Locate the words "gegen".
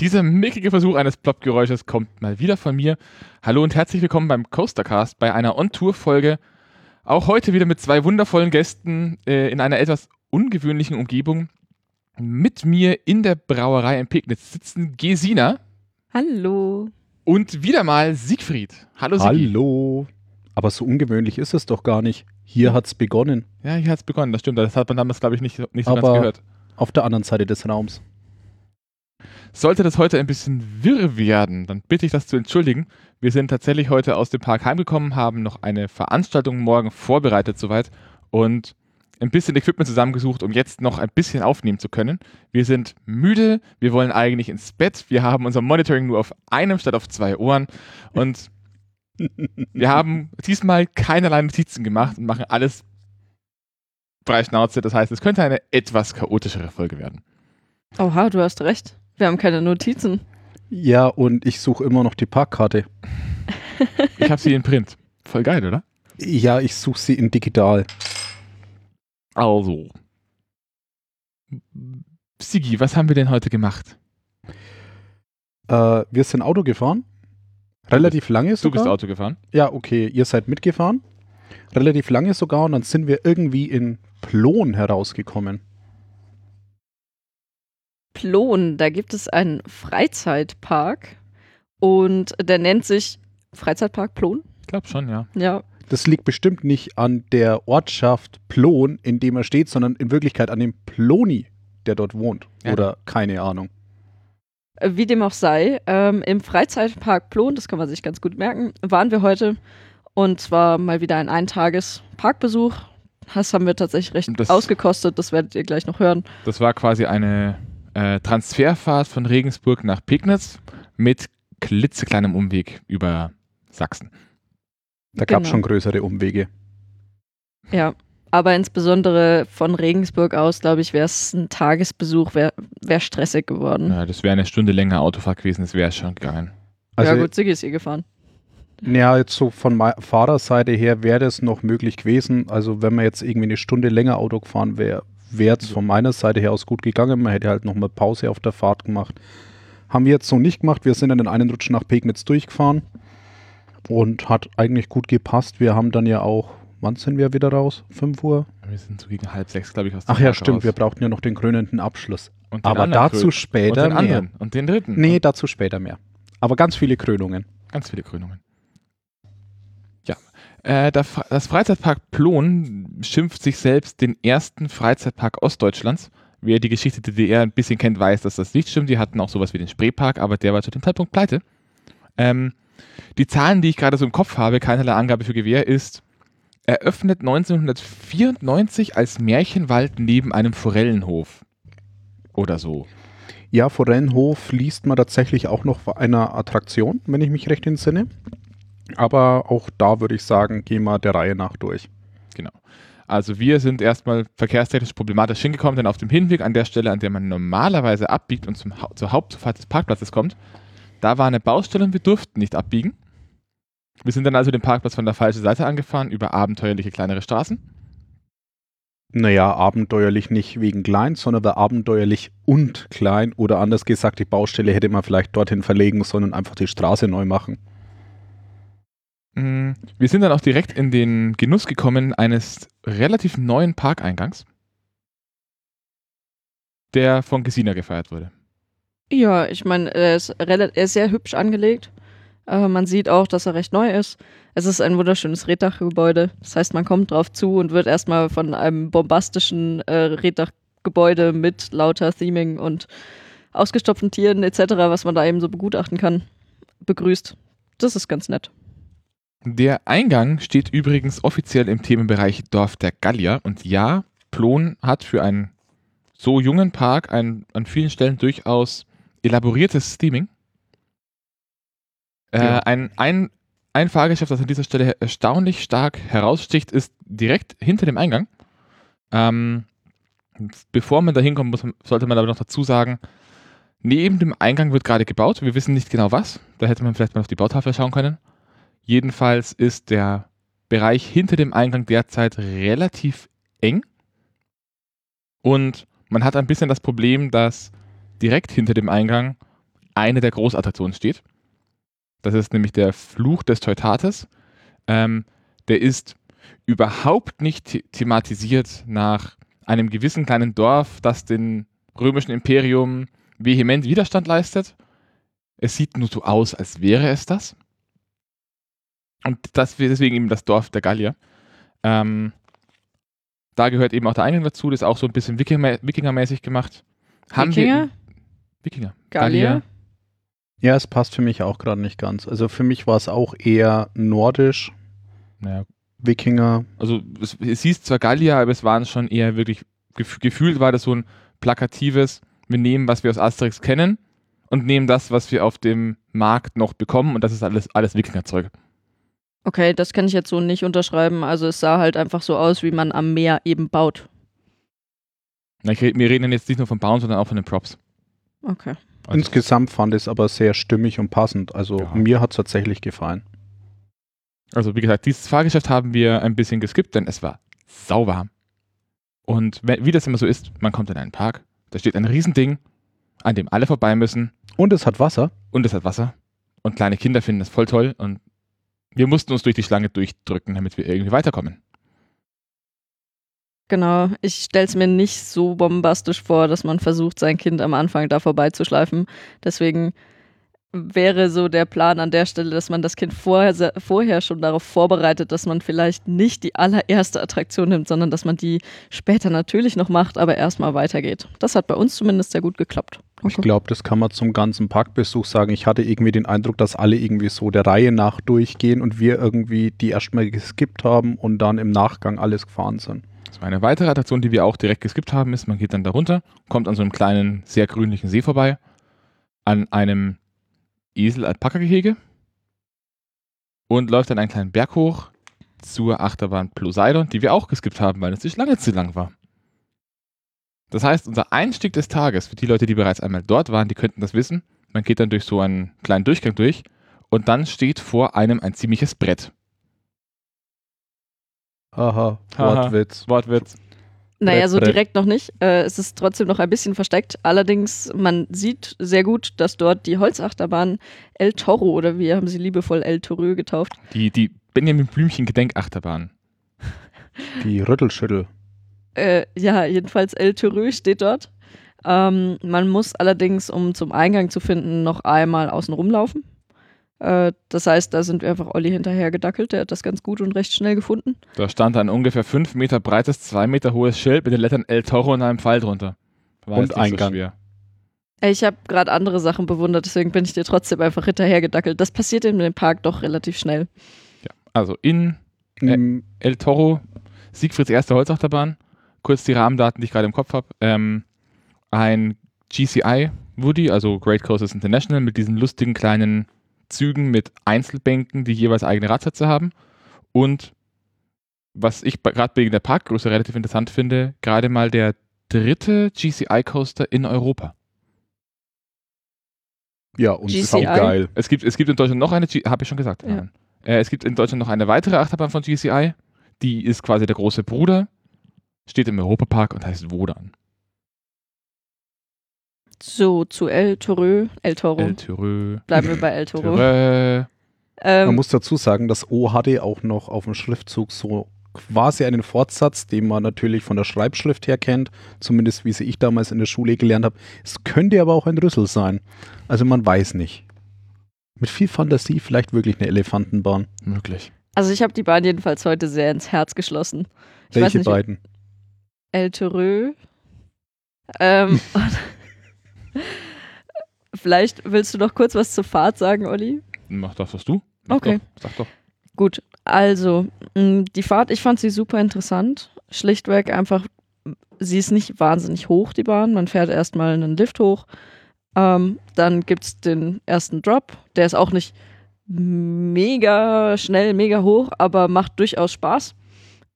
159.08-159.32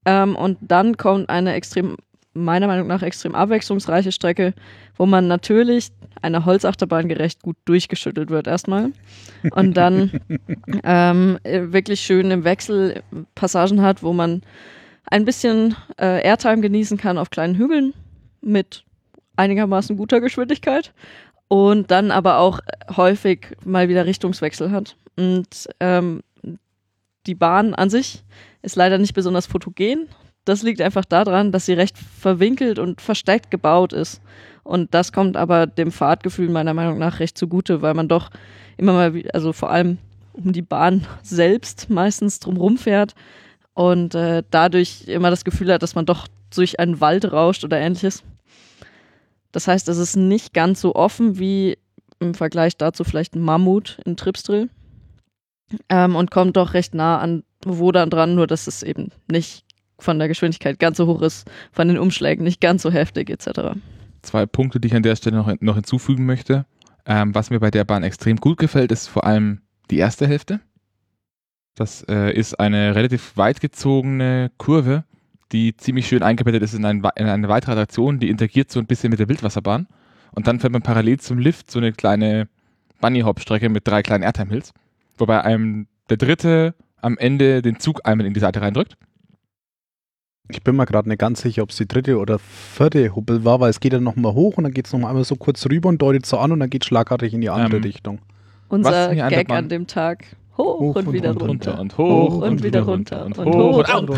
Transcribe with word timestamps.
Ähm, 0.04 0.36
und 0.36 0.58
dann 0.60 0.96
kommt 0.96 1.28
eine 1.30 1.54
extrem, 1.54 1.96
meiner 2.34 2.66
Meinung 2.66 2.86
nach, 2.86 3.02
extrem 3.02 3.34
abwechslungsreiche 3.34 4.12
Strecke, 4.12 4.54
wo 4.96 5.06
man 5.06 5.26
natürlich 5.28 5.88
einer 6.22 6.44
Holzachterbahn 6.44 7.08
gerecht 7.08 7.42
gut 7.42 7.56
durchgeschüttelt 7.64 8.30
wird 8.30 8.46
erstmal. 8.46 8.92
Und 9.52 9.76
dann 9.76 10.20
ähm, 10.84 11.38
äh, 11.42 11.72
wirklich 11.72 12.00
schön 12.00 12.30
im 12.30 12.44
Wechsel 12.44 13.02
Passagen 13.34 13.82
hat, 13.82 14.02
wo 14.02 14.12
man 14.12 14.42
ein 15.10 15.24
bisschen 15.24 15.74
äh, 15.98 16.22
Airtime 16.22 16.60
genießen 16.60 16.98
kann 16.98 17.18
auf 17.18 17.30
kleinen 17.30 17.56
Hügeln 17.56 17.94
mit 18.40 18.84
einigermaßen 19.36 19.96
guter 19.96 20.20
Geschwindigkeit. 20.20 20.92
und 21.48 21.90
dann 21.90 22.10
aber 22.10 22.38
auch 22.38 22.60
häufig 22.96 23.56
mal 23.64 23.88
wieder 23.88 24.06
Richtungswechsel 24.06 24.70
hat. 24.70 24.96
Und 25.16 25.68
ähm, 25.80 26.22
die 27.26 27.34
Bahn 27.34 27.74
an 27.74 27.90
sich 27.90 28.22
ist 28.62 28.76
leider 28.76 28.98
nicht 28.98 29.14
besonders 29.14 29.46
fotogen. 29.46 30.08
Das 30.48 30.62
liegt 30.62 30.80
einfach 30.80 31.04
daran, 31.04 31.52
dass 31.52 31.66
sie 31.66 31.74
recht 31.74 31.98
verwinkelt 31.98 32.78
und 32.78 33.02
versteckt 33.02 33.50
gebaut 33.50 33.92
ist. 33.92 34.22
Und 34.64 34.94
das 34.94 35.12
kommt 35.12 35.36
aber 35.36 35.66
dem 35.66 35.92
Fahrtgefühl 35.92 36.48
meiner 36.48 36.72
Meinung 36.72 36.98
nach 36.98 37.20
recht 37.20 37.36
zugute, 37.36 37.82
weil 37.82 37.92
man 37.92 38.08
doch 38.08 38.30
immer 38.78 38.94
mal, 38.94 39.22
also 39.34 39.52
vor 39.52 39.68
allem 39.68 39.98
um 40.32 40.54
die 40.54 40.62
Bahn 40.62 41.06
selbst 41.22 41.90
meistens 41.90 42.40
drumherum 42.40 42.78
fährt 42.78 43.14
und 43.74 44.14
äh, 44.14 44.42
dadurch 44.50 45.04
immer 45.06 45.28
das 45.28 45.44
Gefühl 45.44 45.70
hat, 45.70 45.82
dass 45.82 45.94
man 45.94 46.06
doch 46.06 46.26
durch 46.54 46.80
einen 46.80 47.02
Wald 47.02 47.30
rauscht 47.30 47.62
oder 47.62 47.78
ähnliches. 47.78 48.22
Das 49.52 49.68
heißt, 49.68 49.86
es 49.90 49.98
ist 49.98 50.16
nicht 50.16 50.54
ganz 50.54 50.80
so 50.80 50.94
offen 50.94 51.38
wie 51.38 51.76
im 52.20 52.32
Vergleich 52.32 52.78
dazu 52.78 53.04
vielleicht 53.04 53.34
ein 53.34 53.42
Mammut 53.42 53.98
in 54.06 54.16
Tripsdrill 54.16 54.70
ähm, 55.90 56.16
und 56.16 56.30
kommt 56.30 56.56
doch 56.56 56.72
recht 56.72 56.94
nah 56.94 57.18
an 57.18 57.44
Wodan 57.66 58.08
dran, 58.08 58.34
nur 58.34 58.46
dass 58.46 58.66
es 58.66 58.82
eben 58.82 59.10
nicht 59.30 59.67
von 59.98 60.18
der 60.18 60.28
Geschwindigkeit 60.28 60.78
ganz 60.78 60.96
so 60.96 61.06
hoch 61.06 61.22
ist, 61.22 61.48
von 61.72 61.88
den 61.88 61.98
Umschlägen 61.98 62.44
nicht 62.44 62.60
ganz 62.60 62.82
so 62.82 62.90
heftig 62.90 63.30
etc. 63.30 63.78
Zwei 64.22 64.46
Punkte, 64.46 64.80
die 64.80 64.88
ich 64.88 64.94
an 64.94 65.02
der 65.02 65.16
Stelle 65.16 65.36
noch, 65.36 65.52
noch 65.60 65.74
hinzufügen 65.74 66.26
möchte. 66.26 66.66
Ähm, 67.06 67.34
was 67.34 67.50
mir 67.50 67.60
bei 67.60 67.70
der 67.70 67.84
Bahn 67.84 68.02
extrem 68.02 68.36
gut 68.36 68.58
gefällt, 68.58 68.92
ist 68.92 69.08
vor 69.08 69.24
allem 69.24 69.62
die 69.90 69.98
erste 69.98 70.26
Hälfte. 70.26 70.60
Das 71.74 72.02
äh, 72.08 72.32
ist 72.32 72.58
eine 72.58 72.94
relativ 72.94 73.36
weit 73.36 73.60
gezogene 73.60 74.50
Kurve, 74.58 75.04
die 75.52 75.76
ziemlich 75.76 76.08
schön 76.08 76.22
eingebettet 76.22 76.62
ist 76.62 76.74
in, 76.74 76.84
ein, 76.84 77.02
in, 77.16 77.26
eine 77.26 77.48
weitere 77.48 77.72
Attraktion, 77.72 78.18
die 78.18 78.28
interagiert 78.28 78.70
so 78.70 78.80
ein 78.80 78.86
bisschen 78.86 79.10
mit 79.10 79.20
der 79.20 79.28
Wildwasserbahn. 79.28 79.86
Und 80.32 80.46
dann 80.46 80.60
fährt 80.60 80.72
man 80.72 80.82
parallel 80.82 81.20
zum 81.20 81.38
Lift 81.38 81.70
so 81.70 81.78
eine 81.78 81.92
kleine 81.92 82.48
Bunny-Hop-Strecke 83.00 83.68
mit 83.68 83.86
drei 83.86 84.02
kleinen 84.02 84.24
Airtime-Hills, 84.24 84.72
wobei 85.16 85.42
einem 85.42 85.86
der 86.10 86.16
dritte 86.16 86.74
am 87.00 87.16
Ende 87.16 87.62
den 87.62 87.78
Zug 87.78 88.00
einmal 88.04 88.26
in 88.26 88.34
die 88.34 88.40
Seite 88.40 88.60
reindrückt. 88.60 88.96
Ich 90.50 90.62
bin 90.62 90.76
mir 90.76 90.86
gerade 90.86 91.08
nicht 91.08 91.18
ganz 91.18 91.42
sicher, 91.42 91.62
ob 91.62 91.70
es 91.70 91.76
die 91.76 91.86
dritte 91.86 92.18
oder 92.18 92.38
vierte 92.38 93.14
Hubbel 93.14 93.44
war, 93.44 93.60
weil 93.60 93.70
es 93.70 93.80
geht 93.80 93.92
dann 93.92 94.02
nochmal 94.04 94.32
hoch 94.32 94.56
und 94.56 94.64
dann 94.64 94.72
geht 94.72 94.86
es 94.86 94.92
nochmal 94.92 95.10
einmal 95.10 95.24
so 95.24 95.36
kurz 95.36 95.66
rüber 95.66 95.88
und 95.90 96.00
deutet 96.00 96.24
so 96.24 96.38
an 96.38 96.52
und 96.52 96.60
dann 96.60 96.70
geht 96.70 96.84
schlagartig 96.84 97.34
in 97.34 97.42
die 97.42 97.50
andere 97.50 97.76
Ähm, 97.76 97.82
Richtung. 97.82 98.18
Unser 98.68 99.14
Gag 99.14 99.50
an 99.50 99.68
dem 99.68 99.86
Tag. 99.86 100.24
Hoch, 100.56 100.80
Hoch 100.80 100.96
und, 100.96 101.06
und 101.08 101.12
wieder 101.12 101.30
runter. 101.30 101.46
runter. 101.46 101.78
runter 101.78 101.80
und 101.80 101.98
hoch, 101.98 102.42
und 102.42 102.62
wieder 102.62 102.82
runter 102.82 103.26
und 103.26 103.38
hoch 103.38 103.78
und 103.78 104.10
au. 104.10 104.16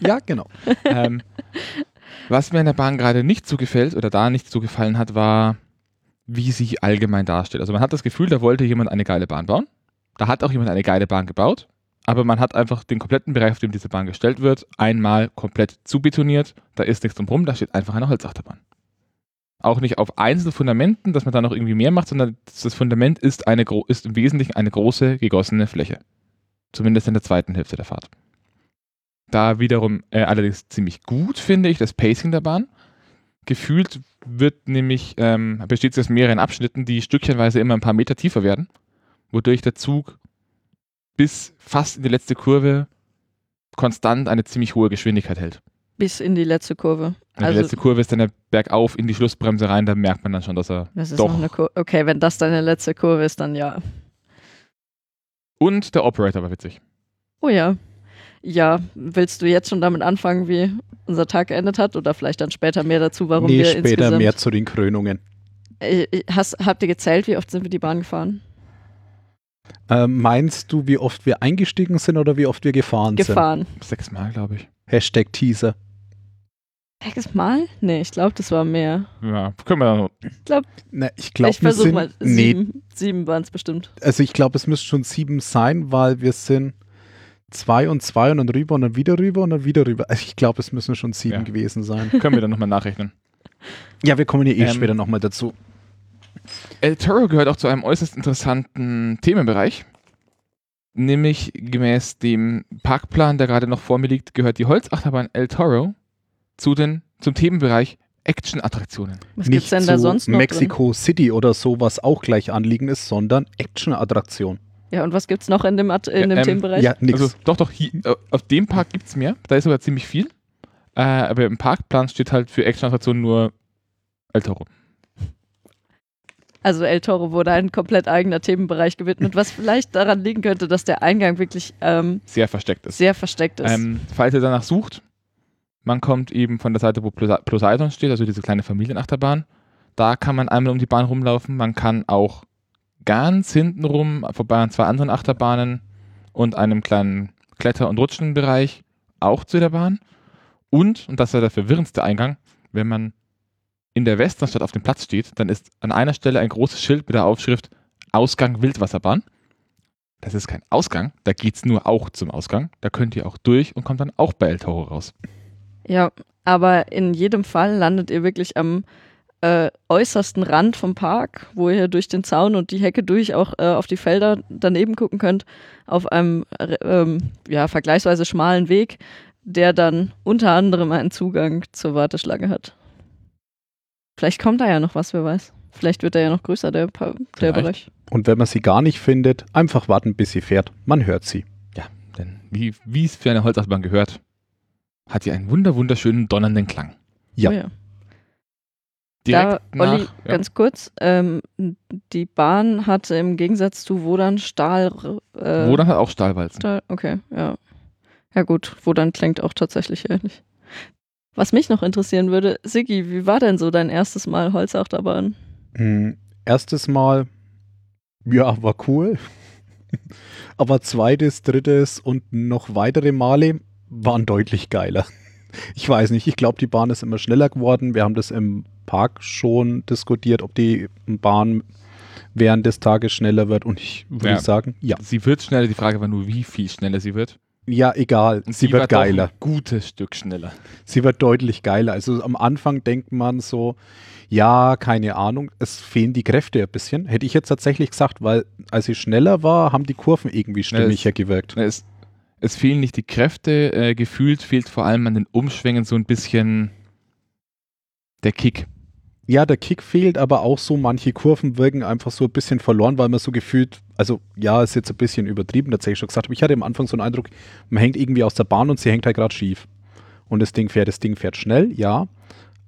ja, 0.00 0.18
genau. 0.24 0.46
ähm, 0.84 1.22
was 2.28 2.52
mir 2.52 2.60
an 2.60 2.66
der 2.66 2.72
Bahn 2.74 2.98
gerade 2.98 3.24
nicht 3.24 3.46
so 3.46 3.56
gefällt 3.56 3.94
oder 3.94 4.10
da 4.10 4.30
nicht 4.30 4.50
so 4.50 4.60
gefallen 4.60 4.98
hat, 4.98 5.14
war, 5.14 5.56
wie 6.26 6.52
sie 6.52 6.82
allgemein 6.82 7.24
dasteht. 7.24 7.60
Also 7.60 7.72
man 7.72 7.80
hat 7.80 7.92
das 7.92 8.02
Gefühl, 8.02 8.28
da 8.28 8.40
wollte 8.40 8.64
jemand 8.64 8.90
eine 8.90 9.04
geile 9.04 9.26
Bahn 9.26 9.46
bauen. 9.46 9.66
Da 10.18 10.26
hat 10.26 10.44
auch 10.44 10.52
jemand 10.52 10.68
eine 10.70 10.82
geile 10.82 11.06
Bahn 11.06 11.26
gebaut. 11.26 11.68
Aber 12.04 12.24
man 12.24 12.40
hat 12.40 12.54
einfach 12.54 12.84
den 12.84 12.98
kompletten 12.98 13.32
Bereich, 13.32 13.52
auf 13.52 13.58
dem 13.58 13.70
diese 13.70 13.88
Bahn 13.88 14.06
gestellt 14.06 14.40
wird, 14.40 14.66
einmal 14.76 15.28
komplett 15.30 15.78
zubetoniert. 15.84 16.54
Da 16.74 16.82
ist 16.82 17.02
nichts 17.02 17.16
drumherum, 17.16 17.46
da 17.46 17.54
steht 17.54 17.74
einfach 17.74 17.94
eine 17.94 18.08
Holzachterbahn. 18.08 18.58
Auch 19.60 19.80
nicht 19.80 19.98
auf 19.98 20.18
einzelnen 20.18 20.52
Fundamenten, 20.52 21.12
dass 21.12 21.24
man 21.24 21.32
da 21.32 21.40
noch 21.40 21.52
irgendwie 21.52 21.74
mehr 21.74 21.92
macht, 21.92 22.08
sondern 22.08 22.36
das 22.44 22.74
Fundament 22.74 23.20
ist, 23.20 23.46
eine, 23.46 23.64
ist 23.86 24.06
im 24.06 24.16
Wesentlichen 24.16 24.56
eine 24.56 24.70
große 24.70 25.18
gegossene 25.18 25.68
Fläche. 25.68 26.00
Zumindest 26.72 27.06
in 27.06 27.14
der 27.14 27.22
zweiten 27.22 27.54
Hälfte 27.54 27.76
der 27.76 27.84
Fahrt. 27.84 28.10
Da 29.30 29.60
wiederum 29.60 30.02
äh, 30.10 30.22
allerdings 30.22 30.68
ziemlich 30.68 31.02
gut, 31.04 31.38
finde 31.38 31.68
ich, 31.68 31.78
das 31.78 31.92
Pacing 31.92 32.32
der 32.32 32.40
Bahn. 32.40 32.68
Gefühlt 33.46 34.00
wird 34.26 34.68
nämlich, 34.68 35.14
ähm, 35.16 35.62
besteht 35.68 35.94
sie 35.94 36.00
aus 36.00 36.08
mehreren 36.08 36.38
Abschnitten, 36.38 36.84
die 36.84 37.02
stückchenweise 37.02 37.60
immer 37.60 37.74
ein 37.74 37.80
paar 37.80 37.92
Meter 37.92 38.16
tiefer 38.16 38.42
werden, 38.42 38.68
wodurch 39.30 39.62
der 39.62 39.74
Zug 39.74 40.18
bis 41.22 41.54
fast 41.56 41.98
in 41.98 42.02
die 42.02 42.08
letzte 42.08 42.34
Kurve 42.34 42.88
konstant 43.76 44.28
eine 44.28 44.42
ziemlich 44.42 44.74
hohe 44.74 44.88
Geschwindigkeit 44.88 45.38
hält. 45.38 45.60
Bis 45.96 46.18
in 46.18 46.34
die 46.34 46.42
letzte 46.42 46.74
Kurve. 46.74 47.14
Die 47.38 47.44
Also, 47.44 47.60
letzte 47.60 47.76
Kurve 47.76 48.00
ist 48.00 48.10
dann 48.10 48.18
der 48.18 48.30
bergauf 48.50 48.98
in 48.98 49.06
die 49.06 49.14
Schlussbremse 49.14 49.68
rein, 49.68 49.86
da 49.86 49.94
merkt 49.94 50.24
man 50.24 50.32
dann 50.32 50.42
schon, 50.42 50.56
dass 50.56 50.68
er 50.68 50.88
das 50.96 51.12
ist 51.12 51.20
doch. 51.20 51.28
noch 51.28 51.38
eine 51.38 51.48
Kurve. 51.48 51.70
Okay, 51.76 52.06
wenn 52.06 52.18
das 52.18 52.38
deine 52.38 52.60
letzte 52.60 52.92
Kurve 52.92 53.22
ist, 53.22 53.38
dann 53.38 53.54
ja. 53.54 53.78
Und 55.60 55.94
der 55.94 56.04
Operator 56.04 56.42
war 56.42 56.50
witzig. 56.50 56.80
Oh 57.40 57.48
ja. 57.48 57.76
Ja, 58.42 58.80
willst 58.96 59.42
du 59.42 59.46
jetzt 59.46 59.68
schon 59.68 59.80
damit 59.80 60.02
anfangen, 60.02 60.48
wie 60.48 60.72
unser 61.06 61.28
Tag 61.28 61.48
geendet 61.48 61.78
hat? 61.78 61.94
Oder 61.94 62.14
vielleicht 62.14 62.40
dann 62.40 62.50
später 62.50 62.82
mehr 62.82 62.98
dazu, 62.98 63.28
warum 63.28 63.46
nee, 63.46 63.58
wir 63.58 63.66
später 63.66 63.90
insgesamt... 63.90 64.18
mehr 64.18 64.34
zu 64.34 64.50
den 64.50 64.64
Krönungen. 64.64 65.20
Äh, 65.78 66.06
Hast, 66.28 66.56
habt 66.66 66.82
ihr 66.82 66.88
gezählt, 66.88 67.28
wie 67.28 67.36
oft 67.36 67.48
sind 67.48 67.62
wir 67.62 67.70
die 67.70 67.78
Bahn 67.78 68.00
gefahren? 68.00 68.40
Ähm, 69.88 70.20
meinst 70.20 70.72
du, 70.72 70.86
wie 70.86 70.98
oft 70.98 71.24
wir 71.26 71.42
eingestiegen 71.42 71.98
sind 71.98 72.16
oder 72.16 72.36
wie 72.36 72.46
oft 72.46 72.64
wir 72.64 72.72
gefahren, 72.72 73.16
Gefahren. 73.16 73.66
Sechsmal, 73.82 74.32
glaube 74.32 74.54
ich. 74.56 74.60
sind? 74.62 74.70
Hashtag 74.86 75.32
Teaser. 75.32 75.74
Sechs 77.02 77.34
Mal? 77.34 77.66
Nee, 77.80 78.00
ich 78.00 78.12
glaube, 78.12 78.32
das 78.36 78.50
war 78.52 78.64
mehr. 78.64 79.06
Ja, 79.22 79.52
können 79.64 79.80
wir 79.80 80.08
dann. 80.44 80.68
Ich 81.16 81.34
glaube, 81.34 81.50
ich 81.50 81.60
wir 81.62 81.68
versuche 81.72 81.84
sind. 81.86 81.94
mal. 81.94 82.10
nee, 82.20 82.26
Sieben, 82.52 82.82
sieben 82.94 83.26
waren 83.26 83.42
es 83.42 83.50
bestimmt. 83.50 83.90
also 84.00 84.22
ich 84.22 84.32
glaube, 84.32 84.56
es 84.56 84.66
müsste 84.68 84.86
schon 84.86 85.02
sieben 85.02 85.40
sein, 85.40 85.90
weil 85.90 86.20
wir 86.20 86.32
sind 86.32 86.74
zwei 87.50 87.88
und 87.90 88.02
zwei 88.02 88.30
und 88.30 88.36
dann 88.38 88.48
rüber 88.48 88.76
und 88.76 88.82
dann 88.82 88.94
wieder 88.96 89.18
rüber 89.18 89.42
und 89.42 89.50
dann 89.50 89.64
wieder 89.64 89.84
rüber. 89.86 90.04
Also 90.08 90.22
ich 90.26 90.36
glaube, 90.36 90.60
es 90.60 90.70
müssen 90.72 90.94
schon 90.94 91.12
sieben 91.12 91.34
Ja. 91.38 91.42
gewesen 91.42 91.82
sein. 91.82 92.08
Können 92.20 92.34
wir 92.36 92.40
dann 92.40 92.50
nochmal 92.50 92.68
nachrechnen. 92.68 93.10
Ja, 94.04 94.16
wir 94.16 94.24
kommen 94.24 94.46
ja 94.46 94.52
eh 94.52 94.62
Ähm, 94.62 94.68
später 94.74 94.94
nochmal 94.94 95.20
dazu. 95.20 95.52
El 96.80 96.96
Toro 96.96 97.28
gehört 97.28 97.48
auch 97.48 97.56
zu 97.56 97.68
einem 97.68 97.84
äußerst 97.84 98.16
interessanten 98.16 99.18
Themenbereich. 99.22 99.84
Nämlich 100.94 101.52
gemäß 101.54 102.18
dem 102.18 102.64
Parkplan, 102.82 103.38
der 103.38 103.46
gerade 103.46 103.66
noch 103.66 103.78
vor 103.80 103.98
mir 103.98 104.08
liegt, 104.08 104.34
gehört 104.34 104.58
die 104.58 104.66
Holzachterbahn 104.66 105.28
El 105.32 105.48
Toro 105.48 105.94
zu 106.58 106.74
den, 106.74 107.02
zum 107.20 107.32
Themenbereich 107.34 107.96
Action-Attraktionen. 108.24 109.18
Was 109.36 109.46
gibt's 109.48 109.48
Nicht 109.48 109.72
denn 109.72 109.86
da 109.86 109.94
zu 109.96 110.02
sonst 110.02 110.28
noch? 110.28 110.32
Drin? 110.34 110.38
Mexico 110.38 110.92
City 110.92 111.32
oder 111.32 111.54
so, 111.54 111.80
was 111.80 111.98
auch 111.98 112.20
gleich 112.22 112.52
anliegen 112.52 112.88
ist, 112.88 113.08
sondern 113.08 113.46
Action-Attraktion. 113.58 114.58
Ja, 114.90 115.02
und 115.02 115.14
was 115.14 115.26
gibt's 115.26 115.48
noch 115.48 115.64
in 115.64 115.78
dem, 115.78 115.90
At- 115.90 116.08
in 116.08 116.20
Ja, 116.20 116.26
dem 116.26 116.38
ähm, 116.38 116.44
Themenbereich? 116.44 116.82
Ja, 116.84 116.94
nix. 117.00 117.20
Also 117.20 117.34
doch, 117.44 117.56
doch, 117.56 117.70
hier, 117.70 117.90
äh, 118.04 118.14
auf 118.30 118.42
dem 118.42 118.66
Park 118.66 118.90
gibt 118.90 119.06
es 119.06 119.16
mehr. 119.16 119.36
Da 119.48 119.56
ist 119.56 119.64
sogar 119.64 119.80
ziemlich 119.80 120.06
viel. 120.06 120.28
Äh, 120.94 121.00
aber 121.02 121.46
im 121.46 121.56
Parkplan 121.56 122.08
steht 122.08 122.30
halt 122.32 122.50
für 122.50 122.66
Action-Attraktionen 122.66 123.22
nur 123.22 123.52
El 124.34 124.42
Toro. 124.42 124.66
Also 126.62 126.84
El 126.84 127.00
Toro 127.00 127.32
wurde 127.32 127.50
ein 127.52 127.72
komplett 127.72 128.06
eigener 128.08 128.40
Themenbereich 128.40 128.96
gewidmet, 128.96 129.34
was 129.34 129.50
vielleicht 129.50 129.96
daran 129.96 130.22
liegen 130.22 130.42
könnte, 130.42 130.68
dass 130.68 130.84
der 130.84 131.02
Eingang 131.02 131.38
wirklich 131.38 131.74
ähm, 131.80 132.20
Sehr 132.24 132.46
versteckt 132.48 132.86
ist. 132.86 132.98
sehr 132.98 133.14
versteckt 133.14 133.60
ist. 133.60 133.70
Ähm, 133.72 134.00
falls 134.14 134.34
ihr 134.34 134.40
danach 134.40 134.62
sucht, 134.62 135.02
man 135.84 136.00
kommt 136.00 136.30
eben 136.30 136.58
von 136.60 136.72
der 136.72 136.80
Seite, 136.80 137.02
wo 137.02 137.10
Poseidon 137.10 137.90
steht, 137.90 138.10
also 138.10 138.24
diese 138.24 138.42
kleine 138.42 138.62
Familienachterbahn. 138.62 139.44
Da 139.96 140.14
kann 140.16 140.36
man 140.36 140.48
einmal 140.48 140.72
um 140.72 140.78
die 140.78 140.86
Bahn 140.86 141.04
rumlaufen. 141.04 141.56
Man 141.56 141.74
kann 141.74 142.04
auch 142.06 142.44
ganz 143.04 143.52
hinten 143.52 143.84
rum, 143.84 144.24
vorbei 144.32 144.62
an 144.62 144.70
zwei 144.70 144.84
anderen 144.84 145.10
Achterbahnen 145.10 145.82
und 146.32 146.54
einem 146.54 146.82
kleinen 146.82 147.32
Kletter- 147.58 147.88
und 147.88 147.98
Rutschenbereich 147.98 148.82
auch 149.18 149.44
zu 149.44 149.58
der 149.58 149.70
Bahn. 149.70 149.98
Und, 150.70 151.08
und 151.08 151.18
das 151.18 151.34
war 151.34 151.40
der 151.40 151.50
verwirrendste 151.50 152.02
Eingang, 152.04 152.36
wenn 152.70 152.86
man 152.86 153.12
in 153.94 154.04
der 154.04 154.18
Westernstadt 154.18 154.62
auf 154.62 154.72
dem 154.72 154.82
Platz 154.82 155.04
steht, 155.04 155.30
dann 155.36 155.48
ist 155.48 155.70
an 155.80 155.92
einer 155.92 156.14
Stelle 156.14 156.40
ein 156.40 156.48
großes 156.48 156.80
Schild 156.80 157.06
mit 157.06 157.14
der 157.14 157.24
Aufschrift 157.24 157.70
Ausgang 158.12 158.62
Wildwasserbahn. 158.62 159.22
Das 160.20 160.34
ist 160.34 160.46
kein 160.46 160.62
Ausgang, 160.70 161.12
da 161.24 161.32
geht 161.32 161.56
es 161.56 161.64
nur 161.64 161.86
auch 161.86 162.08
zum 162.10 162.30
Ausgang. 162.30 162.70
Da 162.80 162.90
könnt 162.90 163.16
ihr 163.16 163.26
auch 163.26 163.36
durch 163.38 163.74
und 163.74 163.84
kommt 163.84 164.00
dann 164.00 164.12
auch 164.16 164.32
bei 164.32 164.48
El 164.48 164.58
Toro 164.58 164.82
raus. 164.82 165.12
ja, 165.86 166.10
aber 166.44 166.90
in 166.90 167.14
jedem 167.14 167.44
Fall 167.44 167.76
landet 167.76 168.10
ihr 168.10 168.22
wirklich 168.22 168.56
am 168.56 168.84
äh, 169.42 169.70
äußersten 169.88 170.42
Rand 170.42 170.76
vom 170.76 170.94
Park, 170.94 171.46
wo 171.54 171.68
ihr 171.68 171.88
durch 171.88 172.08
den 172.08 172.24
Zaun 172.24 172.54
und 172.54 172.70
die 172.70 172.78
Hecke 172.78 173.02
durch 173.02 173.34
auch 173.34 173.54
äh, 173.58 173.66
auf 173.66 173.86
die 173.86 173.96
Felder 173.96 174.38
daneben 174.48 174.94
gucken 174.96 175.18
könnt, 175.18 175.44
auf 175.86 176.06
einem 176.06 176.44
äh, 176.58 177.18
ja, 177.48 177.68
vergleichsweise 177.68 178.24
schmalen 178.24 178.68
Weg, 178.68 178.98
der 179.42 179.72
dann 179.72 180.12
unter 180.22 180.52
anderem 180.52 180.92
einen 180.92 181.10
Zugang 181.10 181.64
zur 181.72 181.94
Warteschlange 181.94 182.48
hat. 182.48 182.74
Vielleicht 184.18 184.40
kommt 184.40 184.60
da 184.60 184.68
ja 184.68 184.80
noch 184.80 184.94
was, 184.94 185.12
wer 185.14 185.24
weiß. 185.24 185.52
Vielleicht 185.70 186.02
wird 186.02 186.14
er 186.14 186.22
ja 186.22 186.30
noch 186.30 186.42
größer, 186.42 186.70
der, 186.70 186.86
Pa- 186.88 187.14
der. 187.40 187.52
Bereich. 187.52 187.90
Und 188.10 188.26
wenn 188.26 188.36
man 188.38 188.46
sie 188.46 188.60
gar 188.60 188.82
nicht 188.82 188.98
findet, 189.00 189.44
einfach 189.54 189.88
warten, 189.88 190.14
bis 190.14 190.32
sie 190.32 190.42
fährt. 190.42 190.70
Man 190.84 191.06
hört 191.06 191.24
sie. 191.24 191.46
Ja, 191.76 191.84
denn 192.18 192.40
wie 192.50 192.74
wie 192.84 193.04
es 193.06 193.16
für 193.16 193.30
eine 193.30 193.42
Holzachterbahn 193.42 193.80
gehört, 193.82 194.20
hat 195.08 195.24
die 195.24 195.32
einen 195.32 195.50
wunder 195.50 195.74
wunderschönen 195.74 196.28
donnernden 196.28 196.66
Klang. 196.66 196.94
Ja. 197.36 197.50
Oh 197.50 197.52
ja. 197.54 197.64
Direkt 199.26 199.52
da, 199.52 199.60
Olli, 199.78 200.02
nach, 200.02 200.14
ja, 200.24 200.30
ganz 200.32 200.52
kurz, 200.52 200.90
ähm, 201.00 201.42
die 202.12 202.26
Bahn 202.26 202.86
hatte 202.88 203.14
im 203.14 203.36
Gegensatz 203.36 203.84
zu 203.84 204.02
Wodan 204.02 204.38
Stahl. 204.38 205.20
Äh, 205.34 205.68
Wodan 205.68 205.86
hat 205.86 205.96
auch 205.96 206.10
Stahlwalzen. 206.10 206.60
Stahl, 206.60 206.82
okay, 206.88 207.20
ja. 207.30 207.54
Ja 208.34 208.42
gut, 208.42 208.76
Wodan 208.84 209.12
klingt 209.12 209.40
auch 209.42 209.52
tatsächlich 209.54 210.10
ähnlich. 210.10 210.42
Was 211.34 211.52
mich 211.52 211.68
noch 211.68 211.82
interessieren 211.82 212.30
würde, 212.30 212.58
Siggi, 212.62 213.10
wie 213.10 213.26
war 213.26 213.40
denn 213.40 213.56
so 213.58 213.70
dein 213.70 213.88
erstes 213.88 214.26
Mal 214.26 214.52
Holzachterbahn? 214.52 215.34
Hm, 215.76 216.16
erstes 216.44 216.88
Mal, 216.88 217.26
ja, 218.24 218.60
war 218.62 218.74
cool. 218.86 219.18
Aber 220.56 220.80
zweites, 220.80 221.42
drittes 221.42 222.00
und 222.00 222.22
noch 222.32 222.74
weitere 222.74 223.12
Male 223.12 223.60
waren 223.88 224.26
deutlich 224.26 224.70
geiler. 224.70 225.06
Ich 225.74 225.86
weiß 225.86 226.12
nicht, 226.12 226.26
ich 226.26 226.36
glaube, 226.36 226.56
die 226.58 226.66
Bahn 226.66 226.88
ist 226.88 227.02
immer 227.02 227.18
schneller 227.18 227.50
geworden. 227.50 227.94
Wir 227.94 228.04
haben 228.04 228.14
das 228.14 228.30
im 228.30 228.64
Park 228.86 229.22
schon 229.22 229.84
diskutiert, 229.84 230.40
ob 230.40 230.54
die 230.54 230.88
Bahn 231.06 231.62
während 232.32 232.64
des 232.64 232.80
Tages 232.80 233.12
schneller 233.12 233.50
wird. 233.50 233.66
Und 233.66 233.78
ich 233.78 234.06
würde 234.08 234.30
Ja. 234.30 234.40
sagen, 234.40 234.76
ja. 234.80 234.96
Sie 235.02 235.26
wird 235.26 235.42
schneller, 235.42 235.66
die 235.66 235.74
Frage 235.74 236.00
war 236.00 236.08
nur, 236.08 236.26
wie 236.26 236.42
viel 236.42 236.70
schneller 236.70 237.00
sie 237.00 237.14
wird. 237.14 237.38
Ja, 237.66 237.94
egal. 237.94 238.42
Sie 238.48 238.72
war 238.72 238.80
wird 238.80 238.90
geiler. 238.90 239.24
Ein 239.24 239.36
gutes 239.38 239.88
Stück 239.88 240.16
schneller. 240.16 240.52
Sie 240.84 241.04
wird 241.04 241.22
deutlich 241.22 241.62
geiler. 241.62 241.92
Also 241.92 242.22
am 242.22 242.34
Anfang 242.34 242.82
denkt 242.82 243.12
man 243.12 243.40
so, 243.40 243.76
ja, 244.28 244.76
keine 244.76 245.14
Ahnung, 245.14 245.50
es 245.58 245.80
fehlen 245.80 246.12
die 246.12 246.24
Kräfte 246.24 246.62
ein 246.62 246.68
bisschen. 246.68 247.06
Hätte 247.06 247.24
ich 247.26 247.34
jetzt 247.34 247.48
tatsächlich 247.48 247.90
gesagt, 247.90 248.20
weil 248.22 248.46
als 248.70 248.86
sie 248.86 248.94
schneller 248.94 249.42
war, 249.42 249.72
haben 249.72 249.84
die 249.84 249.94
Kurven 249.94 250.30
irgendwie 250.32 250.64
stimmiger 250.64 251.12
gewirkt. 251.12 251.54
Ne, 251.54 251.64
Es, 251.64 251.84
es 252.40 252.56
fehlen 252.56 252.80
nicht 252.80 252.96
die 252.96 253.04
Kräfte, 253.04 253.72
äh, 253.72 253.94
gefühlt 253.94 254.42
fehlt 254.42 254.68
vor 254.68 254.84
allem 254.84 255.06
an 255.06 255.14
den 255.14 255.26
Umschwängen 255.30 255.84
so 255.84 255.94
ein 255.94 256.04
bisschen 256.04 256.70
der 258.24 258.32
Kick. 258.32 258.66
Ja, 259.26 259.46
der 259.46 259.56
Kick 259.56 259.82
fehlt, 259.82 260.18
aber 260.18 260.40
auch 260.40 260.58
so 260.58 260.76
manche 260.76 261.12
Kurven 261.12 261.56
wirken 261.56 261.84
einfach 261.84 262.10
so 262.10 262.24
ein 262.24 262.30
bisschen 262.30 262.58
verloren, 262.58 262.98
weil 262.98 263.08
man 263.08 263.20
so 263.20 263.30
gefühlt, 263.30 263.80
also 263.96 264.20
ja, 264.36 264.62
ist 264.62 264.74
jetzt 264.74 264.90
ein 264.90 264.96
bisschen 264.96 265.26
übertrieben, 265.26 265.70
tatsächlich 265.70 266.00
schon 266.00 266.08
gesagt, 266.08 266.26
aber 266.26 266.32
ich 266.32 266.42
hatte 266.42 266.54
am 266.54 266.64
Anfang 266.64 266.88
so 266.88 266.96
einen 266.96 267.02
Eindruck, 267.02 267.28
man 267.70 267.80
hängt 267.80 267.96
irgendwie 267.96 268.24
aus 268.24 268.34
der 268.34 268.44
Bahn 268.44 268.68
und 268.68 268.80
sie 268.80 268.90
hängt 268.90 269.06
halt 269.06 269.16
gerade 269.16 269.34
schief. 269.34 269.68
Und 270.28 270.40
das 270.40 270.52
Ding 270.52 270.68
fährt, 270.68 270.88
das 270.88 270.98
Ding 270.98 271.14
fährt 271.14 271.36
schnell, 271.36 271.70
ja, 271.72 272.08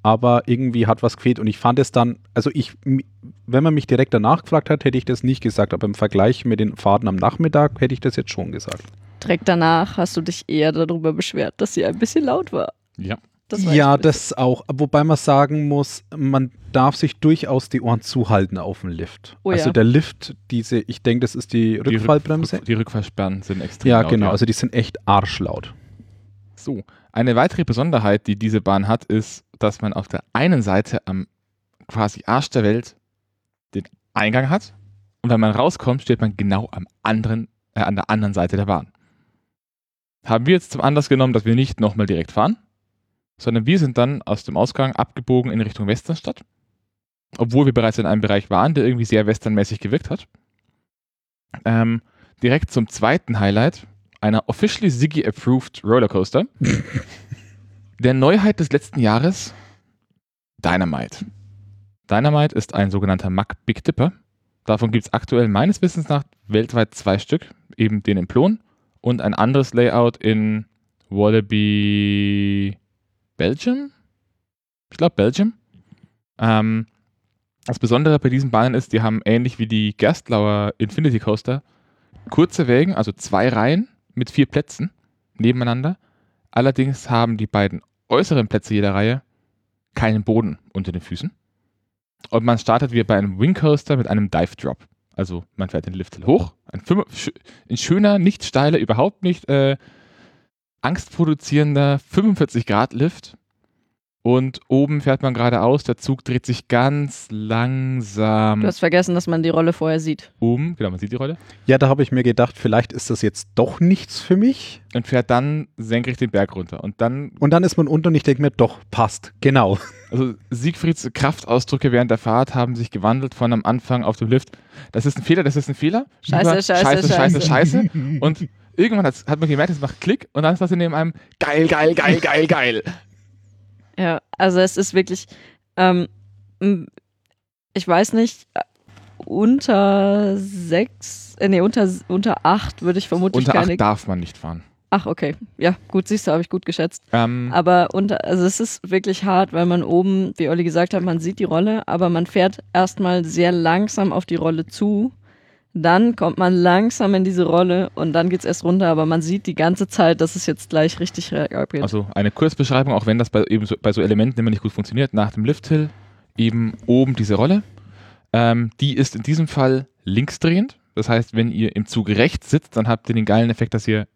aber 0.04 0.42
irgendwie 0.46 0.87
hat 0.87 1.02
was 1.02 1.16
gefehlt 1.16 1.38
und 1.40 1.46
ich 1.46 1.58
fand 1.58 1.78
es 1.78 1.90
dann, 1.90 2.18
also 2.34 2.50
ich, 2.52 2.75
wenn 2.84 3.62
man 3.64 3.75
mich 3.75 3.87
direkt 3.87 4.14
danach 4.14 4.42
gefragt 4.42 4.70
hat, 4.70 4.84
hätte 4.84 4.99
ich 4.99 5.06
das 5.06 5.23
nicht 5.23 5.42
gesagt, 5.42 5.75
aber 5.75 5.87
im 5.87 5.94
Vergleich 5.94 6.44
mit 6.44 6.61
den 6.61 6.76
Fahrten 6.76 7.08
am 7.08 7.16
Nachmittag 7.16 7.80
hätte 7.80 7.94
ich 7.94 8.00
das 8.00 8.14
jetzt 8.14 8.30
schon 8.30 8.52
gesagt. 8.52 8.84
Direkt 9.23 9.49
danach 9.49 9.96
hast 9.96 10.16
du 10.16 10.20
dich 10.20 10.44
eher 10.46 10.73
darüber 10.73 11.14
beschwert, 11.14 11.54
dass 11.56 11.73
sie 11.75 11.87
ein 11.87 11.99
bisschen 11.99 12.25
laut 12.25 12.52
war. 12.52 12.75
Ja. 12.99 13.16
Das 13.48 13.62
ja, 13.62 13.96
das 13.98 14.32
auch. 14.32 14.64
Wobei 14.72 15.04
man 15.04 15.16
sagen 15.18 15.68
muss, 15.68 16.02
man 16.16 16.50
darf 16.72 16.96
sich 16.96 17.16
durchaus 17.16 17.68
die 17.68 17.80
Ohren 17.82 18.00
zuhalten 18.00 18.56
auf 18.58 18.80
dem 18.80 18.90
Lift. 18.90 19.36
Oh 19.42 19.50
also 19.50 19.66
ja. 19.66 19.72
der 19.72 19.84
Lift, 19.84 20.34
diese, 20.50 20.78
ich 20.80 21.02
denke, 21.02 21.20
das 21.20 21.34
ist 21.34 21.52
die 21.52 21.74
Die 21.74 21.80
Rück- 21.80 21.92
Rückfallbremse. 21.92 22.60
Die 22.66 22.72
Rückfallsperren 22.72 23.42
sind 23.42 23.60
extrem 23.60 23.90
ja, 23.90 24.00
laut, 24.00 24.10
genau. 24.10 24.30
Also 24.30 24.46
die 24.46 24.52
sind 24.54 24.72
echt 24.74 24.96
arschlaut. 25.06 25.74
So, 26.56 26.82
eine 27.12 27.36
weitere 27.36 27.64
Besonderheit, 27.64 28.26
die 28.26 28.36
diese 28.36 28.60
Bahn 28.62 28.88
hat, 28.88 29.04
ist, 29.04 29.44
dass 29.58 29.82
man 29.82 29.92
auf 29.92 30.08
der 30.08 30.24
einen 30.32 30.62
Seite 30.62 31.06
am 31.06 31.26
quasi 31.86 32.22
Arsch 32.26 32.48
der 32.50 32.62
Welt 32.62 32.96
den 33.74 33.84
Eingang 34.14 34.48
hat 34.48 34.72
und 35.22 35.28
wenn 35.30 35.40
man 35.40 35.50
rauskommt, 35.52 36.00
steht 36.00 36.20
man 36.22 36.34
genau 36.36 36.68
am 36.72 36.86
anderen, 37.02 37.48
äh, 37.74 37.80
an 37.80 37.94
der 37.96 38.08
anderen 38.08 38.32
Seite 38.32 38.56
der 38.56 38.64
Bahn. 38.66 38.88
Haben 40.24 40.46
wir 40.46 40.54
jetzt 40.54 40.72
zum 40.72 40.80
Anlass 40.80 41.10
genommen, 41.10 41.34
dass 41.34 41.44
wir 41.44 41.54
nicht 41.54 41.80
nochmal 41.80 42.06
direkt 42.06 42.32
fahren, 42.32 42.56
sondern 43.38 43.67
wir 43.67 43.79
sind 43.79 43.99
dann 43.99 44.23
aus 44.23 44.45
dem 44.45 44.57
Ausgang 44.57 44.93
abgebogen 44.93 45.53
in 45.53 45.61
Richtung 45.61 45.87
Westernstadt, 45.87 46.45
obwohl 47.38 47.67
wir 47.67 47.75
bereits 47.75 47.99
in 47.99 48.07
einem 48.07 48.21
Bereich 48.21 48.50
waren, 48.50 48.75
der 48.75 48.85
irgendwie 48.85 49.05
sehr 49.05 49.26
westernmäßig 49.26 49.81
gewirkt 49.81 50.11
hat. 50.11 50.26
Ähm, 51.64 52.03
direkt 52.43 52.71
zum 52.71 52.88
zweiten 52.88 53.38
Highlight, 53.41 53.87
einer 54.21 54.49
officially 54.49 54.91
Ziggy 54.91 55.25
approved 55.26 55.83
Rollercoaster. 55.85 56.45
Der 58.00 58.14
Neuheit 58.14 58.59
des 58.59 58.71
letzten 58.71 58.99
Jahres, 58.99 59.55
Dynamite. 60.59 61.26
Dynamite 62.11 62.55
ist 62.55 62.75
ein 62.75 62.91
sogenannter 62.91 63.31
Mack 63.31 63.64
Big 63.67 63.85
Dipper. 63.85 64.12
Davon 64.64 64.90
gibt 64.90 65.07
es 65.07 65.12
aktuell 65.12 65.49
meines 65.49 65.81
Wissens 65.81 66.09
nach 66.09 66.25
weltweit 66.49 66.94
zwei 66.94 67.18
Stück, 67.18 67.49
eben 67.77 68.03
den 68.03 68.16
in 68.16 68.27
Plon 68.27 68.61
und 69.01 69.20
ein 69.20 69.35
anderes 69.35 69.75
Layout 69.75 70.16
in 70.16 70.66
Wallaby 71.11 72.77
Belgium? 73.37 73.92
Ich 74.90 74.97
glaube 74.97 75.16
Belgium. 75.16 75.55
Ähm, 76.38 76.87
das 77.66 77.79
Besondere 77.79 78.18
bei 78.18 78.29
diesen 78.29 78.51
Bahnen 78.51 78.75
ist, 78.75 78.92
die 78.92 79.03
haben 79.03 79.23
ähnlich 79.25 79.59
wie 79.59 79.66
die 79.66 79.97
Gerstlauer 79.97 80.75
Infinity 80.79 81.18
Coaster 81.18 81.62
kurze 82.31 82.68
Wägen, 82.68 82.94
also 82.94 83.12
zwei 83.12 83.49
Reihen 83.49 83.88
mit 84.14 84.31
vier 84.31 84.47
Plätzen 84.47 84.90
nebeneinander. 85.35 85.99
Allerdings 86.51 87.11
haben 87.11 87.37
die 87.37 87.47
beiden 87.47 87.83
äußeren 88.09 88.49
Plätze 88.49 88.75
jeder 88.75 88.94
Reihe 88.94 89.23
keinen 89.94 90.25
Boden 90.25 90.59
unter 90.73 90.92
den 90.92 91.01
Füßen. 91.01 91.33
Und 92.31 92.44
man 92.44 92.59
startet 92.59 92.92
wie 92.92 93.03
bei 93.03 93.16
einem 93.16 93.38
Wing 93.38 93.55
Coaster 93.55 93.97
mit 93.97 94.09
einem 94.09 94.31
Dive 94.31 94.57
Drop. 94.57 94.87
Also 95.16 95.44
man 95.57 95.68
fährt 95.68 95.87
den 95.87 95.94
Lift 95.94 96.25
hoch, 96.27 96.55
ein, 96.66 96.83
ein 97.70 97.77
schöner, 97.77 98.18
nicht 98.18 98.44
steiler, 98.44 98.79
überhaupt 98.79 99.23
nicht 99.23 99.49
äh, 99.49 99.77
angstproduzierender 100.85 101.99
45 102.11 102.66
Grad 102.66 102.92
Lift. 102.92 103.37
Und 104.27 104.61
oben 104.68 105.03
fährt 105.03 105.20
man 105.20 105.35
geradeaus, 105.35 105.85
der 105.85 105.99
Zug 105.99 106.25
dreht 106.25 106.47
sich 106.47 106.66
ganz 106.68 107.27
langsam 107.31 108.62
Du 108.62 108.66
hast 108.66 108.79
vergessen, 108.79 109.14
dass 109.14 109.27
man 109.27 109.42
die 109.42 109.51
Rolle 109.51 109.75
vorher 109.75 110.01
sieht. 110.01 110.33
um. 110.38 110.77
Genau, 110.77 110.88
man 110.88 110.99
sieht 110.99 111.12
die 111.12 111.16
Rolle. 111.16 111.37
Ja, 111.66 111.77
da 111.77 111.88
habe 111.88 112.03
ich 112.03 112.11
mir 112.11 112.23
gedacht, 112.23 112.57
vielleicht 112.57 112.94
ist 112.94 113.11
das 113.11 113.20
jetzt 113.20 113.49
doch 113.55 113.81
nichts 113.81 114.20
für 114.23 114.37
mich. 114.38 114.81
Und 114.94 115.07
fährt 115.07 115.29
dann 115.29 115.68
senkrecht 115.77 116.23
den 116.23 116.31
Berg 116.31 116.57
runter. 116.57 116.83
Und 116.83 117.03
dann 117.03 117.33
Und 117.38 117.51
dann 117.51 117.64
ist 117.64 117.77
man 117.77 117.87
unten 117.87 118.09
und 118.09 118.14
ich 118.14 118.23
denke 118.23 118.40
mir, 118.40 118.51
doch, 118.51 118.79
passt. 118.90 119.35
Genau. 119.42 119.77
Also 120.11 120.33
Siegfrieds 120.49 121.11
Kraftausdrücke 121.12 121.92
während 121.92 122.11
der 122.11 122.16
Fahrt 122.18 122.55
haben 122.55 122.77
sich 122.77 122.90
gewandelt 122.90 123.35
von 123.35 123.53
am 123.53 123.62
Anfang 123.66 124.05
auf 124.05 124.16
dem 124.16 124.29
Lift. 124.29 124.53
Das 124.92 125.05
ist 125.05 125.18
ein 125.18 125.23
Fehler, 125.23 125.42
das 125.42 125.57
ist 125.57 125.68
ein 125.68 125.75
Fehler. 125.75 126.07
Scheiße, 126.23 126.51
Über- 126.51 126.62
scheiße, 126.62 126.83
scheiße, 126.83 127.09
scheiße, 127.09 127.40
scheiße. 127.42 127.90
scheiße. 127.90 128.18
Und 128.20 128.49
irgendwann 128.76 129.06
hat 129.06 129.40
man 129.40 129.48
gemerkt, 129.48 129.70
es 129.70 129.80
macht 129.80 130.00
Klick 130.00 130.28
und 130.32 130.42
dann 130.42 130.54
ist 130.54 130.60
das 130.60 130.70
in 130.72 130.78
neben 130.78 130.94
einem 130.94 131.12
geil, 131.40 131.66
geil, 131.68 131.94
geil, 131.94 132.20
geil, 132.20 132.46
geil. 132.46 132.82
Ja, 133.96 134.20
also 134.38 134.58
es 134.58 134.76
ist 134.76 134.92
wirklich, 134.92 135.26
ähm, 135.76 136.08
ich 137.74 137.87
weiß 137.87 138.12
nicht, 138.14 138.48
unter 139.24 140.37
sechs, 140.37 141.37
äh, 141.38 141.48
nee, 141.48 141.60
unter, 141.60 141.88
unter 142.08 142.44
acht 142.44 142.82
würde 142.82 142.98
ich 142.98 143.08
vermutlich 143.08 143.46
Unter 143.46 143.52
keine. 143.60 143.72
acht 143.72 143.80
darf 143.80 144.06
man 144.06 144.18
nicht 144.20 144.37
fahren. 144.37 144.62
Ach, 144.90 145.06
okay. 145.06 145.34
Ja, 145.58 145.76
gut, 145.88 146.06
siehst 146.06 146.26
du, 146.26 146.32
habe 146.32 146.40
ich 146.42 146.48
gut 146.48 146.66
geschätzt. 146.66 147.02
Ähm, 147.12 147.50
Aber 147.52 147.88
unter, 147.92 148.24
also 148.24 148.44
es 148.44 148.60
ist 148.60 148.88
wirklich 148.88 149.24
hart, 149.24 149.52
weil 149.52 149.66
man 149.66 149.82
oben, 149.82 150.32
wie 150.37 150.48
Olli 150.48 150.62
gesagt 150.62 150.94
hat, 150.94 151.02
man 151.02 151.18
sieht 151.18 151.40
die 151.40 151.44
Rolle, 151.44 151.87
aber 151.88 152.10
man 152.10 152.26
fährt 152.26 152.58
erstmal 152.72 153.24
sehr 153.24 153.50
langsam 153.50 154.12
auf 154.12 154.24
die 154.24 154.37
Rolle 154.37 154.66
zu. 154.66 155.12
Dann 155.76 156.14
kommt 156.14 156.38
man 156.38 156.54
langsam 156.54 157.14
in 157.14 157.24
diese 157.24 157.44
Rolle 157.44 157.90
und 157.96 158.12
dann 158.12 158.28
geht's 158.28 158.44
erst 158.44 158.62
runter, 158.62 158.87
aber 158.87 159.06
man 159.06 159.22
sieht 159.22 159.46
die 159.46 159.56
ganze 159.56 159.88
Zeit, 159.88 160.20
dass 160.20 160.37
es 160.37 160.46
jetzt 160.46 160.70
gleich 160.70 161.00
richtig 161.00 161.34
abgeht. 161.34 161.82
also 161.82 162.06
eine 162.14 162.30
Kurzbeschreibung, 162.30 162.94
auch 162.94 163.06
wenn 163.06 163.18
das 163.18 163.28
bei, 163.28 163.44
eben 163.48 163.66
so, 163.66 163.74
bei 163.82 163.92
so 163.92 164.00
Elementen 164.00 164.38
immer 164.38 164.50
nicht 164.50 164.62
gut 164.62 164.72
funktioniert. 164.72 165.12
Nach 165.14 165.32
dem 165.32 165.44
Lifthill 165.44 165.90
eben 166.37 166.74
oben 166.87 167.16
diese 167.16 167.34
Rolle. 167.34 167.64
Ähm, 168.32 168.70
die 168.80 168.96
ist 168.96 169.16
in 169.16 169.22
diesem 169.22 169.48
Fall 169.48 169.88
linksdrehend. 170.04 170.78
Das 170.94 171.08
heißt, 171.08 171.34
wenn 171.34 171.50
ihr 171.50 171.74
im 171.74 171.87
Zug 171.87 172.08
rechts 172.08 172.50
sitzt, 172.50 172.76
dann 172.76 172.87
habt 172.87 173.08
ihr 173.08 173.14
den 173.16 173.24
geilen 173.24 173.50
Effekt, 173.50 173.74
dass 173.74 173.88
ihr 173.88 174.06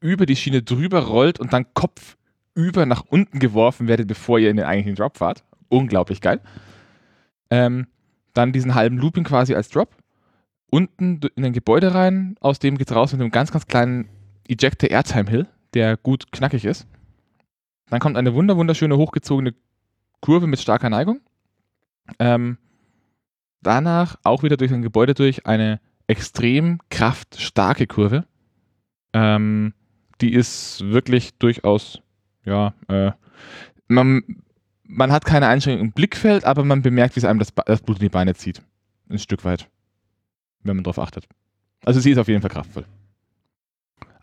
über 0.00 0.26
die 0.26 0.36
Schiene 0.36 0.62
drüber 0.62 1.00
rollt 1.00 1.40
und 1.40 1.52
dann 1.52 1.66
Kopf 1.72 2.16
über 2.54 2.84
nach 2.84 3.04
unten 3.08 3.38
geworfen 3.38 3.88
werdet, 3.88 4.06
bevor 4.06 4.38
ihr 4.38 4.50
in 4.50 4.56
den 4.56 4.66
eigentlichen 4.66 4.96
Drop 4.96 5.16
fahrt. 5.16 5.44
Unglaublich 5.68 6.20
geil. 6.20 6.40
Ähm, 7.50 7.86
dann 8.34 8.52
diesen 8.52 8.74
halben 8.74 8.98
Looping 8.98 9.24
quasi 9.24 9.54
als 9.54 9.70
Drop. 9.70 9.96
Unten 10.70 11.20
in 11.36 11.44
ein 11.44 11.52
Gebäude 11.52 11.94
rein, 11.94 12.36
aus 12.40 12.58
dem 12.58 12.78
geht's 12.78 12.94
raus 12.94 13.12
mit 13.12 13.20
einem 13.20 13.30
ganz, 13.30 13.50
ganz 13.50 13.66
kleinen 13.66 14.08
Ejector 14.48 14.90
Airtime 14.90 15.28
Hill, 15.28 15.46
der 15.74 15.96
gut 15.96 16.30
knackig 16.32 16.64
ist. 16.64 16.86
Dann 17.88 18.00
kommt 18.00 18.16
eine 18.16 18.34
wunder 18.34 18.56
wunderschöne 18.56 18.96
hochgezogene 18.96 19.54
Kurve 20.20 20.46
mit 20.46 20.60
starker 20.60 20.90
Neigung. 20.90 21.20
Ähm, 22.18 22.58
danach 23.62 24.16
auch 24.22 24.42
wieder 24.42 24.56
durch 24.56 24.72
ein 24.72 24.82
Gebäude 24.82 25.14
durch 25.14 25.46
eine 25.46 25.80
extrem 26.06 26.80
kraftstarke 26.88 27.86
Kurve. 27.86 28.24
Ähm, 29.12 29.74
die 30.20 30.32
ist 30.32 30.82
wirklich 30.84 31.34
durchaus, 31.38 32.00
ja, 32.44 32.74
äh, 32.88 33.12
man, 33.88 34.22
man 34.84 35.12
hat 35.12 35.24
keine 35.24 35.48
Einschränkung 35.48 35.86
im 35.86 35.92
Blickfeld, 35.92 36.44
aber 36.44 36.64
man 36.64 36.82
bemerkt, 36.82 37.16
wie 37.16 37.20
es 37.20 37.24
einem 37.24 37.38
das, 37.38 37.52
das 37.66 37.80
Blut 37.82 37.98
in 37.98 38.04
die 38.04 38.08
Beine 38.08 38.34
zieht. 38.34 38.62
Ein 39.08 39.18
Stück 39.18 39.44
weit. 39.44 39.68
Wenn 40.62 40.76
man 40.76 40.84
darauf 40.84 40.98
achtet. 40.98 41.26
Also 41.84 42.00
sie 42.00 42.10
ist 42.10 42.18
auf 42.18 42.28
jeden 42.28 42.42
Fall 42.42 42.50
kraftvoll. 42.50 42.84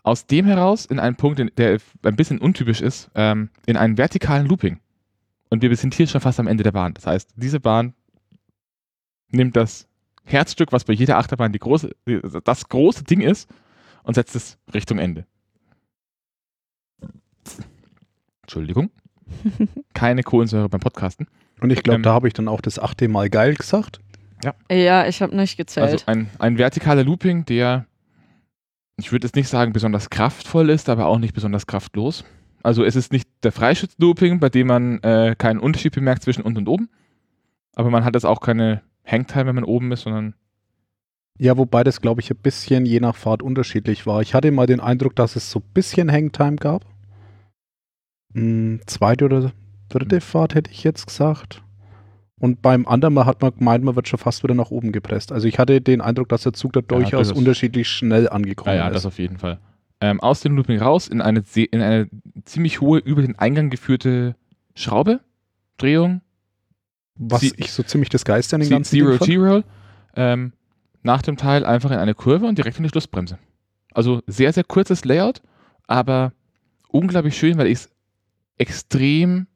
Aus 0.02 0.26
dem 0.26 0.46
heraus 0.46 0.86
in 0.86 1.00
einen 1.00 1.16
Punkt, 1.16 1.40
der 1.58 1.78
ein 2.02 2.16
bisschen 2.16 2.38
untypisch 2.38 2.80
ist, 2.80 3.10
ähm, 3.14 3.50
in 3.66 3.76
einen 3.76 3.98
vertikalen 3.98 4.46
Looping. 4.46 4.78
Und 5.50 5.62
wir 5.62 5.74
sind 5.76 5.94
hier 5.94 6.06
schon 6.06 6.20
fast 6.20 6.38
am 6.40 6.46
Ende 6.46 6.62
der 6.62 6.72
Bahn. 6.72 6.94
Das 6.94 7.06
heißt, 7.06 7.30
diese 7.36 7.58
Bahn 7.60 7.94
nimmt 9.30 9.56
das 9.56 9.88
Herzstück, 10.24 10.72
was 10.72 10.84
bei 10.84 10.92
jeder 10.92 11.18
Achterbahn 11.18 11.52
die 11.52 11.58
große, 11.58 11.90
das 12.44 12.68
große 12.68 13.04
Ding 13.04 13.20
ist, 13.20 13.48
und 14.02 14.14
setzt 14.14 14.36
es 14.36 14.58
Richtung 14.72 14.98
Ende. 14.98 15.26
Entschuldigung. 18.42 18.90
Keine 19.94 20.22
Kohlensäure 20.22 20.68
beim 20.68 20.80
Podcasten. 20.80 21.26
Und 21.60 21.70
ich 21.70 21.82
glaube, 21.82 21.96
Ähm. 21.96 22.02
da 22.02 22.12
habe 22.12 22.28
ich 22.28 22.34
dann 22.34 22.48
auch 22.48 22.60
das 22.60 22.78
achte 22.78 23.08
Mal 23.08 23.28
geil 23.28 23.54
gesagt. 23.54 24.00
Ja, 24.70 25.06
ich 25.06 25.20
habe 25.22 25.34
nicht 25.36 25.56
gezählt. 25.56 25.92
Also 25.92 26.04
ein, 26.06 26.30
ein 26.38 26.56
vertikaler 26.58 27.04
Looping, 27.04 27.44
der, 27.44 27.86
ich 28.96 29.10
würde 29.12 29.26
jetzt 29.26 29.36
nicht 29.36 29.48
sagen 29.48 29.72
besonders 29.72 30.10
kraftvoll 30.10 30.70
ist, 30.70 30.88
aber 30.88 31.06
auch 31.06 31.18
nicht 31.18 31.34
besonders 31.34 31.66
kraftlos. 31.66 32.24
Also 32.62 32.84
es 32.84 32.96
ist 32.96 33.12
nicht 33.12 33.28
der 33.42 33.52
Freischütz-Looping, 33.52 34.40
bei 34.40 34.48
dem 34.48 34.66
man 34.66 34.98
äh, 35.02 35.34
keinen 35.36 35.60
Unterschied 35.60 35.94
bemerkt 35.94 36.22
zwischen 36.22 36.42
unten 36.42 36.58
und 36.58 36.68
oben. 36.68 36.88
Aber 37.74 37.90
man 37.90 38.04
hat 38.04 38.14
jetzt 38.14 38.24
auch 38.26 38.40
keine 38.40 38.82
Hangtime, 39.06 39.46
wenn 39.46 39.54
man 39.54 39.64
oben 39.64 39.92
ist, 39.92 40.02
sondern 40.02 40.34
Ja, 41.38 41.56
wobei 41.56 41.84
das, 41.84 42.00
glaube 42.00 42.20
ich, 42.20 42.30
ein 42.30 42.36
bisschen 42.36 42.84
je 42.84 43.00
nach 43.00 43.14
Fahrt 43.16 43.42
unterschiedlich 43.42 44.06
war. 44.06 44.20
Ich 44.22 44.34
hatte 44.34 44.50
mal 44.50 44.66
den 44.66 44.80
Eindruck, 44.80 45.14
dass 45.14 45.36
es 45.36 45.50
so 45.50 45.60
ein 45.60 45.72
bisschen 45.72 46.10
Hangtime 46.10 46.56
gab. 46.56 46.84
Hm, 48.34 48.80
zweite 48.86 49.24
oder 49.24 49.52
dritte 49.88 50.20
Fahrt 50.20 50.54
hätte 50.54 50.70
ich 50.70 50.82
jetzt 50.84 51.06
gesagt. 51.06 51.62
Und 52.40 52.62
beim 52.62 52.86
anderen 52.86 53.14
Mal 53.14 53.26
hat 53.26 53.42
man 53.42 53.54
gemeint, 53.56 53.82
man 53.84 53.96
wird 53.96 54.06
schon 54.08 54.18
fast 54.18 54.42
wieder 54.44 54.54
nach 54.54 54.70
oben 54.70 54.92
gepresst. 54.92 55.32
Also 55.32 55.48
ich 55.48 55.58
hatte 55.58 55.80
den 55.80 56.00
Eindruck, 56.00 56.28
dass 56.28 56.42
der 56.44 56.52
Zug 56.52 56.72
da 56.72 56.80
durchaus 56.82 57.10
durchaus. 57.28 57.32
unterschiedlich 57.32 57.88
schnell 57.88 58.28
angekommen 58.28 58.76
ja, 58.76 58.84
ja, 58.84 58.90
das 58.90 59.02
ist. 59.02 59.06
auf 59.06 59.18
jeden 59.18 59.38
Fall. 59.38 59.58
Ähm, 60.00 60.20
aus 60.20 60.40
dem 60.42 60.54
Looping 60.54 60.78
raus 60.80 61.08
in 61.08 61.20
eine, 61.20 61.42
in 61.56 61.80
eine 61.82 62.08
ziemlich 62.44 62.80
hohe, 62.80 63.00
über 63.00 63.22
den 63.22 63.36
Eingang 63.38 63.70
geführte 63.70 64.36
Schraube, 64.76 65.18
Drehung, 65.78 66.20
Was 67.16 67.40
Sie- 67.40 67.52
ich 67.56 67.72
so 67.72 67.82
ziemlich 67.82 68.08
das 68.08 68.24
Geiste 68.24 68.54
an 68.54 68.60
den 68.60 68.68
Z- 68.68 68.76
ganzen 68.76 68.96
Zero. 68.96 69.18
G-Roll, 69.24 69.64
ähm, 70.14 70.52
nach 71.02 71.22
dem 71.22 71.36
Teil 71.36 71.64
einfach 71.64 71.90
in 71.90 71.98
eine 71.98 72.14
Kurve 72.14 72.46
und 72.46 72.58
direkt 72.58 72.76
in 72.76 72.84
die 72.84 72.88
Schlussbremse. 72.90 73.38
Also 73.92 74.22
sehr, 74.28 74.52
sehr 74.52 74.62
kurzes 74.62 75.04
Layout, 75.04 75.42
aber 75.88 76.32
unglaublich 76.88 77.36
schön, 77.36 77.58
weil 77.58 77.66
ich 77.66 77.78
es 77.78 77.90
extrem 78.58 79.48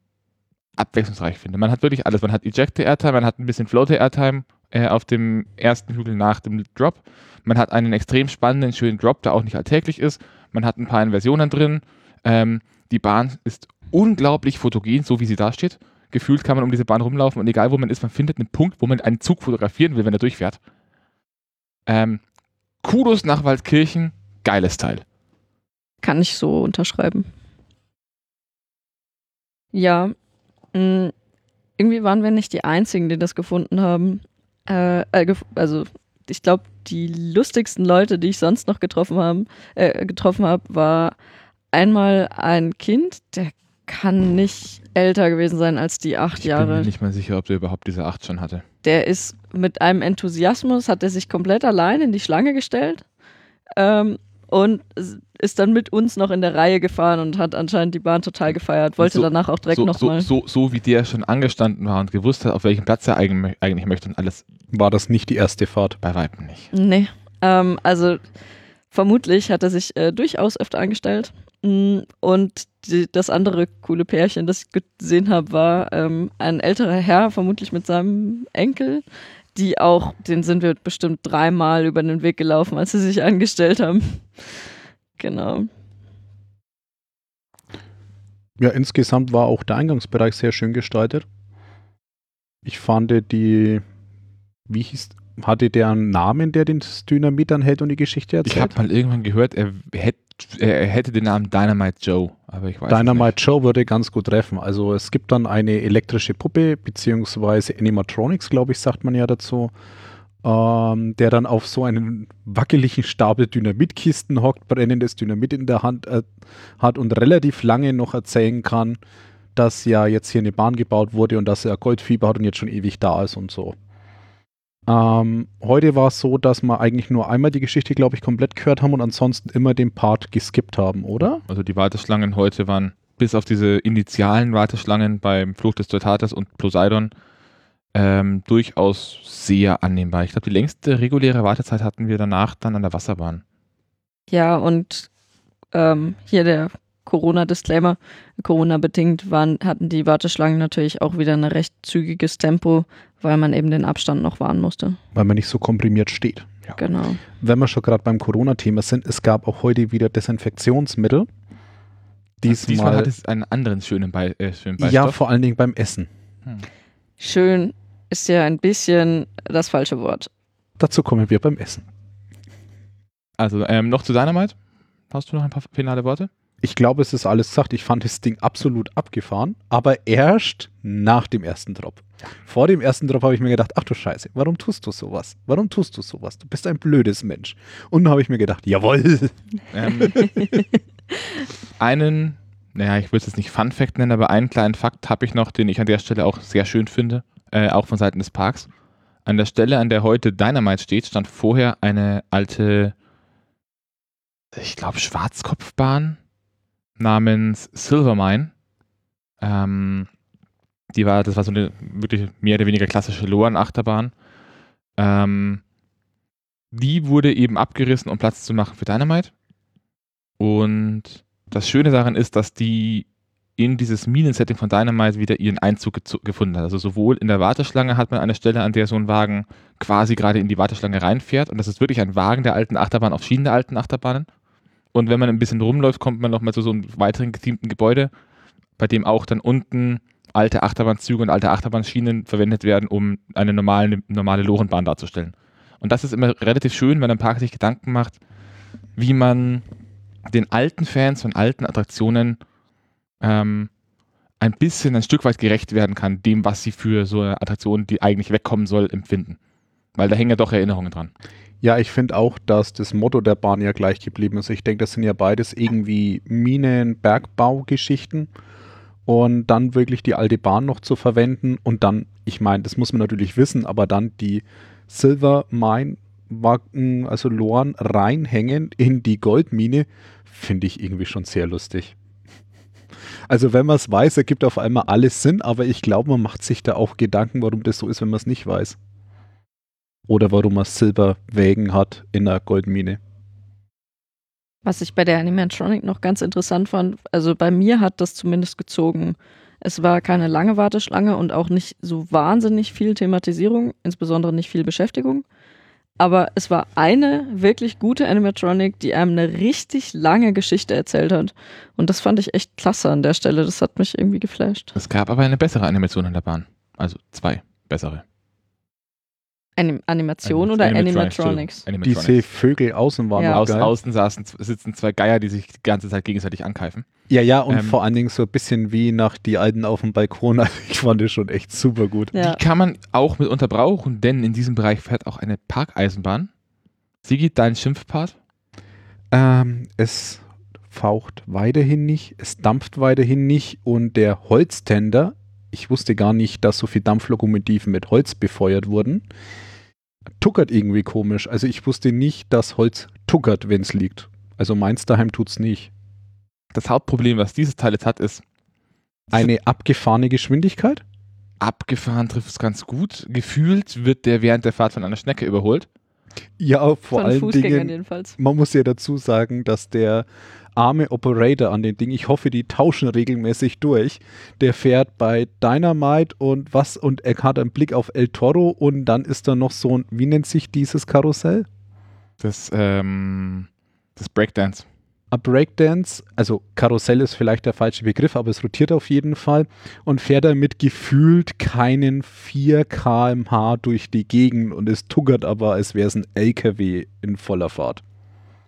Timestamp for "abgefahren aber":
178.95-180.07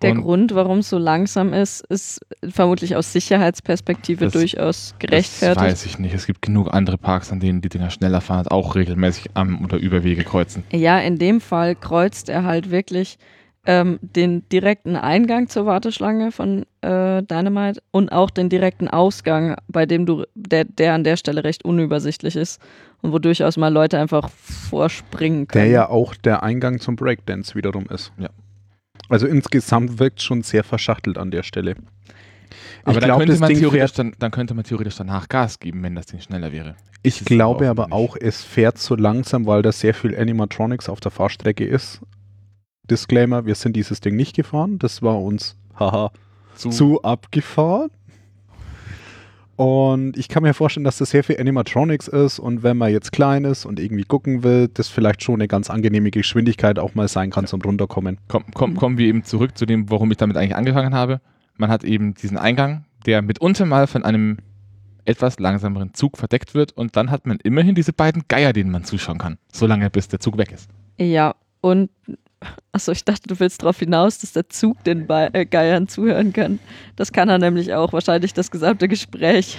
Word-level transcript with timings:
Der 0.02 0.14
Und- 0.14 0.22
Grund, 0.24 0.56
warum 0.56 0.80
es 0.80 0.90
so 0.90 0.98
langsam 0.98 1.54
ist, 1.54 1.82
ist 1.86 2.22
vermutlich 2.50 2.96
aus 2.96 3.14
Sicherheitsperspektive 3.14 4.26
Das- 4.26 4.34
durchaus 4.34 4.90
Das 4.94 5.00
gerechtfertigt. 5.00 5.62
weiß 5.68 5.86
ich 5.86 6.00
nicht. 6.00 6.16
Es 6.16 6.26
gibt 6.26 6.42
genug 6.42 6.74
andere 6.74 6.98
Parks, 6.98 7.32
an 7.32 7.40
denen 7.40 7.62
die 7.62 7.70
Dinger 7.70 7.92
schneller 7.92 8.22
fahren, 8.22 8.48
auch 8.48 8.74
regelmäßig 8.74 9.28
am 9.36 9.64
oder 9.64 9.78
Überwege 9.78 10.24
kreuzen. 10.24 10.64
Ja, 10.72 10.98
in 10.98 11.20
dem 11.20 11.42
Fall 11.42 11.76
kreuzt 11.76 12.28
er 12.28 12.44
halt 12.44 12.72
wirklich 12.72 13.20
ähm, 13.66 14.00
den 14.02 14.48
direkten 14.50 14.96
Eingang 14.96 15.48
zur 15.50 15.66
Warteschlange 15.66 16.32
von 16.32 16.66
äh, 16.82 17.24
Dynamite 17.24 17.82
und 17.92 18.12
auch 18.12 18.30
den 18.30 18.50
direkten 18.50 18.88
Ausgang, 18.88 19.56
bei 19.68 19.86
dem 19.86 20.06
du, 20.06 20.24
der, 20.36 20.66
der 20.66 20.94
an 20.94 21.04
der 21.04 21.18
Stelle 21.18 21.44
recht 21.44 21.66
unübersichtlich 21.66 22.36
ist 22.36 22.62
und 23.02 23.12
wo 23.12 23.20
durchaus 23.20 23.58
mal 23.58 23.74
Leute 23.74 24.00
einfach 24.00 24.30
vorspringen 24.30 25.48
können. 25.48 25.66
Der 25.66 25.72
ja 25.72 25.90
auch 25.90 26.16
der 26.16 26.44
Eingang 26.44 26.80
zum 26.80 26.96
Breakdance 26.96 27.56
wiederum 27.56 27.86
ist. 27.88 28.12
Ja. 28.18 28.30
Also 29.10 29.28
insgesamt 29.28 30.00
wirkt 30.00 30.22
schon 30.22 30.42
sehr 30.42 30.64
verschachtelt 30.64 31.18
an 31.18 31.32
der 31.32 31.44
Stelle. 31.44 31.76
Aber 32.84 32.94
ich 32.94 33.00
dann, 33.00 33.08
glaube, 33.08 33.20
könnte 33.22 33.34
das 33.34 33.40
man 33.40 33.50
Ding 33.50 33.60
theoretisch 33.60 33.92
fährt, 33.92 34.00
dann, 34.00 34.14
dann 34.20 34.32
könnte 34.32 34.54
man 34.54 34.64
theoretisch 34.64 34.96
danach 34.96 35.28
Gas 35.28 35.60
geben, 35.60 35.82
wenn 35.84 35.96
das 35.96 36.06
Ding 36.06 36.20
schneller 36.20 36.52
wäre. 36.52 36.76
ich 37.02 37.26
glaube 37.26 37.68
aber 37.70 37.84
aber 37.84 37.96
nicht. 37.96 38.10
auch, 38.12 38.18
es 38.20 38.44
fährt 38.44 38.78
so 38.78 38.96
langsam, 38.96 39.48
weil 39.48 39.64
da 39.64 39.72
sehr 39.72 39.96
viel 39.96 40.16
Animatronics 40.16 40.88
auf 40.88 41.00
der 41.00 41.12
Fahrstrecke 41.12 41.66
ist. 41.66 42.02
Disclaimer, 42.90 43.46
wir 43.46 43.56
sind 43.56 43.76
dieses 43.76 44.02
Ding 44.02 44.16
nicht 44.16 44.36
gefahren. 44.36 44.80
Das 44.80 45.02
war 45.02 45.22
uns, 45.22 45.56
haha, 45.80 46.12
Zu, 46.56 46.70
zu 46.70 47.02
abgefahren. 47.04 47.90
Und 49.56 50.18
ich 50.18 50.28
kann 50.28 50.44
mir 50.44 50.54
vorstellen, 50.54 50.84
dass 50.84 50.98
das 50.98 51.12
sehr 51.12 51.24
viel 51.24 51.40
Animatronics 51.40 52.10
ist 52.10 52.40
und 52.40 52.64
wenn 52.64 52.76
man 52.76 52.92
jetzt 52.92 53.14
klein 53.14 53.46
ist 53.46 53.66
und 53.66 53.80
irgendwie 53.80 54.04
gucken 54.04 54.44
will, 54.44 54.68
das 54.68 54.90
vielleicht 54.90 55.24
schon 55.24 55.36
eine 55.36 55.48
ganz 55.48 55.70
angenehme 55.70 56.12
Geschwindigkeit 56.12 56.78
auch 56.78 56.94
mal 56.94 57.08
sein 57.08 57.30
kann 57.30 57.48
zum 57.48 57.62
Runterkommen. 57.62 58.18
komm, 58.28 58.44
komm, 58.54 58.76
kommen 58.76 58.98
wir 58.98 59.08
eben 59.08 59.24
zurück 59.24 59.58
zu 59.58 59.66
dem, 59.66 59.90
warum 59.90 60.12
ich 60.12 60.18
damit 60.18 60.36
eigentlich 60.36 60.56
angefangen 60.58 60.94
habe. 60.94 61.22
Man 61.56 61.70
hat 61.70 61.86
eben 61.86 62.16
diesen 62.16 62.38
Eingang, 62.38 62.84
der 63.06 63.22
mitunter 63.22 63.66
mal 63.66 63.88
von 63.88 64.04
einem 64.04 64.40
etwas 65.06 65.40
langsameren 65.40 65.94
Zug 65.94 66.18
verdeckt 66.18 66.54
wird 66.54 66.74
und 66.74 66.98
dann 66.98 67.10
hat 67.10 67.26
man 67.26 67.38
immerhin 67.42 67.76
diese 67.76 67.94
beiden 67.94 68.24
Geier, 68.28 68.52
denen 68.52 68.72
man 68.72 68.84
zuschauen 68.84 69.20
kann, 69.20 69.38
solange 69.54 69.90
bis 69.90 70.10
der 70.10 70.20
Zug 70.20 70.38
weg 70.38 70.52
ist. 70.52 70.70
Ja, 70.98 71.36
und 71.62 71.90
achso, 72.72 72.92
ich 72.92 73.04
dachte, 73.04 73.28
du 73.28 73.40
willst 73.40 73.62
darauf 73.62 73.80
hinaus, 73.80 74.20
dass 74.20 74.34
der 74.34 74.50
Zug 74.50 74.84
den 74.84 75.08
Be 75.08 75.30
äh, 75.34 75.46
Geiern 75.46 75.88
zuhören 75.88 76.34
kann. 76.34 76.60
Das 76.96 77.12
kann 77.12 77.30
er 77.30 77.38
nämlich 77.38 77.74
auch, 77.74 77.94
wahrscheinlich 77.94 78.34
das 78.34 78.52
gesamte 78.52 78.88
Gespräch. 78.88 79.58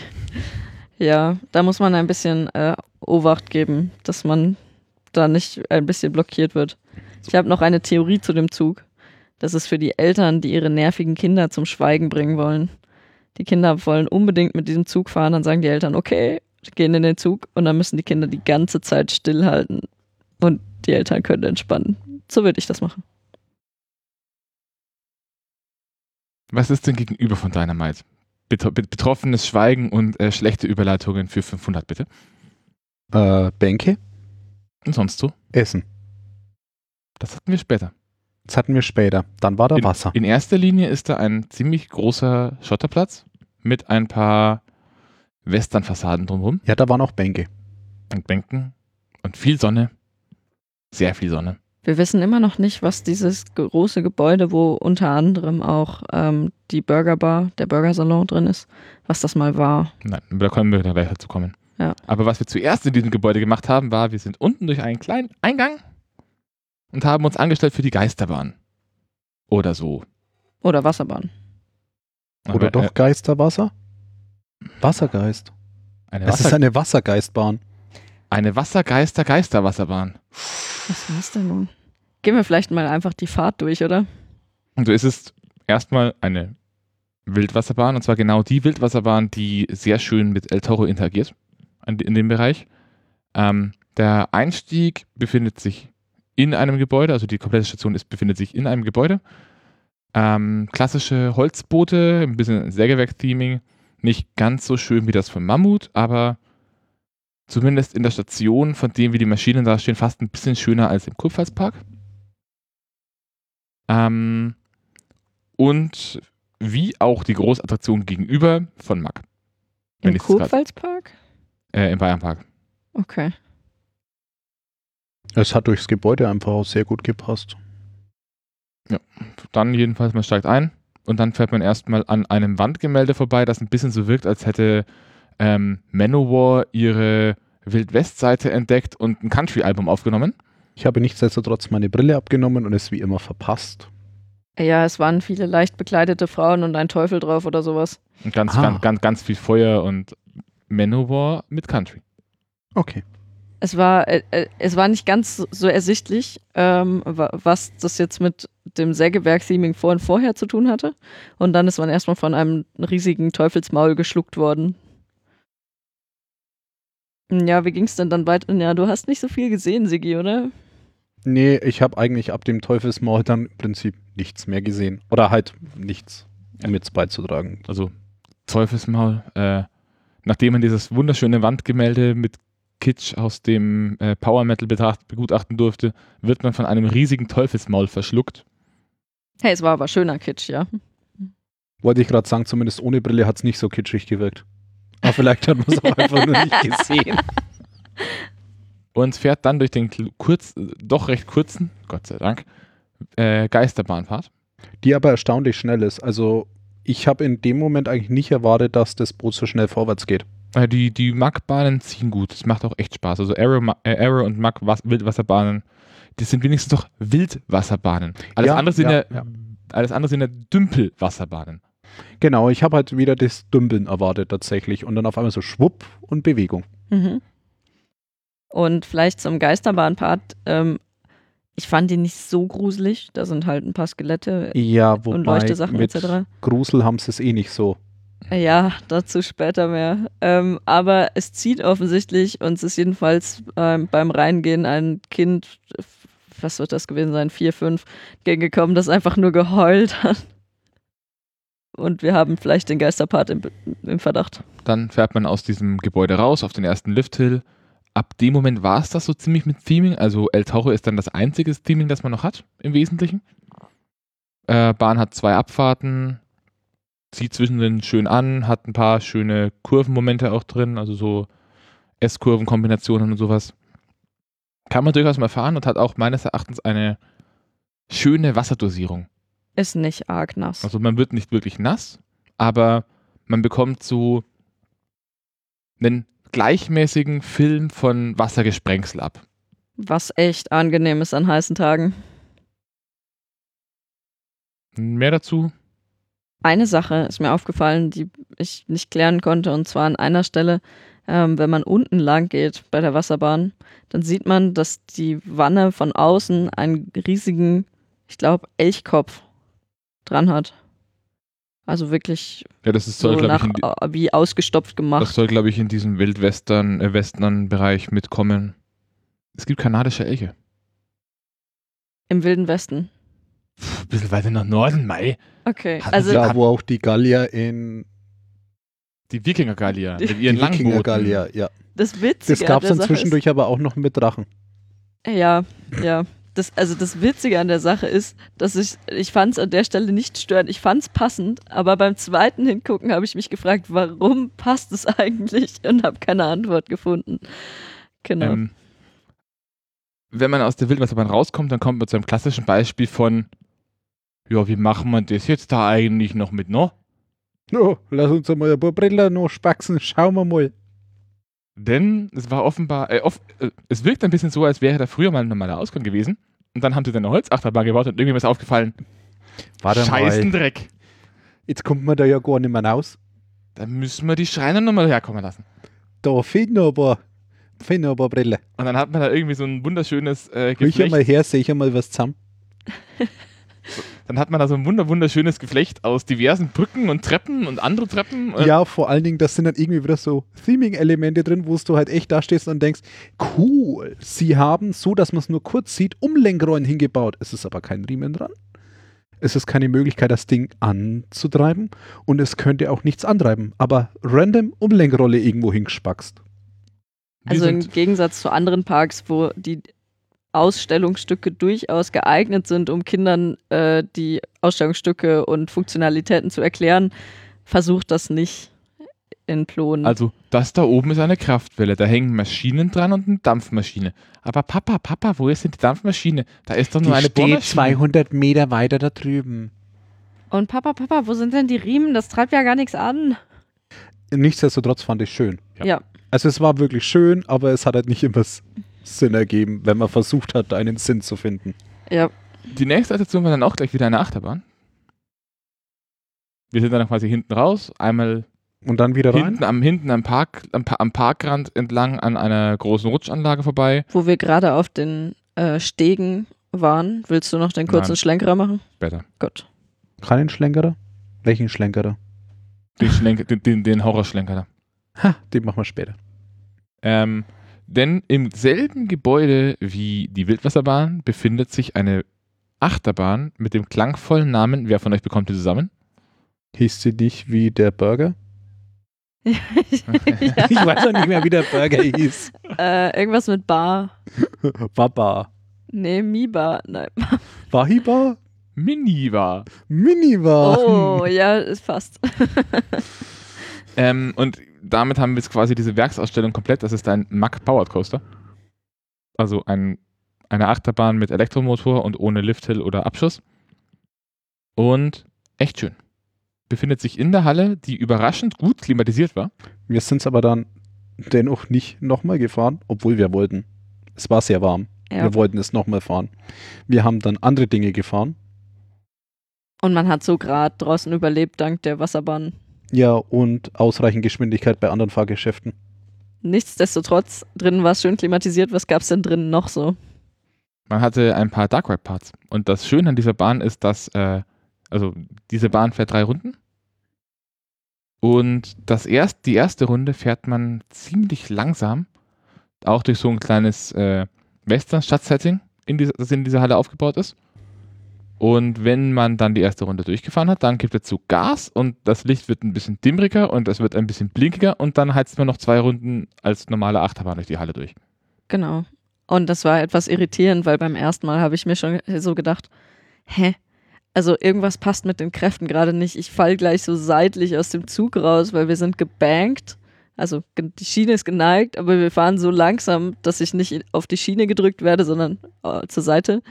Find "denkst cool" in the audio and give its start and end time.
392.63-393.97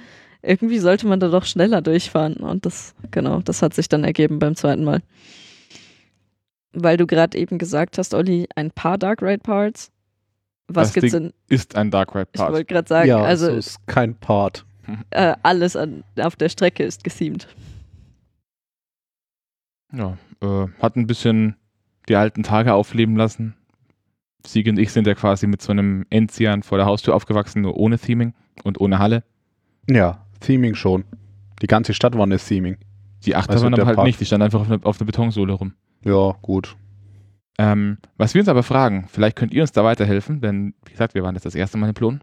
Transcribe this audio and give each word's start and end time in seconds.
Irgendwie 0.46 0.80
sollte 0.80 1.08
man 1.08 1.20
da 1.20 1.30
doch 1.30 1.46
schneller 1.46 1.82
durchfahren. 1.82 2.36
Und 2.38 2.66
das, 2.66 2.94
genau, 3.12 3.42
das 3.42 3.62
hat 3.62 3.74
sich 3.74 3.90
dann 3.90 4.04
ergeben 4.04 4.40
beim 4.40 4.56
zweiten 4.56 4.84
Mal. 4.84 5.02
Weil 6.74 6.98
du 6.98 7.08
gerade 7.08 7.38
eben 7.38 7.58
gesagt 7.58 7.98
hast, 7.98 8.14
Olli, 8.14 8.48
ein 8.56 8.72
paar 8.72 8.98
Dark 8.98 9.22
Ride 9.22 9.40
Parts. 9.40 9.92
Was 10.68 10.88
Das 10.90 10.94
gibt's 10.96 11.12
Ding 11.12 11.24
denn? 11.24 11.34
Ist 11.48 11.76
ein 11.76 11.90
Dark 11.90 12.14
Ride 12.16 12.28
Ich 12.34 12.40
Part. 12.40 12.52
wollte 12.54 12.66
gerade 12.66 12.88
sagen, 12.88 13.08
ja, 13.08 13.24
also 13.24 13.48
so 13.48 13.54
ist 13.54 13.88
kein 13.88 14.16
Part. 14.16 14.66
äh, 15.12 15.36
alles 15.44 15.76
an, 15.76 16.04
auf 16.20 16.36
der 16.36 16.50
Strecke 16.50 16.84
ist 16.84 17.04
gethemed. 17.04 17.48
Ja, 19.94 20.18
äh, 20.42 20.68
hat 20.80 20.96
ein 20.96 21.08
bisschen 21.08 21.56
die 22.10 22.16
alten 22.16 22.44
Tage 22.44 22.74
aufleben 22.74 23.16
lassen. 23.16 23.56
Sieg 24.46 24.68
und 24.68 24.78
ich 24.78 24.92
sind 24.92 25.08
ja 25.08 25.16
quasi 25.16 25.48
mit 25.48 25.62
so 25.62 25.72
einem 25.72 26.06
Enzian 26.10 26.62
vor 26.62 26.78
der 26.78 26.86
Haustür 26.86 27.16
aufgewachsen, 27.16 27.62
nur 27.62 27.78
ohne 27.78 27.98
Theming 27.98 28.34
und 28.64 28.80
ohne 28.80 29.00
Halle. 29.00 29.24
Ja, 29.90 30.25
Theming 30.46 30.76
schon. 30.76 31.06
Die 31.62 31.68
ganze 31.68 31.94
Stadt 31.94 32.16
war 32.16 32.24
eine 32.24 32.38
Theming. 32.38 32.78
Die 33.26 33.36
Achterbahn 33.36 33.74
Also 33.74 33.82
aber 33.82 33.88
halt 33.88 33.96
Park. 33.96 34.06
nicht, 34.08 34.20
die 34.20 34.26
stand 34.26 34.44
einfach 34.44 34.62
auf 34.62 34.72
einer 34.72 34.86
auf 34.86 35.00
einer 35.00 35.06
Betonsohle 35.06 35.54
rum. 35.54 35.74
Ja, 36.04 36.36
gut. 36.42 36.76
Ähm, 37.58 37.98
was 38.18 38.34
wir 38.34 38.42
uns 38.42 38.50
aber 38.50 38.64
fragen, 38.64 39.06
vielleicht 39.08 39.36
könnt 39.38 39.54
ihr 39.54 39.62
uns 39.62 39.72
da 39.72 39.84
weiterhelfen, 39.84 40.42
denn 40.42 40.74
wie 40.86 40.92
gesagt, 40.92 41.16
wir 41.16 41.24
waren 41.24 41.36
jetzt 41.36 41.46
das 41.46 41.56
erste 41.56 41.78
Mal 41.78 41.88
in 41.88 41.94
Plon. 41.94 42.22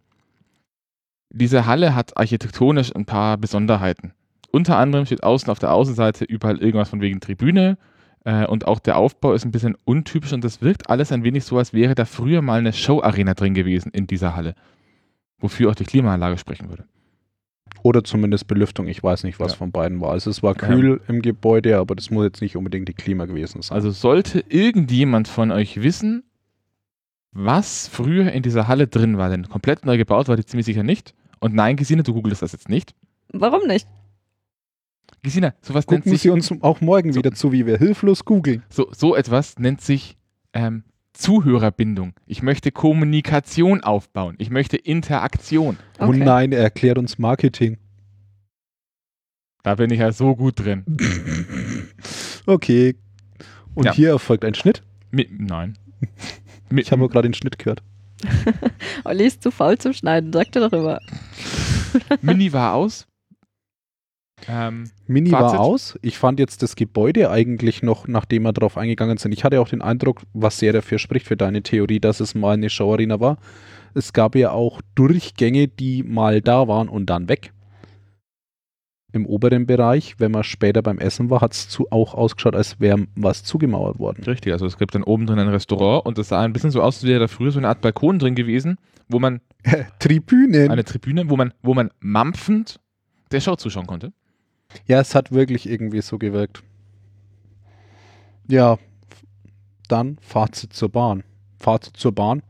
Diese 1.30 1.64
Halle 1.66 1.94
hat 1.94 2.16
architektonisch 2.16 2.94
ein 2.94 3.06
paar 3.06 3.38
Besonderheiten. 3.38 4.12
Unter 4.50 4.76
anderem 4.76 5.06
steht 5.06 5.22
außen 5.22 5.48
auf 5.50 5.58
der 5.58 5.72
Außenseite 5.72 6.24
überall 6.26 6.58
irgendwas 6.58 6.90
von 6.90 7.00
wegen 7.00 7.20
Tribüne 7.20 7.78
äh, 8.24 8.46
und 8.46 8.66
auch 8.66 8.78
der 8.78 8.98
Aufbau 8.98 9.32
ist 9.32 9.46
ein 9.46 9.50
bisschen 9.50 9.76
untypisch 9.84 10.34
und 10.34 10.44
das 10.44 10.60
wirkt 10.60 10.90
alles 10.90 11.10
ein 11.10 11.24
wenig 11.24 11.44
so, 11.44 11.56
als 11.56 11.72
wäre 11.72 11.94
da 11.94 12.04
früher 12.04 12.42
mal 12.42 12.58
eine 12.58 12.74
Show-Arena 12.74 13.32
drin 13.32 13.54
gewesen 13.54 13.90
in 13.92 14.06
dieser 14.06 14.36
Halle. 14.36 14.54
Wofür 15.38 15.70
auch 15.70 15.74
die 15.74 15.84
Klimaanlage 15.84 16.36
sprechen 16.36 16.68
würde. 16.68 16.84
Oder 17.82 18.04
zumindest 18.04 18.46
Belüftung. 18.46 18.86
Ich 18.86 19.02
weiß 19.02 19.24
nicht, 19.24 19.40
was 19.40 19.52
Ja. 19.52 19.58
von 19.58 19.72
beiden 19.72 20.00
war. 20.00 20.10
Also 20.10 20.30
es 20.30 20.42
war 20.42 20.54
kühl 20.54 21.00
im 21.08 21.20
Gebäude, 21.22 21.78
aber 21.78 21.94
das 21.96 22.10
muss 22.10 22.24
jetzt 22.24 22.40
nicht 22.40 22.56
unbedingt 22.56 22.88
die 22.88 22.94
Klima 22.94 23.24
gewesen 23.26 23.60
sein. 23.62 23.74
Also 23.74 23.90
sollte 23.90 24.44
irgendjemand 24.48 25.26
von 25.28 25.50
euch 25.50 25.82
wissen, 25.82 26.22
was 27.32 27.88
früher 27.88 28.30
in 28.32 28.42
dieser 28.42 28.68
Halle 28.68 28.86
drin 28.86 29.18
war, 29.18 29.30
denn 29.30 29.48
komplett 29.48 29.84
neu 29.86 29.96
gebaut 29.96 30.28
war 30.28 30.36
die 30.36 30.44
ziemlich 30.44 30.66
sicher 30.66 30.82
nicht. 30.82 31.14
Und 31.40 31.54
nein, 31.54 31.76
Gesine, 31.76 32.02
du 32.02 32.12
googelst 32.14 32.42
das 32.42 32.52
jetzt 32.52 32.68
nicht. 32.68 32.94
Warum 33.32 33.66
nicht? 33.66 33.88
Gesine, 35.22 35.54
sowas 35.62 35.86
nennt 35.88 36.02
Gucken 36.02 36.12
sich, 36.12 36.22
Sie 36.22 36.30
uns 36.30 36.52
auch 36.60 36.80
morgen 36.80 37.12
So. 37.12 37.18
wieder 37.18 37.32
zu, 37.32 37.52
wie 37.52 37.66
wir 37.66 37.78
hilflos 37.78 38.24
googeln. 38.24 38.62
so, 38.68 38.88
so 38.92 39.14
etwas 39.16 39.58
nennt 39.58 39.80
sich 39.80 40.16
ähm, 40.52 40.84
Zuhörerbindung. 41.12 42.14
Ich 42.26 42.42
möchte 42.42 42.72
Kommunikation 42.72 43.82
aufbauen. 43.82 44.34
Ich 44.38 44.50
möchte 44.50 44.76
Interaktion. 44.76 45.76
Oh 45.98 46.06
Okay. 46.06 46.18
nein, 46.24 46.52
er 46.52 46.62
erklärt 46.62 46.98
uns 46.98 47.18
Marketing. 47.18 47.78
Da 49.62 49.76
bin 49.76 49.90
ich 49.90 50.00
ja 50.00 50.12
so 50.12 50.34
gut 50.36 50.58
drin. 50.60 50.84
Okay. 52.44 52.96
Und 53.74 53.84
Ja. 53.84 53.94
hier 53.94 54.08
erfolgt 54.10 54.44
ein 54.44 54.54
Schnitt. 54.54 54.82
Mi 55.12 55.28
nein. 55.30 55.78
Ich 56.74 56.90
habe 56.90 56.98
nur 57.00 57.08
gerade 57.10 57.28
den 57.28 57.34
Schnitt 57.34 57.58
gehört. 57.58 57.82
Olli 59.04 59.24
ist 59.26 59.42
zu 59.42 59.50
faul 59.52 59.78
zum 59.78 59.92
Schneiden, 59.92 60.32
sagt 60.32 60.56
er 60.56 60.68
doch 60.68 60.72
immer. 60.76 60.98
Mini 62.22 62.52
war 62.52 62.74
aus. 62.74 63.06
Ähm, 64.48 64.90
Mini 65.06 65.30
Fazit? 65.30 65.58
war 65.58 65.60
aus. 65.60 65.98
Ich 66.02 66.18
fand 66.18 66.40
jetzt 66.40 66.62
das 66.62 66.76
Gebäude 66.76 67.30
eigentlich 67.30 67.82
noch, 67.82 68.08
nachdem 68.08 68.42
wir 68.42 68.52
darauf 68.52 68.76
eingegangen 68.76 69.18
sind. 69.18 69.32
Ich 69.32 69.44
hatte 69.44 69.60
auch 69.60 69.68
den 69.68 69.82
Eindruck, 69.82 70.22
was 70.32 70.58
sehr 70.58 70.72
dafür 70.72 70.98
spricht 70.98 71.26
für 71.26 71.36
deine 71.36 71.62
Theorie, 71.62 72.00
dass 72.00 72.20
es 72.20 72.34
mal 72.34 72.54
eine 72.54 72.70
Showarena 72.70 73.20
war. 73.20 73.38
Es 73.94 74.12
gab 74.12 74.34
ja 74.34 74.52
auch 74.52 74.80
Durchgänge, 74.94 75.68
die 75.68 76.02
mal 76.02 76.40
da 76.40 76.66
waren 76.68 76.88
und 76.88 77.06
dann 77.06 77.28
weg. 77.28 77.52
Im 79.14 79.26
oberen 79.26 79.66
Bereich, 79.66 80.14
wenn 80.18 80.32
man 80.32 80.42
später 80.42 80.80
beim 80.80 80.98
Essen 80.98 81.28
war, 81.28 81.42
hat 81.42 81.52
es 81.52 81.68
zu, 81.68 81.86
auch 81.90 82.14
ausgeschaut, 82.14 82.56
als 82.56 82.80
wäre 82.80 83.06
was 83.14 83.44
zugemauert 83.44 83.98
worden. 83.98 84.24
richtig, 84.24 84.54
also 84.54 84.64
es 84.64 84.78
gibt 84.78 84.94
dann 84.94 85.02
oben 85.02 85.26
drin 85.26 85.38
ein 85.38 85.48
Restaurant 85.48 86.06
und 86.06 86.18
es 86.18 86.28
sah 86.28 86.40
ein 86.40 86.54
bisschen 86.54 86.70
so 86.70 86.80
aus, 86.80 86.96
als 86.96 87.04
wäre 87.04 87.20
da 87.20 87.28
früher 87.28 87.50
so 87.50 87.58
eine 87.58 87.68
Art 87.68 87.82
Balkon 87.82 88.18
drin 88.18 88.34
gewesen, 88.34 88.78
wo 89.08 89.18
man 89.18 89.42
Tribünen. 89.98 90.70
eine 90.70 90.84
Tribüne, 90.84 91.28
wo 91.28 91.36
man, 91.36 91.52
wo 91.62 91.74
man 91.74 91.90
mampfend 92.00 92.80
der 93.32 93.40
Show 93.40 93.56
zuschauen 93.56 93.86
konnte. 93.86 94.14
Ja, 94.86 95.00
es 95.00 95.14
hat 95.14 95.32
wirklich 95.32 95.68
irgendwie 95.68 96.00
so 96.00 96.18
gewirkt. 96.18 96.62
Ja, 98.48 98.78
dann 99.88 100.18
Fazit 100.20 100.72
zur 100.72 100.88
Bahn. 100.88 101.24
Fazit 101.58 101.96
zur 101.96 102.12
Bahn. 102.12 102.42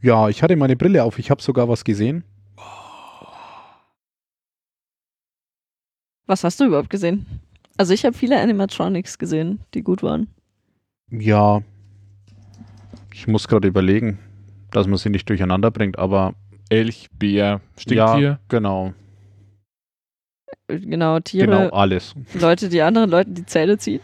Ja, 0.00 0.28
ich 0.28 0.42
hatte 0.42 0.56
meine 0.56 0.76
Brille 0.76 1.04
auf, 1.04 1.18
ich 1.18 1.30
habe 1.30 1.42
sogar 1.42 1.68
was 1.68 1.84
gesehen. 1.84 2.24
Was 6.26 6.44
hast 6.44 6.60
du 6.60 6.66
überhaupt 6.66 6.90
gesehen? 6.90 7.26
Also 7.76 7.94
ich 7.94 8.04
habe 8.04 8.16
viele 8.16 8.40
Animatronics 8.40 9.18
gesehen, 9.18 9.60
die 9.74 9.82
gut 9.82 10.02
waren. 10.02 10.28
Ja, 11.10 11.62
ich 13.14 13.26
muss 13.26 13.48
gerade 13.48 13.66
überlegen, 13.66 14.18
dass 14.70 14.86
man 14.86 14.98
sie 14.98 15.10
nicht 15.10 15.28
durcheinander 15.28 15.70
bringt, 15.70 15.98
aber 15.98 16.34
Elch, 16.68 17.08
Bär, 17.18 17.60
Stinktier. 17.78 18.20
ja, 18.20 18.38
genau, 18.48 18.92
Genau, 20.68 21.18
Tiere, 21.20 21.46
genau 21.46 21.68
alles. 21.70 22.14
Leute, 22.34 22.68
die 22.68 22.82
anderen 22.82 23.10
Leuten 23.10 23.34
die 23.34 23.46
Zähne 23.46 23.78
ziehen. 23.78 24.00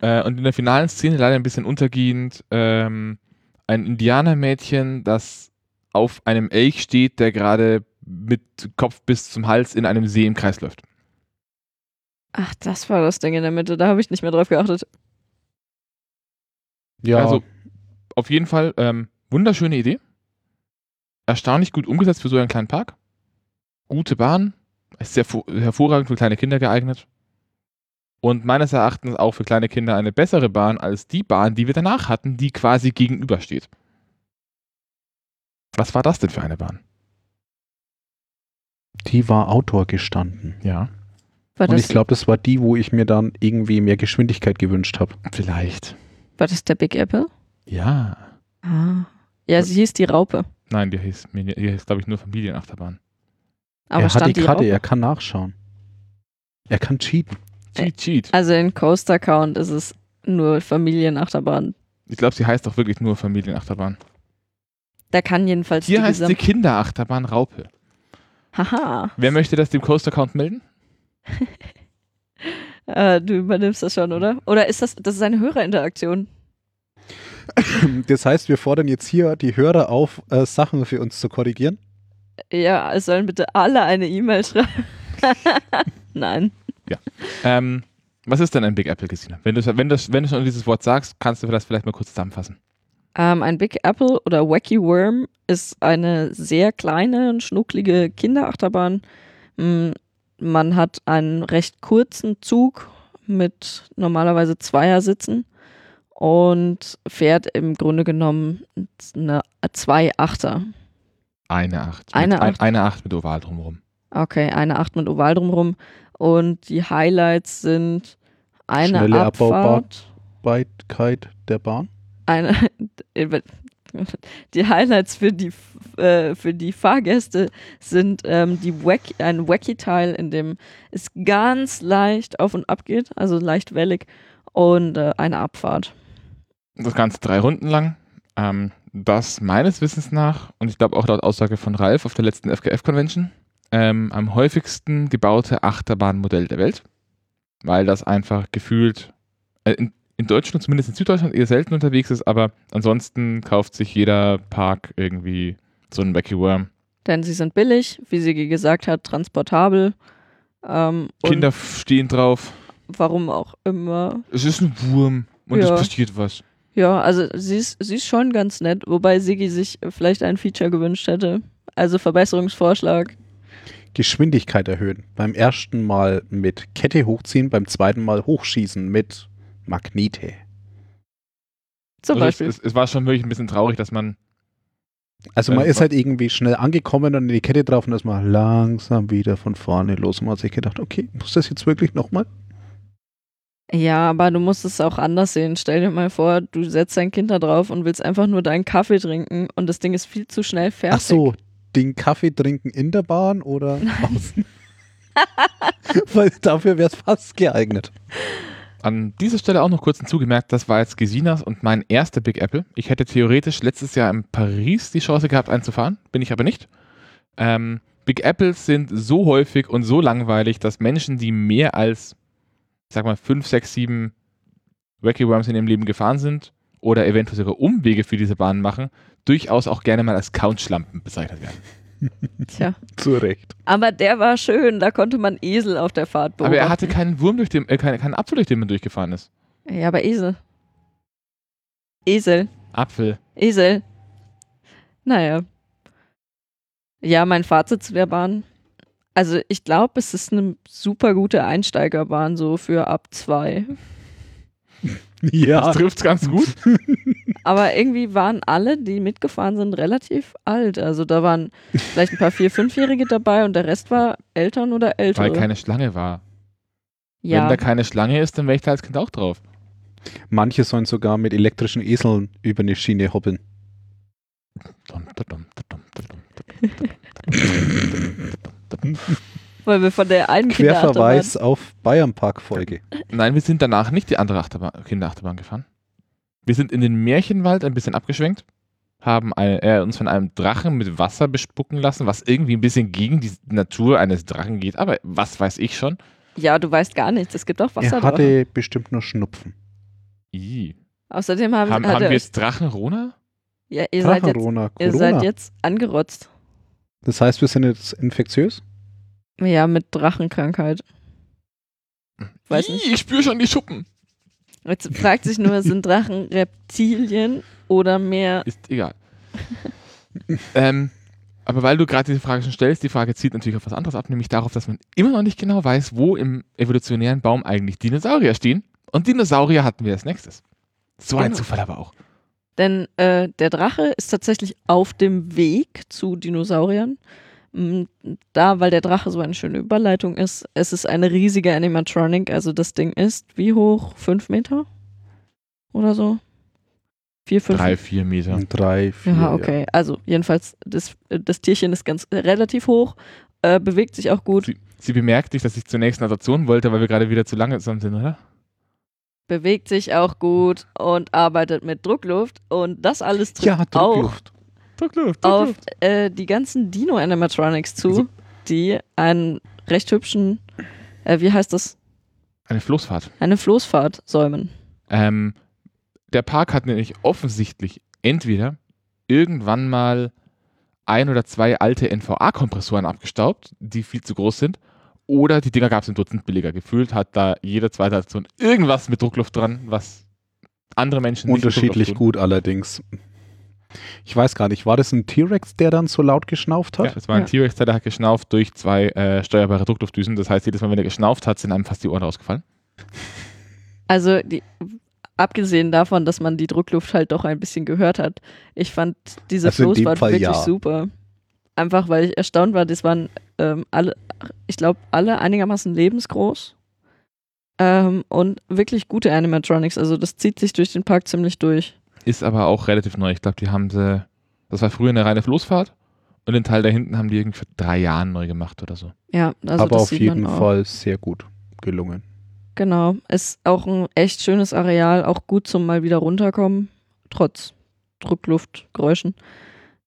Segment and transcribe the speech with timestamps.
[0.00, 3.18] Äh, und in der finalen Szene leider ein bisschen untergehend ähm,
[3.66, 5.52] ein Indianermädchen, das
[5.92, 8.42] auf einem Elch steht, der gerade mit
[8.76, 10.82] Kopf bis zum Hals in einem See im Kreis läuft.
[12.32, 14.86] Ach, das war das Ding in der Mitte, da habe ich nicht mehr drauf geachtet.
[17.02, 17.42] Ja, Also
[18.14, 19.98] auf jeden Fall ähm, wunderschöne Idee.
[21.26, 22.94] Erstaunlich gut umgesetzt für so einen kleinen Park.
[23.88, 24.54] Gute Bahn.
[24.98, 27.06] Ist sehr hervorragend für kleine Kinder geeignet.
[28.20, 31.74] Und meines Erachtens auch für kleine Kinder eine bessere Bahn als die Bahn, die wir
[31.74, 33.68] danach hatten, die quasi gegenübersteht.
[35.76, 36.80] Was war das denn für eine Bahn?
[39.08, 40.54] die war Outdoor gestanden.
[40.62, 40.88] Ja,
[41.56, 45.00] War Und ich glaube, das war die, wo ich mir dann irgendwie mehr Geschwindigkeit gewünscht
[45.00, 45.14] habe.
[45.32, 45.96] vielleicht.
[46.38, 47.26] war das der Big Apple?
[47.64, 48.16] Ja.
[48.62, 49.04] Ah.
[49.48, 50.44] Ja, sie hieß die Raupe.
[50.70, 52.98] Nein, die hieß, die hieß glaube ich, nur Familienachterbahn.
[53.88, 54.68] Aber er hat die die Karte, Raupe?
[54.68, 55.54] er kann nachschauen.
[56.68, 57.36] Er kann cheaten.
[57.76, 58.34] Cheat, cheat.
[58.34, 61.74] Also in Coaster Count ist es nur Familienachterbahn.
[62.08, 63.96] Ich glaube, sie heißt doch wirklich nur Familienachterbahn.
[65.10, 67.68] Da kann jedenfalls Hier die heißt sie Kinderachterbahn Raupe.
[68.52, 70.62] Haha, Wer möchte das dem Coaster-Count melden?
[72.86, 74.38] äh, du übernimmst das schon, oder?
[74.46, 76.28] Oder ist das, das ist eine Hörerinteraktion?
[78.08, 81.78] Das heißt, wir fordern jetzt hier die Hörer auf, äh, Sachen für uns zu korrigieren.
[82.52, 84.68] Ja, es sollen bitte alle eine E-Mail schreiben.
[86.14, 86.52] Nein.
[87.44, 87.82] Ähm,
[88.26, 89.38] was ist denn ein Big Apple, Christina?
[89.42, 91.92] Wenn du, wenn, du, wenn du schon dieses Wort sagst, kannst du das vielleicht mal
[91.92, 92.58] kurz zusammenfassen.
[93.14, 99.02] Ähm, ein Big Apple oder Wacky Worm ist eine sehr kleine und schnucklige Kinderachterbahn.
[99.56, 99.90] Mm,
[100.38, 102.90] Man hat einen recht kurzen Zug
[103.26, 105.46] mit normalerweise Zweiersitzen
[106.10, 108.64] und fährt im Grunde genommen
[109.14, 110.62] eine zwei Achter.
[111.48, 112.14] Eine Acht.
[112.14, 112.60] Eine mit, ein- Acht.
[112.60, 113.78] Eine Acht mit Oval drumherum.
[114.10, 115.76] Okay, eine Acht mit Oval drumherum.
[116.18, 118.16] Und die Highlights sind
[118.66, 120.06] eine Schnelle Abfahrt.
[120.42, 121.88] Abbaubarkeit der Bahn.
[122.26, 122.54] eine,
[124.54, 125.52] die Highlights für die,
[125.96, 130.56] äh, für die Fahrgäste sind ähm, die Wack, ein Wacky-Teil, in dem
[130.90, 134.06] es ganz leicht auf und ab geht, also leicht wellig,
[134.52, 135.92] und äh, eine Abfahrt.
[136.74, 137.96] Das Ganze drei Runden lang.
[138.36, 138.72] Ähm,
[139.04, 142.50] das meines Wissens nach, und ich glaube auch laut Aussage von Ralf auf der letzten
[142.50, 143.30] FKF-Convention,
[143.72, 146.82] ähm, am häufigsten gebaute Achterbahnmodell der Welt.
[147.64, 149.12] Weil das einfach gefühlt
[149.64, 153.94] äh, in, in Deutschland, zumindest in Süddeutschland, eher selten unterwegs ist, aber ansonsten kauft sich
[153.94, 155.56] jeder Park irgendwie
[155.92, 156.68] so einen Wacky Worm.
[157.06, 159.94] Denn sie sind billig, wie Sigi gesagt hat, transportabel.
[160.66, 162.52] Ähm, Kinder stehen drauf.
[162.88, 164.20] warum auch immer.
[164.30, 165.74] Es ist ein Wurm und Ja.
[165.74, 166.42] es passiert was.
[166.76, 170.70] Ja, also sie ist, sie ist schon ganz nett, wobei Sigi sich vielleicht ein Feature
[170.70, 171.40] gewünscht hätte.
[171.74, 173.16] Also Verbesserungsvorschlag.
[173.94, 175.04] Geschwindigkeit erhöhen.
[175.14, 179.28] Beim ersten Mal mit Kette hochziehen, beim zweiten Mal hochschießen mit
[179.64, 180.34] Magnete.
[182.02, 182.46] Zum Also es, Beispiel.
[182.48, 184.16] es, es war schon wirklich ein bisschen traurig, dass man
[185.34, 188.24] Also man Äh, ist halt irgendwie schnell angekommen und die Kette drauf und ist mal
[188.26, 190.20] langsam wieder von vorne los.
[190.20, 192.26] Und man hat sich gedacht, okay, muss das jetzt wirklich nochmal?
[193.72, 195.56] Ja, aber du musst es auch anders sehen.
[195.56, 198.64] Stell dir mal vor, du setzt dein Kind da drauf und willst einfach nur deinen
[198.64, 200.96] Kaffee trinken und das Ding ist viel zu schnell fertig.
[200.96, 201.34] Ach so,
[201.74, 204.44] den Kaffee trinken in der Bahn oder außen?
[206.12, 207.90] Weil dafür wäre es fast geeignet.
[208.82, 212.40] An dieser Stelle auch noch kurz hinzugemerkt, das war jetzt Gesinas und mein erster Big
[212.40, 212.64] Apple.
[212.76, 216.30] Ich hätte theoretisch letztes Jahr in Paris die Chance gehabt, einen zu fahren, bin ich
[216.30, 216.68] aber nicht.
[217.36, 222.14] Ähm, Big Apples sind so häufig und so langweilig, dass Menschen, die mehr als,
[222.88, 224.12] ich sag mal, 5, 6, 7
[225.00, 228.90] Wacky Worms in ihrem Leben gefahren sind oder eventuell sogar Umwege für diese Bahn machen,
[229.24, 231.58] durchaus auch gerne mal als Couchlampen bezeichnet werden.
[232.46, 232.74] Tja.
[232.96, 233.56] Zu Recht.
[233.64, 236.54] Aber der war schön, da konnte man Esel auf der Fahrt beobachten.
[236.54, 239.12] Aber er hatte keinen Wurm durch den, äh, keinen, keinen Apfel, durch den man durchgefahren
[239.12, 239.30] ist.
[239.68, 240.36] Ja, aber Esel.
[242.04, 242.48] Esel.
[242.72, 243.18] Apfel.
[243.34, 243.82] Esel.
[245.04, 245.42] Naja.
[247.00, 248.44] Ja, mein Fazit zu der Bahn.
[249.16, 253.64] Also ich glaube, es ist eine super gute Einsteigerbahn, so für ab zwei.
[255.22, 255.62] Ja.
[255.62, 256.46] Das trifft ganz gut.
[257.42, 260.78] Aber irgendwie waren alle, die mitgefahren sind, relativ alt.
[260.78, 265.00] Also da waren vielleicht ein paar Vier-, Fünfjährige dabei und der Rest war Eltern oder
[265.00, 265.24] Ältere.
[265.24, 266.20] Weil keine Schlange war.
[267.22, 269.40] Wenn ja, da keine Schlange ist, dann wäre ich da als Kind auch drauf.
[270.28, 273.38] Manche sollen sogar mit elektrischen Eseln über eine Schiene hoppeln.
[279.64, 280.94] Weil wir von der einen Kinderachterbahn...
[280.94, 282.80] Querverweis auf Bayernpark-Folge.
[283.10, 285.64] Nein, wir sind danach nicht die andere Achterbahn, Kinderachterbahn gefahren.
[286.44, 288.44] Wir sind in den Märchenwald ein bisschen abgeschwenkt,
[289.00, 292.92] haben eine, äh, uns von einem Drachen mit Wasser bespucken lassen, was irgendwie ein bisschen
[292.92, 295.98] gegen die Natur eines Drachen geht, aber was weiß ich schon.
[296.36, 297.34] Ja, du weißt gar nichts.
[297.34, 299.54] Es gibt auch Wasser Er hatte bestimmt nur Schnupfen.
[300.32, 300.74] Ih.
[301.08, 303.14] Außerdem haben, Haben, haben wir jetzt Drachenrona?
[303.68, 304.36] ja, ihr, seid jetzt,
[304.78, 306.30] ihr seid jetzt angerotzt.
[307.02, 308.62] Das heißt, wir sind jetzt infektiös?
[309.40, 310.80] Ja, mit Drachenkrankheit.
[312.48, 312.86] Weiß nicht.
[312.86, 313.86] Ih, ich spüre schon die Schuppen.
[314.64, 318.94] Jetzt fragt sich nur, sind Drachen Reptilien oder mehr Ist egal.
[320.54, 320.90] ähm,
[321.44, 323.94] aber weil du gerade diese Frage schon stellst, die Frage zielt natürlich auf was anderes
[323.94, 327.78] ab, nämlich darauf, dass man immer noch nicht genau weiß, wo im evolutionären Baum eigentlich
[327.78, 328.64] Dinosaurier stehen.
[328.90, 330.42] Und Dinosaurier hatten wir als nächstes.
[330.98, 331.36] So ein Genau.
[331.36, 331.92] Zufall aber auch.
[332.58, 336.98] Denn äh, der Drache ist tatsächlich auf dem Weg zu Dinosauriern.
[337.52, 337.82] Mm,
[338.32, 342.30] Da, weil der Drache so eine schöne Überleitung ist, es ist eine riesige Animatronic.
[342.30, 343.94] Also das Ding ist wie hoch?
[343.96, 344.64] Fünf Meter?
[345.72, 346.18] Oder so?
[347.26, 347.58] Vier, fünf?
[347.58, 348.38] Drei, vier Meter.
[348.48, 349.12] Drei, vier.
[349.12, 349.66] Ja, okay.
[349.72, 352.96] Also jedenfalls, das, das Tierchen ist ganz äh, relativ hoch,
[353.42, 356.70] äh, bewegt sich auch gut, Sie, sie bemerkt nicht, dass ich zur nächsten Attraktion wollte,
[356.72, 358.16] weil wir gerade wieder zu lange zusammen sind, oder?
[359.28, 362.38] Bewegt sich auch gut und arbeitet mit Druckluft.
[362.48, 364.32] Und das alles trifft Ja, auch Druckluft.
[364.76, 368.06] Druckluft, auf äh, die ganzen Dino-Animatronics zu, So.
[368.48, 370.40] die einen recht hübschen,
[371.04, 371.78] äh, wie heißt das,
[372.44, 373.10] Eine Floßfahrt.
[373.18, 374.50] eine Floßfahrt säumen.
[374.90, 375.32] Ähm,
[376.12, 378.56] der Park hat nämlich offensichtlich entweder
[379.08, 380.12] irgendwann mal
[380.84, 384.58] ein oder zwei alte NVA-Kompressoren abgestaubt, die viel zu groß sind,
[385.06, 386.52] oder die Dinger gab es im Dutzend billiger.
[386.52, 390.06] Gefühlt hat da jede zweite Aktion irgendwas mit Druckluft dran, was
[390.74, 392.82] andere Menschen nicht Unterschiedlich gut allerdings.
[394.04, 396.84] Ich weiß gar nicht, war das ein T-Rex, der dann so laut geschnauft tun.
[396.86, 396.96] Ja, hat?
[396.96, 397.26] das war ein Ja.
[397.26, 400.16] T-Rex, der hat geschnauft durch zwei äh, steuerbare Druckluftdüsen.
[400.16, 402.42] Das heißt, jedes Mal, wenn er geschnauft hat, sind einem fast die Ohren rausgefallen.
[403.88, 404.42] Also die,
[405.16, 408.20] abgesehen davon, dass man die Druckluft halt doch ein bisschen gehört hat,
[408.54, 408.96] ich fand
[409.30, 410.34] diese Also Floßfahrt Fall wirklich ja.
[410.34, 410.88] super.
[411.56, 413.96] Einfach, weil ich erstaunt war, das waren ähm, alle,
[414.46, 416.54] ich glaube, alle einigermaßen lebensgroß.
[417.58, 419.78] Ähm, und wirklich gute Animatronics.
[419.78, 421.74] Also das zieht sich durch den Park ziemlich durch.
[422.04, 423.10] Ist aber auch relativ neu.
[423.10, 424.04] Ich glaube, die haben sie.
[424.48, 425.72] Das war früher eine reine Floßfahrt.
[426.26, 428.92] Und den Teil da hinten haben die irgendwie vor drei Jahren neu gemacht oder so.
[429.12, 430.38] Ja, also Aber das auf sieht jeden man auch.
[430.38, 431.24] Fall sehr gut
[431.62, 432.02] gelungen.
[432.56, 432.96] Genau.
[433.08, 436.68] Ist auch ein echt schönes Areal, auch gut zum mal wieder runterkommen,
[437.10, 437.54] trotz
[438.00, 439.14] Druckluftgeräuschen.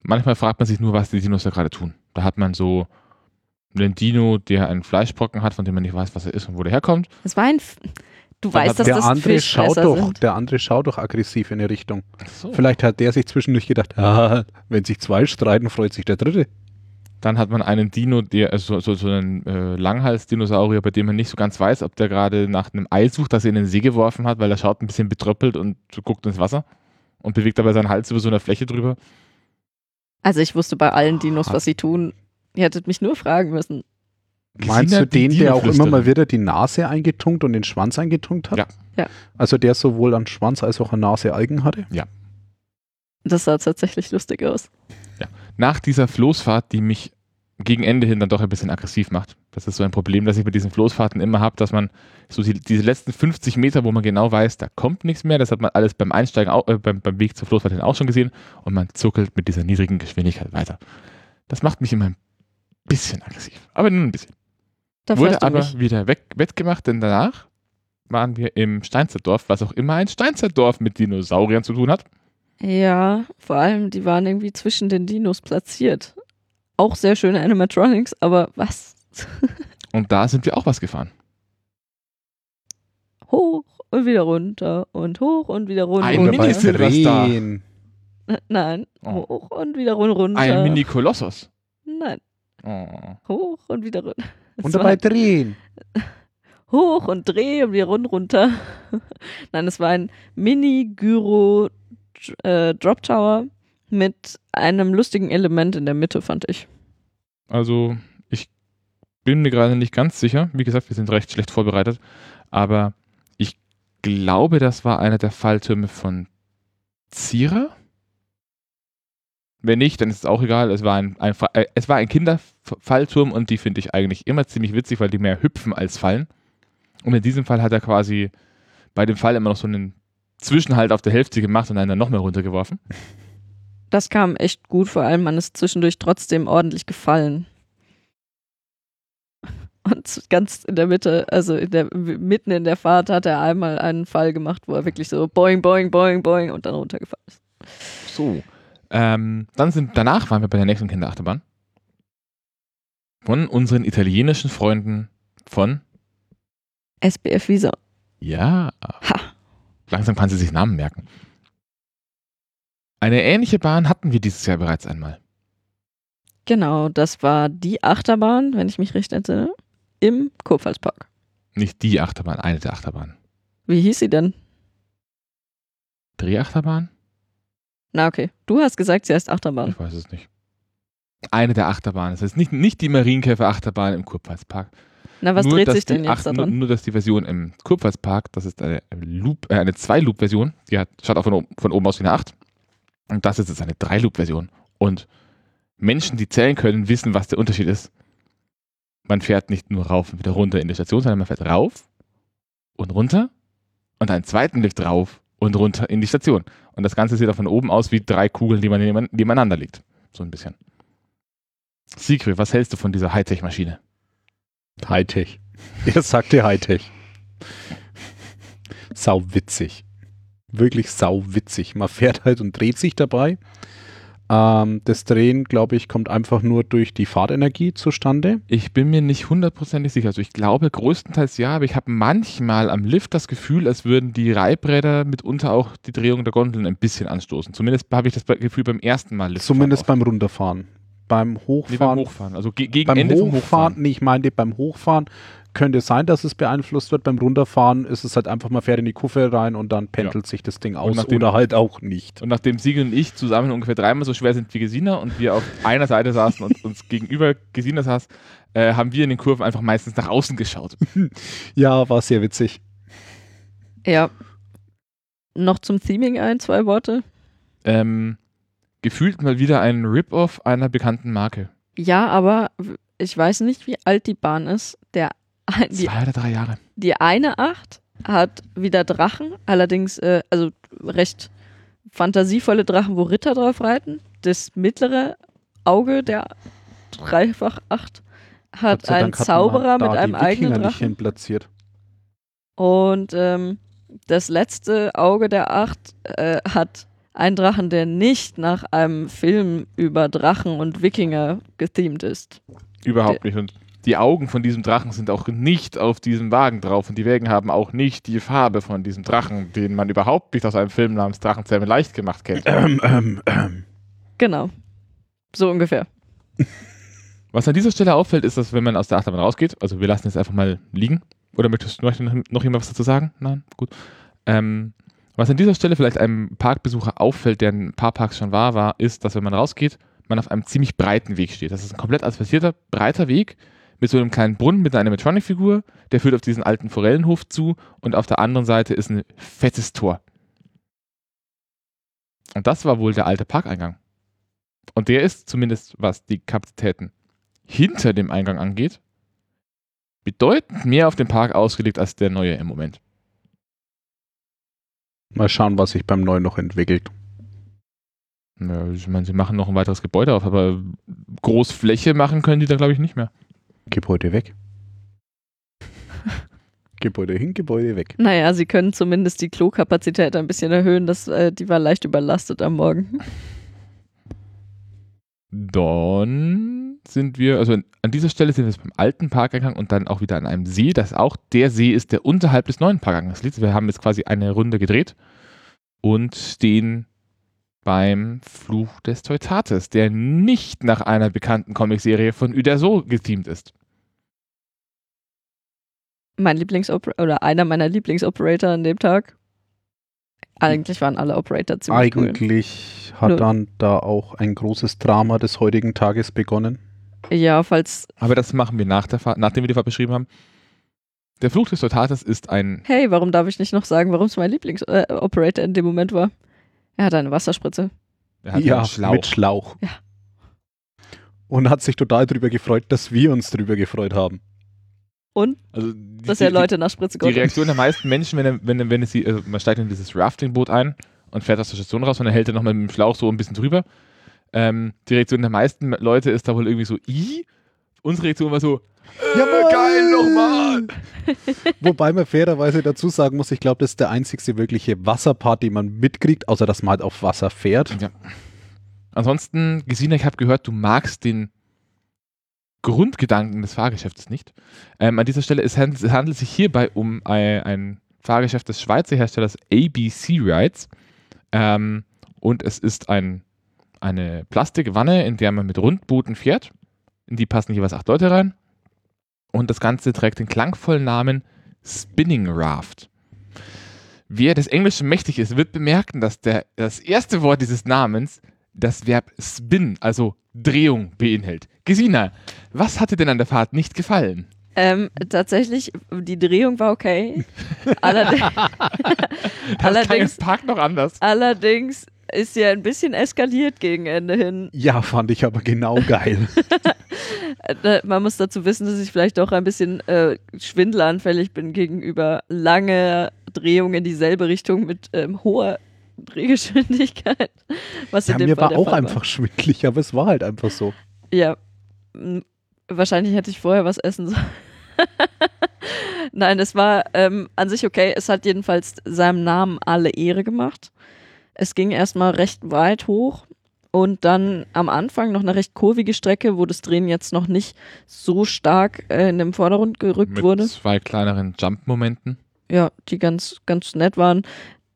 [0.02, 1.94] Manchmal fragt man sich nur, was die Dinos da gerade tun.
[2.14, 2.88] Da hat man so
[3.76, 6.58] einen Dino, der einen Fleischbrocken hat, von dem man nicht weiß, was er ist und
[6.58, 7.08] wo der herkommt.
[7.24, 7.58] Es war ein.
[7.58, 7.76] F
[8.42, 10.24] du Dann weißt, dass der das andere schaut doch, sind.
[10.24, 12.04] der andere schaut doch aggressiv in eine Richtung.
[12.26, 12.54] So.
[12.54, 16.48] Vielleicht hat der sich zwischendurch gedacht, ah, wenn sich zwei streiten, freut sich der dritte.
[17.22, 21.18] Dann hat man einen Dino, der, also so, so einen äh, Langhals-Dinosaurier, bei dem man
[21.18, 23.66] nicht so ganz weiß, ob der gerade nach einem Ei sucht, das er in den
[23.66, 25.76] See geworfen hat, weil er schaut ein bisschen betröppelt und
[26.06, 26.64] guckt ins Wasser
[27.22, 28.96] und bewegt dabei seinen Hals über so einer Fläche drüber.
[30.22, 32.14] Also ich wusste bei allen Dinos, was sie tun.
[32.56, 33.84] Ihr hättet mich nur fragen müssen.
[34.66, 38.52] Meinst du den, der auch immer mal wieder die Nase eingetunkt und den Schwanz eingetunkt
[38.52, 38.58] hat?
[38.58, 38.68] Ja.
[38.98, 39.08] Ja.
[39.38, 41.86] Also der sowohl an Schwanz als auch an Nase Algen hatte?
[43.24, 44.70] Das sah tatsächlich lustig aus.
[45.58, 47.12] Nach dieser Floßfahrt, die mich
[47.64, 49.36] gegen Ende hin dann doch ein bisschen aggressiv macht.
[49.52, 51.90] Das ist so ein Problem, das ich bei diesen Floßfahrten immer habe, dass man
[52.30, 55.52] so die, diese letzten 50 Meter, wo man genau weiß, da kommt nichts mehr, das
[55.52, 58.08] hat man alles beim Einsteigen, auch, äh, beim, beim Weg zur Floßfahrt hin auch schon
[58.08, 58.32] gesehen
[58.64, 60.80] und man zuckelt mit dieser niedrigen Geschwindigkeit weiter.
[61.50, 62.16] Das macht mich immer ein
[62.86, 64.34] bisschen aggressiv, aber nur ein bisschen.
[65.06, 65.80] Da Wurde aber mich.
[65.80, 67.48] wieder weg, wettgemacht, denn danach
[68.08, 72.06] waren wir im Steinzeitdorf, was auch immer ein Steinzeitdorf mit Dinosauriern zu tun hat.
[72.62, 76.16] Ja, vor allem, die waren irgendwie zwischen den Dinos platziert.
[76.80, 78.96] Auch sehr schöne Animatronics, aber was?
[79.94, 81.12] Und da sind wir auch was gefahren.
[83.32, 86.08] hoch und wieder runter und hoch und wieder runter.
[86.08, 87.26] Ein Silvester.
[87.26, 87.64] Drehen.
[88.48, 89.28] Nein, Oh.
[89.28, 90.40] hoch und wieder run- runter.
[90.42, 91.50] Ein Mini-Kolossus.
[91.86, 92.20] Nein,
[92.64, 92.86] Oh.
[93.28, 94.24] hoch und wieder runter.
[94.58, 95.56] Und war dabei drehen.
[96.72, 98.52] hoch und dreh und wieder rund runter.
[99.52, 101.70] Nein, es war ein Mini-Gyro
[102.44, 103.46] äh, Drop Tower
[103.92, 106.68] mit einem lustigen Element in der Mitte, fand ich.
[107.48, 107.98] Also,
[108.30, 108.50] ich
[109.24, 110.50] bin mir gerade nicht ganz sicher.
[110.54, 112.00] Wie gesagt, wir sind recht schlecht vorbereitet.
[112.52, 112.94] Aber
[113.38, 113.58] ich
[114.02, 116.28] glaube, das war einer der Falltürme von
[117.10, 117.76] Zira.
[119.62, 120.72] Wenn nicht, dann ist es auch egal.
[120.72, 124.48] Es war ein, ein, äh, es war ein Kinderfallturm und die finde ich eigentlich immer
[124.48, 126.28] ziemlich witzig, weil die mehr hüpfen als fallen.
[127.04, 128.32] Und in diesem Fall hat er quasi
[128.94, 129.94] bei dem Fall immer noch so einen
[130.38, 132.80] Zwischenhalt auf der Hälfte gemacht und einen dann noch mehr runtergeworfen.
[133.90, 137.48] Das kam echt gut, vor allem man ist zwischendurch trotzdem ordentlich gefallen.
[139.84, 143.80] Und ganz in der Mitte, also in der, mitten in der Fahrt hat er einmal
[143.80, 147.42] einen Fall gemacht, wo er wirklich so boing, boing, boing, boing und dann runtergefallen ist.
[148.14, 148.44] So.
[148.92, 151.42] Ähm, dann sind, danach waren wir bei der nächsten Kinderachterbahn.
[153.26, 155.10] Von unseren italienischen Freunden
[155.48, 155.82] von,
[157.02, 157.72] SBF Visa.
[158.20, 158.72] ja,
[159.10, 159.20] Ha.
[159.90, 161.06] langsam kann sie sich Namen merken.
[163.00, 165.20] Eine ähnliche Bahn hatten wir dieses Jahr bereits einmal.
[166.46, 169.54] Genau, das war die Achterbahn, wenn ich mich recht entsinne,
[170.00, 171.08] im Kurpfalzpark.
[171.56, 173.16] Nicht die Achterbahn, eine der Achterbahnen.
[173.68, 174.34] Wie hieß sie denn?
[176.18, 176.90] Drehachterbahn?
[177.94, 179.70] Na okay, du hast gesagt, sie heißt Achterbahn.
[179.72, 180.28] Ich weiß es nicht.
[181.32, 182.14] Eine der Achterbahnen.
[182.14, 184.70] Das heißt nicht, nicht die Marienkäfer-Achterbahn im Kurpfalzpark.
[185.22, 188.32] Na, was nur, dreht sich denn die jetzt nur, nur, dass die Version im Kurpfalzpark,
[188.32, 191.86] das ist eine, Loop, äh, eine Zwei-Loop-Version, die hat, schaut auch von, oben- von oben
[191.88, 192.34] aus wie eine 8.
[193.10, 194.50] Und das ist jetzt eine Drei-Loop-Version.
[194.78, 195.08] Und
[195.78, 197.92] Menschen, die zählen können, wissen, was der Unterschied ist.
[199.04, 201.88] Man fährt nicht nur rauf und wieder runter in die Station, sondern man fährt rauf
[202.78, 203.30] und runter
[203.98, 206.44] und einen zweiten Lift rauf und runter in die Station.
[206.74, 209.58] Und das Ganze sieht auch von oben aus wie drei Kugeln, die man neben- nebeneinander
[209.58, 209.82] legt.
[210.16, 210.56] So ein bisschen.
[211.98, 213.80] Sigrid, was hältst du von dieser Hightech-Maschine?
[214.88, 215.40] Hightech.
[215.86, 216.90] Er sagte Hightech.
[218.94, 219.84] Sau witzig.
[220.52, 221.76] Wirklich sau witzig.
[221.76, 223.38] Man fährt halt und dreht sich dabei.
[224.32, 228.42] Ähm, das Drehen, glaube ich, kommt einfach nur durch die Fahrtenergie zustande.
[228.48, 230.10] Ich bin mir nicht hundertprozentig sicher.
[230.10, 234.14] Also ich glaube größtenteils ja, aber ich habe manchmal am Lift das Gefühl, als würden
[234.14, 237.54] die Reibräder mitunter auch die Drehung der Gondeln ein bisschen anstoßen.
[237.54, 239.46] Zumindest habe ich das Gefühl beim ersten Mal Lift.
[239.46, 240.68] Zumindest beim Runterfahren.
[241.08, 242.00] Beim nee, beim Hochfahren.
[242.00, 242.36] Hochfahren.
[242.36, 243.82] Also ge gegen beim Ende vom Hochfahren, Hochfahren.
[243.82, 245.06] nee, ich meinte beim Hochfahren
[245.54, 247.04] könnte sein, dass es beeinflusst wird.
[247.04, 250.28] Beim Runterfahren ist es halt einfach, man fährt in die Kurve rein und dann pendelt
[250.28, 252.22] sich das Ding aus nachdem- oder halt auch nicht.
[252.22, 255.34] Und nachdem Siegel und ich zusammen ungefähr dreimal so schwer sind wie Gesina und wir
[255.34, 258.08] auf einer Seite saßen und uns gegenüber Gesina saß,
[258.54, 260.78] äh, haben wir in den Kurven einfach meistens nach außen geschaut.
[261.56, 262.62] Ja, war sehr witzig.
[263.86, 264.10] Ja.
[265.36, 267.04] Noch zum Theming ein, zwei Worte.
[267.64, 268.18] Ähm,
[268.82, 271.50] gefühlt mal wieder ein Rip-Off einer bekannten Marke.
[271.78, 272.52] Ja, aber
[272.98, 274.78] ich weiß nicht, wie alt die Bahn ist.
[274.94, 275.10] Der,
[275.70, 276.58] die, Zwei oder drei Jahre.
[276.76, 281.30] die eine Acht hat wieder Drachen, allerdings äh, also recht
[281.92, 284.00] fantasievolle Drachen, wo Ritter drauf reiten.
[284.22, 285.18] Das mittlere
[285.66, 286.26] Auge der
[286.92, 288.02] Dreifach Acht
[288.56, 290.88] hat einen Zauberer mit einem eigenen Wikinger nicht Drachen.
[290.88, 291.50] hin platziert.
[292.56, 293.58] Und ähm,
[294.08, 300.10] das letzte Auge der Acht äh, hat einen Drachen, der nicht nach einem Film über
[300.10, 302.42] Drachen und Wikinger gethemed ist.
[302.86, 303.36] Überhaupt nicht.
[303.36, 303.54] Und
[303.86, 307.30] die Augen von diesem Drachen sind auch nicht auf diesem Wagen drauf und die Wägen
[307.30, 310.94] haben auch nicht die Farbe von diesem Drachen, den man überhaupt nicht aus einem Film
[310.94, 312.44] namens Drachenzähme leicht gemacht kennt.
[312.46, 313.64] Ähm, ähm, ähm.
[314.18, 314.50] Genau.
[315.36, 315.88] So ungefähr.
[317.32, 319.88] Was an dieser Stelle auffällt, ist, dass wenn man aus der Achterbahn rausgeht, also wir
[319.88, 321.02] lassen jetzt einfach mal liegen.
[321.38, 321.94] Oder möchtest du noch,
[322.32, 323.14] noch jemand was dazu sagen?
[323.20, 323.44] Nein?
[323.56, 323.70] Gut.
[324.26, 324.74] Ähm,
[325.16, 328.56] was an dieser Stelle vielleicht einem Parkbesucher auffällt, der in ein paar Parks schon war,
[328.56, 329.78] war, ist, dass wenn man rausgeht,
[330.08, 331.52] man auf einem ziemlich breiten Weg steht.
[331.52, 333.38] Das ist ein komplett asphaltierter, breiter Weg
[333.80, 337.56] mit so einem kleinen Brunnen mit einer Animatronic-Figur, der führt auf diesen alten Forellenhof zu
[337.80, 340.02] und auf der anderen Seite ist ein fettes Tor.
[342.36, 343.78] Und das war wohl der alte Parkeingang.
[344.76, 346.92] Und der ist zumindest, was die Kapazitäten
[347.46, 348.80] hinter dem Eingang angeht,
[350.04, 352.80] bedeutend mehr auf den Park ausgelegt als der neue im Moment.
[355.12, 356.92] Mal schauen, was sich beim Neuen noch entwickelt.
[358.40, 360.62] Ja, ich meine, sie machen noch ein weiteres Gebäude auf, aber
[361.22, 363.12] Großfläche machen können die da, glaube ich, nicht mehr.
[363.70, 364.34] Gebäude weg.
[366.80, 367.96] Gebäude hin, Gebäude weg.
[367.98, 370.88] Naja, sie können zumindest die Klokapazität ein bisschen erhöhen.
[370.88, 373.00] Das, äh, die war leicht überlastet am Morgen.
[375.32, 379.88] Dann sind wir, also an dieser Stelle sind wir jetzt beim alten Parkeingang und dann
[379.88, 383.24] auch wieder an einem See, das auch der See ist, der unterhalb des neuen Parkeingangs
[383.24, 383.40] liegt.
[383.40, 384.96] Wir haben jetzt quasi eine Runde gedreht
[385.82, 386.86] und stehen
[387.64, 393.54] beim Fluch des Teutates, der nicht nach einer bekannten Comicserie von Uderso gethemt ist.
[396.18, 399.16] Mein Lieblingsoperator oder einer meiner Lieblingsoperator an dem Tag.
[400.42, 402.08] Eigentlich waren alle Operator ziemlich cool.
[402.10, 406.60] Eigentlich hat Nur- dann da auch ein großes Drama des heutigen Tages begonnen.
[407.10, 410.08] Ja, falls, Aber das machen wir nach der Fahrt, nachdem wir die Fahrt beschrieben haben.
[411.22, 414.16] Der Fluch des Teutates ist ein hey, warum darf ich nicht noch sagen, warum es
[414.18, 416.12] mein Lieblingsoperator äh, in dem Moment war?
[416.80, 417.72] Er hat eine Wasserspritze.
[418.24, 418.92] er hat ja, einen Schlauch.
[418.94, 419.58] mit Schlauch.
[419.62, 419.70] Ja.
[421.28, 424.22] Und hat sich total darüber gefreut, dass wir uns darüber gefreut haben.
[425.12, 427.18] Und, also die, dass er die- Leute nach Spritze Die kommt.
[427.18, 429.94] Reaktion der meisten Menschen, wenn, er, wenn, er, wenn sie, also man steigt in dieses
[429.94, 430.74] Raftingboot ein
[431.12, 433.10] und fährt aus der Station raus und dann hält er nochmal mit dem Schlauch so
[433.12, 433.66] ein bisschen drüber.
[434.32, 437.26] Ähm, die Reaktion der meisten Leute ist da wohl irgendwie so, i.
[437.82, 438.62] Unsere Reaktion war so,
[439.16, 439.52] äh, Jawohl!
[439.52, 440.68] geil, nochmal.
[441.62, 445.54] Wobei man fairerweise dazu sagen muss, ich glaube, das ist der einzigste wirkliche Wasserpart, den
[445.54, 447.82] man mitkriegt, außer dass man halt auf Wasser fährt.
[447.82, 447.90] Ja.
[448.94, 451.30] Ansonsten, Gesine, ich habe gehört, du magst den
[452.62, 454.34] Grundgedanken des Fahrgeschäftes nicht.
[454.80, 458.62] Ähm, an dieser Stelle, es handelt, es handelt sich hierbei um ein, ein Fahrgeschäft des
[458.62, 460.68] Schweizer Herstellers ABC Rides.
[461.32, 461.84] Ähm,
[462.20, 463.24] und es ist ein,
[463.80, 466.52] eine Plastikwanne, in der man mit Rundbooten fährt.
[467.08, 468.34] In die passen jeweils acht Leute rein.
[469.32, 471.24] Und das Ganze trägt den klangvollen Namen
[471.64, 472.90] Spinning Raft.
[474.08, 478.22] Wer des Englischen mächtig ist, wird bemerken, dass der, das erste Wort dieses Namens
[478.54, 481.48] das Verb spin, also Drehung, beinhaltet.
[481.66, 482.12] Gesina,
[482.52, 484.28] was hat dir denn an der Fahrt nicht gefallen?
[484.56, 487.24] Ähm, tatsächlich, die Drehung war okay.
[487.82, 488.22] Allerdings,
[489.60, 490.94] Das Allerdings- Park noch anders.
[491.02, 494.50] allerdings ist sie ein bisschen eskaliert gegen Ende hin.
[494.52, 496.28] Ja, fand ich aber genau geil.
[497.44, 502.24] Äh, Man muss dazu wissen, dass ich vielleicht auch ein bisschen äh, schwindelanfällig bin gegenüber
[502.28, 505.60] lange Drehungen in dieselbe Richtung mit ähm, hoher
[505.98, 507.32] Drehgeschwindigkeit.
[507.92, 510.24] Was Ja, in dem mir Fall war auch Fall einfach schwindlig, aber es war halt
[510.24, 510.74] einfach so.
[511.14, 511.38] Ja.
[512.68, 514.26] Wahrscheinlich hätte ich vorher was essen sollen.
[516.12, 517.94] Nein, es war ähm, an sich okay.
[517.96, 520.72] Es hat jedenfalls seinem Namen alle Ehre gemacht.
[521.34, 523.26] Es ging erstmal recht weit hoch
[523.72, 527.56] und dann am Anfang noch eine recht kurvige Strecke, wo das Drehen jetzt noch nicht
[527.86, 530.48] so stark äh, in den Vordergrund gerückt Mit wurde.
[530.48, 532.18] zwei kleineren Jump-Momenten.
[532.52, 534.24] Ja, die ganz, ganz nett waren.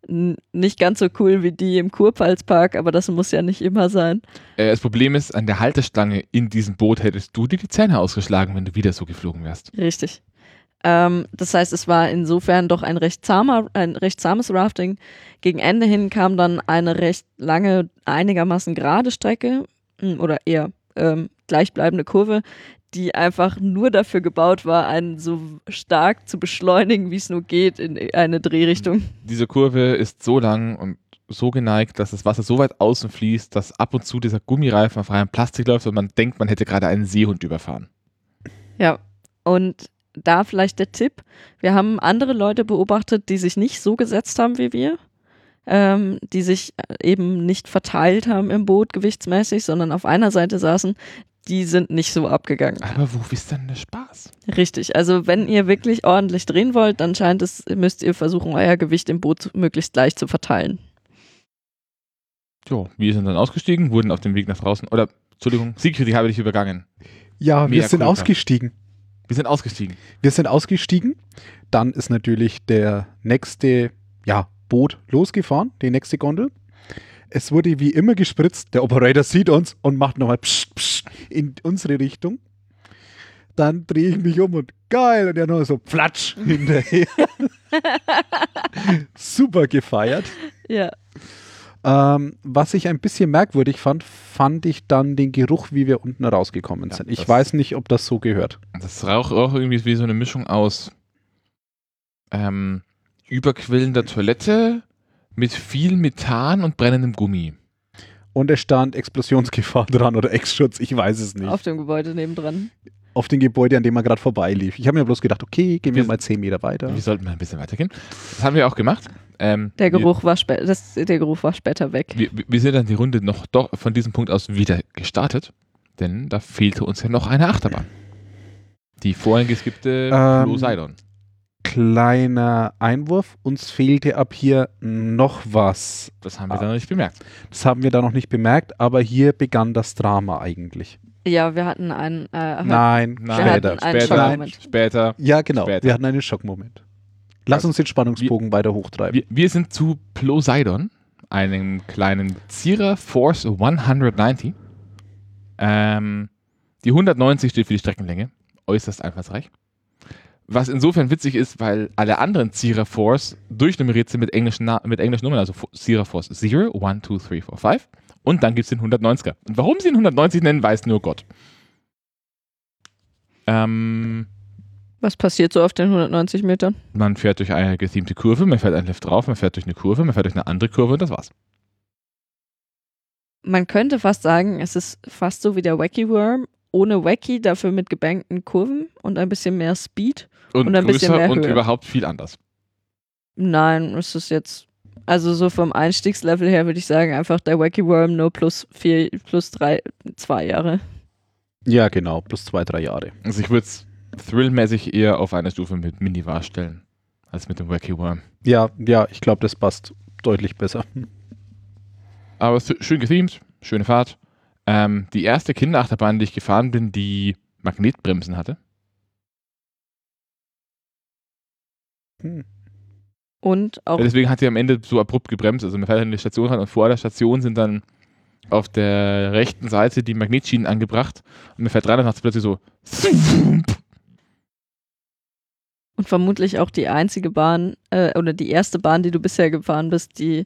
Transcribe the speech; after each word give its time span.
N 0.08 0.36
nicht 0.52 0.80
ganz 0.80 1.00
so 1.00 1.08
cool 1.18 1.44
wie 1.44 1.54
die 1.54 1.78
im 1.78 1.90
Kurpfalzpark, 1.90 2.76
aber 2.76 2.92
das 2.92 3.08
muss 3.08 3.32
ja 3.32 3.42
nicht 3.42 3.62
immer 3.62 3.90
sein. 3.90 4.22
Äh, 4.58 4.70
das 4.70 4.82
Problem 4.82 5.16
ist, 5.16 5.34
an 5.34 5.48
der 5.48 5.60
Haltestange 5.60 6.26
in 6.32 6.50
diesem 6.50 6.76
Boot 6.76 7.02
hättest 7.02 7.36
du 7.36 7.48
dir 7.48 7.58
die 7.58 7.70
Zähne 7.70 7.98
ausgeschlagen, 8.00 8.54
wenn 8.54 8.66
du 8.66 8.76
wieder 8.76 8.94
so 8.94 9.06
geflogen 9.06 9.44
wärst. 9.44 9.72
Richtig. 9.78 10.22
Ähm, 10.84 11.28
das 11.32 11.54
heißt, 11.54 11.72
es 11.74 11.88
war 11.88 12.10
insofern 12.10 12.68
doch 12.68 12.84
ein 12.84 12.98
recht, 12.98 13.26
zahmer, 13.26 13.68
ein 13.74 13.96
recht 13.96 14.20
zahmes 14.20 14.54
Rafting. 14.54 14.98
Gegen 15.42 15.60
Ende 15.60 15.86
hin 15.86 16.10
kam 16.10 16.38
dann 16.38 16.62
eine 16.68 17.00
recht 17.00 17.26
lange, 17.38 17.90
einigermaßen 18.06 18.76
gerade 18.76 19.12
Strecke 19.12 19.64
mm, 20.02 20.20
oder 20.20 20.38
eher 20.46 20.72
ähm, 20.96 21.30
gleichbleibende 21.48 22.04
Kurve, 22.04 22.42
die 22.94 23.16
einfach 23.16 23.60
nur 23.60 23.92
dafür 23.92 24.22
gebaut 24.22 24.66
war, 24.66 24.88
einen 24.88 25.20
so 25.20 25.42
stark 25.68 26.28
zu 26.28 26.40
beschleunigen, 26.40 27.12
wie 27.12 27.16
es 27.16 27.30
nur 27.30 27.42
geht, 27.42 27.80
in 27.80 27.98
eine 28.14 28.40
Drehrichtung. 28.40 29.04
Diese 29.24 29.48
Kurve 29.48 29.96
ist 29.96 30.22
so 30.22 30.40
lang 30.40 30.76
und 30.76 30.98
so 31.28 31.50
geneigt, 31.50 31.98
dass 31.98 32.12
das 32.12 32.26
Wasser 32.26 32.44
so 32.44 32.58
weit 32.58 32.80
außen 32.80 33.10
fließt, 33.10 33.56
dass 33.56 33.78
ab 33.80 33.94
und 33.94 34.06
zu 34.06 34.20
dieser 34.20 34.40
Gummireifen 34.40 35.00
auf 35.00 35.08
freiem 35.08 35.30
Plastik 35.30 35.68
läuft 35.68 35.88
und 35.88 35.96
man 35.96 36.10
denkt, 36.18 36.38
man 36.38 36.48
hätte 36.48 36.66
gerade 36.66 36.88
einen 36.88 37.06
Seehund 37.06 37.44
überfahren. 37.44 37.90
Ja, 38.78 39.00
und 39.44 39.90
da 40.16 40.44
vielleicht 40.44 40.80
der 40.80 40.92
Tipp. 40.92 41.24
Wir 41.60 41.74
haben 41.74 42.00
andere 42.00 42.34
Leute 42.34 42.66
beobachtet, 42.66 43.30
die 43.30 43.38
sich 43.38 43.58
nicht 43.58 43.82
so 43.82 43.96
gesetzt 43.96 44.40
haben 44.40 44.58
wie 44.58 44.74
wir, 44.74 44.98
ähm, 45.66 46.20
die 46.32 46.42
sich 46.42 46.74
äh, 46.78 46.96
eben 47.08 47.46
nicht 47.46 47.68
verteilt 47.68 48.28
haben 48.28 48.52
im 48.52 48.66
Boot 48.66 48.94
gewichtsmäßig, 48.94 49.64
sondern 49.66 49.92
auf 49.92 50.06
einer 50.06 50.32
Seite 50.32 50.60
saßen. 50.60 50.96
Die 51.50 51.66
sind 51.66 51.90
nicht 51.90 52.14
so 52.14 52.28
abgegangen. 52.28 52.82
Aber 52.84 53.14
wo 53.14 53.20
ist 53.30 53.52
denn 53.52 53.68
der 53.68 53.76
Spaß? 53.76 54.32
Richtig. 54.56 54.96
Also 54.96 55.28
wenn 55.28 55.50
ihr 55.50 55.68
wirklich 55.68 56.06
ordentlich 56.06 56.46
drehen 56.46 56.74
wollt, 56.74 57.02
dann 57.02 57.16
scheint 57.16 57.42
es, 57.42 57.66
müsst 57.76 58.02
ihr 58.02 58.14
versuchen, 58.14 58.54
euer 58.54 58.78
Gewicht 58.78 59.10
im 59.10 59.20
Boot 59.20 59.52
möglichst 59.54 59.92
gleich 59.92 60.16
zu 60.16 60.28
verteilen. 60.28 60.80
Jo, 62.70 62.90
wir 62.96 63.14
sind 63.14 63.26
dann 63.26 63.36
ausgestiegen, 63.36 63.92
wurden 63.92 64.12
auf 64.12 64.22
dem 64.22 64.36
Weg 64.36 64.48
nach 64.48 64.58
draußen, 64.58 64.88
oder, 64.88 65.10
Entschuldigung, 65.34 65.74
Siegfried, 65.78 66.08
ich 66.08 66.16
habe 66.16 66.30
dich 66.30 66.40
übergangen. 66.40 66.86
Ja, 67.40 67.70
wir 67.70 67.80
Mea 67.80 67.88
sind 67.90 68.00
culpa. 68.00 68.12
ausgestiegen. 68.12 68.72
Wir 69.28 69.36
sind 69.36 69.48
ausgestiegen. 69.48 69.96
Wir 70.22 70.32
sind 70.32 70.48
ausgestiegen. 70.48 71.16
Dann 71.72 71.92
ist 71.92 72.10
natürlich 72.10 72.66
der 72.66 73.08
nächste 73.24 73.92
ja, 74.26 74.48
Boot 74.70 75.00
losgefahren, 75.10 75.72
die 75.82 75.90
nächste 75.90 76.18
Gondel. 76.18 76.52
Es 77.30 77.52
wurde 77.52 77.80
wie 77.80 77.90
immer 77.90 78.16
gespritzt. 78.16 78.74
Der 78.74 78.84
Operator 78.84 79.24
sieht 79.24 79.50
uns 79.50 79.76
und 79.82 79.98
macht 79.98 80.18
nochmal 80.18 80.38
psst, 80.38 80.76
psst 80.76 81.06
in 81.30 81.56
unsere 81.64 82.00
Richtung. 82.00 82.40
Dann 83.56 83.86
drehe 83.88 84.10
ich 84.10 84.18
mich 84.18 84.40
um 84.40 84.54
und 84.54 84.72
geil. 84.90 85.30
Und 85.30 85.38
er 85.38 85.48
noch 85.48 85.64
so 85.64 85.78
platsch 85.78 86.36
hinterher. 86.36 87.08
Super 89.16 89.68
gefeiert. 89.68 90.26
Ja. 90.68 90.92
Ähm, 91.86 92.38
was 92.44 92.74
ich 92.74 92.88
ein 92.88 93.00
bisschen 93.00 93.30
merkwürdig 93.30 93.78
fand, 93.80 94.04
fand 94.04 94.66
ich 94.66 94.88
dann 94.88 95.16
den 95.18 95.32
Geruch, 95.34 95.68
wie 95.72 95.86
wir 95.86 96.02
unten 96.04 96.24
rausgekommen 96.24 96.90
Ja, 96.92 96.96
sind. 96.96 97.10
Ich 97.10 97.20
das- 97.20 97.28
weiß 97.30 97.54
nicht, 97.54 97.76
ob 97.76 97.90
das 97.90 98.06
so 98.06 98.20
gehört. 98.20 98.60
Das 98.80 99.06
raucht 99.06 99.34
auch 99.34 99.54
irgendwie 99.54 99.84
wie 99.84 99.96
so 99.96 100.04
eine 100.04 100.14
Mischung 100.14 100.48
aus 100.48 100.92
ähm, 102.32 102.82
überquillender 103.28 104.06
Toilette 104.06 104.84
mit 105.36 105.52
viel 105.52 105.96
Methan 105.98 106.64
und 106.64 106.78
brennendem 106.78 107.14
Gummi. 107.14 107.54
Und 108.34 108.50
es 108.50 108.60
stand 108.62 108.96
Explosionsgefahr 108.96 109.86
dran 109.90 110.16
oder 110.16 110.32
Ex-Schutz, 110.32 110.80
ich 110.80 110.96
weiß 110.96 111.20
es 111.20 111.36
nicht. 111.36 111.48
Auf 111.50 111.62
dem 111.64 111.78
Gebäude 111.78 112.16
nebendran. 112.16 112.72
Auf 113.14 113.28
dem 113.28 113.40
Gebäude, 113.40 113.78
an 113.78 113.84
dem 113.84 113.94
man 113.94 114.04
gerade 114.04 114.20
vorbeilief. 114.22 114.80
Ich 114.80 114.88
habe 114.88 114.98
mir 114.98 115.06
bloß 115.06 115.22
gedacht, 115.22 115.44
okay, 115.44 115.80
gehen 115.80 115.94
wir 115.96 116.04
Wir- 116.04 116.08
mal 116.08 116.20
10 116.20 116.40
Meter 116.40 116.62
weiter. 116.64 116.94
Wir 116.94 117.02
sollten 117.02 117.24
mal 117.26 117.32
ein 117.32 117.38
bisschen 117.38 117.60
weitergehen. 117.60 117.90
Das 118.32 118.44
haben 118.44 118.56
wir 118.56 118.66
auch 118.68 118.76
gemacht. 118.76 119.06
Ähm, 119.40 119.72
Der 119.80 119.92
Geruch, 119.92 120.24
war, 120.24 120.36
spä 120.38 120.58
das, 120.66 120.94
der 120.96 121.20
Geruch 121.20 121.42
war 121.44 121.54
später 121.54 121.92
weg. 121.92 122.14
Wir, 122.16 122.30
wir, 122.32 122.46
wir 122.48 122.62
sind 122.62 122.74
dann 122.74 122.86
die 122.86 122.94
Runde 122.94 123.24
noch 123.24 123.46
doch 123.48 123.70
von 123.78 123.94
diesem 123.94 124.12
Punkt 124.14 124.30
aus 124.32 124.50
wieder 124.50 124.80
gestartet, 124.94 125.52
denn 126.00 126.30
da 126.30 126.40
fehlte 126.40 126.86
uns 126.86 127.02
ja 127.04 127.10
noch 127.10 127.28
eine 127.28 127.48
Achterbahn. 127.50 127.86
Die 129.04 129.14
vorhin 129.14 129.48
geskippte 129.48 130.10
Ähm, 130.14 130.46
Poseidon. 130.50 130.94
kleiner 131.64 132.74
Einwurf. 132.80 133.36
Uns 133.42 133.70
fehlte 133.72 134.16
ab 134.18 134.34
hier 134.34 134.70
noch 134.80 135.42
was. 135.46 136.12
Das 136.22 136.40
haben 136.40 136.50
wir 136.50 136.56
Ah. 136.56 136.60
dann 136.60 136.68
noch 136.70 136.76
nicht 136.76 136.88
bemerkt. 136.90 137.18
Das 137.50 137.66
haben 137.66 137.84
wir 137.84 137.90
da 137.92 138.02
noch 138.02 138.12
nicht 138.14 138.30
bemerkt, 138.30 138.80
aber 138.80 139.02
hier 139.02 139.34
begann 139.34 139.74
das 139.74 139.96
Drama 139.96 140.40
eigentlich. 140.40 141.00
Ja, 141.26 141.56
wir 141.56 141.66
hatten 141.66 141.92
einen. 141.92 142.26
Äh, 142.34 142.64
Nein, 142.64 143.16
Nein, 143.22 143.48
später. 143.48 143.72
einen 143.72 143.80
später, 144.02 144.08
Schockmoment. 144.18 144.60
später. 144.62 145.16
Ja, 145.18 145.42
genau. 145.42 145.64
Später. 145.64 145.84
Wir 145.84 145.94
hatten 145.94 146.06
einen 146.06 146.22
Schockmoment. 146.22 146.84
Lass 147.46 147.58
Also, 147.60 147.70
uns 147.70 147.78
den 147.78 147.86
Spannungsbogen 147.86 148.52
weiter 148.52 148.74
hochtreiben. 148.74 149.14
Wir, 149.14 149.24
wir 149.30 149.50
sind 149.50 149.72
zu 149.74 149.98
Poseidon, 150.14 150.90
einem 151.30 151.86
kleinen 151.88 152.36
Zierer 152.48 152.98
Force 152.98 153.46
190. 153.46 154.54
Ähm, 155.58 156.30
die 156.84 156.90
190 156.90 157.52
steht 157.52 157.68
für 157.68 157.74
die 157.74 157.80
Streckenlänge, 157.80 158.30
äußerst 158.68 159.04
einfallsreich. 159.04 159.50
Was 160.48 160.68
insofern 160.68 161.10
witzig 161.10 161.36
ist, 161.36 161.60
weil 161.62 161.90
alle 161.96 162.20
anderen 162.20 162.52
Zierer 162.52 162.86
Force 162.86 163.38
durchnummeriert 163.50 164.10
sind 164.10 164.20
mit 164.20 164.34
englischen, 164.34 164.66
Na 164.66 164.82
mit 164.84 165.00
englischen 165.00 165.26
Nummern, 165.26 165.40
also 165.40 165.54
Zierer 165.74 166.04
Force 166.06 166.30
0, 166.30 166.72
1, 166.74 167.02
2, 167.08 167.18
3, 167.18 167.20
4, 167.42 167.44
5. 167.58 167.90
Und 168.24 168.44
dann 168.44 168.56
gibt 168.56 168.64
es 168.66 168.70
den 168.70 168.80
190er. 168.82 169.36
Und 169.48 169.58
warum 169.58 169.80
sie 169.80 169.90
ihn 169.90 169.96
190 169.96 170.42
nennen, 170.42 170.64
weiß 170.64 170.86
nur 170.86 171.02
Gott. 171.02 171.26
Ähm, 173.48 174.28
Was 175.02 175.18
passiert 175.18 175.52
so 175.54 175.64
auf 175.64 175.74
den 175.74 175.88
190 175.90 176.44
Metern? 176.44 176.76
man 176.94 177.16
fährt 177.18 177.40
durch 177.40 177.52
eine 177.52 177.78
gethemte 177.78 178.14
Kurve, 178.16 178.46
man 178.46 178.60
fährt 178.60 178.74
einen 178.74 178.88
Lift 178.88 179.04
drauf, 179.06 179.28
man 179.28 179.36
fährt 179.36 179.56
durch 179.58 179.66
eine 179.66 179.74
Kurve, 179.74 180.04
man 180.06 180.14
fährt 180.14 180.26
durch 180.26 180.36
eine 180.36 180.48
andere 180.48 180.70
Kurve 180.70 180.94
und 180.94 181.02
das 181.02 181.10
war's. 181.10 181.32
Man 183.46 183.68
könnte 183.68 184.00
fast 184.00 184.22
sagen, 184.22 184.62
es 184.62 184.78
ist 184.78 185.00
fast 185.06 185.42
so 185.42 185.58
wie 185.58 185.62
der 185.62 185.78
Wacky 185.78 186.08
Worm, 186.08 186.46
ohne 186.72 187.04
Wacky, 187.04 187.42
dafür 187.42 187.72
mit 187.74 187.90
gebankten 187.90 188.46
Kurven 188.46 188.88
und 189.02 189.18
ein 189.18 189.28
bisschen 189.28 189.58
mehr 189.58 189.76
Speed. 189.76 190.30
Und, 190.54 190.68
Und 190.68 190.76
ein 190.76 190.86
bisschen 190.86 191.10
größer 191.10 191.18
mehr 191.18 191.30
und 191.30 191.44
Höhe. 191.44 191.52
überhaupt 191.52 191.84
viel 191.84 192.06
anders. 192.06 192.38
Nein, 193.36 193.96
es 193.96 194.16
ist 194.16 194.30
jetzt, 194.30 194.68
also 195.06 195.34
so 195.34 195.50
vom 195.50 195.74
Einstiegslevel 195.74 196.50
her 196.50 196.66
würde 196.66 196.80
ich 196.80 196.86
sagen, 196.86 197.14
einfach 197.14 197.40
der 197.40 197.60
Wacky 197.60 197.86
Worm 197.86 198.16
nur 198.16 198.32
plus 198.32 198.68
vier, 198.72 199.10
plus 199.26 199.52
drei, 199.52 199.82
zwei 200.16 200.46
Jahre. 200.46 200.80
Ja, 201.66 201.90
genau. 201.90 202.22
Plus 202.22 202.46
zwei, 202.46 202.64
drei 202.64 202.82
Jahre. 202.82 203.12
Also 203.24 203.42
ich 203.42 203.50
würde 203.50 203.66
es 203.66 203.86
thrillmäßig 204.26 204.94
eher 204.94 205.20
auf 205.20 205.34
eine 205.34 205.52
Stufe 205.52 205.76
mit 205.78 206.02
Minivar 206.02 206.44
stellen, 206.44 206.84
als 207.32 207.48
mit 207.48 207.60
dem 207.60 207.70
Wacky 207.70 207.98
Worm. 207.98 208.22
Ja, 208.44 208.70
ja, 208.78 209.08
ich 209.10 209.22
glaube, 209.22 209.42
das 209.42 209.56
passt 209.56 209.94
deutlich 210.24 210.56
besser. 210.56 210.86
Aber 212.40 212.58
es 212.58 212.70
ist 212.70 212.84
schön 212.84 213.00
gethemed, 213.00 213.42
schöne 213.62 213.86
Fahrt. 213.86 214.18
Ähm, 214.66 215.08
die 215.14 215.24
erste 215.24 215.54
Kinderachterbahn, 215.54 216.20
die 216.20 216.26
ich 216.26 216.34
gefahren 216.34 216.72
bin, 216.72 216.92
die 216.92 217.36
Magnetbremsen 217.62 218.38
hatte. 218.38 218.58
Hm. 222.22 222.46
Und 223.44 223.86
auch, 223.86 223.98
Deswegen 223.98 224.30
hat 224.30 224.40
sie 224.40 224.48
am 224.48 224.56
Ende 224.56 224.80
so 224.82 225.02
abrupt 225.02 225.28
gebremst. 225.28 225.66
Also 225.66 225.78
man 225.78 225.86
fährt 225.86 226.00
an 226.00 226.12
die 226.12 226.18
Station 226.18 226.48
ran 226.48 226.62
und 226.62 226.68
vor 226.68 226.88
der 226.88 226.96
Station 226.96 227.42
sind 227.42 227.58
dann 227.58 227.84
auf 228.50 228.70
der 228.70 229.34
rechten 229.34 229.68
Seite 229.68 230.02
die 230.02 230.14
Magnetschienen 230.14 230.66
angebracht 230.66 231.24
und 231.58 231.64
man 231.64 231.70
fährt 231.70 231.90
rein 231.90 232.00
und 232.00 232.06
macht 232.06 232.22
plötzlich 232.22 232.42
so 232.42 232.60
und 235.98 236.08
vermutlich 236.08 236.60
auch 236.60 236.70
die 236.70 236.88
einzige 236.88 237.32
Bahn 237.32 237.76
äh, 237.90 238.18
oder 238.18 238.32
die 238.32 238.50
erste 238.50 238.80
Bahn, 238.80 239.04
die 239.04 239.12
du 239.12 239.20
bisher 239.20 239.52
gefahren 239.52 239.90
bist, 239.90 240.20
die 240.20 240.46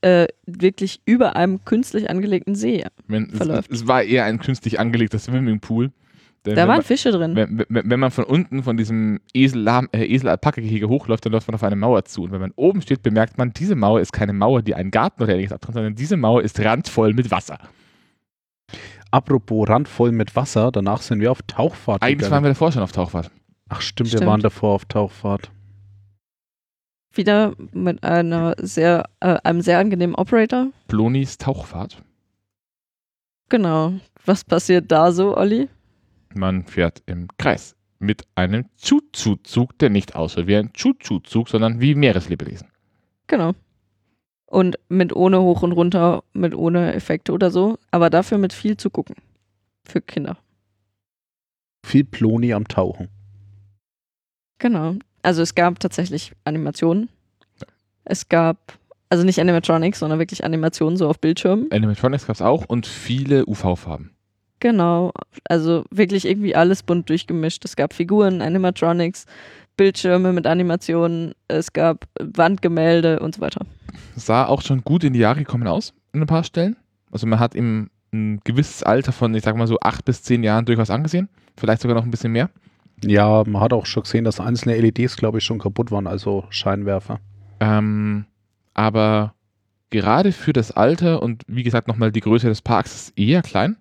äh, 0.00 0.26
wirklich 0.44 1.00
über 1.04 1.36
einem 1.36 1.64
künstlich 1.64 2.10
angelegten 2.10 2.56
See. 2.56 2.84
Es, 3.08 3.36
Verläuft. 3.36 3.70
es 3.70 3.86
war 3.86 4.02
eher 4.02 4.24
ein 4.24 4.40
künstlich 4.40 4.80
angelegter 4.80 5.20
Swimmingpool. 5.20 5.92
Denn 6.44 6.56
Da 6.56 6.62
waren 6.66 6.78
man, 6.78 6.82
Fische 6.82 7.12
drin. 7.12 7.36
wenn, 7.36 7.64
wenn, 7.68 7.88
wenn 7.90 8.00
man 8.00 8.10
von 8.10 8.24
unten 8.24 8.64
von 8.64 8.76
diesem 8.76 9.20
Esel, 9.32 9.64
äh, 9.92 10.04
Esel-Alpaka-Gehege 10.04 10.88
hochläuft, 10.88 11.24
dann 11.24 11.32
läuft 11.32 11.46
man 11.46 11.54
auf 11.54 11.62
eine 11.62 11.76
Mauer 11.76 12.04
zu. 12.04 12.24
Und 12.24 12.32
wenn 12.32 12.40
man 12.40 12.52
oben 12.56 12.82
steht, 12.82 13.02
bemerkt 13.02 13.38
man, 13.38 13.52
diese 13.52 13.76
Mauer 13.76 14.00
ist 14.00 14.12
keine 14.12 14.32
Mauer, 14.32 14.62
die 14.62 14.74
einen 14.74 14.90
Garten 14.90 15.22
oder 15.22 15.32
ähnliches 15.34 15.52
abtrennt, 15.52 15.74
sondern 15.74 15.94
diese 15.94 16.16
Mauer 16.16 16.42
ist 16.42 16.58
randvoll 16.58 17.12
mit 17.14 17.30
Wasser. 17.30 17.58
Apropos 19.12 19.68
randvoll 19.68 20.10
mit 20.10 20.34
Wasser, 20.34 20.72
danach 20.72 21.02
sind 21.02 21.20
wir 21.20 21.30
auf 21.30 21.42
Tauchfahrt 21.42 22.02
Eigentlich 22.02 22.22
waren 22.22 22.42
gegangen. 22.42 22.44
wir 22.44 22.48
davor 22.50 22.72
schon 22.72 22.82
auf 22.82 22.92
Tauchfahrt. 22.92 23.30
Ach 23.68 23.80
stimmt, 23.80 24.08
Stimmt. 24.08 24.22
wir 24.22 24.26
waren 24.26 24.40
davor 24.40 24.74
auf 24.74 24.84
Tauchfahrt. 24.86 25.50
Wieder 27.14 27.52
mit 27.72 28.02
einer 28.02 28.54
sehr, 28.58 29.04
äh, 29.20 29.36
einem 29.44 29.60
sehr 29.60 29.78
angenehmen 29.78 30.14
Operator. 30.16 30.68
Plonis 30.88 31.36
Tauchfahrt. 31.38 32.02
Genau. 33.50 33.92
Was 34.24 34.44
passiert 34.44 34.90
da 34.90 35.12
so, 35.12 35.36
Olli? 35.36 35.68
Man 36.34 36.64
fährt 36.64 37.02
im 37.06 37.28
Kreis 37.38 37.76
mit 37.98 38.24
einem 38.34 38.66
Chu-Chu-Zug, 38.76 39.78
der 39.78 39.90
nicht 39.90 40.16
aussieht 40.16 40.46
wie 40.46 40.56
ein 40.56 40.72
Chu-Chu-Zug, 40.72 41.48
sondern 41.48 41.80
wie 41.80 41.94
Meereslebewesen. 41.94 42.68
Genau. 43.28 43.52
Und 44.46 44.78
mit 44.88 45.14
ohne 45.14 45.40
hoch 45.40 45.62
und 45.62 45.72
runter, 45.72 46.24
mit 46.32 46.54
ohne 46.54 46.92
Effekte 46.94 47.32
oder 47.32 47.50
so, 47.50 47.78
aber 47.90 48.10
dafür 48.10 48.38
mit 48.38 48.52
viel 48.52 48.76
zu 48.76 48.90
gucken. 48.90 49.16
Für 49.84 50.02
Kinder. 50.02 50.36
Viel 51.86 52.04
Ploni 52.04 52.52
am 52.52 52.68
Tauchen. 52.68 53.08
Genau. 54.58 54.96
Also 55.22 55.42
es 55.42 55.54
gab 55.54 55.80
tatsächlich 55.80 56.32
Animationen. 56.44 57.08
Es 58.04 58.28
gab, 58.28 58.78
also 59.08 59.24
nicht 59.24 59.40
Animatronics, 59.40 60.00
sondern 60.00 60.18
wirklich 60.18 60.44
Animationen 60.44 60.96
so 60.96 61.08
auf 61.08 61.20
Bildschirmen. 61.20 61.70
Animatronics 61.70 62.26
gab 62.26 62.36
es 62.36 62.42
auch 62.42 62.64
und 62.66 62.86
viele 62.86 63.46
UV-Farben. 63.46 64.10
Genau. 64.62 65.12
Also 65.48 65.84
wirklich 65.90 66.24
irgendwie 66.24 66.54
alles 66.54 66.84
bunt 66.84 67.08
durchgemischt. 67.08 67.64
Es 67.64 67.74
gab 67.74 67.92
Figuren, 67.92 68.40
Animatronics, 68.40 69.26
Bildschirme 69.76 70.32
mit 70.32 70.46
Animationen, 70.46 71.32
es 71.48 71.72
gab 71.72 72.06
Wandgemälde 72.20 73.18
und 73.18 73.34
so 73.34 73.40
weiter. 73.40 73.66
Sah 74.14 74.46
auch 74.46 74.62
schon 74.62 74.84
gut 74.84 75.02
in 75.02 75.14
die 75.14 75.18
Jahre 75.18 75.40
gekommen 75.40 75.66
aus, 75.66 75.94
in 76.12 76.20
ein 76.20 76.28
paar 76.28 76.44
Stellen. 76.44 76.76
Also 77.10 77.26
man 77.26 77.40
hat 77.40 77.56
ihm 77.56 77.90
ein 78.12 78.38
gewisses 78.44 78.84
Alter 78.84 79.10
von, 79.10 79.34
ich 79.34 79.42
sag 79.42 79.56
mal 79.56 79.66
so, 79.66 79.80
acht 79.80 80.04
bis 80.04 80.22
zehn 80.22 80.44
Jahren 80.44 80.64
durchaus 80.64 80.90
angesehen. 80.90 81.28
Vielleicht 81.56 81.82
sogar 81.82 81.96
noch 81.96 82.04
ein 82.04 82.12
bisschen 82.12 82.30
mehr. 82.30 82.48
Ja, 83.02 83.42
man 83.44 83.60
hat 83.60 83.72
auch 83.72 83.86
schon 83.86 84.04
gesehen, 84.04 84.22
dass 84.22 84.38
einzelne 84.38 84.76
LEDs, 84.76 85.16
glaube 85.16 85.38
ich, 85.38 85.44
schon 85.44 85.58
kaputt 85.58 85.90
waren, 85.90 86.06
also 86.06 86.44
Scheinwerfer. 86.50 87.18
Ähm, 87.58 88.26
aber 88.74 89.34
gerade 89.90 90.30
für 90.30 90.52
das 90.52 90.70
Alter 90.70 91.20
und 91.20 91.42
wie 91.48 91.64
gesagt 91.64 91.88
nochmal 91.88 92.12
die 92.12 92.20
Größe 92.20 92.46
des 92.46 92.62
Parks 92.62 92.94
ist 92.94 93.18
eher 93.18 93.42
klein. 93.42 93.76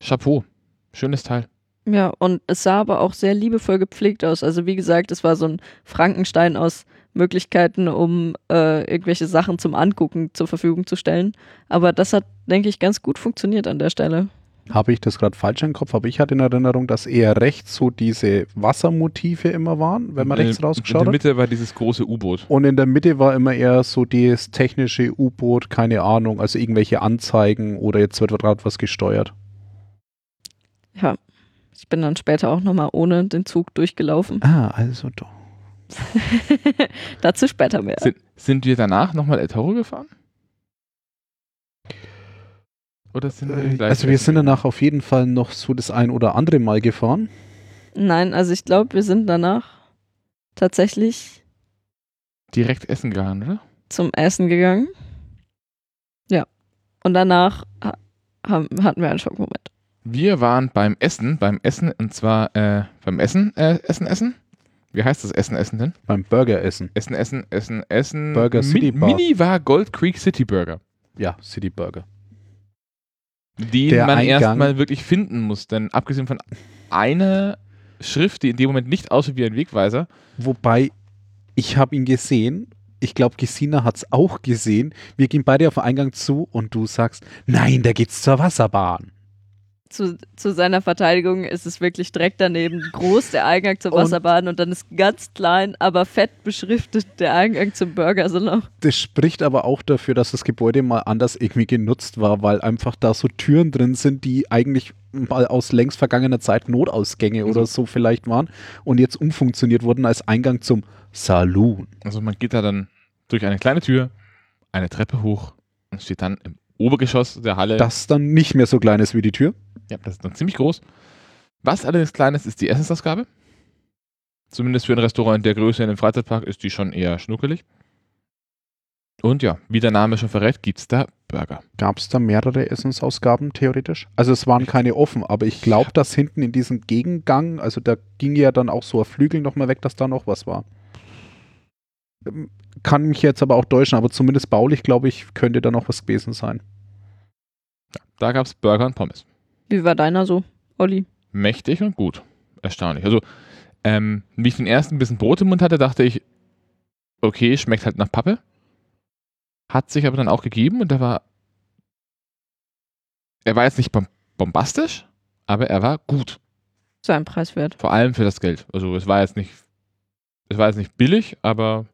Chapeau. 0.00 0.44
Schönes 0.92 1.22
Teil. 1.22 1.46
Ja, 1.86 2.12
und 2.18 2.42
es 2.46 2.62
sah 2.62 2.80
aber 2.80 3.00
auch 3.00 3.14
sehr 3.14 3.34
liebevoll 3.34 3.78
gepflegt 3.78 4.24
aus. 4.24 4.42
Also 4.42 4.66
wie 4.66 4.76
gesagt, 4.76 5.10
es 5.10 5.24
war 5.24 5.36
so 5.36 5.46
ein 5.46 5.60
Frankenstein 5.84 6.56
aus 6.56 6.84
Möglichkeiten, 7.14 7.88
um 7.88 8.34
äh, 8.52 8.84
irgendwelche 8.90 9.26
Sachen 9.26 9.58
zum 9.58 9.74
Angucken 9.74 10.30
zur 10.34 10.46
Verfügung 10.46 10.86
zu 10.86 10.96
stellen. 10.96 11.32
Aber 11.68 11.92
das 11.92 12.12
hat, 12.12 12.24
denke 12.46 12.68
ich, 12.68 12.78
ganz 12.78 13.00
gut 13.02 13.18
funktioniert 13.18 13.66
an 13.66 13.78
der 13.78 13.90
Stelle. 13.90 14.28
Habe 14.68 14.92
ich 14.92 15.00
das 15.00 15.18
gerade 15.18 15.34
falsch 15.36 15.62
im 15.62 15.72
Kopf? 15.72 15.94
Aber 15.94 16.06
ich 16.08 16.20
hatte 16.20 16.34
in 16.34 16.40
Erinnerung, 16.40 16.86
dass 16.86 17.06
eher 17.06 17.40
rechts 17.40 17.74
so 17.74 17.88
diese 17.88 18.46
Wassermotive 18.54 19.48
immer 19.48 19.78
waren, 19.78 20.14
wenn 20.14 20.28
man 20.28 20.38
In- 20.38 20.46
rechts 20.48 20.58
In 20.58 20.64
rausgeschaut 20.66 21.00
der 21.00 21.06
hat. 21.06 21.12
Mitte 21.12 21.36
war 21.38 21.46
dieses 21.46 21.74
große 21.74 22.04
U-Boot. 22.06 22.44
Und 22.48 22.64
in 22.64 22.76
der 22.76 22.84
Mitte 22.84 23.18
war 23.18 23.34
immer 23.34 23.54
eher 23.54 23.82
so 23.82 24.04
das 24.04 24.50
technische 24.50 25.10
U-Boot, 25.18 25.70
keine 25.70 26.02
Ahnung, 26.02 26.38
also 26.38 26.58
irgendwelche 26.58 27.00
Anzeigen 27.00 27.78
oder 27.78 27.98
jetzt 27.98 28.20
wird 28.20 28.30
gerade 28.38 28.62
was 28.66 28.76
gesteuert. 28.76 29.32
Ja, 31.00 31.16
ich 31.74 31.88
bin 31.88 32.02
dann 32.02 32.16
später 32.16 32.50
auch 32.50 32.60
nochmal 32.60 32.88
ohne 32.92 33.24
den 33.24 33.46
Zug 33.46 33.74
durchgelaufen. 33.74 34.42
Ah, 34.42 34.68
also 34.68 35.10
doch. 35.14 35.30
Dazu 37.20 37.48
später 37.48 37.82
mehr. 37.82 37.96
Sind, 38.00 38.16
sind 38.36 38.66
wir 38.66 38.76
danach 38.76 39.14
nochmal 39.14 39.38
El 39.38 39.48
Toro 39.48 39.72
gefahren? 39.72 40.06
Oder 43.14 43.30
sind 43.30 43.48
wir 43.48 43.76
gleich 43.76 43.90
Also 43.90 44.08
wir 44.08 44.18
sind 44.18 44.34
danach 44.34 44.64
auf 44.64 44.82
jeden 44.82 45.00
Fall 45.00 45.26
noch 45.26 45.52
so 45.52 45.72
das 45.72 45.90
ein 45.90 46.10
oder 46.10 46.34
andere 46.34 46.58
Mal 46.58 46.80
gefahren. 46.80 47.30
Nein, 47.94 48.34
also 48.34 48.52
ich 48.52 48.64
glaube, 48.64 48.94
wir 48.94 49.02
sind 49.02 49.26
danach 49.26 49.70
tatsächlich 50.54 51.42
direkt 52.54 52.88
essen 52.88 53.10
gegangen, 53.10 53.42
oder? 53.42 53.60
zum 53.88 54.12
Essen 54.12 54.48
gegangen. 54.48 54.88
Ja. 56.30 56.46
Und 57.04 57.14
danach 57.14 57.64
hatten 58.46 59.00
wir 59.02 59.10
einen 59.10 59.18
Schockmoment. 59.18 59.70
Wir 60.10 60.40
waren 60.40 60.70
beim 60.72 60.96
Essen, 61.00 61.36
beim 61.38 61.60
Essen, 61.62 61.92
und 61.98 62.14
zwar 62.14 62.54
äh, 62.56 62.84
beim 63.04 63.20
Essen, 63.20 63.54
äh, 63.56 63.78
Essen, 63.82 64.06
Essen. 64.06 64.34
Wie 64.92 65.04
heißt 65.04 65.22
das 65.22 65.32
Essen, 65.32 65.54
Essen 65.56 65.78
denn? 65.78 65.92
Beim 66.06 66.24
Burger 66.24 66.62
essen. 66.62 66.90
Essen, 66.94 67.14
Essen, 67.14 67.46
Essen, 67.50 67.82
Essen. 67.90 68.32
Burger 68.32 68.62
City 68.62 68.90
Bar. 68.90 69.10
Mini 69.14 69.38
war 69.38 69.60
Gold 69.60 69.92
Creek 69.92 70.16
City 70.18 70.46
Burger. 70.46 70.80
Ja, 71.18 71.36
City 71.42 71.68
Burger. 71.68 72.04
Den 73.58 73.90
Der 73.90 74.06
man 74.06 74.18
Eingang- 74.18 74.40
erstmal 74.40 74.78
wirklich 74.78 75.04
finden 75.04 75.40
muss. 75.42 75.66
Denn 75.66 75.92
abgesehen 75.92 76.26
von 76.26 76.38
einer 76.88 77.58
Schrift, 78.00 78.42
die 78.44 78.50
in 78.50 78.56
dem 78.56 78.68
Moment 78.68 78.88
nicht 78.88 79.10
aussieht 79.10 79.36
wie 79.36 79.44
ein 79.44 79.56
Wegweiser, 79.56 80.08
Wobei, 80.38 80.90
ich 81.56 81.76
habe 81.76 81.96
ihn 81.96 82.04
gesehen. 82.04 82.68
Ich 83.00 83.14
glaube, 83.14 83.34
Gesina 83.36 83.84
hat 83.84 83.96
es 83.96 84.12
auch 84.12 84.40
gesehen. 84.40 84.94
Wir 85.16 85.28
gehen 85.28 85.44
beide 85.44 85.68
auf 85.68 85.74
den 85.74 85.82
Eingang 85.82 86.12
zu 86.12 86.48
und 86.52 86.74
du 86.74 86.86
sagst, 86.86 87.24
nein, 87.46 87.82
da 87.82 87.92
geht's 87.92 88.22
zur 88.22 88.38
Wasserbahn. 88.38 89.10
Zu, 89.90 90.18
zu 90.36 90.52
seiner 90.52 90.82
Verteidigung 90.82 91.44
ist 91.44 91.66
es 91.66 91.80
wirklich 91.80 92.12
direkt 92.12 92.40
daneben 92.40 92.82
groß 92.92 93.30
der 93.30 93.46
Eingang 93.46 93.80
zum 93.80 93.92
Und- 93.92 94.02
Wasserbahn 94.02 94.48
und 94.48 94.58
dann 94.60 94.70
ist 94.72 94.86
ganz 94.96 95.32
klein, 95.34 95.74
aber 95.78 96.04
fett 96.04 96.42
beschriftet 96.44 97.06
der 97.18 97.34
Eingang 97.34 97.74
zum 97.74 97.94
Burgersalon. 97.94 98.62
Das 98.80 98.96
spricht 98.96 99.42
aber 99.42 99.64
auch 99.64 99.82
dafür, 99.82 100.14
dass 100.14 100.30
das 100.30 100.44
Gebäude 100.44 100.82
mal 100.82 101.00
anders 101.00 101.36
irgendwie 101.36 101.66
genutzt 101.66 102.18
war, 102.20 102.42
weil 102.42 102.60
einfach 102.60 102.96
da 102.96 103.14
so 103.14 103.28
Türen 103.28 103.70
drin 103.70 103.94
sind, 103.94 104.24
die 104.24 104.50
eigentlich 104.50 104.92
mal 105.12 105.46
aus 105.46 105.72
längst 105.72 105.98
vergangener 105.98 106.38
Zeit 106.40 106.68
Notausgänge 106.68 107.46
oder 107.46 107.64
so 107.66 107.86
vielleicht 107.86 108.26
waren 108.26 108.48
und 108.84 109.00
jetzt 109.00 109.16
umfunktioniert 109.16 109.82
wurden 109.82 110.04
als 110.04 110.26
Eingang 110.28 110.60
zum 110.60 110.82
Saloon. 111.12 111.88
Also 112.04 112.20
man 112.20 112.34
geht 112.38 112.52
da 112.52 112.62
dann 112.62 112.88
durch 113.28 113.44
eine 113.44 113.58
kleine 113.58 113.80
Tür, 113.80 114.10
eine 114.72 114.88
Treppe 114.88 115.22
hoch 115.22 115.54
und 115.90 116.02
steht 116.02 116.22
dann 116.22 116.36
im 116.44 116.56
Obergeschoss 116.76 117.40
der 117.42 117.56
Halle. 117.56 117.76
Das 117.76 118.06
dann 118.06 118.28
nicht 118.34 118.54
mehr 118.54 118.66
so 118.66 118.78
klein 118.78 119.00
ist 119.00 119.14
wie 119.14 119.22
die 119.22 119.32
Tür. 119.32 119.52
Ja, 119.90 119.96
das 119.98 120.14
ist 120.14 120.24
dann 120.24 120.34
ziemlich 120.34 120.56
groß. 120.56 120.80
Was 121.62 121.84
allerdings 121.84 122.12
klein 122.12 122.34
ist, 122.34 122.46
ist 122.46 122.60
die 122.60 122.68
Essensausgabe. 122.68 123.26
Zumindest 124.50 124.86
für 124.86 124.92
ein 124.92 124.98
Restaurant 124.98 125.44
der 125.44 125.54
Größe 125.54 125.82
in 125.82 125.90
einem 125.90 125.98
Freizeitpark 125.98 126.44
ist 126.44 126.62
die 126.62 126.70
schon 126.70 126.92
eher 126.92 127.18
schnuckelig. 127.18 127.64
Und 129.20 129.42
ja, 129.42 129.58
wie 129.68 129.80
der 129.80 129.90
Name 129.90 130.16
schon 130.16 130.28
verrät, 130.28 130.62
gibt 130.62 130.78
es 130.78 130.86
da 130.86 131.06
Burger. 131.26 131.60
Gab 131.76 131.98
es 131.98 132.08
da 132.08 132.20
mehrere 132.20 132.70
Essensausgaben 132.70 133.52
theoretisch? 133.52 134.06
Also 134.14 134.32
es 134.32 134.46
waren 134.46 134.64
keine 134.64 134.94
offen, 134.94 135.24
aber 135.24 135.44
ich 135.46 135.60
glaube, 135.60 135.90
dass 135.92 136.14
hinten 136.14 136.40
in 136.40 136.52
diesem 136.52 136.82
Gegengang, 136.82 137.58
also 137.58 137.80
da 137.80 137.96
ging 138.18 138.36
ja 138.36 138.52
dann 138.52 138.68
auch 138.68 138.84
so 138.84 139.00
ein 139.00 139.04
Flügel 139.04 139.40
nochmal 139.40 139.66
weg, 139.68 139.82
dass 139.82 139.96
da 139.96 140.06
noch 140.06 140.26
was 140.28 140.46
war. 140.46 140.64
Ähm, 142.26 142.50
Kann 142.84 143.02
mich 143.02 143.22
jetzt 143.22 143.42
aber 143.42 143.56
auch 143.56 143.64
täuschen, 143.64 143.98
aber 143.98 144.08
zumindest 144.08 144.50
baulich, 144.50 144.84
glaube 144.84 145.08
ich, 145.08 145.34
könnte 145.34 145.60
da 145.60 145.72
noch 145.72 145.88
was 145.88 146.02
gewesen 146.02 146.32
sein. 146.32 146.62
Da 148.20 148.32
gab 148.32 148.46
es 148.46 148.54
Burger 148.54 148.86
und 148.86 148.94
Pommes. 148.94 149.24
Wie 149.68 149.84
war 149.84 149.94
deiner 149.94 150.26
so, 150.26 150.44
Olli? 150.78 151.04
Mächtig 151.32 151.82
und 151.82 151.96
gut. 151.96 152.22
Erstaunlich. 152.62 153.04
Also, 153.04 153.20
ähm, 153.84 154.22
wie 154.36 154.48
ich 154.48 154.56
den 154.56 154.66
ersten 154.66 154.98
bisschen 154.98 155.18
Brot 155.18 155.40
im 155.40 155.48
Mund 155.48 155.62
hatte, 155.62 155.78
dachte 155.78 156.02
ich, 156.02 156.22
okay, 157.20 157.56
schmeckt 157.56 157.84
halt 157.84 157.98
nach 157.98 158.10
Pappe. 158.10 158.38
Hat 159.70 159.90
sich 159.90 160.06
aber 160.06 160.16
dann 160.16 160.28
auch 160.28 160.42
gegeben 160.42 160.80
und 160.80 160.90
er 160.90 161.00
war. 161.00 161.22
Er 163.44 163.56
war 163.56 163.64
jetzt 163.64 163.78
nicht 163.78 163.92
bom 163.92 164.06
bombastisch, 164.36 165.06
aber 165.46 165.68
er 165.68 165.82
war 165.82 165.98
gut. 165.98 166.40
Sein 167.04 167.24
Preiswert. 167.24 167.74
Vor 167.74 167.92
allem 167.92 168.14
für 168.14 168.24
das 168.24 168.40
Geld. 168.40 168.66
Also 168.72 168.94
es 168.96 169.06
war 169.06 169.20
jetzt 169.20 169.36
nicht. 169.36 169.50
Es 170.48 170.56
war 170.58 170.68
jetzt 170.68 170.76
nicht 170.76 170.96
billig, 170.96 171.36
aber 171.42 171.86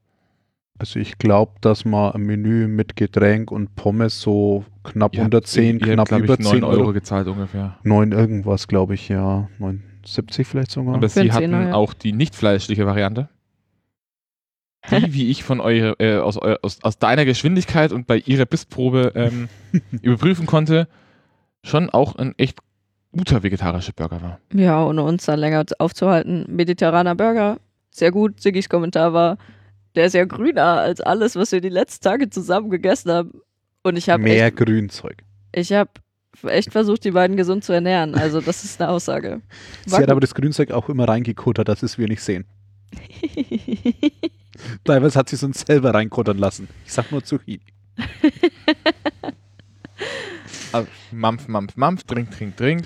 Also 0.78 0.98
ich 0.98 1.18
glaube, 1.18 1.52
dass 1.60 1.84
man 1.84 2.12
ein 2.12 2.22
Menü 2.22 2.66
mit 2.66 2.96
Getränk 2.96 3.50
und 3.52 3.76
Pommes 3.76 4.20
so 4.20 4.64
knapp 4.82 5.14
ihr 5.14 5.22
unter 5.22 5.36
habt- 5.38 5.46
10, 5.46 5.78
ihr 5.78 5.86
habt, 5.86 5.92
knapp 5.94 6.08
glaub 6.08 6.20
über 6.22 6.34
ich, 6.34 6.40
9 6.40 6.52
10 6.52 6.64
Euro, 6.64 6.80
Euro. 6.80 6.92
gezahlt 6.92 7.28
ungefähr. 7.28 7.76
9 7.84 8.10
irgendwas, 8.12 8.66
glaube 8.66 8.94
ich, 8.94 9.08
ja. 9.08 9.48
9,70 9.60 10.44
vielleicht 10.44 10.72
sogar. 10.72 10.96
Aber 10.96 11.08
sie 11.08 11.30
hatten 11.32 11.52
ja. 11.52 11.74
auch 11.74 11.94
die 11.94 12.12
nicht 12.12 12.34
fleischliche 12.34 12.86
Variante. 12.86 13.28
Die, 14.90 15.12
wie 15.14 15.30
ich 15.30 15.44
von 15.44 15.60
eure, 15.60 15.92
äh, 16.00 16.18
aus, 16.18 16.36
eu- 16.42 16.56
aus, 16.60 16.82
aus 16.82 16.98
deiner 16.98 17.24
Geschwindigkeit 17.24 17.92
und 17.92 18.06
bei 18.08 18.18
ihrer 18.18 18.44
Bissprobe 18.44 19.12
ähm, 19.14 19.48
überprüfen 20.02 20.44
konnte, 20.46 20.88
schon 21.62 21.88
auch 21.88 22.16
ein 22.16 22.34
echt 22.36 22.58
guter 23.12 23.44
vegetarischer 23.44 23.92
Burger 23.94 24.20
war. 24.20 24.40
Ja, 24.52 24.84
ohne 24.84 25.04
uns 25.04 25.24
da 25.24 25.34
länger 25.36 25.64
aufzuhalten. 25.78 26.44
Mediterraner 26.48 27.14
Burger, 27.14 27.58
sehr 27.92 28.10
gut. 28.10 28.40
Siggis 28.40 28.68
Kommentar 28.68 29.12
war, 29.12 29.38
der 29.94 30.06
ist 30.06 30.14
ja 30.14 30.24
grüner 30.24 30.80
als 30.80 31.00
alles, 31.00 31.36
was 31.36 31.52
wir 31.52 31.60
die 31.60 31.68
letzten 31.68 32.02
Tage 32.04 32.30
zusammen 32.30 32.70
gegessen 32.70 33.10
haben. 33.10 33.40
Und 33.82 33.96
ich 33.96 34.08
habe 34.08 34.22
Mehr 34.22 34.46
echt, 34.46 34.56
Grünzeug. 34.56 35.22
ich 35.52 35.72
hab 35.72 36.00
echt 36.42 36.72
versucht, 36.72 37.04
die 37.04 37.12
beiden 37.12 37.36
gesund 37.36 37.64
zu 37.64 37.72
ernähren. 37.72 38.14
Also 38.14 38.40
das 38.40 38.64
ist 38.64 38.80
eine 38.80 38.90
Aussage. 38.90 39.40
Sie 39.86 39.96
hat 39.96 40.10
aber 40.10 40.20
das 40.20 40.34
Grünzeug 40.34 40.72
auch 40.72 40.88
immer 40.88 41.06
reingekuttert, 41.08 41.68
dass 41.68 41.82
es 41.82 41.98
wir 41.98 42.08
nicht 42.08 42.22
sehen. 42.22 42.44
Teilweise 44.84 45.18
hat 45.18 45.28
sie 45.28 45.36
es 45.36 45.42
uns 45.42 45.60
selber 45.60 45.94
reinkuttern 45.94 46.38
lassen. 46.38 46.68
Ich 46.86 46.92
sag 46.92 47.10
nur 47.12 47.22
Zucchini. 47.22 47.60
Also, 50.72 50.88
Mampf, 51.12 51.46
Mampf, 51.46 51.76
Mampf, 51.76 52.02
trink, 52.02 52.32
trink, 52.32 52.56
trink. 52.56 52.84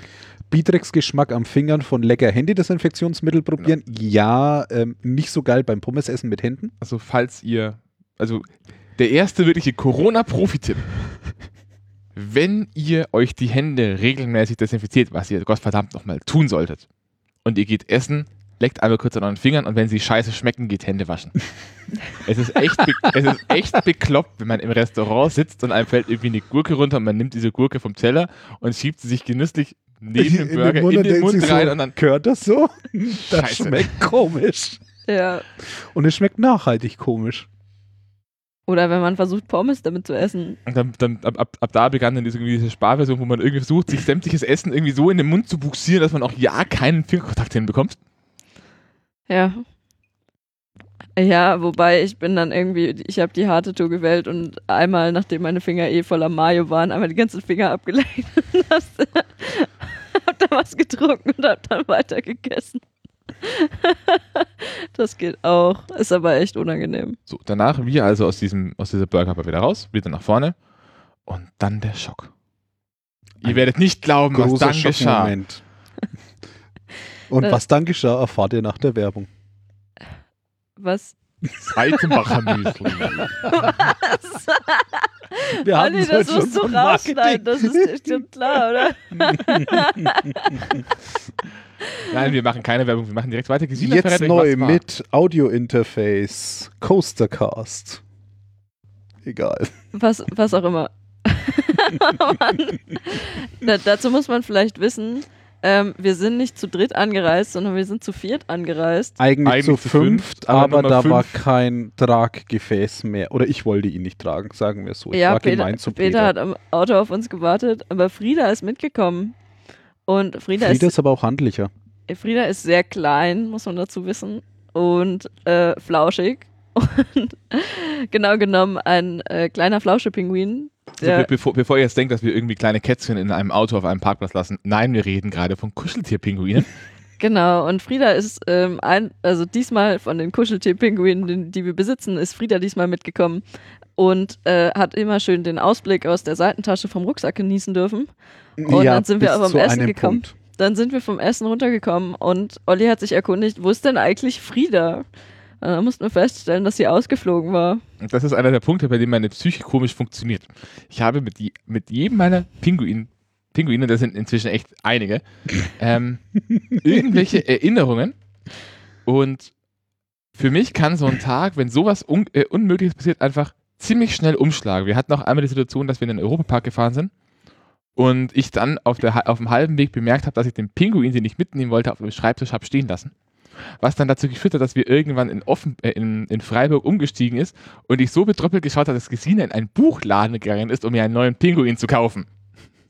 Bietrex-Geschmack 0.49 1.31
am 1.31 1.45
Fingern 1.45 1.81
von 1.81 2.01
lecker 2.01 2.31
Handydesinfektionsmittel 2.31 3.41
probieren. 3.41 3.83
Ja, 3.87 4.65
ähm, 4.71 4.95
nicht 5.01 5.31
so 5.31 5.43
geil 5.43 5.63
beim 5.63 5.81
Pommesessen 5.81 6.29
mit 6.29 6.43
Händen. 6.43 6.71
Also 6.79 6.97
falls 6.97 7.43
ihr, 7.43 7.79
also 8.17 8.41
der 8.97 9.11
erste 9.11 9.45
wirkliche 9.45 9.73
Corona-Profi-Tipp. 9.73 10.77
Wenn 12.15 12.67
ihr 12.73 13.07
euch 13.13 13.33
die 13.33 13.47
Hände 13.47 13.99
regelmäßig 14.01 14.57
desinfiziert, 14.57 15.13
was 15.13 15.31
ihr 15.31 15.43
Gottverdammt 15.45 15.93
nochmal 15.93 16.19
tun 16.25 16.49
solltet, 16.49 16.89
und 17.43 17.57
ihr 17.57 17.65
geht 17.65 17.89
essen, 17.89 18.25
leckt 18.59 18.83
einmal 18.83 18.97
kurz 18.97 19.15
an 19.17 19.23
euren 19.23 19.37
Fingern 19.37 19.65
und 19.65 19.75
wenn 19.75 19.87
sie 19.87 19.99
scheiße 19.99 20.31
schmecken, 20.31 20.67
geht 20.67 20.85
Hände 20.85 21.07
waschen. 21.07 21.31
es, 22.27 22.37
ist 22.37 22.55
echt 22.55 22.77
es 23.13 23.25
ist 23.25 23.45
echt 23.47 23.83
bekloppt, 23.85 24.39
wenn 24.39 24.47
man 24.47 24.59
im 24.59 24.71
Restaurant 24.71 25.31
sitzt 25.31 25.63
und 25.63 25.71
einem 25.71 25.87
fällt 25.87 26.09
irgendwie 26.09 26.27
eine 26.27 26.41
Gurke 26.41 26.73
runter 26.73 26.97
und 26.97 27.03
man 27.03 27.17
nimmt 27.17 27.33
diese 27.33 27.51
Gurke 27.51 27.79
vom 27.79 27.95
Teller 27.95 28.29
und 28.59 28.75
schiebt 28.75 28.99
sie 28.99 29.07
sich 29.07 29.23
genüsslich 29.23 29.75
neben 29.99 30.37
dem 30.37 30.55
Burger 30.55 30.91
in 30.91 31.03
den 31.03 31.21
Mund, 31.21 31.49
rein 31.51 31.69
und 31.69 31.77
dann 31.77 31.93
Gehört 31.95 32.25
das 32.25 32.41
so? 32.41 32.69
Das 33.31 33.39
Scheiße. 33.41 33.63
schmeckt 33.63 33.99
komisch. 33.99 34.79
ja. 35.07 35.41
Und 35.93 36.05
es 36.05 36.15
schmeckt 36.15 36.39
nachhaltig 36.39 36.97
komisch. 36.97 37.47
Oder 38.65 38.91
wenn 38.91 39.01
man 39.01 39.15
versucht, 39.15 39.47
Pommes 39.47 39.81
damit 39.81 40.05
zu 40.05 40.13
essen. 40.13 40.57
Und 40.65 40.77
dann, 40.77 40.93
dann 40.99 41.19
ab, 41.23 41.39
ab, 41.39 41.57
ab 41.59 41.71
da 41.71 41.89
begann 41.89 42.13
dann 42.13 42.23
diese, 42.23 42.37
irgendwie 42.37 42.57
diese 42.57 42.69
Sparversion, 42.69 43.17
wo 43.17 43.25
man 43.25 43.39
irgendwie 43.39 43.61
versucht, 43.61 43.89
sich 43.89 44.01
sämtliches 44.01 44.43
Essen 44.43 44.71
irgendwie 44.73 44.91
so 44.91 45.09
in 45.09 45.17
den 45.17 45.25
Mund 45.27 45.49
zu 45.49 45.57
buxieren, 45.57 46.03
dass 46.03 46.11
man 46.11 46.21
auch 46.21 46.33
ja 46.33 46.63
keinen 46.65 47.03
Fingerkontakt 47.03 47.53
hinbekommt. 47.53 47.93
Ja. 49.27 49.53
Ja, 51.19 51.61
wobei 51.61 52.01
ich 52.03 52.17
bin 52.17 52.35
dann 52.35 52.51
irgendwie, 52.51 52.95
ich 53.07 53.19
habe 53.19 53.33
die 53.33 53.47
harte 53.47 53.73
Tour 53.73 53.89
gewählt 53.89 54.27
und 54.27 54.57
einmal, 54.69 55.11
nachdem 55.11 55.41
meine 55.41 55.59
Finger 55.59 55.89
eh 55.89 56.03
voller 56.03 56.29
Mayo 56.29 56.69
waren, 56.69 56.91
einmal 56.91 57.09
die 57.09 57.15
ganzen 57.15 57.41
Finger 57.41 57.71
abgeleckt 57.71 58.25
und 58.53 58.69
hab 58.71 60.39
da 60.39 60.45
was 60.51 60.77
getrunken 60.77 61.31
und 61.35 61.45
hab 61.45 61.67
dann 61.67 61.87
weiter 61.87 62.21
gegessen. 62.21 62.79
Das 64.93 65.17
geht 65.17 65.41
auch, 65.43 65.87
ist 65.97 66.11
aber 66.11 66.35
echt 66.35 66.57
unangenehm. 66.57 67.15
So, 67.23 67.39
danach 67.45 67.85
wir 67.85 68.03
also 68.03 68.25
aus, 68.25 68.39
diesem, 68.39 68.73
aus 68.77 68.91
dieser 68.91 69.05
Burgerbar 69.05 69.45
wieder 69.45 69.59
raus, 69.59 69.87
wieder 69.91 70.09
nach 70.09 70.21
vorne 70.21 70.55
und 71.25 71.47
dann 71.57 71.79
der 71.79 71.93
Schock. 71.93 72.33
Ihr 73.41 73.49
Ein 73.49 73.55
werdet 73.55 73.79
nicht 73.79 74.01
glauben, 74.01 74.37
was 74.37 74.59
dann 74.59 74.81
geschah. 74.81 75.31
Und 77.29 77.51
was 77.51 77.67
dann 77.67 77.85
geschah, 77.85 78.19
erfahrt 78.19 78.53
ihr 78.53 78.61
nach 78.61 78.77
der 78.77 78.95
Werbung. 78.95 79.27
Was? 80.81 81.15
Seitenbacher 81.73 82.41
Müsli. 82.57 82.91
Was? 82.99 84.47
Wir 85.63 85.77
Olli, 85.77 86.05
das 86.05 86.31
musst 86.31 86.55
du 86.55 86.61
rausschneiden, 86.61 87.45
das 87.45 87.63
ist 87.63 88.07
schon 88.07 88.29
klar, 88.29 88.71
oder? 88.71 88.95
Nein, 92.13 92.33
wir 92.33 92.43
machen 92.43 92.61
keine 92.63 92.87
Werbung, 92.87 93.07
wir 93.07 93.13
machen 93.13 93.29
direkt 93.29 93.47
weiter. 93.49 93.67
Gesine 93.67 93.95
Jetzt 93.95 94.21
neu 94.21 94.55
mit 94.55 95.03
Audio-Interface, 95.11 96.71
Coastercast. 96.79 98.01
Egal. 99.25 99.67
Was, 99.91 100.23
was 100.35 100.53
auch 100.53 100.63
immer. 100.63 100.89
Mann. 102.39 102.79
Da, 103.61 103.77
dazu 103.77 104.09
muss 104.09 104.27
man 104.27 104.43
vielleicht 104.43 104.79
wissen, 104.79 105.23
ähm, 105.61 105.93
wir 105.97 106.15
sind 106.15 106.37
nicht 106.37 106.57
zu 106.57 106.67
dritt 106.67 106.95
angereist, 106.95 107.53
sondern 107.53 107.75
wir 107.75 107.85
sind 107.85 108.03
zu 108.03 108.11
viert 108.13 108.43
angereist. 108.47 109.15
Eigentlich, 109.19 109.53
Eigentlich 109.53 109.65
zu 109.65 109.77
fünft, 109.77 110.45
fünft, 110.45 110.49
aber 110.49 110.81
da 110.83 111.01
fünf- 111.01 111.13
war 111.13 111.23
kein 111.23 111.91
Traggefäß 111.97 113.03
mehr. 113.03 113.31
Oder 113.31 113.47
ich 113.47 113.65
wollte 113.65 113.87
ihn 113.89 114.01
nicht 114.01 114.19
tragen, 114.19 114.49
sagen 114.53 114.85
wir 114.85 114.93
so. 114.93 115.11
Ich 115.11 115.19
ja, 115.19 115.33
war 115.33 115.39
Peter, 115.39 115.57
gemein 115.57 115.77
zu 115.77 115.91
Peter 115.91 116.07
Peter. 116.19 116.25
hat 116.25 116.37
am 116.37 116.55
Auto 116.71 116.93
auf 116.95 117.11
uns 117.11 117.29
gewartet, 117.29 117.83
aber 117.89 118.09
Frieda 118.09 118.47
ist 118.49 118.63
mitgekommen. 118.63 119.33
Und 120.05 120.41
Frieda, 120.41 120.67
Frieda 120.67 120.87
ist, 120.87 120.93
ist 120.93 120.99
aber 120.99 121.11
auch 121.11 121.23
handlicher. 121.23 121.69
Frieda 122.15 122.45
ist 122.45 122.63
sehr 122.63 122.83
klein, 122.83 123.49
muss 123.49 123.65
man 123.65 123.75
dazu 123.75 124.05
wissen. 124.05 124.41
Und 124.73 125.29
äh, 125.45 125.79
flauschig. 125.79 126.45
Und 127.15 127.35
genau 128.11 128.37
genommen 128.37 128.77
ein 128.77 129.21
äh, 129.21 129.49
kleiner 129.49 129.81
Flauschepinguin. 129.81 130.69
Also, 131.01 131.25
bevor, 131.27 131.53
bevor 131.53 131.77
ihr 131.77 131.83
jetzt 131.83 131.97
denkt, 131.97 132.11
dass 132.11 132.23
wir 132.23 132.35
irgendwie 132.35 132.55
kleine 132.55 132.79
Kätzchen 132.79 133.17
in 133.17 133.31
einem 133.31 133.51
Auto 133.51 133.77
auf 133.77 133.85
einem 133.85 133.99
Parkplatz 133.99 134.33
lassen. 134.33 134.59
Nein, 134.63 134.93
wir 134.93 135.05
reden 135.05 135.31
gerade 135.31 135.55
von 135.55 135.73
Kuscheltierpinguinen. 135.73 136.65
Genau, 137.19 137.67
und 137.67 137.81
Frieda 137.81 138.11
ist 138.11 138.39
ähm, 138.47 138.79
ein, 138.81 139.11
also 139.21 139.45
diesmal 139.45 139.99
von 139.99 140.17
den 140.17 140.31
Kuscheltier-Pinguinen, 140.31 141.27
die, 141.27 141.51
die 141.51 141.65
wir 141.65 141.75
besitzen, 141.75 142.17
ist 142.17 142.33
Frieda 142.33 142.59
diesmal 142.59 142.87
mitgekommen 142.87 143.43
und 143.95 144.39
äh, 144.45 144.71
hat 144.71 144.95
immer 144.95 145.19
schön 145.19 145.43
den 145.43 145.59
Ausblick 145.59 146.05
aus 146.05 146.23
der 146.23 146.37
Seitentasche 146.37 146.87
vom 146.87 147.03
Rucksack 147.03 147.35
genießen 147.35 147.73
dürfen. 147.73 148.07
Und 148.55 148.85
dann 148.85 149.03
sind 149.03 149.19
wir 149.19 149.33
aber 149.33 149.45
am 149.45 149.51
zu 149.51 149.59
Essen 149.59 149.85
gekommen. 149.85 150.21
Punkt. 150.21 150.35
Dann 150.55 150.75
sind 150.77 150.93
wir 150.93 151.01
vom 151.01 151.19
Essen 151.19 151.45
runtergekommen 151.47 152.15
und 152.15 152.55
Olli 152.65 152.87
hat 152.87 153.01
sich 153.01 153.11
erkundigt, 153.11 153.61
wo 153.61 153.69
ist 153.69 153.83
denn 153.83 153.97
eigentlich 153.97 154.39
Frieda? 154.41 155.03
Und 155.61 155.67
dann 155.67 155.83
mussten 155.83 156.03
wir 156.05 156.09
feststellen, 156.09 156.63
dass 156.63 156.77
sie 156.77 156.87
ausgeflogen 156.87 157.51
war. 157.51 157.79
Und 157.99 158.13
das 158.13 158.23
ist 158.23 158.33
einer 158.33 158.51
der 158.51 158.61
Punkte, 158.61 158.87
bei 158.87 158.97
dem 158.97 159.09
meine 159.09 159.29
Psyche 159.29 159.63
komisch 159.63 159.93
funktioniert. 159.93 160.43
Ich 160.89 161.01
habe 161.01 161.21
mit, 161.21 161.37
die, 161.37 161.53
mit 161.65 161.91
jedem 161.91 162.17
meiner 162.17 162.45
Pinguin, 162.61 163.09
Pinguine, 163.53 163.87
das 163.87 163.99
sind 163.99 164.15
inzwischen 164.15 164.47
echt 164.47 164.67
einige, 164.83 165.21
ähm, 165.79 166.19
irgendwelche 166.83 167.45
Erinnerungen. 167.47 168.13
Und 169.03 169.53
für 170.33 170.51
mich 170.51 170.73
kann 170.73 170.95
so 170.95 171.07
ein 171.07 171.19
Tag, 171.19 171.57
wenn 171.57 171.69
sowas 171.69 172.05
un 172.07 172.25
äh, 172.31 172.45
Unmögliches 172.45 172.95
passiert, 172.95 173.21
einfach 173.21 173.53
ziemlich 173.77 174.15
schnell 174.15 174.35
umschlagen. 174.35 174.87
Wir 174.87 174.95
hatten 174.95 175.11
auch 175.11 175.21
einmal 175.21 175.41
die 175.41 175.49
Situation, 175.49 175.87
dass 175.87 175.99
wir 175.99 176.07
in 176.07 176.15
den 176.15 176.23
Europapark 176.23 176.63
gefahren 176.63 176.93
sind 176.93 177.11
und 177.95 178.35
ich 178.37 178.51
dann 178.51 178.77
auf, 178.85 178.97
der, 178.97 179.27
auf 179.27 179.39
dem 179.39 179.49
halben 179.49 179.77
Weg 179.77 179.91
bemerkt 179.91 180.25
habe, 180.25 180.33
dass 180.33 180.47
ich 180.47 180.53
den 180.53 180.69
Pinguin, 180.69 181.11
den 181.11 181.25
ich 181.25 181.37
mitnehmen 181.37 181.69
wollte, 181.69 181.91
auf 181.91 181.97
dem 181.97 182.11
Schreibtisch 182.11 182.53
habe 182.53 182.65
stehen 182.65 182.87
lassen. 182.87 183.11
Was 183.81 183.95
dann 183.95 184.07
dazu 184.07 184.27
geführt 184.27 184.53
hat, 184.53 184.61
dass 184.61 184.75
wir 184.75 184.87
irgendwann 184.87 185.29
in, 185.29 185.43
Offen, 185.43 185.75
äh, 185.81 185.91
in, 185.91 186.25
in 186.25 186.41
Freiburg 186.41 186.85
umgestiegen 186.85 187.39
ist 187.39 187.55
und 187.87 188.01
ich 188.01 188.11
so 188.11 188.25
betröppelt 188.25 188.63
geschaut 188.63 188.87
habe, 188.87 188.97
dass 188.97 189.09
Gesine 189.09 189.43
in 189.43 189.51
einen 189.51 189.69
Buchladen 189.69 190.33
gegangen 190.33 190.69
ist, 190.69 190.85
um 190.85 190.91
mir 190.91 191.03
einen 191.03 191.13
neuen 191.13 191.35
Pinguin 191.35 191.77
zu 191.77 191.87
kaufen. 191.87 192.27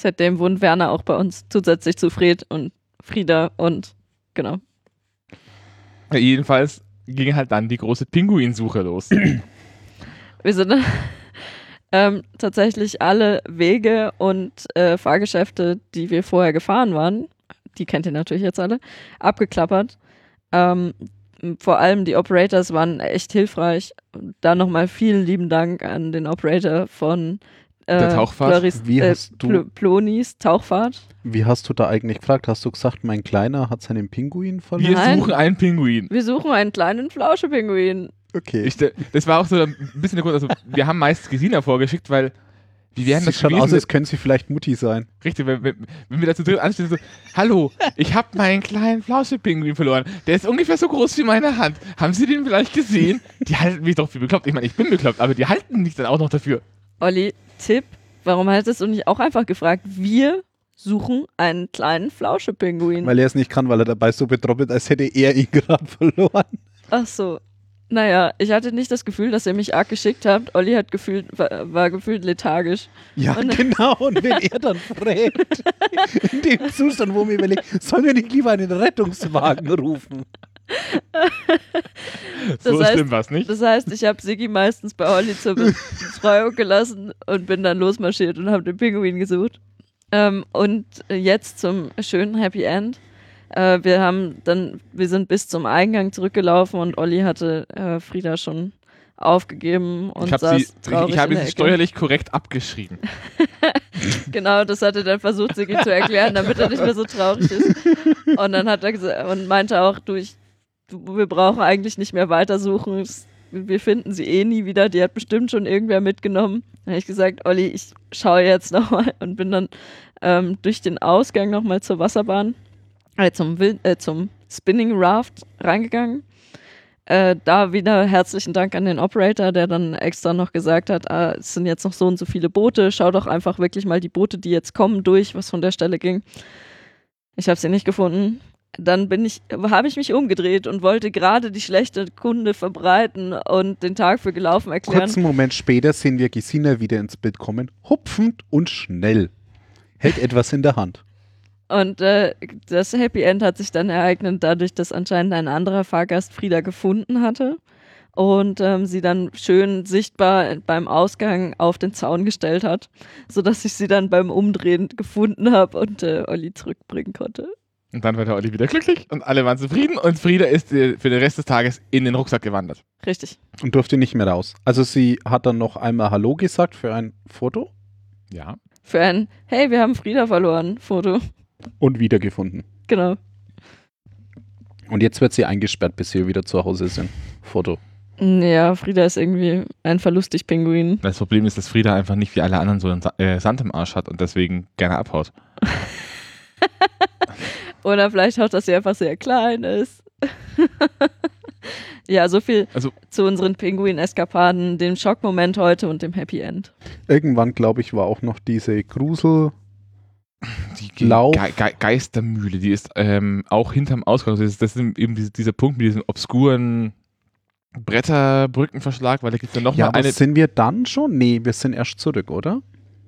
Seitdem 0.02 0.40
wohnt 0.40 0.62
Werner 0.62 0.92
auch 0.92 1.04
bei 1.04 1.16
uns 1.16 1.46
zusätzlich 1.50 1.98
zu 1.98 2.10
Fred 2.10 2.46
und 2.50 2.72
Frieda 3.02 3.52
und 3.58 3.96
genau. 4.34 4.58
Jedenfalls 6.14 6.82
ging 7.06 7.36
halt 7.36 7.52
dann 7.52 7.68
die 7.68 7.78
große 7.78 8.06
Pinguinsuche 8.06 8.82
los. 8.82 9.10
Wir 10.44 10.54
sind 10.54 10.74
ähm, 11.92 12.24
tatsächlich 12.38 13.02
alle 13.02 13.42
Wege 13.48 14.12
und 14.18 14.54
äh, 14.76 14.98
Fahrgeschäfte, 14.98 15.80
die 15.94 16.10
wir 16.10 16.24
vorher 16.24 16.54
gefahren 16.54 16.94
waren, 16.94 17.28
die 17.78 17.86
kennt 17.86 18.06
ihr 18.06 18.12
natürlich 18.12 18.44
jetzt 18.44 18.60
alle, 18.60 18.80
abgeklappert. 19.20 19.98
Ähm, 20.52 20.94
vor 21.60 21.80
allem 21.80 22.06
die 22.06 22.16
Operators 22.16 22.74
waren 22.74 23.00
echt 23.00 23.32
hilfreich. 23.32 23.94
Da 24.42 24.56
nochmal 24.56 24.88
vielen 24.88 25.26
lieben 25.26 25.48
Dank 25.50 25.84
an 25.84 26.12
den 26.12 26.28
Operator 26.28 26.88
von 26.88 27.40
äh, 27.86 27.98
Der 27.98 28.10
Tauchfahrt? 28.16 28.52
Floris, 28.56 28.82
Wie 28.86 29.00
äh, 29.00 29.12
hast 29.12 29.32
du- 29.38 29.48
Pl 29.48 29.66
Plonis 29.74 30.38
Tauchfahrt. 30.38 31.02
Wie 31.24 31.46
hast 31.46 31.68
du 31.70 31.74
da 31.74 31.88
eigentlich 31.88 32.20
gefragt? 32.20 32.48
Hast 32.48 32.66
du 32.66 32.72
gesagt, 32.72 33.04
mein 33.04 33.24
Kleiner 33.24 33.70
hat 33.70 33.82
seinen 33.82 34.10
Pinguin 34.10 34.60
verloren? 34.62 34.90
Wir 34.90 34.98
Nein. 34.98 35.20
suchen 35.20 35.34
einen 35.34 35.56
Pinguin. 35.58 36.08
Wir 36.12 36.24
suchen 36.24 36.52
einen 36.52 36.72
kleinen 36.74 37.10
Flauschepinguin. 37.10 38.10
Okay. 38.36 38.64
Ich, 38.64 38.78
das 38.78 39.26
war 39.28 39.40
auch 39.40 39.46
so 39.46 39.56
ein 39.62 39.76
bisschen 39.96 40.18
der 40.18 40.24
Grund, 40.24 40.34
also 40.36 40.48
wir 40.66 40.86
haben 40.88 41.00
meist 41.00 41.30
Gesina 41.30 41.62
vorgeschickt, 41.62 42.10
weil 42.10 42.32
wie 42.96 43.06
wären 43.06 43.26
das 43.26 43.36
Sieht 43.36 43.42
schon 43.52 43.54
aus, 43.60 43.72
als 43.72 43.88
könnte 43.88 44.10
sie 44.10 44.18
vielleicht 44.18 44.50
Mutti 44.50 44.76
sein. 44.76 45.08
Richtig, 45.24 45.46
wenn, 45.46 45.64
wenn, 45.64 45.88
wenn 46.10 46.20
wir 46.20 46.28
da 46.28 46.36
zu 46.36 46.44
dritt 46.44 46.60
anstehen, 46.60 46.90
so, 46.90 46.98
hallo, 47.36 47.72
ich 47.96 48.14
habe 48.14 48.38
meinen 48.38 48.62
kleinen 48.62 49.02
Flauschepinguin 49.02 49.76
verloren. 49.76 50.06
Der 50.28 50.36
ist 50.36 50.46
ungefähr 50.46 50.78
so 50.78 50.88
groß 50.88 51.18
wie 51.18 51.24
meine 51.24 51.58
Hand. 51.58 51.78
Haben 51.98 52.14
Sie 52.14 52.26
den 52.26 52.44
vielleicht 52.46 52.74
gesehen? 52.74 53.22
Die 53.48 53.56
halten 53.56 53.84
mich 53.84 53.96
doch 53.96 54.10
für 54.10 54.20
bekloppt. 54.20 54.48
Ich 54.48 54.54
meine, 54.54 54.66
ich 54.66 54.74
bin 54.74 54.90
bekloppt, 54.90 55.20
aber 55.20 55.34
die 55.34 55.46
halten 55.46 55.82
mich 55.82 55.96
dann 55.96 56.08
auch 56.08 56.20
noch 56.20 56.30
dafür. 56.30 56.62
Olli, 57.00 57.34
Tipp, 57.58 57.86
warum 58.24 58.50
hättest 58.50 58.82
du 58.82 58.88
nicht 58.88 59.08
auch 59.08 59.20
einfach 59.20 59.46
gefragt, 59.46 59.84
wir 59.86 60.44
suchen 60.76 61.26
einen 61.38 61.72
kleinen 61.72 62.12
Flauschepinguin? 62.12 63.06
Weil 63.06 63.20
er 63.20 63.28
es 63.28 63.36
nicht 63.36 63.50
kann, 63.50 63.70
weil 63.70 63.80
er 63.82 63.86
dabei 63.86 64.12
so 64.12 64.28
betroppelt, 64.28 64.72
als 64.72 64.90
hätte 64.90 65.04
er 65.06 65.36
ihn 65.36 65.48
gerade 65.52 65.86
verloren. 65.86 66.46
Ach 66.90 67.06
so. 67.06 67.40
Naja, 67.92 68.34
ich 68.38 68.52
hatte 68.52 68.72
nicht 68.72 68.92
das 68.92 69.04
Gefühl, 69.04 69.32
dass 69.32 69.48
ihr 69.48 69.54
mich 69.56 69.74
arg 69.74 69.90
geschickt 69.90 70.26
habt. 70.28 70.54
Olli 70.54 70.74
hat 70.74 70.92
gefühlt, 70.92 71.26
war, 71.38 71.74
war 71.74 71.90
gefühlt 71.90 72.24
lethargisch. 72.24 72.88
Ja, 73.16 73.34
Und- 73.34 73.56
genau. 73.58 73.96
Und 73.98 74.22
wenn 74.24 74.32
er 74.52 74.60
dann 74.60 74.78
fragt, 74.78 75.64
in 76.32 76.42
dem 76.44 76.70
Zustand, 76.72 77.14
wo 77.16 77.26
mir 77.26 77.34
überlegt, 77.34 77.66
sollen 77.82 78.04
wir 78.06 78.14
nicht 78.14 78.32
lieber 78.32 78.52
einen 78.52 78.72
Rettungswagen 78.72 79.68
rufen? 79.72 80.24
so 82.60 82.72
heißt- 82.80 82.92
schlimm 82.94 83.12
war 83.12 83.22
es 83.22 83.32
nicht. 83.32 83.50
Das 83.50 83.62
heißt, 83.62 83.92
ich 83.92 84.04
habe 84.06 84.22
Siggi 84.22 84.48
meistens 84.48 84.94
bei 84.94 85.10
Olli 85.10 85.36
zur 85.38 85.56
Betreuung 86.22 86.56
gelassen 86.56 87.12
und 87.26 87.46
bin 87.48 87.64
dann 87.64 87.80
losmarschiert 87.80 88.38
und 88.38 88.50
habe 88.50 88.64
den 88.64 88.78
Pinguin 88.78 89.18
gesucht. 89.18 89.60
Ähm, 90.12 90.46
und 90.52 90.86
jetzt 91.10 91.60
zum 91.60 91.90
schönen 92.00 92.36
Happy 92.36 92.64
End. 92.64 93.00
Äh, 93.50 93.80
wir 93.84 94.00
haben 94.02 94.42
dann, 94.44 94.80
wir 94.92 95.08
sind 95.08 95.28
bis 95.28 95.48
zum 95.48 95.66
Eingang 95.66 96.12
zurückgelaufen 96.12 96.80
und 96.80 96.98
Olli 96.98 97.22
hatte 97.22 97.68
äh, 97.70 98.00
Frieda 98.00 98.38
schon 98.38 98.74
aufgegeben 99.18 100.12
und 100.12 100.28
Ich 100.28 100.34
habe 100.34 100.40
saß 100.40 100.62
sie, 100.62 100.68
traurig 100.82 101.14
ich 101.14 101.20
habe 101.20 101.36
sie 101.36 101.42
Ecke. 101.42 101.52
steuerlich 101.52 101.94
korrekt 101.94 102.34
abgeschrieben. 102.34 102.98
Genau, 104.32 104.64
das 104.64 104.82
hat 104.82 104.96
er 104.96 105.04
dann 105.04 105.20
versucht, 105.20 105.56
Siggi 105.56 105.76
zu 105.84 105.92
erklären, 105.94 106.34
damit 106.34 106.58
er 106.58 106.70
nicht 106.70 106.82
mehr 106.82 106.94
so 106.94 107.04
traurig 107.04 107.52
ist. 107.52 107.76
Und 108.38 108.52
dann 108.54 108.70
hat 108.70 108.82
er 108.84 108.94
gesagt 108.94 109.30
und 109.30 109.48
meinte 109.48 109.82
auch, 109.82 110.00
du, 110.00 110.14
ich, 110.16 110.36
du, 110.88 111.18
wir 111.18 111.28
brauchen 111.28 111.60
eigentlich 111.62 111.98
nicht 111.98 112.14
mehr 112.14 112.30
weitersuchen. 112.30 113.04
Wir 113.52 113.80
finden 113.82 114.14
sie 114.14 114.24
eh 114.24 114.46
nie 114.46 114.64
wieder. 114.64 114.88
Die 114.88 115.04
hat 115.04 115.14
bestimmt 115.14 115.52
schon 115.52 115.66
irgendwer 115.66 116.00
mitgenommen. 116.00 116.64
Dann 116.86 116.94
habe 116.94 117.00
ich 117.00 117.06
gesagt, 117.08 117.46
Olli, 117.46 117.68
ich 117.68 117.92
schaue 118.14 118.42
jetzt 118.42 118.72
nochmal 118.72 119.14
und 119.20 119.36
bin 119.36 119.52
dann 119.52 119.68
ähm, 120.22 120.58
durch 120.62 120.80
den 120.82 120.98
Ausgang 121.00 121.50
nochmal 121.50 121.82
zur 121.82 122.00
Wasserbahn, 122.00 122.56
äh, 123.20 123.32
zum, 123.32 123.60
Wild, 123.60 123.80
äh, 123.84 123.98
zum 123.98 124.30
Spinning 124.50 124.94
Raft 124.96 125.46
reingegangen. 125.60 126.24
Äh, 127.06 127.36
da 127.44 127.74
wieder 127.74 128.06
herzlichen 128.06 128.54
Dank 128.54 128.76
an 128.76 128.86
den 128.86 129.00
Operator, 129.00 129.52
der 129.52 129.68
dann 129.68 129.96
extra 129.96 130.34
noch 130.34 130.52
gesagt 130.52 130.90
hat, 130.90 131.10
ah, 131.10 131.34
es 131.40 131.56
sind 131.56 131.66
jetzt 131.66 131.84
noch 131.84 131.94
so 131.94 132.08
und 132.08 132.20
so 132.20 132.26
viele 132.26 132.50
Boote, 132.50 132.92
schau 132.92 133.10
doch 133.12 133.26
einfach 133.26 133.58
wirklich 133.58 133.86
mal 133.86 134.00
die 134.00 134.10
Boote, 134.10 134.38
die 134.38 134.52
jetzt 134.52 134.76
kommen, 134.76 135.04
durch, 135.04 135.34
was 135.34 135.50
von 135.50 135.62
der 135.62 135.72
Stelle 135.72 135.98
ging. 135.98 136.22
Ich 137.36 137.50
habe 137.50 137.60
sie 137.60 137.70
nicht 137.70 137.86
gefunden. 137.86 138.42
Dann 138.78 139.10
bin 139.10 139.26
ich, 139.26 139.42
habe 139.52 139.88
ich 139.88 139.96
mich 139.96 140.14
umgedreht 140.14 140.68
und 140.68 140.84
wollte 140.84 141.10
gerade 141.10 141.52
die 141.52 141.62
schlechte 141.62 142.06
Kunde 142.16 142.54
verbreiten 142.54 143.34
und 143.34 143.82
den 143.82 143.96
Tag 143.96 144.20
für 144.20 144.32
gelaufen 144.32 144.72
erklären. 144.72 145.00
Kurzen 145.00 145.24
Moment 145.24 145.56
später 145.56 145.92
sehen 145.94 146.20
wir 146.20 146.30
Gesina 146.30 146.80
wieder 146.80 147.00
ins 147.00 147.18
Bild 147.18 147.40
kommen, 147.40 147.72
hupfend 147.90 148.44
und 148.52 148.70
schnell. 148.70 149.32
Hält 149.98 150.20
etwas 150.20 150.54
in 150.54 150.62
der 150.62 150.76
Hand. 150.76 151.04
Und 151.70 152.02
äh, 152.02 152.34
das 152.68 152.94
Happy 152.94 153.22
End 153.22 153.44
hat 153.44 153.58
sich 153.58 153.72
dann 153.72 153.90
ereignet, 153.90 154.44
dadurch, 154.44 154.74
dass 154.74 154.92
anscheinend 154.92 155.34
ein 155.34 155.48
anderer 155.48 155.84
Fahrgast 155.84 156.34
Frieda 156.34 156.62
gefunden 156.62 157.22
hatte 157.22 157.58
und 158.16 158.60
ähm, 158.60 158.86
sie 158.86 159.02
dann 159.02 159.30
schön 159.34 159.86
sichtbar 159.86 160.56
beim 160.66 160.88
Ausgang 160.88 161.56
auf 161.58 161.78
den 161.78 161.94
Zaun 161.94 162.26
gestellt 162.26 162.64
hat, 162.64 162.90
sodass 163.32 163.64
ich 163.66 163.74
sie 163.74 163.88
dann 163.88 164.10
beim 164.10 164.32
Umdrehen 164.32 164.90
gefunden 164.90 165.52
habe 165.52 165.80
und 165.80 166.04
äh, 166.04 166.24
Olli 166.28 166.54
zurückbringen 166.54 167.14
konnte. 167.14 167.48
Und 167.92 168.04
dann 168.04 168.18
war 168.18 168.26
der 168.26 168.36
Olli 168.36 168.52
wieder 168.52 168.68
glücklich 168.68 169.08
und 169.10 169.24
alle 169.24 169.46
waren 169.46 169.58
zufrieden 169.58 169.98
und 169.98 170.20
Frieda 170.20 170.46
ist 170.46 170.72
äh, 170.72 170.98
für 170.98 171.10
den 171.10 171.20
Rest 171.20 171.38
des 171.38 171.46
Tages 171.46 171.82
in 171.92 172.06
den 172.06 172.16
Rucksack 172.16 172.42
gewandert. 172.42 172.84
Richtig. 173.06 173.40
Und 173.64 173.74
durfte 173.74 173.98
nicht 173.98 174.16
mehr 174.16 174.28
raus. 174.28 174.54
Also 174.66 174.84
sie 174.84 175.20
hat 175.24 175.46
dann 175.46 175.58
noch 175.58 175.76
einmal 175.76 176.12
Hallo 176.12 176.36
gesagt 176.36 176.76
für 176.76 176.94
ein 176.94 177.14
Foto 177.26 177.72
Ja. 178.34 178.56
Für 178.84 179.02
ein 179.02 179.28
Hey, 179.46 179.72
wir 179.72 179.82
haben 179.82 179.96
Frieda 179.96 180.28
verloren 180.28 180.78
Foto. 180.80 181.20
Und 181.80 182.00
wiedergefunden. 182.00 182.64
Genau. 182.88 183.16
Und 184.90 185.04
jetzt 185.04 185.22
wird 185.22 185.34
sie 185.34 185.46
eingesperrt, 185.46 185.96
bis 185.96 186.14
wir 186.14 186.28
wieder 186.28 186.44
zu 186.44 186.64
Hause 186.66 186.88
sind. 186.88 187.10
Foto. 187.42 187.78
Ja, 188.20 188.76
Frieda 188.76 189.06
ist 189.06 189.16
irgendwie 189.18 189.64
ein 189.84 190.00
verlustig 190.00 190.46
Pinguin. 190.46 191.00
Das 191.02 191.18
Problem 191.20 191.46
ist, 191.46 191.58
dass 191.58 191.70
Frieda 191.70 191.96
einfach 191.96 192.16
nicht 192.16 192.36
wie 192.36 192.42
alle 192.42 192.60
anderen 192.60 192.80
so 192.80 192.90
einen 192.90 193.02
Sa 193.02 193.14
äh, 193.18 193.40
Sand 193.40 193.62
im 193.62 193.74
Arsch 193.74 193.96
hat 193.96 194.10
und 194.10 194.20
deswegen 194.20 194.68
gerne 194.78 194.98
abhaut. 194.98 195.32
Oder 197.84 198.12
vielleicht 198.12 198.40
auch, 198.42 198.50
dass 198.50 198.66
sie 198.66 198.76
einfach 198.76 198.96
sehr 198.96 199.16
klein 199.16 199.64
ist. 199.64 200.04
ja, 202.10 202.28
so 202.28 202.42
viel 202.42 202.68
Also- 202.74 202.92
zu 203.10 203.24
unseren 203.24 203.56
Pinguin-Eskapaden, 203.56 204.78
dem 204.78 204.96
Schockmoment 204.98 205.58
heute 205.58 205.88
und 205.88 206.02
dem 206.02 206.12
Happy 206.14 206.42
End. 206.42 206.74
Irgendwann, 207.08 207.54
glaube 207.54 207.80
ich, 207.82 207.94
war 207.94 208.06
auch 208.06 208.22
noch 208.22 208.40
diese 208.40 208.84
Grusel. 208.84 209.52
Die 210.98 211.06
Lauf. 211.06 211.36
Ge 211.36 211.52
Ge 211.56 211.74
Geistermühle, 211.80 212.58
die 212.60 212.72
ist 212.72 212.90
ähm, 212.96 213.44
auch 213.50 213.74
hinterm 213.74 214.04
Ausgang. 214.06 214.36
Das 214.36 214.44
ist, 214.46 214.62
das 214.62 214.76
ist 214.76 214.98
eben 214.98 215.16
diese, 215.16 215.32
dieser 215.32 215.52
Punkt 215.52 215.78
mit 215.78 215.88
diesem 215.88 216.04
obskuren 216.08 216.94
Bretterbrückenverschlag, 217.74 219.22
weil 219.22 219.32
da 219.32 219.38
gibt 219.38 219.56
es 219.56 219.56
ja 219.56 219.62
Ja, 219.62 219.70
nochmal 219.70 219.88
aber 219.90 219.98
eine. 220.00 220.12
sind 220.12 220.36
wir 220.36 220.48
dann 220.48 220.86
schon? 220.86 221.18
Nee, 221.18 221.42
wir 221.44 221.54
sind 221.54 221.74
erst 221.74 222.00
zurück, 222.00 222.32
oder? 222.32 222.62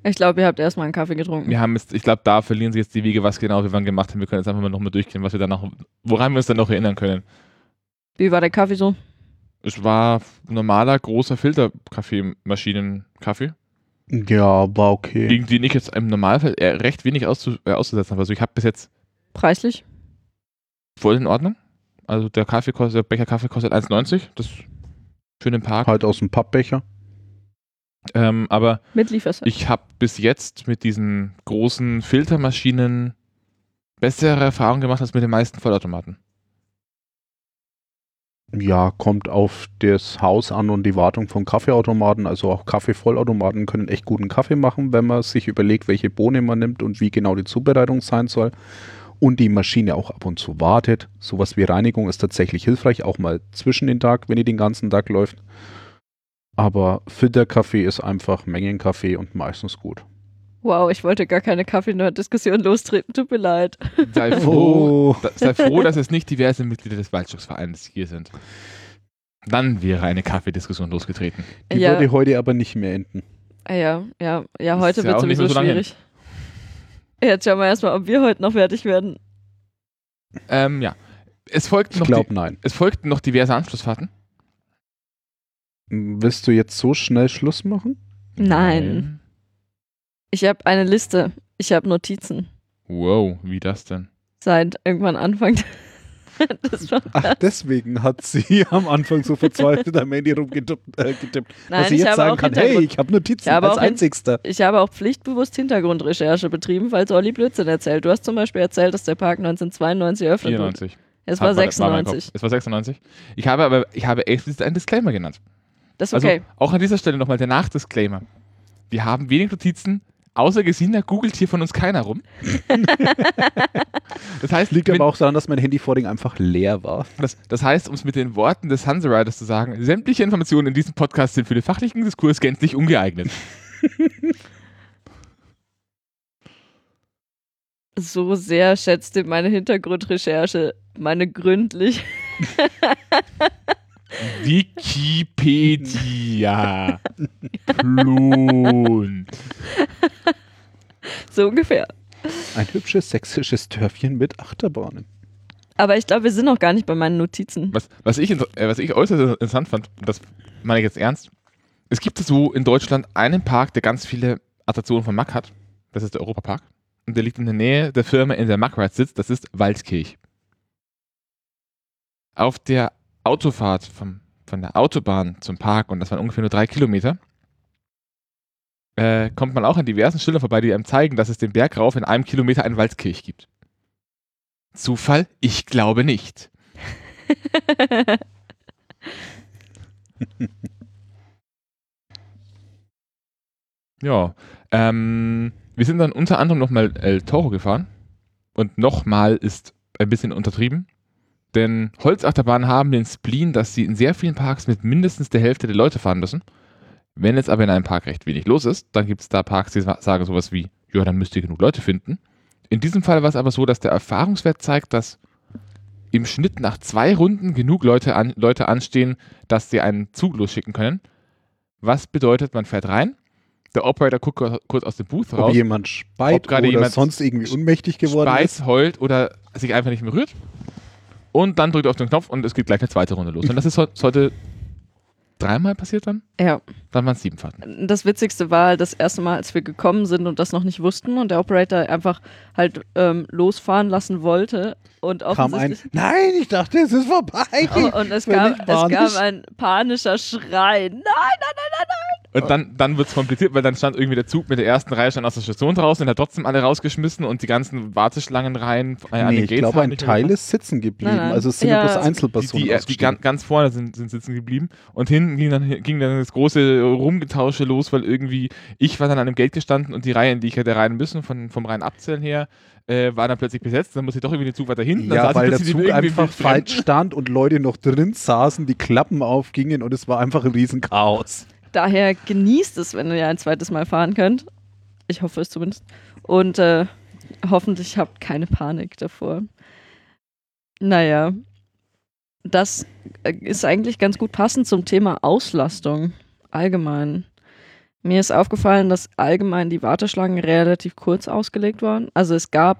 Ich 0.03 0.16
glaube, 0.16 0.41
ihr 0.41 0.48
habt 0.48 0.60
erstmal 0.60 0.86
einen 0.86 0.94
Kaffee 0.94 1.16
getrunken. 1.16 1.49
Wir 1.49 1.60
haben 1.60 1.74
jetzt, 1.74 1.94
ich 1.94 2.02
glaube, 2.03 2.22
da 2.24 2.41
verlieren 2.41 2.74
sich 2.74 2.80
jetzt 2.82 2.95
die 2.95 3.03
Wege, 3.03 3.22
was 3.24 3.40
genau 3.40 3.64
wir 3.64 3.72
wann 3.72 3.86
gemacht 3.86 4.10
haben. 4.12 4.20
Wir 4.20 4.28
können 4.28 4.40
jetzt 4.41 4.48
einfach 4.48 4.62
mal 4.62 4.70
nochmal 4.70 4.91
durchgehen, 4.91 5.22
was 5.24 5.34
wir 5.34 5.40
dann 5.40 5.49
noch, 5.52 5.72
woran 6.03 6.32
wir 6.34 6.38
uns 6.38 6.48
dann 6.48 6.58
noch 6.58 6.70
erinnern 6.72 6.95
können. 6.95 7.24
Wie 8.18 8.32
war 8.32 8.41
der 8.41 8.49
Kaffee 8.49 8.76
so? 8.76 8.95
Es 9.64 9.84
war 9.84 10.22
normaler, 10.49 10.98
großer 10.98 11.38
Filterkaffeemaschinen-Kaffee, 11.38 13.53
Ja, 14.12 14.76
war 14.76 14.92
okay. 14.92 15.28
gegen 15.28 15.46
den 15.46 15.64
ich 15.64 15.74
jetzt 15.74 15.96
im 15.96 16.08
Normalfall 16.08 16.54
recht 16.60 17.06
wenig 17.06 17.26
auszu 17.28 17.58
äh, 17.66 17.72
auszusetzen 17.72 18.12
habe. 18.12 18.22
Also 18.22 18.34
ich 18.34 18.42
habe 18.42 18.52
bis 18.54 18.64
jetzt 18.64 18.92
Preislich? 19.34 19.86
voll 21.00 21.16
in 21.16 21.28
Ordnung. 21.28 21.56
Also 22.08 22.28
der 22.28 22.46
Kaffee 22.46 22.74
kostet, 22.74 22.96
der 22.96 23.04
Becher 23.04 23.26
Kaffee 23.26 23.48
kostet 23.48 23.72
1,90. 23.72 24.30
Das 24.36 24.50
für 25.42 25.52
den 25.52 25.62
Park. 25.62 25.88
Halt 25.88 26.04
aus 26.04 26.20
dem 26.20 26.30
Pappbecher. 26.30 26.84
Ähm, 28.14 28.48
aber 28.50 28.82
Mit 28.94 29.12
Lieferservice. 29.12 29.54
ich 29.56 29.70
habe 29.70 29.84
bis 30.00 30.18
jetzt 30.18 30.68
mit 30.68 30.84
diesen 30.84 31.36
großen 31.46 32.02
Filtermaschinen 32.02 33.14
bessere 34.00 34.44
Erfahrungen 34.44 34.82
gemacht 34.82 35.02
als 35.02 35.14
mit 35.14 35.22
den 35.24 35.30
meisten 35.30 35.60
Vollautomaten. 35.60 36.18
Ja, 38.53 38.91
kommt 38.98 39.30
auf 39.30 39.68
das 39.80 40.22
Haus 40.22 40.52
an 40.52 40.69
und 40.69 40.84
die 40.84 40.95
Wartung 40.95 41.30
von 41.30 41.45
Kaffeeautomaten. 41.45 42.28
Also 42.28 42.52
auch 42.52 42.65
Kaffeevollautomaten 42.65 43.65
können 43.65 43.88
echt 43.88 44.03
guten 44.03 44.28
Kaffee 44.28 44.57
machen, 44.57 44.91
wenn 44.91 45.06
man 45.06 45.23
sich 45.23 45.48
überlegt, 45.48 45.88
welche 45.88 46.10
Bohne 46.10 46.41
man 46.41 46.60
nimmt 46.60 46.84
und 46.84 46.99
wie 46.99 47.11
genau 47.11 47.36
die 47.36 47.45
Zubereitung 47.45 48.02
sein 48.02 48.28
soll. 48.28 48.52
Und 49.19 49.40
die 49.40 49.49
Maschine 49.49 49.95
auch 49.95 50.10
ab 50.10 50.26
und 50.26 50.40
zu 50.40 50.60
wartet. 50.60 51.07
Sowas 51.19 51.56
wie 51.56 51.64
Reinigung 51.64 52.10
ist 52.10 52.18
tatsächlich 52.18 52.65
hilfreich, 52.65 53.03
auch 53.03 53.19
mal 53.19 53.40
zwischen 53.52 53.88
den 53.88 53.99
Tag, 53.99 54.28
wenn 54.28 54.36
die 54.36 54.44
den 54.44 54.57
ganzen 54.57 54.90
Tag 54.90 55.07
läuft. 55.10 55.38
Aber 56.57 57.03
Filterkaffee 57.07 57.86
ist 57.86 58.02
einfach 58.02 58.45
Mengenkaffee 58.45 59.15
und 59.15 59.34
meistens 59.34 59.78
gut. 59.78 60.03
Wow, 60.64 60.92
ich 60.92 61.04
wollte 61.04 61.26
gar 61.26 61.42
keine 61.42 61.66
Kaffee-Nerd-Diskussion 61.66 62.60
lostreten, 62.60 63.14
tut 63.14 63.32
mir 63.32 63.38
leid. 63.38 63.78
Sei 64.14 64.32
froh, 64.40 65.16
da, 65.22 65.32
sei 65.36 65.54
froh, 65.56 65.82
dass 65.82 65.96
es 65.96 66.12
nicht 66.12 66.30
diverse 66.30 66.64
Mitglieder 66.64 66.98
des 66.98 67.12
Waldschutzvereins 67.12 67.86
hier 67.92 68.06
sind. 68.08 68.30
Dann 69.48 69.82
wäre 69.82 70.04
eine 70.06 70.22
Kaffeediskussion 70.22 70.92
losgetreten. 70.92 71.44
Die 71.74 71.80
Ja. 71.80 71.92
würde 71.94 72.12
heute 72.12 72.38
aber 72.38 72.54
nicht 72.54 72.76
mehr 72.76 72.94
enden. 72.94 73.24
Ah 73.64 73.74
Ja, 73.74 74.04
ja, 74.22 74.46
ja, 74.60 74.76
Ist 74.76 74.82
heute 74.82 75.02
ja 75.02 75.08
wird 75.08 75.24
nicht 75.26 75.38
sowieso 75.38 75.54
so 75.54 75.60
schwierig. 75.60 75.96
Jetzt 77.24 77.46
schauen 77.46 77.58
wir 77.60 77.66
erstmal, 77.68 77.96
ob 77.96 78.06
wir 78.08 78.22
heute 78.22 78.42
noch 78.42 78.54
fertig 78.54 78.86
werden. 78.86 79.18
Ähm, 80.48 80.82
ja. 80.82 80.96
Es 81.50 81.68
folgten, 81.68 81.96
Ich 81.96 82.00
noch 82.02 82.06
die, 82.08 82.14
glaube, 82.14 82.34
nein. 82.34 82.58
es 82.62 82.74
folgten 82.74 83.10
noch 83.10 83.20
diverse 83.20 83.54
Anschlussfahrten. 83.56 84.10
Willst 85.90 86.48
du 86.48 86.52
jetzt 86.52 86.78
so 86.78 86.94
schnell 86.94 87.30
Schluss 87.30 87.64
machen? 87.64 87.98
Nein. 88.38 89.20
Ich 90.32 90.45
habe 90.45 90.66
eine 90.66 90.84
Liste. 90.84 91.32
Ich 91.58 91.72
habe 91.74 91.88
Notizen. 91.90 92.48
Wow, 92.88 93.38
wie 93.44 93.60
das 93.60 93.86
denn? 93.86 94.08
Seit 94.44 94.76
irgendwann 94.84 95.16
Anfang 95.16 95.56
des 96.72 96.91
Ach, 97.14 97.36
deswegen 97.36 98.02
hat 98.02 98.22
sie 98.22 98.66
am 98.72 98.88
Anfang 98.88 99.24
so 99.24 99.36
verzweifelt 99.36 99.95
am 99.95 100.12
Handy 100.12 100.32
rumgetippt, 100.32 100.99
äh, 100.99 101.14
getippt, 101.14 101.53
Nein, 101.70 101.82
dass 101.82 101.90
sie 101.90 101.95
ich 101.95 101.99
jetzt 101.99 102.08
habe 102.10 102.16
sagen 102.18 102.32
auch 102.32 102.38
kann, 102.38 102.53
hey, 102.53 102.80
ich 102.84 102.98
habe 102.98 103.12
Notizen 103.12 103.48
Ich 103.48 103.53
habe 103.53 103.70
als 103.70 103.78
einzigster. 103.78 104.40
Ich 104.44 104.62
habe 104.62 104.80
auch 104.80 104.90
pflichtbewusst 104.90 105.56
Hintergrundrecherche 105.56 106.49
betrieben, 106.49 106.90
falls 106.90 107.12
Olli 107.12 107.32
Blödsinn 107.32 107.68
erzählt. 107.68 108.06
Du 108.06 108.10
hast 108.10 108.24
zum 108.26 108.36
Beispiel 108.36 108.62
erzählt, 108.62 108.94
dass 108.94 109.03
der 109.03 109.16
Park 109.16 109.38
1992 109.40 110.26
eröffnet 110.28 110.53
wurde. 110.53 110.74
94. 110.78 110.98
Es 111.28 111.40
war 111.40 111.49
Hat- 111.49 111.56
mein 111.58 111.66
96. 111.66 112.26
Kopf. 112.26 112.32
Es 112.36 112.41
war 112.41 112.49
96. 112.49 113.02
Ich 113.36 113.48
habe 113.48 113.64
aber, 113.64 113.86
ich 113.94 114.08
habe 114.08 114.26
explizit 114.26 114.64
einen 114.64 114.74
Disclaimer 114.74 115.12
genannt. 115.12 115.40
Das 115.99 116.10
ist 116.10 116.14
Also 116.16 116.28
okay. 116.28 116.41
auch 116.56 116.74
an 116.74 116.80
dieser 116.80 116.98
Stelle 116.98 117.18
nochmal 117.18 117.38
der 117.38 117.48
Nachdisclaimer. 117.48 118.24
Wir 118.90 119.06
haben 119.06 119.30
wenig 119.30 119.52
Notizen, 119.52 120.02
außer 120.34 120.64
Gesina 120.64 121.02
googelt 121.02 121.36
hier 121.36 121.48
von 121.48 121.62
uns 121.62 121.74
keiner 121.74 122.02
rum. 122.02 122.22
das 124.41 124.52
heißt, 124.52 124.72
Liegt 124.72 124.88
wenn, 124.88 124.95
aber 124.95 125.06
auch 125.06 125.18
daran, 125.18 125.34
dass 125.34 125.48
mein 125.48 125.58
Handyvording 125.58 126.06
einfach 126.06 126.40
leer 126.40 126.84
war. 126.84 127.06
das, 127.18 127.38
das 127.48 127.64
heißt, 127.64 127.88
um 127.88 127.95
es 127.95 128.03
mit 128.03 128.16
den 128.16 128.36
Worten 128.36 128.70
des 128.70 128.88
Hanse 128.88 129.10
Riders 129.10 129.38
zu 129.38 129.45
sagen, 129.45 129.84
sämtliche 129.84 130.24
Informationen 130.24 130.70
in 130.70 130.74
diesem 130.74 130.94
Podcast 130.94 131.36
sind 131.36 131.48
für 131.48 131.53
den 131.53 131.64
fachlichen 131.64 132.03
Diskurs 132.03 132.40
gänzlich 132.40 132.76
ungeeignet. 132.76 133.30
So 137.99 138.36
sehr 138.36 138.78
schätzte 138.78 139.26
meine 139.26 139.49
Hintergrundrecherche 139.49 140.74
meine 140.98 141.28
gründlich. 141.28 142.03
Wikipedia. 144.43 145.80
Klon. 147.77 149.26
So 151.31 151.48
ungefähr. 151.48 151.88
Ein 152.56 152.68
hübsches 152.72 153.10
sächsisches 153.10 153.68
Dörfchen 153.69 154.18
mit 154.18 154.39
Achterbahnen. 154.39 155.06
Aber 155.77 155.98
ich 155.98 156.06
glaube, 156.06 156.26
wir 156.26 156.31
sind 156.31 156.45
noch 156.45 156.60
gar 156.60 156.73
nicht 156.73 156.85
bei 156.85 156.93
meinen 156.93 157.18
Notizen. 157.18 157.73
Was, 157.73 157.89
was, 158.03 158.18
ich, 158.19 158.31
äh, 158.31 158.68
was 158.68 158.77
ich 158.77 158.93
äußerst 158.93 159.19
interessant 159.19 159.68
fand, 159.68 159.89
und 159.99 160.07
das 160.07 160.22
meine 160.61 160.80
ich 160.80 160.84
jetzt 160.84 160.98
ernst, 160.98 161.31
es 161.89 161.99
gibt 161.99 162.19
so 162.19 162.53
in 162.53 162.64
Deutschland 162.64 163.07
einen 163.15 163.43
Park, 163.43 163.73
der 163.73 163.81
ganz 163.81 164.06
viele 164.06 164.39
Attraktionen 164.65 165.03
von 165.03 165.15
Mack 165.15 165.34
hat. 165.34 165.52
Das 165.91 166.03
ist 166.03 166.14
der 166.14 166.22
Europapark. 166.22 166.61
Und 167.07 167.18
der 167.18 167.23
liegt 167.23 167.39
in 167.39 167.45
der 167.45 167.53
Nähe 167.53 167.91
der 167.91 168.03
Firma, 168.03 168.35
in 168.35 168.48
der 168.48 168.57
Mack 168.57 168.77
Ride 168.77 168.93
sitzt. 168.93 169.18
Das 169.18 169.30
ist 169.30 169.48
Waldkirch. 169.53 170.18
Auf 172.35 172.60
der 172.60 172.93
Autofahrt 173.23 173.85
vom, 173.85 174.22
von 174.45 174.61
der 174.61 174.76
Autobahn 174.76 175.38
zum 175.41 175.57
Park, 175.57 175.91
und 175.91 175.99
das 175.99 176.11
waren 176.11 176.19
ungefähr 176.19 176.41
nur 176.41 176.49
drei 176.49 176.68
Kilometer, 176.68 177.18
äh, 178.95 179.30
kommt 179.31 179.53
man 179.53 179.65
auch 179.65 179.77
an 179.77 179.85
diversen 179.85 180.19
Schildern 180.19 180.41
vorbei, 180.41 180.61
die 180.61 180.73
einem 180.73 180.85
zeigen, 180.85 181.15
dass 181.15 181.30
es 181.30 181.38
den 181.38 181.53
Berg 181.53 181.77
rauf 181.77 181.95
in 181.95 182.03
einem 182.03 182.26
Kilometer 182.26 182.65
einen 182.65 182.77
Waldkirch 182.77 183.23
gibt. 183.23 183.48
Zufall? 184.73 185.27
Ich 185.39 185.65
glaube 185.65 186.03
nicht. 186.03 186.49
Ja, 194.02 194.34
ähm, 194.72 195.53
wir 195.76 195.85
sind 195.85 195.99
dann 195.99 196.11
unter 196.11 196.39
anderem 196.39 196.60
nochmal 196.60 196.93
El 196.98 197.22
Toro 197.22 197.49
gefahren. 197.49 197.88
Und 198.53 198.77
nochmal 198.77 199.35
ist 199.38 199.73
ein 199.99 200.10
bisschen 200.10 200.31
untertrieben. 200.31 200.88
Denn 201.56 201.91
Holzachterbahnen 202.03 202.68
haben 202.68 202.91
den 202.91 203.06
Spleen, 203.06 203.52
dass 203.53 203.73
sie 203.76 203.84
in 203.86 203.95
sehr 203.95 204.14
vielen 204.14 204.36
Parks 204.36 204.68
mit 204.68 204.84
mindestens 204.84 205.30
der 205.30 205.41
Hälfte 205.41 205.68
der 205.68 205.76
Leute 205.76 205.99
fahren 205.99 206.19
müssen. 206.19 206.44
Wenn 207.15 207.36
jetzt 207.36 207.49
aber 207.49 207.64
in 207.65 207.69
einem 207.69 207.84
Park 207.84 208.06
recht 208.06 208.26
wenig 208.26 208.48
los 208.48 208.65
ist, 208.65 208.88
dann 208.94 209.06
gibt 209.06 209.22
es 209.22 209.30
da 209.30 209.44
Parks, 209.44 209.73
die 209.73 209.82
sa- 209.82 209.98
sagen 209.99 210.23
sowas 210.26 210.52
wie, 210.53 210.69
ja, 210.94 211.03
dann 211.03 211.18
müsst 211.18 211.36
ihr 211.36 211.41
genug 211.41 211.61
Leute 211.61 211.82
finden. 211.82 212.19
In 212.69 212.80
diesem 212.80 213.03
Fall 213.03 213.22
war 213.22 213.28
es 213.30 213.36
aber 213.36 213.52
so, 213.52 213.65
dass 213.65 213.82
der 213.82 213.91
Erfahrungswert 213.91 214.61
zeigt, 214.61 214.94
dass 214.94 215.19
im 216.11 216.26
Schnitt 216.26 216.60
nach 216.61 216.78
zwei 216.78 217.14
Runden 217.15 217.53
genug 217.53 217.84
Leute, 217.84 218.15
an, 218.15 218.34
Leute 218.38 218.68
anstehen, 218.69 219.18
dass 219.49 219.69
sie 219.69 219.82
einen 219.82 220.14
Zug 220.14 220.38
losschicken 220.38 220.72
können. 220.73 221.02
Was 221.82 222.07
bedeutet, 222.07 222.53
man 222.53 222.64
fährt 222.65 222.88
rein, 222.88 223.15
der 223.76 223.86
Operator 223.86 224.19
guckt 224.19 224.38
kur- 224.38 224.60
kurz 224.68 224.84
aus 224.86 224.95
dem 224.98 225.06
Booth 225.07 225.34
Ob 225.34 225.40
raus, 225.40 225.53
jemand 225.53 225.88
speit 225.88 226.36
Ob 226.36 226.48
gerade 226.48 226.68
oder 226.68 226.72
jemand 226.78 226.94
sonst 226.94 227.19
irgendwie 227.22 227.49
unmächtig 227.49 227.98
geworden 227.98 228.30
ist. 228.30 228.34
speist, 228.57 228.65
heult 228.65 229.02
oder 229.02 229.32
sich 229.53 229.73
einfach 229.73 229.90
nicht 229.91 230.02
mehr 230.03 230.14
rührt. 230.14 230.34
Und 231.32 231.60
dann 231.60 231.72
drückt 231.72 231.86
er 231.86 231.91
auf 231.91 231.95
den 231.95 232.10
Knopf 232.10 232.30
und 232.30 232.45
es 232.45 232.53
geht 232.53 232.66
gleich 232.66 232.82
eine 232.82 232.90
zweite 232.90 233.14
Runde 233.14 233.32
los. 233.32 233.48
Und 233.49 233.56
das 233.56 233.66
ist 233.66 233.78
heu- 233.78 233.88
ist 233.94 234.03
heute 234.03 234.32
dreimal 235.40 235.74
passiert 235.76 236.06
dann? 236.08 236.22
ja. 236.40 236.62
Dann 236.91 237.06
waren 237.06 237.16
es 237.16 237.22
sieben 237.22 237.38
Fahrten. 237.38 237.88
Das 237.88 238.03
Witzigste 238.06 238.52
war 238.52 238.76
das 238.76 238.91
erste 238.94 239.22
Mal, 239.22 239.38
als 239.38 239.53
wir 239.56 239.62
gekommen 239.62 240.06
sind 240.06 240.28
und 240.28 240.40
das 240.40 240.52
noch 240.52 240.64
nicht 240.66 240.82
wussten 240.82 241.18
und 241.18 241.32
der 241.32 241.40
Operator 241.40 241.80
einfach 241.90 242.20
halt 242.56 242.82
ähm, 242.95 243.26
losfahren 243.32 243.88
lassen 243.90 244.22
wollte 244.24 244.76
und 244.99 245.24
Kam 245.24 245.53
ein, 245.53 245.78
nein, 245.94 246.32
ich 246.41 246.49
dachte, 246.49 246.80
es 246.80 246.91
ist 246.91 247.08
vorbei. 247.08 247.45
Oh, 247.76 247.98
und 247.99 248.12
es 248.12 248.26
gab, 248.26 248.60
es 248.60 248.66
gab 248.90 249.16
ein 249.16 249.44
panischer 249.56 250.18
Schrei. 250.18 250.90
Nein, 250.90 251.02
nein, 251.02 251.02
nein, 251.02 251.72
nein, 251.78 251.88
nein. 251.88 252.01
Und 252.34 252.49
dann, 252.49 252.72
dann 252.78 252.98
wird 252.98 253.10
es 253.10 253.14
kompliziert, 253.14 253.53
weil 253.53 253.62
dann 253.62 253.76
stand 253.76 253.98
irgendwie 253.98 254.16
der 254.16 254.26
Zug 254.26 254.48
mit 254.48 254.58
der 254.58 254.66
ersten 254.66 254.94
Reihe 254.94 255.12
schon 255.12 255.26
aus 255.26 255.34
der 255.36 255.41
Station 255.41 255.76
draußen 255.76 256.03
und 256.03 256.10
hat 256.10 256.16
trotzdem 256.18 256.45
alle 256.45 256.62
rausgeschmissen 256.62 257.26
und 257.26 257.41
die 257.41 257.48
ganzen 257.48 257.94
Warteschlangenreihen 257.94 258.98
äh, 259.12 259.16
an 259.18 259.28
nee, 259.30 259.36
den 259.36 259.44
ich 259.44 259.49
Gates 259.49 259.60
glaube, 259.60 259.82
haben 259.82 259.91
ein 259.91 259.98
Teil 259.98 260.30
ist 260.30 260.49
sitzen 260.49 260.80
geblieben. 260.80 261.12
Nein, 261.12 261.24
nein. 261.26 261.32
Also 261.34 261.49
es 261.49 261.60
sind 261.60 261.70
Ja, 261.70 261.76
nur 261.76 261.84
bloß 261.84 261.94
die- 261.94 261.99
die, 261.99 262.08
Einzelpersonen 262.08 262.64
die, 262.64 262.70
die 262.70 262.76
ausgestiegen. 262.76 263.02
ganz, 263.02 263.22
ganz 263.22 263.44
vorne 263.44 263.72
sind, 263.72 263.95
sind 263.98 264.10
sitzen 264.12 264.34
geblieben 264.34 264.70
und 264.94 265.10
hinten 265.10 265.36
ging 265.36 265.49
dann, 265.49 265.70
ging 265.84 265.99
dann 265.99 266.20
das 266.20 266.32
große 266.32 266.82
Rumgetausche 266.82 267.66
los, 267.66 267.91
weil 267.91 268.03
irgendwie 268.06 268.48
ich 268.78 268.99
war 269.02 269.10
dann 269.10 269.20
an 269.20 269.28
einem 269.28 269.36
Gate 269.36 269.52
gestanden 269.52 269.94
und 269.94 270.06
die 270.06 270.12
Reihe, 270.14 270.32
in 270.32 270.40
die 270.40 270.48
ich 270.48 270.56
hätte 270.56 270.76
rein 270.76 270.95
müssen, 270.95 271.24
von, 271.24 271.49
vom 271.49 271.66
reinen 271.66 271.84
Abzählen 271.84 272.22
her, 272.22 272.48
äh, 272.88 273.16
war 273.16 273.28
dann 273.28 273.38
plötzlich 273.38 273.62
besetzt. 273.62 273.95
Dann 273.95 274.06
musste 274.06 274.20
ich 274.20 274.22
doch 274.22 274.32
irgendwie 274.32 274.52
den 274.52 274.56
Zug 274.56 274.70
weiter 274.70 274.84
hinten. 274.84 275.10
dann 275.10 275.18
Ja, 275.18 275.22
saß 275.24 275.32
ich 275.32 275.36
weil 275.36 275.49
der 275.49 275.60
Zug 275.64 275.91
einfach 275.91 276.30
falsch 276.30 276.78
stand 276.80 277.14
und 277.14 277.28
Leute 277.28 277.60
noch 277.60 277.76
drin 277.78 278.14
saßen, 278.14 278.66
die 278.68 278.76
Klappen 278.76 279.22
aufgingen 279.22 279.84
und 279.84 279.94
es 279.94 280.08
war 280.08 280.20
einfach 280.20 280.45
ein 280.45 280.52
Riesenchaos. 280.52 281.45
Daher 281.72 282.14
genießt 282.14 282.77
es, 282.77 282.93
wenn 282.93 283.11
ihr 283.11 283.27
ein 283.27 283.38
zweites 283.38 283.72
Mal 283.72 283.85
fahren 283.85 284.14
könnt. 284.14 284.45
Ich 285.07 285.22
hoffe 285.22 285.41
es 285.41 285.49
zumindest. 285.49 285.84
Und 286.23 286.60
äh, 286.60 286.85
hoffentlich 287.49 287.98
habt 287.98 288.22
keine 288.22 288.48
Panik 288.48 288.98
davor. 288.98 289.43
Naja, 290.80 291.34
das 292.43 292.85
äh, 293.23 293.34
ist 293.34 293.65
eigentlich 293.65 293.99
ganz 293.99 294.18
gut 294.18 294.31
passend 294.31 294.68
zum 294.68 294.85
Thema 294.85 295.19
Auslastung 295.22 296.14
allgemein. 296.49 297.26
Mir 298.03 298.19
ist 298.19 298.31
aufgefallen, 298.31 298.89
dass 298.89 299.10
allgemein 299.15 299.69
die 299.69 299.84
Warteschlangen 299.84 300.39
relativ 300.39 300.95
kurz 300.95 301.27
ausgelegt 301.27 301.81
waren. 301.81 302.10
Also 302.15 302.34
es 302.34 302.49
gab 302.49 302.80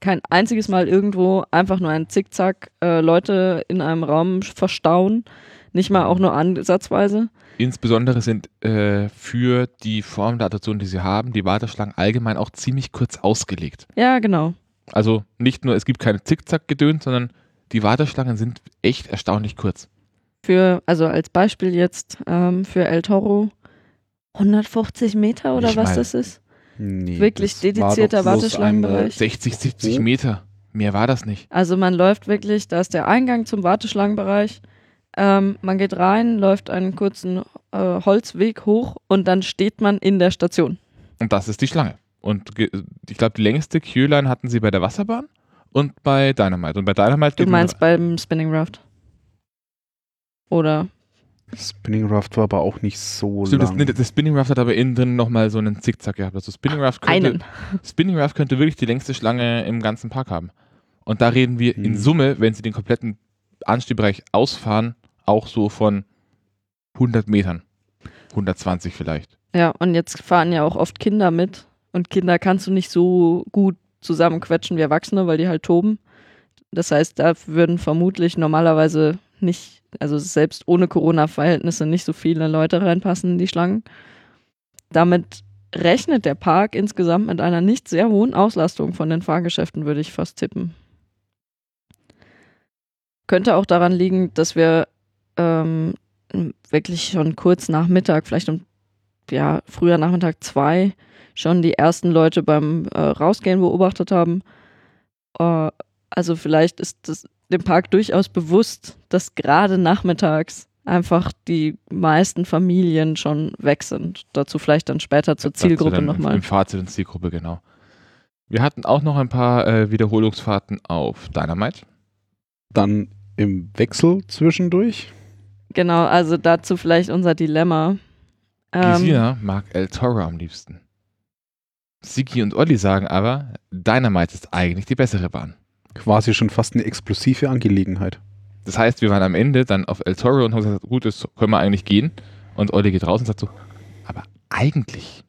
kein 0.00 0.22
einziges 0.30 0.68
Mal 0.68 0.88
irgendwo 0.88 1.44
einfach 1.50 1.78
nur 1.78 1.90
ein 1.90 2.08
Zickzack 2.08 2.70
äh, 2.82 3.00
Leute 3.00 3.64
in 3.68 3.82
einem 3.82 4.02
Raum 4.02 4.40
verstauen. 4.40 5.24
Nicht 5.72 5.90
mal 5.90 6.06
auch 6.06 6.18
nur 6.18 6.32
ansatzweise. 6.32 7.28
Insbesondere 7.60 8.22
sind 8.22 8.48
äh, 8.64 9.08
für 9.10 9.66
die 9.82 10.00
Form 10.02 10.38
der 10.38 10.46
Attraktion, 10.46 10.78
die 10.78 10.86
sie 10.86 11.02
haben, 11.02 11.32
die 11.32 11.44
Warteschlangen 11.44 11.92
allgemein 11.96 12.36
auch 12.38 12.48
ziemlich 12.50 12.90
kurz 12.90 13.18
ausgelegt. 13.18 13.86
Ja, 13.96 14.18
genau. 14.18 14.54
Also 14.92 15.24
nicht 15.38 15.64
nur, 15.64 15.74
es 15.76 15.84
gibt 15.84 16.00
keine 16.00 16.22
Zickzack-Gedöns, 16.24 17.04
sondern 17.04 17.30
die 17.72 17.82
Warteschlangen 17.82 18.36
sind 18.38 18.62
echt 18.82 19.08
erstaunlich 19.08 19.56
kurz. 19.56 19.88
Für, 20.42 20.82
also 20.86 21.06
als 21.06 21.28
Beispiel 21.28 21.74
jetzt 21.74 22.16
ähm, 22.26 22.64
für 22.64 22.86
El 22.88 23.02
Toro 23.02 23.50
150 24.34 25.14
Meter 25.14 25.54
oder 25.54 25.68
Nicht 25.68 25.76
was 25.76 25.90
mal. 25.90 25.96
das 25.96 26.14
ist. 26.14 26.40
Nee, 26.78 27.18
Wirklich 27.18 27.52
das 27.52 27.62
war 27.64 27.72
dedizierter 27.72 28.22
bloß 28.22 28.34
Warteschlangenbereich. 28.36 29.14
60, 29.16 29.56
70 29.56 29.98
Oh. 29.98 30.02
Meter. 30.02 30.42
Mehr 30.72 30.92
war 30.94 31.06
das 31.06 31.26
nicht. 31.26 31.46
Also 31.50 31.76
man 31.76 31.92
läuft 31.94 32.26
wirklich, 32.26 32.68
da 32.68 32.80
ist 32.80 32.94
der 32.94 33.06
Eingang 33.06 33.44
zum 33.44 33.62
Warteschlangenbereich. 33.64 34.62
Ähm, 35.16 35.56
man 35.62 35.78
geht 35.78 35.96
rein, 35.96 36.38
läuft 36.38 36.70
einen 36.70 36.94
kurzen 36.94 37.42
äh, 37.72 38.00
Holzweg 38.04 38.64
hoch 38.66 38.96
und 39.08 39.26
dann 39.26 39.42
steht 39.42 39.80
man 39.80 39.98
in 39.98 40.18
der 40.18 40.30
Station. 40.30 40.78
Und 41.18 41.32
das 41.32 41.48
ist 41.48 41.60
die 41.60 41.66
Schlange. 41.66 41.96
Und 42.20 42.50
ich 42.58 43.16
glaube, 43.16 43.32
die 43.36 43.42
längste 43.42 43.80
Queue-Line 43.80 44.28
hatten 44.28 44.48
sie 44.48 44.60
bei 44.60 44.70
der 44.70 44.82
Wasserbahn 44.82 45.26
und 45.72 46.00
bei 46.02 46.32
Dynamite. 46.32 46.78
Und 46.78 46.84
bei 46.84 46.92
Dynamite 46.92 47.44
Du 47.44 47.50
meinst 47.50 47.78
beim 47.80 48.18
Spinning 48.18 48.54
Raft? 48.54 48.80
Oder? 50.50 50.88
Spinning 51.56 52.06
Raft 52.06 52.36
war 52.36 52.44
aber 52.44 52.60
auch 52.60 52.80
nicht 52.82 52.98
so 52.98 53.44
Stimmt, 53.46 53.62
das, 53.62 53.70
lang. 53.70 53.78
nee, 53.78 53.84
das 53.86 54.08
Spinning 54.08 54.36
Raft 54.36 54.50
hat 54.50 54.58
aber 54.58 54.74
innen 54.74 54.94
drin 54.94 55.16
nochmal 55.16 55.50
so 55.50 55.58
einen 55.58 55.80
Zickzack 55.80 56.16
gehabt. 56.16 56.36
Also 56.36 56.52
Spinning 56.52 56.80
Raft 56.80 57.02
könnte, 57.02 57.28
Einen. 57.28 57.44
Spinning 57.84 58.16
Raft 58.16 58.36
könnte 58.36 58.58
wirklich 58.58 58.76
die 58.76 58.86
längste 58.86 59.14
Schlange 59.14 59.64
im 59.64 59.80
ganzen 59.80 60.10
Park 60.10 60.30
haben. 60.30 60.50
Und 61.04 61.20
da 61.20 61.28
reden 61.30 61.58
wir 61.58 61.76
in 61.76 61.84
Hm. 61.84 61.96
Summe, 61.96 62.38
wenn 62.38 62.54
sie 62.54 62.62
den 62.62 62.72
kompletten 62.72 63.18
Anstiegbereich 63.64 64.22
ausfahren, 64.32 64.94
auch 65.30 65.46
so 65.46 65.68
von 65.68 66.04
100 66.94 67.28
Metern. 67.28 67.62
120 68.30 68.94
vielleicht. 68.94 69.38
Ja, 69.54 69.72
und 69.78 69.94
jetzt 69.94 70.22
fahren 70.22 70.52
ja 70.52 70.62
auch 70.64 70.76
oft 70.76 71.00
Kinder 71.00 71.30
mit. 71.30 71.66
Und 71.92 72.10
Kinder 72.10 72.38
kannst 72.38 72.66
du 72.66 72.70
nicht 72.70 72.90
so 72.90 73.44
gut 73.50 73.76
zusammenquetschen 74.00 74.76
wie 74.76 74.82
Erwachsene, 74.82 75.26
weil 75.26 75.38
die 75.38 75.48
halt 75.48 75.62
toben. 75.62 75.98
Das 76.72 76.90
heißt, 76.90 77.18
da 77.18 77.32
würden 77.46 77.78
vermutlich 77.78 78.38
normalerweise 78.38 79.18
nicht, 79.40 79.82
also 79.98 80.18
selbst 80.18 80.62
ohne 80.66 80.86
Corona-Verhältnisse, 80.86 81.86
nicht 81.86 82.04
so 82.04 82.12
viele 82.12 82.46
Leute 82.46 82.80
reinpassen 82.80 83.32
in 83.32 83.38
die 83.38 83.48
Schlangen. 83.48 83.82
Damit 84.92 85.42
rechnet 85.74 86.24
der 86.24 86.34
Park 86.34 86.74
insgesamt 86.74 87.26
mit 87.26 87.40
einer 87.40 87.60
nicht 87.60 87.88
sehr 87.88 88.08
hohen 88.08 88.34
Auslastung 88.34 88.92
von 88.92 89.10
den 89.10 89.22
Fahrgeschäften, 89.22 89.84
würde 89.84 90.00
ich 90.00 90.12
fast 90.12 90.38
tippen. 90.38 90.74
Könnte 93.26 93.56
auch 93.56 93.66
daran 93.66 93.92
liegen, 93.92 94.34
dass 94.34 94.56
wir 94.56 94.88
ähm, 95.36 95.94
wirklich 96.70 97.08
schon 97.08 97.36
kurz 97.36 97.68
nach 97.68 97.88
Mittag, 97.88 98.26
vielleicht 98.26 98.48
um 98.48 98.64
ja, 99.30 99.62
früher 99.66 99.98
Nachmittag 99.98 100.42
zwei, 100.42 100.92
schon 101.34 101.62
die 101.62 101.74
ersten 101.74 102.10
Leute 102.10 102.42
beim 102.42 102.86
äh, 102.86 103.00
Rausgehen 103.00 103.60
beobachtet 103.60 104.10
haben. 104.10 104.42
Äh, 105.38 105.70
also 106.10 106.36
vielleicht 106.36 106.80
ist 106.80 106.98
das 107.02 107.28
dem 107.50 107.62
Park 107.62 107.90
durchaus 107.90 108.28
bewusst, 108.28 108.96
dass 109.08 109.34
gerade 109.34 109.78
nachmittags 109.78 110.68
einfach 110.84 111.32
die 111.48 111.76
meisten 111.90 112.44
Familien 112.44 113.16
schon 113.16 113.52
weg 113.58 113.82
sind. 113.82 114.22
Dazu 114.32 114.58
vielleicht 114.58 114.88
dann 114.88 115.00
später 115.00 115.36
zur 115.36 115.50
Dazu 115.50 115.68
Zielgruppe 115.68 116.02
nochmal. 116.02 116.34
Im 116.34 116.42
Fazit 116.42 116.80
und 116.80 116.88
Zielgruppe, 116.88 117.30
genau. 117.30 117.60
Wir 118.48 118.62
hatten 118.62 118.84
auch 118.84 119.02
noch 119.02 119.16
ein 119.16 119.28
paar 119.28 119.66
äh, 119.66 119.90
Wiederholungsfahrten 119.90 120.80
auf 120.88 121.28
Dynamite. 121.28 121.82
Dann 122.72 123.08
im 123.36 123.70
Wechsel 123.76 124.26
zwischendurch. 124.26 125.12
Genau, 125.72 126.04
also 126.06 126.36
dazu 126.36 126.76
vielleicht 126.76 127.10
unser 127.10 127.34
Dilemma. 127.34 127.96
Ähm, 128.72 128.92
Gesina 128.92 129.38
mag 129.40 129.64
El 129.72 129.88
Toro 129.88 130.20
am 130.20 130.36
liebsten. 130.38 130.80
Siki 132.02 132.42
und 132.42 132.54
Olli 132.54 132.76
sagen 132.76 133.06
aber, 133.06 133.54
Dynamite 133.70 134.34
ist 134.34 134.52
eigentlich 134.52 134.86
die 134.86 134.94
bessere 134.94 135.28
Bahn. 135.28 135.54
Quasi 135.94 136.34
schon 136.34 136.50
fast 136.50 136.74
eine 136.74 136.84
explosive 136.84 137.48
Angelegenheit. 137.48 138.20
Das 138.64 138.78
heißt, 138.78 139.02
wir 139.02 139.10
waren 139.10 139.22
am 139.22 139.34
Ende 139.34 139.64
dann 139.64 139.84
auf 139.84 140.00
El 140.04 140.16
Toro 140.16 140.44
und 140.44 140.54
haben 140.54 140.62
gesagt, 140.62 140.82
gut, 140.82 141.04
das 141.04 141.26
können 141.36 141.50
wir 141.50 141.58
eigentlich 141.58 141.84
gehen. 141.84 142.12
Und 142.54 142.72
Olli 142.72 142.90
geht 142.90 143.06
raus 143.06 143.20
und 143.20 143.26
sagt 143.26 143.40
so, 143.40 143.48
aber 144.06 144.22
eigentlich, 144.48 145.24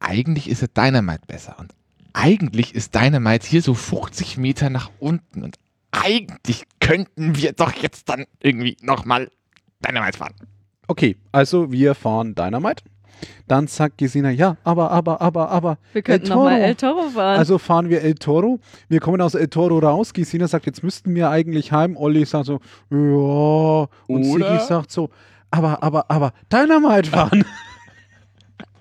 eigentlich 0.00 0.48
ist 0.48 0.62
ja 0.62 0.68
Dynamite 0.68 1.26
besser. 1.26 1.56
Und 1.58 1.72
eigentlich 2.12 2.74
ist 2.74 2.94
Dynamite 2.94 3.46
hier 3.46 3.62
so 3.62 3.74
50 3.74 4.36
Meter 4.38 4.70
nach 4.70 4.90
unten. 4.98 5.42
Und 5.42 5.56
eigentlich 5.92 6.64
könnten 6.80 7.36
wir 7.36 7.52
doch 7.52 7.72
jetzt 7.72 8.08
dann 8.08 8.24
irgendwie 8.40 8.76
nochmal 8.80 9.30
Dynamite 9.86 10.18
fahren. 10.18 10.34
Okay, 10.88 11.16
also 11.32 11.70
wir 11.72 11.94
fahren 11.94 12.34
Dynamite. 12.34 12.84
Dann 13.48 13.66
sagt 13.66 13.98
Gesina, 13.98 14.30
ja, 14.30 14.56
aber, 14.62 14.90
aber, 14.90 15.20
aber, 15.20 15.48
aber. 15.50 15.78
wir 15.92 16.02
könnten 16.02 16.28
nochmal. 16.28 16.60
El 16.60 16.74
Toro 16.74 17.08
fahren. 17.08 17.38
Also 17.38 17.58
fahren 17.58 17.88
wir 17.88 18.02
El 18.02 18.14
Toro. 18.14 18.60
Wir 18.88 19.00
kommen 19.00 19.20
aus 19.20 19.34
El 19.34 19.48
Toro 19.48 19.78
raus. 19.78 20.12
Gesina 20.12 20.48
sagt, 20.48 20.66
jetzt 20.66 20.82
müssten 20.82 21.14
wir 21.14 21.30
eigentlich 21.30 21.72
heim. 21.72 21.96
Olli 21.96 22.24
sagt 22.24 22.46
so, 22.46 22.60
ja. 22.90 23.88
Und? 24.06 24.24
Sigi 24.24 24.58
sagt 24.66 24.90
so, 24.90 25.10
aber, 25.50 25.82
aber, 25.82 26.10
aber, 26.10 26.32
Dynamite 26.52 27.10
fahren. 27.10 27.44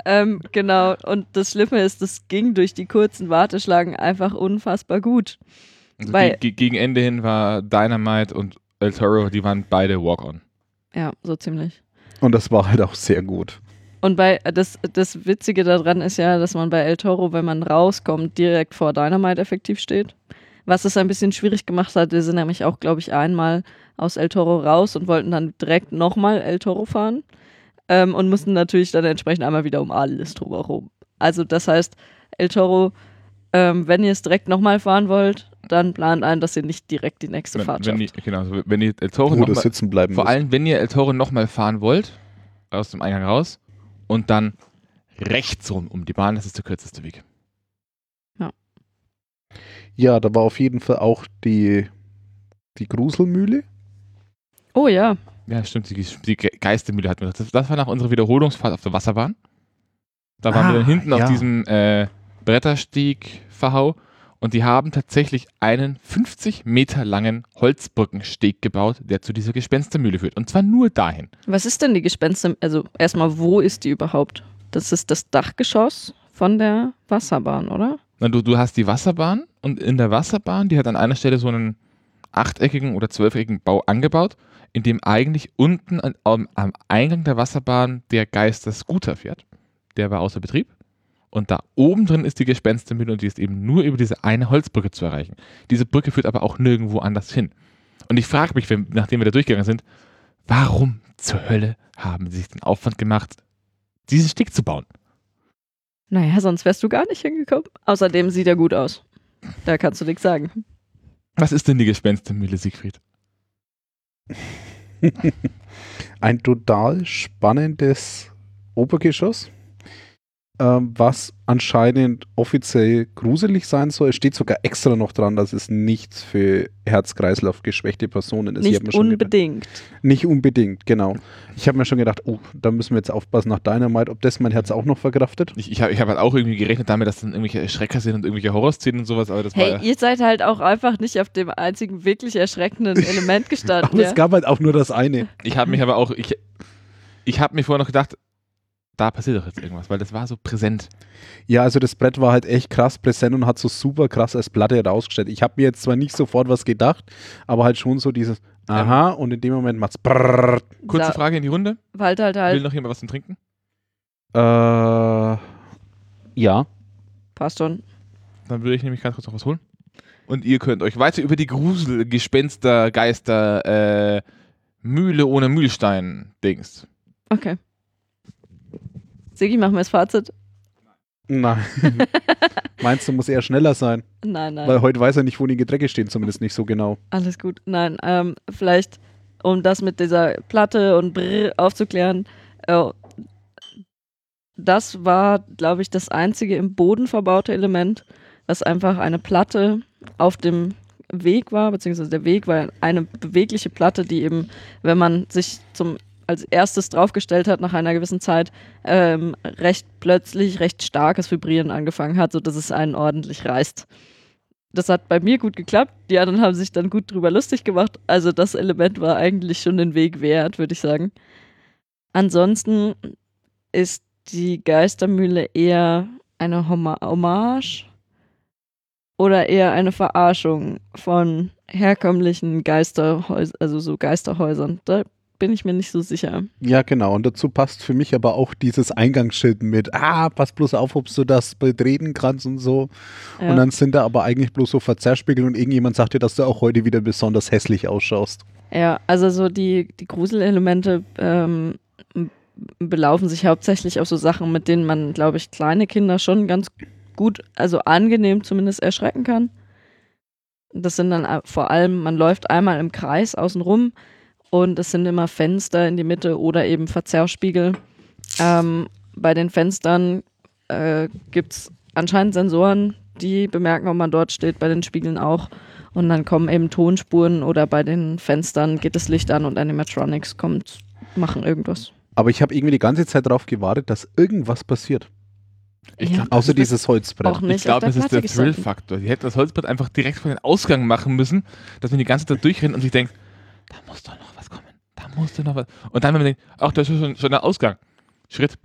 Ähm, 0.08 0.40
genau, 0.52 0.96
und 1.04 1.26
das 1.34 1.52
Schlimme 1.52 1.82
ist, 1.82 2.00
das 2.00 2.28
ging 2.28 2.54
durch 2.54 2.76
die 2.76 2.86
kurzen 2.86 3.30
Warteschlangen 3.30 3.96
einfach 3.96 4.36
unfassbar 4.36 5.02
gut. 5.02 5.40
Also 5.98 6.14
Weil- 6.14 6.38
ge 6.38 6.38
ge 6.38 6.52
gegen 6.52 6.76
Ende 6.76 7.02
hin 7.02 7.24
war 7.24 7.64
Dynamite 7.64 8.36
und 8.36 8.56
El 8.80 8.94
Toro, 8.94 9.30
die 9.30 9.44
waren 9.44 9.66
beide 9.68 10.00
Walk-On. 10.00 10.42
Ja, 10.96 11.12
so 11.24 11.36
ziemlich. 11.36 11.84
Und 12.22 12.34
das 12.34 12.50
war 12.50 12.70
halt 12.70 12.82
auch 12.82 12.96
sehr 12.96 13.22
gut. 13.22 13.60
Und 14.02 14.16
bei 14.16 14.40
das, 14.44 14.80
das 14.94 15.26
Witzige 15.26 15.64
daran 15.64 16.02
ist 16.02 16.18
ja, 16.18 16.38
dass 16.38 16.54
man 16.54 16.70
bei 16.70 16.80
El 16.82 16.98
Toro, 16.98 17.34
wenn 17.34 17.46
man 17.46 17.64
rauskommt, 17.64 18.38
direkt 18.38 18.74
vor 18.74 18.94
Dynamite 18.94 19.42
effektiv 19.42 19.80
steht. 19.80 20.16
Was 20.66 20.86
es 20.86 20.98
ein 20.98 21.08
bisschen 21.08 21.32
schwierig 21.32 21.66
gemacht 21.66 21.96
hat, 21.96 22.12
wir 22.12 22.22
sind 22.22 22.36
nämlich 22.36 22.64
auch, 22.64 22.80
glaube 22.80 23.00
ich, 23.00 23.14
einmal 23.14 23.64
aus 23.98 24.18
El 24.18 24.30
Toro 24.30 24.60
raus 24.60 24.96
und 24.96 25.08
wollten 25.08 25.32
dann 25.32 25.54
direkt 25.62 25.92
nochmal 25.92 26.42
El 26.42 26.60
Toro 26.60 26.86
fahren. 26.86 27.24
Ähm, 27.88 28.16
und 28.16 28.30
mussten 28.30 28.54
natürlich 28.54 28.92
dann 28.92 29.06
entsprechend 29.06 29.44
einmal 29.44 29.64
wieder 29.64 29.82
um 29.82 29.92
alles 29.92 30.34
drumherum. 30.34 30.90
Also 31.20 31.44
das 31.44 31.68
heißt, 31.68 31.96
El 32.38 32.50
Toro, 32.50 32.94
ähm, 33.54 33.88
wenn 33.88 34.04
ihr 34.04 34.12
es 34.12 34.24
direkt 34.24 34.48
nochmal 34.48 34.80
fahren 34.80 35.08
wollt, 35.08 35.50
dann 35.68 35.94
plant 35.94 36.24
ein, 36.24 36.40
dass 36.42 36.56
ihr 36.56 36.64
nicht 36.64 36.90
direkt 36.92 37.22
die 37.22 37.28
nächste 37.28 37.60
Wenn, 37.60 37.66
Fahrt 37.66 37.86
wenn, 37.86 38.00
schafft. 38.00 38.18
die, 38.18 38.22
genau, 38.22 38.40
also 38.40 38.62
wenn 38.66 38.82
ihr 38.82 38.94
El 39.00 39.10
Toro 39.10 39.36
noch 39.36 39.48
mal, 39.48 39.56
sitzen 39.56 39.90
bleiben 39.90 40.14
Vor 40.16 40.28
allem, 40.28 40.52
wenn 40.52 40.66
ihr 40.66 40.80
El 40.80 40.88
Toro 40.88 41.14
nochmal 41.14 41.48
fahren 41.48 41.82
wollt, 41.82 42.18
aus 42.70 42.92
dem 42.92 43.02
Eingang 43.02 43.24
raus 43.24 43.60
und 44.08 44.30
dann 44.30 44.54
rechts 45.20 45.72
rum 45.72 45.88
um 45.88 46.06
die 46.06 46.14
Bahn, 46.14 46.36
das 46.36 46.46
ist 46.46 46.58
der 46.58 46.64
kürzeste 46.64 47.04
Weg. 47.04 47.24
Ja, 49.98 50.20
da 50.20 50.34
war 50.36 50.42
auf 50.44 50.60
jeden 50.60 50.82
Fall 50.82 50.98
auch 50.98 51.26
die, 51.46 51.88
die 52.78 52.88
Gruselmühle. 52.88 53.64
Oh 54.74 54.90
ja, 54.90 55.16
Ja, 55.48 55.64
stimmt, 55.64 55.90
die, 55.90 55.94
die 56.26 56.36
Ge- 56.36 56.52
Geistermühle 56.60 57.08
hatten 57.10 57.22
wir. 57.22 57.32
Das, 57.32 57.50
das 57.50 57.70
war 57.70 57.78
nach 57.78 57.88
unserer 57.88 58.12
Wiederholungsfahrt 58.12 58.74
auf 58.74 58.82
der 58.82 58.92
Wasserbahn. 58.92 59.36
Da 60.42 60.54
waren 60.54 60.66
Ah, 60.66 60.72
wir 60.74 60.80
dann 60.80 60.86
hinten 60.86 61.10
ja. 61.12 61.24
auf 61.24 61.30
diesem 61.32 61.64
äh, 61.66 62.08
Brettersteg-Verhau 62.44 63.96
und 64.40 64.54
die 64.54 64.64
haben 64.64 64.92
tatsächlich 64.92 65.48
einen 65.60 65.98
50 66.04 66.66
Meter 66.66 67.06
langen 67.06 67.44
Holzbrückensteg 67.56 68.62
gebaut, 68.62 68.98
der 69.02 69.22
zu 69.22 69.34
dieser 69.34 69.54
Gespenstermühle 69.54 70.20
führt. 70.20 70.38
Und 70.38 70.50
zwar 70.50 70.62
nur 70.62 70.90
dahin. 70.90 71.30
Was 71.48 71.66
ist 71.66 71.82
denn 71.82 71.94
die 71.94 72.02
Gespenster? 72.02 72.56
Also 72.60 72.84
erstmal, 72.98 73.38
wo 73.38 73.60
ist 73.60 73.84
die 73.84 73.90
überhaupt? 73.90 74.44
Das 74.72 74.92
ist 74.92 75.10
das 75.10 75.30
Dachgeschoss 75.30 76.14
von 76.34 76.58
der 76.60 76.94
Wasserbahn, 77.08 77.70
oder? 77.70 77.98
Na, 78.20 78.30
du, 78.30 78.42
du 78.42 78.58
hast 78.58 78.78
die 78.78 78.88
Wasserbahn 78.88 79.46
und 79.62 79.80
in 79.80 79.98
der 79.98 80.12
Wasserbahn, 80.12 80.70
die 80.70 80.78
hat 80.78 80.88
an 80.88 80.96
einer 80.96 81.16
Stelle 81.16 81.38
so 81.38 81.48
einen 81.48 81.76
achteckigen 82.32 82.96
oder 82.96 83.10
zwölfeckigen 83.10 83.62
Bau 83.62 83.84
angebaut, 83.88 84.36
in 84.74 84.84
dem 84.84 85.02
eigentlich 85.04 85.52
unten 85.56 86.02
am, 86.24 86.50
am 86.54 86.74
Eingang 86.88 87.24
der 87.24 87.38
Wasserbahn 87.38 88.04
der 88.12 88.26
Geister-Scooter 88.26 89.16
fährt. 89.16 89.46
Der 89.96 90.12
war 90.12 90.20
außer 90.20 90.42
Betrieb. 90.42 90.68
Und 91.36 91.52
da 91.52 91.60
oben 91.76 92.06
drin 92.06 92.24
ist 92.24 92.40
die 92.40 92.46
Gespenstermühle 92.46 93.12
und 93.12 93.22
die 93.22 93.28
ist 93.28 93.40
eben 93.40 93.66
nur 93.66 93.84
über 93.84 93.98
diese 93.98 94.24
eine 94.24 94.50
Holzbrücke 94.50 94.90
zu 94.92 95.04
erreichen. 95.04 95.36
Diese 95.70 95.86
Brücke 95.86 96.12
führt 96.12 96.28
aber 96.28 96.44
auch 96.44 96.60
nirgendwo 96.60 97.00
anders 97.00 97.34
hin. 97.34 97.50
Und 98.08 98.16
ich 98.16 98.26
frage 98.26 98.54
mich, 98.56 98.70
wenn, 98.70 98.88
nachdem 98.92 99.20
wir 99.20 99.26
da 99.26 99.32
durchgegangen 99.32 99.66
sind, 99.66 99.84
warum 100.48 101.02
zur 101.18 101.50
Hölle 101.50 101.76
haben 101.98 102.32
sie 102.32 102.38
sich 102.38 102.48
den 102.48 102.64
Aufwand 102.64 102.98
gemacht, 102.98 103.36
diesen 104.10 104.30
Steg 104.30 104.54
zu 104.54 104.64
bauen? 104.64 104.86
Naja, 106.08 106.40
sonst 106.40 106.64
wärst 106.64 106.82
du 106.84 106.88
gar 106.88 107.06
nicht 107.10 107.22
hingekommen. 107.22 107.66
Außerdem 107.84 108.30
sieht 108.30 108.48
er 108.48 108.56
gut 108.56 108.74
aus. 108.74 109.04
Da 109.66 109.78
kannst 109.78 110.00
du 110.00 110.06
nichts 110.06 110.24
sagen. 110.24 110.64
Was 111.36 111.52
ist 111.52 111.68
denn 111.68 111.78
die 111.78 111.86
Gespenstermühle, 111.86 112.56
Siegfried? 112.56 113.02
Ein 116.22 116.40
total 116.40 117.06
spannendes 117.06 118.32
Obergeschoss, 118.74 119.52
was 120.58 121.34
anscheinend 121.48 122.26
offiziell 122.36 123.08
gruselig 123.14 123.68
sein 123.68 123.90
soll. 123.90 124.10
Es 124.10 124.16
steht 124.16 124.36
sogar 124.36 124.58
extra 124.64 124.96
noch 124.96 125.12
dran, 125.12 125.36
dass 125.36 125.52
es 125.54 125.70
nichts 125.70 126.24
für 126.24 126.70
Herz-Kreislauf-geschwächte 126.86 128.08
Personen 128.08 128.56
ist. 128.56 128.64
Nicht 128.64 128.76
schon 128.94 129.10
gedacht- 129.10 129.26
unbedingt. 129.26 129.68
Nicht 130.02 130.26
unbedingt, 130.26 130.86
genau. 130.86 131.16
Ich 131.56 131.68
habe 131.68 131.78
mir 131.78 131.86
schon 131.86 131.98
gedacht, 131.98 132.22
oh, 132.26 132.40
da 132.54 132.72
müssen 132.72 132.92
wir 132.92 132.98
jetzt 132.98 133.12
aufpassen 133.12 133.50
nach 133.50 133.60
Dynamite, 133.60 134.12
ob 134.12 134.22
das 134.22 134.40
mein 134.40 134.52
Herz 134.52 134.72
auch 134.72 134.86
noch 134.86 134.98
verkraftet. 134.98 135.52
Ich, 135.56 135.72
ich 135.72 135.82
habe 135.82 135.92
ich 135.92 136.00
hab 136.00 136.08
halt 136.08 136.20
auch 136.20 136.34
irgendwie 136.36 136.56
gerechnet 136.58 136.90
damit, 136.90 137.08
dass 137.08 137.20
dann 137.22 137.32
irgendwelche 137.32 137.60
Erschrecker 137.62 138.00
sind 138.00 138.16
und 138.16 138.24
irgendwelche 138.26 138.54
Horrorszenen 138.54 139.00
und 139.02 139.06
sowas, 139.06 139.30
aber 139.30 139.44
das 139.44 139.56
Hey, 139.56 139.74
war. 139.74 139.84
ihr 139.84 139.96
seid 139.98 140.20
halt 140.22 140.42
auch 140.42 140.60
einfach 140.60 141.00
nicht 141.00 141.20
auf 141.20 141.30
dem 141.30 141.50
einzigen 141.50 142.06
wirklich 142.06 142.36
erschreckenden 142.36 142.98
Element 143.04 143.50
gestanden. 143.50 143.90
Aber 143.92 144.02
ja? 144.02 144.08
es 144.10 144.16
gab 144.16 144.32
halt 144.32 144.46
auch 144.48 144.60
nur 144.60 144.74
das 144.74 144.92
eine. 144.92 145.28
Ich 145.44 145.58
habe 145.58 145.70
mich 145.72 145.82
aber 145.82 145.98
auch. 145.98 146.12
Ich, 146.12 146.38
ich 147.26 147.40
habe 147.40 147.56
mir 147.56 147.64
vorher 147.64 147.80
noch 147.80 147.88
gedacht, 147.88 148.18
da 148.98 149.12
passiert 149.12 149.38
doch 149.38 149.46
jetzt 149.46 149.62
irgendwas, 149.62 149.90
weil 149.90 149.98
das 149.98 150.14
war 150.14 150.26
so 150.28 150.36
präsent. 150.38 150.90
Ja, 151.48 151.64
also 151.64 151.80
das 151.80 151.96
Brett 151.96 152.20
war 152.20 152.32
halt 152.32 152.46
echt 152.46 152.70
krass 152.70 152.98
präsent 152.98 153.36
und 153.36 153.46
hat 153.46 153.60
so 153.60 153.68
super 153.68 154.08
krass 154.08 154.36
als 154.36 154.50
Platte 154.50 154.82
rausgestellt. 154.84 155.30
Ich 155.30 155.42
habe 155.44 155.54
mir 155.58 155.64
jetzt 155.64 155.82
zwar 155.82 155.96
nicht 155.96 156.16
sofort 156.16 156.48
was 156.50 156.66
gedacht, 156.66 157.04
aber 157.48 157.64
halt 157.64 157.78
schon 157.78 158.00
so 158.00 158.12
dieses, 158.12 158.42
Aha, 158.68 159.10
und 159.12 159.32
in 159.32 159.42
dem 159.42 159.54
Moment 159.54 159.78
macht's 159.80 159.98
brrrr. 159.98 160.60
Kurze 160.88 161.08
Sa- 161.08 161.12
Frage 161.14 161.38
in 161.38 161.44
die 161.44 161.50
Runde. 161.50 161.78
Halt, 162.00 162.20
halt, 162.20 162.36
Will 162.36 162.42
halt. 162.42 162.64
noch 162.64 162.74
jemand 162.74 162.92
was 162.92 163.00
zum 163.00 163.08
Trinken? 163.08 163.38
Äh, 164.34 165.38
ja. 166.36 166.66
Passt 167.36 167.58
schon. 167.60 167.84
Dann 168.48 168.62
würde 168.64 168.76
ich 168.76 168.84
nämlich 168.84 169.02
ganz 169.02 169.16
kurz 169.16 169.28
noch 169.28 169.34
was 169.34 169.46
holen. 169.46 169.60
Und 170.28 170.44
ihr 170.46 170.60
könnt 170.60 170.82
euch 170.82 170.98
weiter 170.98 171.22
über 171.22 171.36
die 171.36 171.46
Grusel, 171.46 172.06
Gespenster, 172.06 172.92
Geister, 172.92 174.18
äh, 174.18 174.22
Mühle 174.82 175.26
ohne 175.26 175.50
Mühlstein 175.50 176.32
Dings. 176.44 176.88
Okay. 177.30 177.58
Sigi, 179.36 179.58
machen 179.58 179.74
wir 179.74 179.80
das 179.80 179.90
Fazit? 179.90 180.34
Nein. 181.28 181.58
Meinst 182.82 183.08
du, 183.08 183.12
muss 183.12 183.30
eher 183.30 183.42
schneller 183.42 183.74
sein? 183.74 184.04
Nein, 184.24 184.54
nein. 184.56 184.68
Weil 184.68 184.82
heute 184.82 185.00
weiß 185.00 185.18
er 185.18 185.24
nicht, 185.24 185.40
wo 185.40 185.48
die 185.48 185.58
Getränke 185.58 185.90
stehen, 185.90 186.08
zumindest 186.08 186.42
nicht 186.42 186.54
so 186.54 186.66
genau. 186.66 186.98
Alles 187.10 187.38
gut. 187.40 187.62
Nein, 187.66 187.98
ähm, 188.04 188.36
vielleicht, 188.50 189.00
um 189.44 189.64
das 189.64 189.82
mit 189.82 190.00
dieser 190.00 190.36
Platte 190.50 190.98
und 190.98 191.14
Brrr 191.14 191.54
aufzuklären, 191.58 192.26
äh, 192.68 192.86
das 194.56 195.04
war, 195.04 195.44
glaube 195.58 195.82
ich, 195.82 195.90
das 195.90 196.10
einzige 196.10 196.56
im 196.56 196.76
Boden 196.76 197.08
verbaute 197.08 197.54
Element, 197.54 198.06
was 198.48 198.64
einfach 198.64 198.98
eine 198.98 199.20
Platte 199.20 199.82
auf 200.18 200.38
dem 200.38 200.76
Weg 201.12 201.52
war, 201.52 201.72
beziehungsweise 201.72 202.10
der 202.10 202.24
Weg 202.24 202.48
war 202.48 202.70
eine 202.82 203.04
bewegliche 203.04 203.70
Platte, 203.70 204.06
die 204.06 204.24
eben, 204.24 204.50
wenn 204.82 204.98
man 204.98 205.26
sich 205.30 205.60
zum 205.74 205.98
als 206.28 206.44
erstes 206.44 206.90
draufgestellt 206.90 207.48
hat 207.48 207.62
nach 207.62 207.74
einer 207.74 207.94
gewissen 207.94 208.20
Zeit, 208.20 208.52
ähm, 208.84 209.36
recht 209.44 209.88
plötzlich 210.00 210.60
recht 210.60 210.84
starkes 210.84 211.30
Vibrieren 211.30 211.72
angefangen 211.72 212.18
hat, 212.18 212.32
sodass 212.32 212.56
es 212.56 212.72
einen 212.72 212.96
ordentlich 212.96 213.46
reißt. 213.46 213.88
Das 214.74 214.90
hat 214.90 215.08
bei 215.08 215.20
mir 215.20 215.38
gut 215.38 215.56
geklappt. 215.56 215.94
Die 216.10 216.20
anderen 216.20 216.42
haben 216.42 216.54
sich 216.54 216.72
dann 216.72 216.90
gut 216.90 217.12
drüber 217.12 217.32
lustig 217.32 217.64
gemacht. 217.64 217.98
Also 218.08 218.32
das 218.32 218.56
Element 218.56 219.00
war 219.00 219.16
eigentlich 219.16 219.60
schon 219.60 219.78
den 219.78 219.94
Weg 219.96 220.20
wert, 220.20 220.60
würde 220.60 220.74
ich 220.74 220.82
sagen. 220.82 221.12
Ansonsten 222.12 222.94
ist 223.72 224.04
die 224.28 224.64
Geistermühle 224.64 225.50
eher 225.54 226.10
eine 226.38 226.68
Hommage 226.68 227.86
oder 229.18 229.48
eher 229.48 229.72
eine 229.72 229.92
Verarschung 229.92 230.80
von 230.94 231.52
herkömmlichen 231.70 232.64
Geisterhäusern, 232.64 233.56
also 233.60 233.80
so 233.80 233.98
Geisterhäusern. 233.98 234.82
Da 234.86 235.04
bin 235.40 235.52
ich 235.52 235.66
mir 235.66 235.74
nicht 235.74 235.92
so 235.92 236.02
sicher. 236.02 236.44
Ja, 236.60 236.82
genau. 236.82 237.14
Und 237.14 237.26
dazu 237.26 237.50
passt 237.50 237.84
für 237.84 237.94
mich 237.94 238.16
aber 238.16 238.36
auch 238.36 238.54
dieses 238.54 238.92
Eingangsschild 238.92 239.64
mit, 239.64 239.94
ah, 239.94 240.30
pass 240.30 240.52
bloß 240.52 240.74
auf, 240.74 240.96
ob 240.96 241.08
du 241.14 241.24
das 241.24 241.56
betreten 241.56 242.14
kannst 242.14 242.46
und 242.46 242.60
so. 242.60 242.90
Ja. 243.42 243.50
Und 243.50 243.58
dann 243.58 243.72
sind 243.72 243.96
da 243.96 244.04
aber 244.04 244.24
eigentlich 244.24 244.54
bloß 244.54 244.72
so 244.72 244.80
Verzerrspiegel 244.80 245.46
und 245.46 245.58
irgendjemand 245.58 245.96
sagt 245.96 246.14
dir, 246.14 246.20
dass 246.20 246.36
du 246.36 246.44
auch 246.44 246.62
heute 246.62 246.86
wieder 246.86 247.02
besonders 247.02 247.52
hässlich 247.52 247.88
ausschaust. 247.88 248.42
Ja, 248.72 249.00
also 249.08 249.30
so 249.30 249.50
die, 249.50 249.90
die 250.00 250.08
Gruselelemente 250.08 251.04
ähm, 251.18 251.76
belaufen 252.80 253.30
sich 253.30 253.46
hauptsächlich 253.46 254.00
auf 254.00 254.08
so 254.08 254.16
Sachen, 254.16 254.52
mit 254.52 254.68
denen 254.68 254.86
man, 254.86 255.14
glaube 255.14 255.38
ich, 255.38 255.52
kleine 255.52 255.88
Kinder 255.88 256.20
schon 256.20 256.48
ganz 256.48 256.68
gut, 257.16 257.42
also 257.56 257.80
angenehm 257.80 258.44
zumindest 258.44 258.82
erschrecken 258.82 259.24
kann. 259.24 259.50
Das 260.74 260.96
sind 260.98 261.10
dann 261.10 261.42
vor 261.46 261.72
allem, 261.72 262.04
man 262.04 262.18
läuft 262.18 262.50
einmal 262.50 262.80
im 262.80 262.92
Kreis 262.92 263.36
außen 263.36 263.62
rum 263.62 263.94
und 264.50 264.80
es 264.80 264.92
sind 264.92 265.06
immer 265.06 265.28
Fenster 265.28 265.88
in 265.88 265.98
die 265.98 266.04
Mitte 266.04 266.40
oder 266.40 266.66
eben 266.66 266.88
Verzerrspiegel. 266.88 267.74
Ähm, 268.40 268.88
bei 269.16 269.34
den 269.34 269.50
Fenstern 269.50 270.24
äh, 270.68 271.08
gibt 271.32 271.54
es 271.54 271.72
anscheinend 271.94 272.34
Sensoren, 272.34 272.96
die 273.22 273.48
bemerken, 273.48 273.88
ob 273.88 273.96
man 273.96 274.12
dort 274.12 274.32
steht, 274.32 274.60
bei 274.60 274.68
den 274.68 274.84
Spiegeln 274.84 275.18
auch. 275.18 275.50
Und 275.94 276.10
dann 276.10 276.26
kommen 276.26 276.50
eben 276.50 276.70
Tonspuren 276.70 277.42
oder 277.44 277.66
bei 277.68 277.84
den 277.84 278.20
Fenstern 278.20 278.80
geht 278.80 278.96
das 278.96 279.08
Licht 279.08 279.32
an 279.32 279.46
und 279.46 279.58
Animatronics 279.58 280.36
kommt, 280.36 280.80
machen 281.16 281.44
irgendwas. 281.44 281.92
Aber 282.16 282.30
ich 282.30 282.42
habe 282.42 282.54
irgendwie 282.54 282.72
die 282.72 282.80
ganze 282.80 283.06
Zeit 283.06 283.26
darauf 283.26 283.46
gewartet, 283.46 283.90
dass 283.90 284.08
irgendwas 284.18 284.64
passiert. 284.64 285.08
Ich 285.98 286.10
Ja. 286.10 286.16
glaub, 286.18 286.34
Außer 286.34 286.54
dieses 286.54 286.88
Holzbrett. 286.88 287.28
Auch 287.28 287.42
nicht 287.42 287.58
Ich 287.58 287.64
glaube, 287.64 287.86
das 287.86 287.96
ist 287.96 288.12
der. 288.12 288.22
Thrill-Faktor. 288.24 288.98
Die 288.98 289.08
hätten 289.08 289.24
das 289.24 289.36
Holzbrett 289.38 289.66
einfach 289.66 289.88
direkt 289.88 290.20
vor 290.20 290.32
den 290.32 290.40
Ausgang 290.40 290.86
machen 290.88 291.16
müssen, 291.16 291.46
dass 291.80 291.92
man 291.92 292.00
die 292.00 292.06
ganze 292.06 292.26
Zeit 292.26 292.44
durchrennt 292.44 292.76
und 292.76 292.82
sich 292.82 292.92
denkt, 292.92 293.14
da 293.70 293.76
muss 293.88 294.04
doch 294.04 294.14
noch. 294.14 294.35
Da 295.08 295.20
muss 295.20 295.34
doch 295.34 295.44
noch 295.44 295.56
was. 295.56 295.66
Und 295.92 296.04
dann, 296.04 296.14
wenn 296.14 296.22
man 296.22 296.26
denkt, 296.26 296.42
ach, 296.58 296.72
das 296.72 296.90
ist 296.90 297.00
schon, 297.00 297.16
schon 297.16 297.32
der 297.32 297.44
Ausgang. 297.44 297.78
Schritt. 298.30 298.58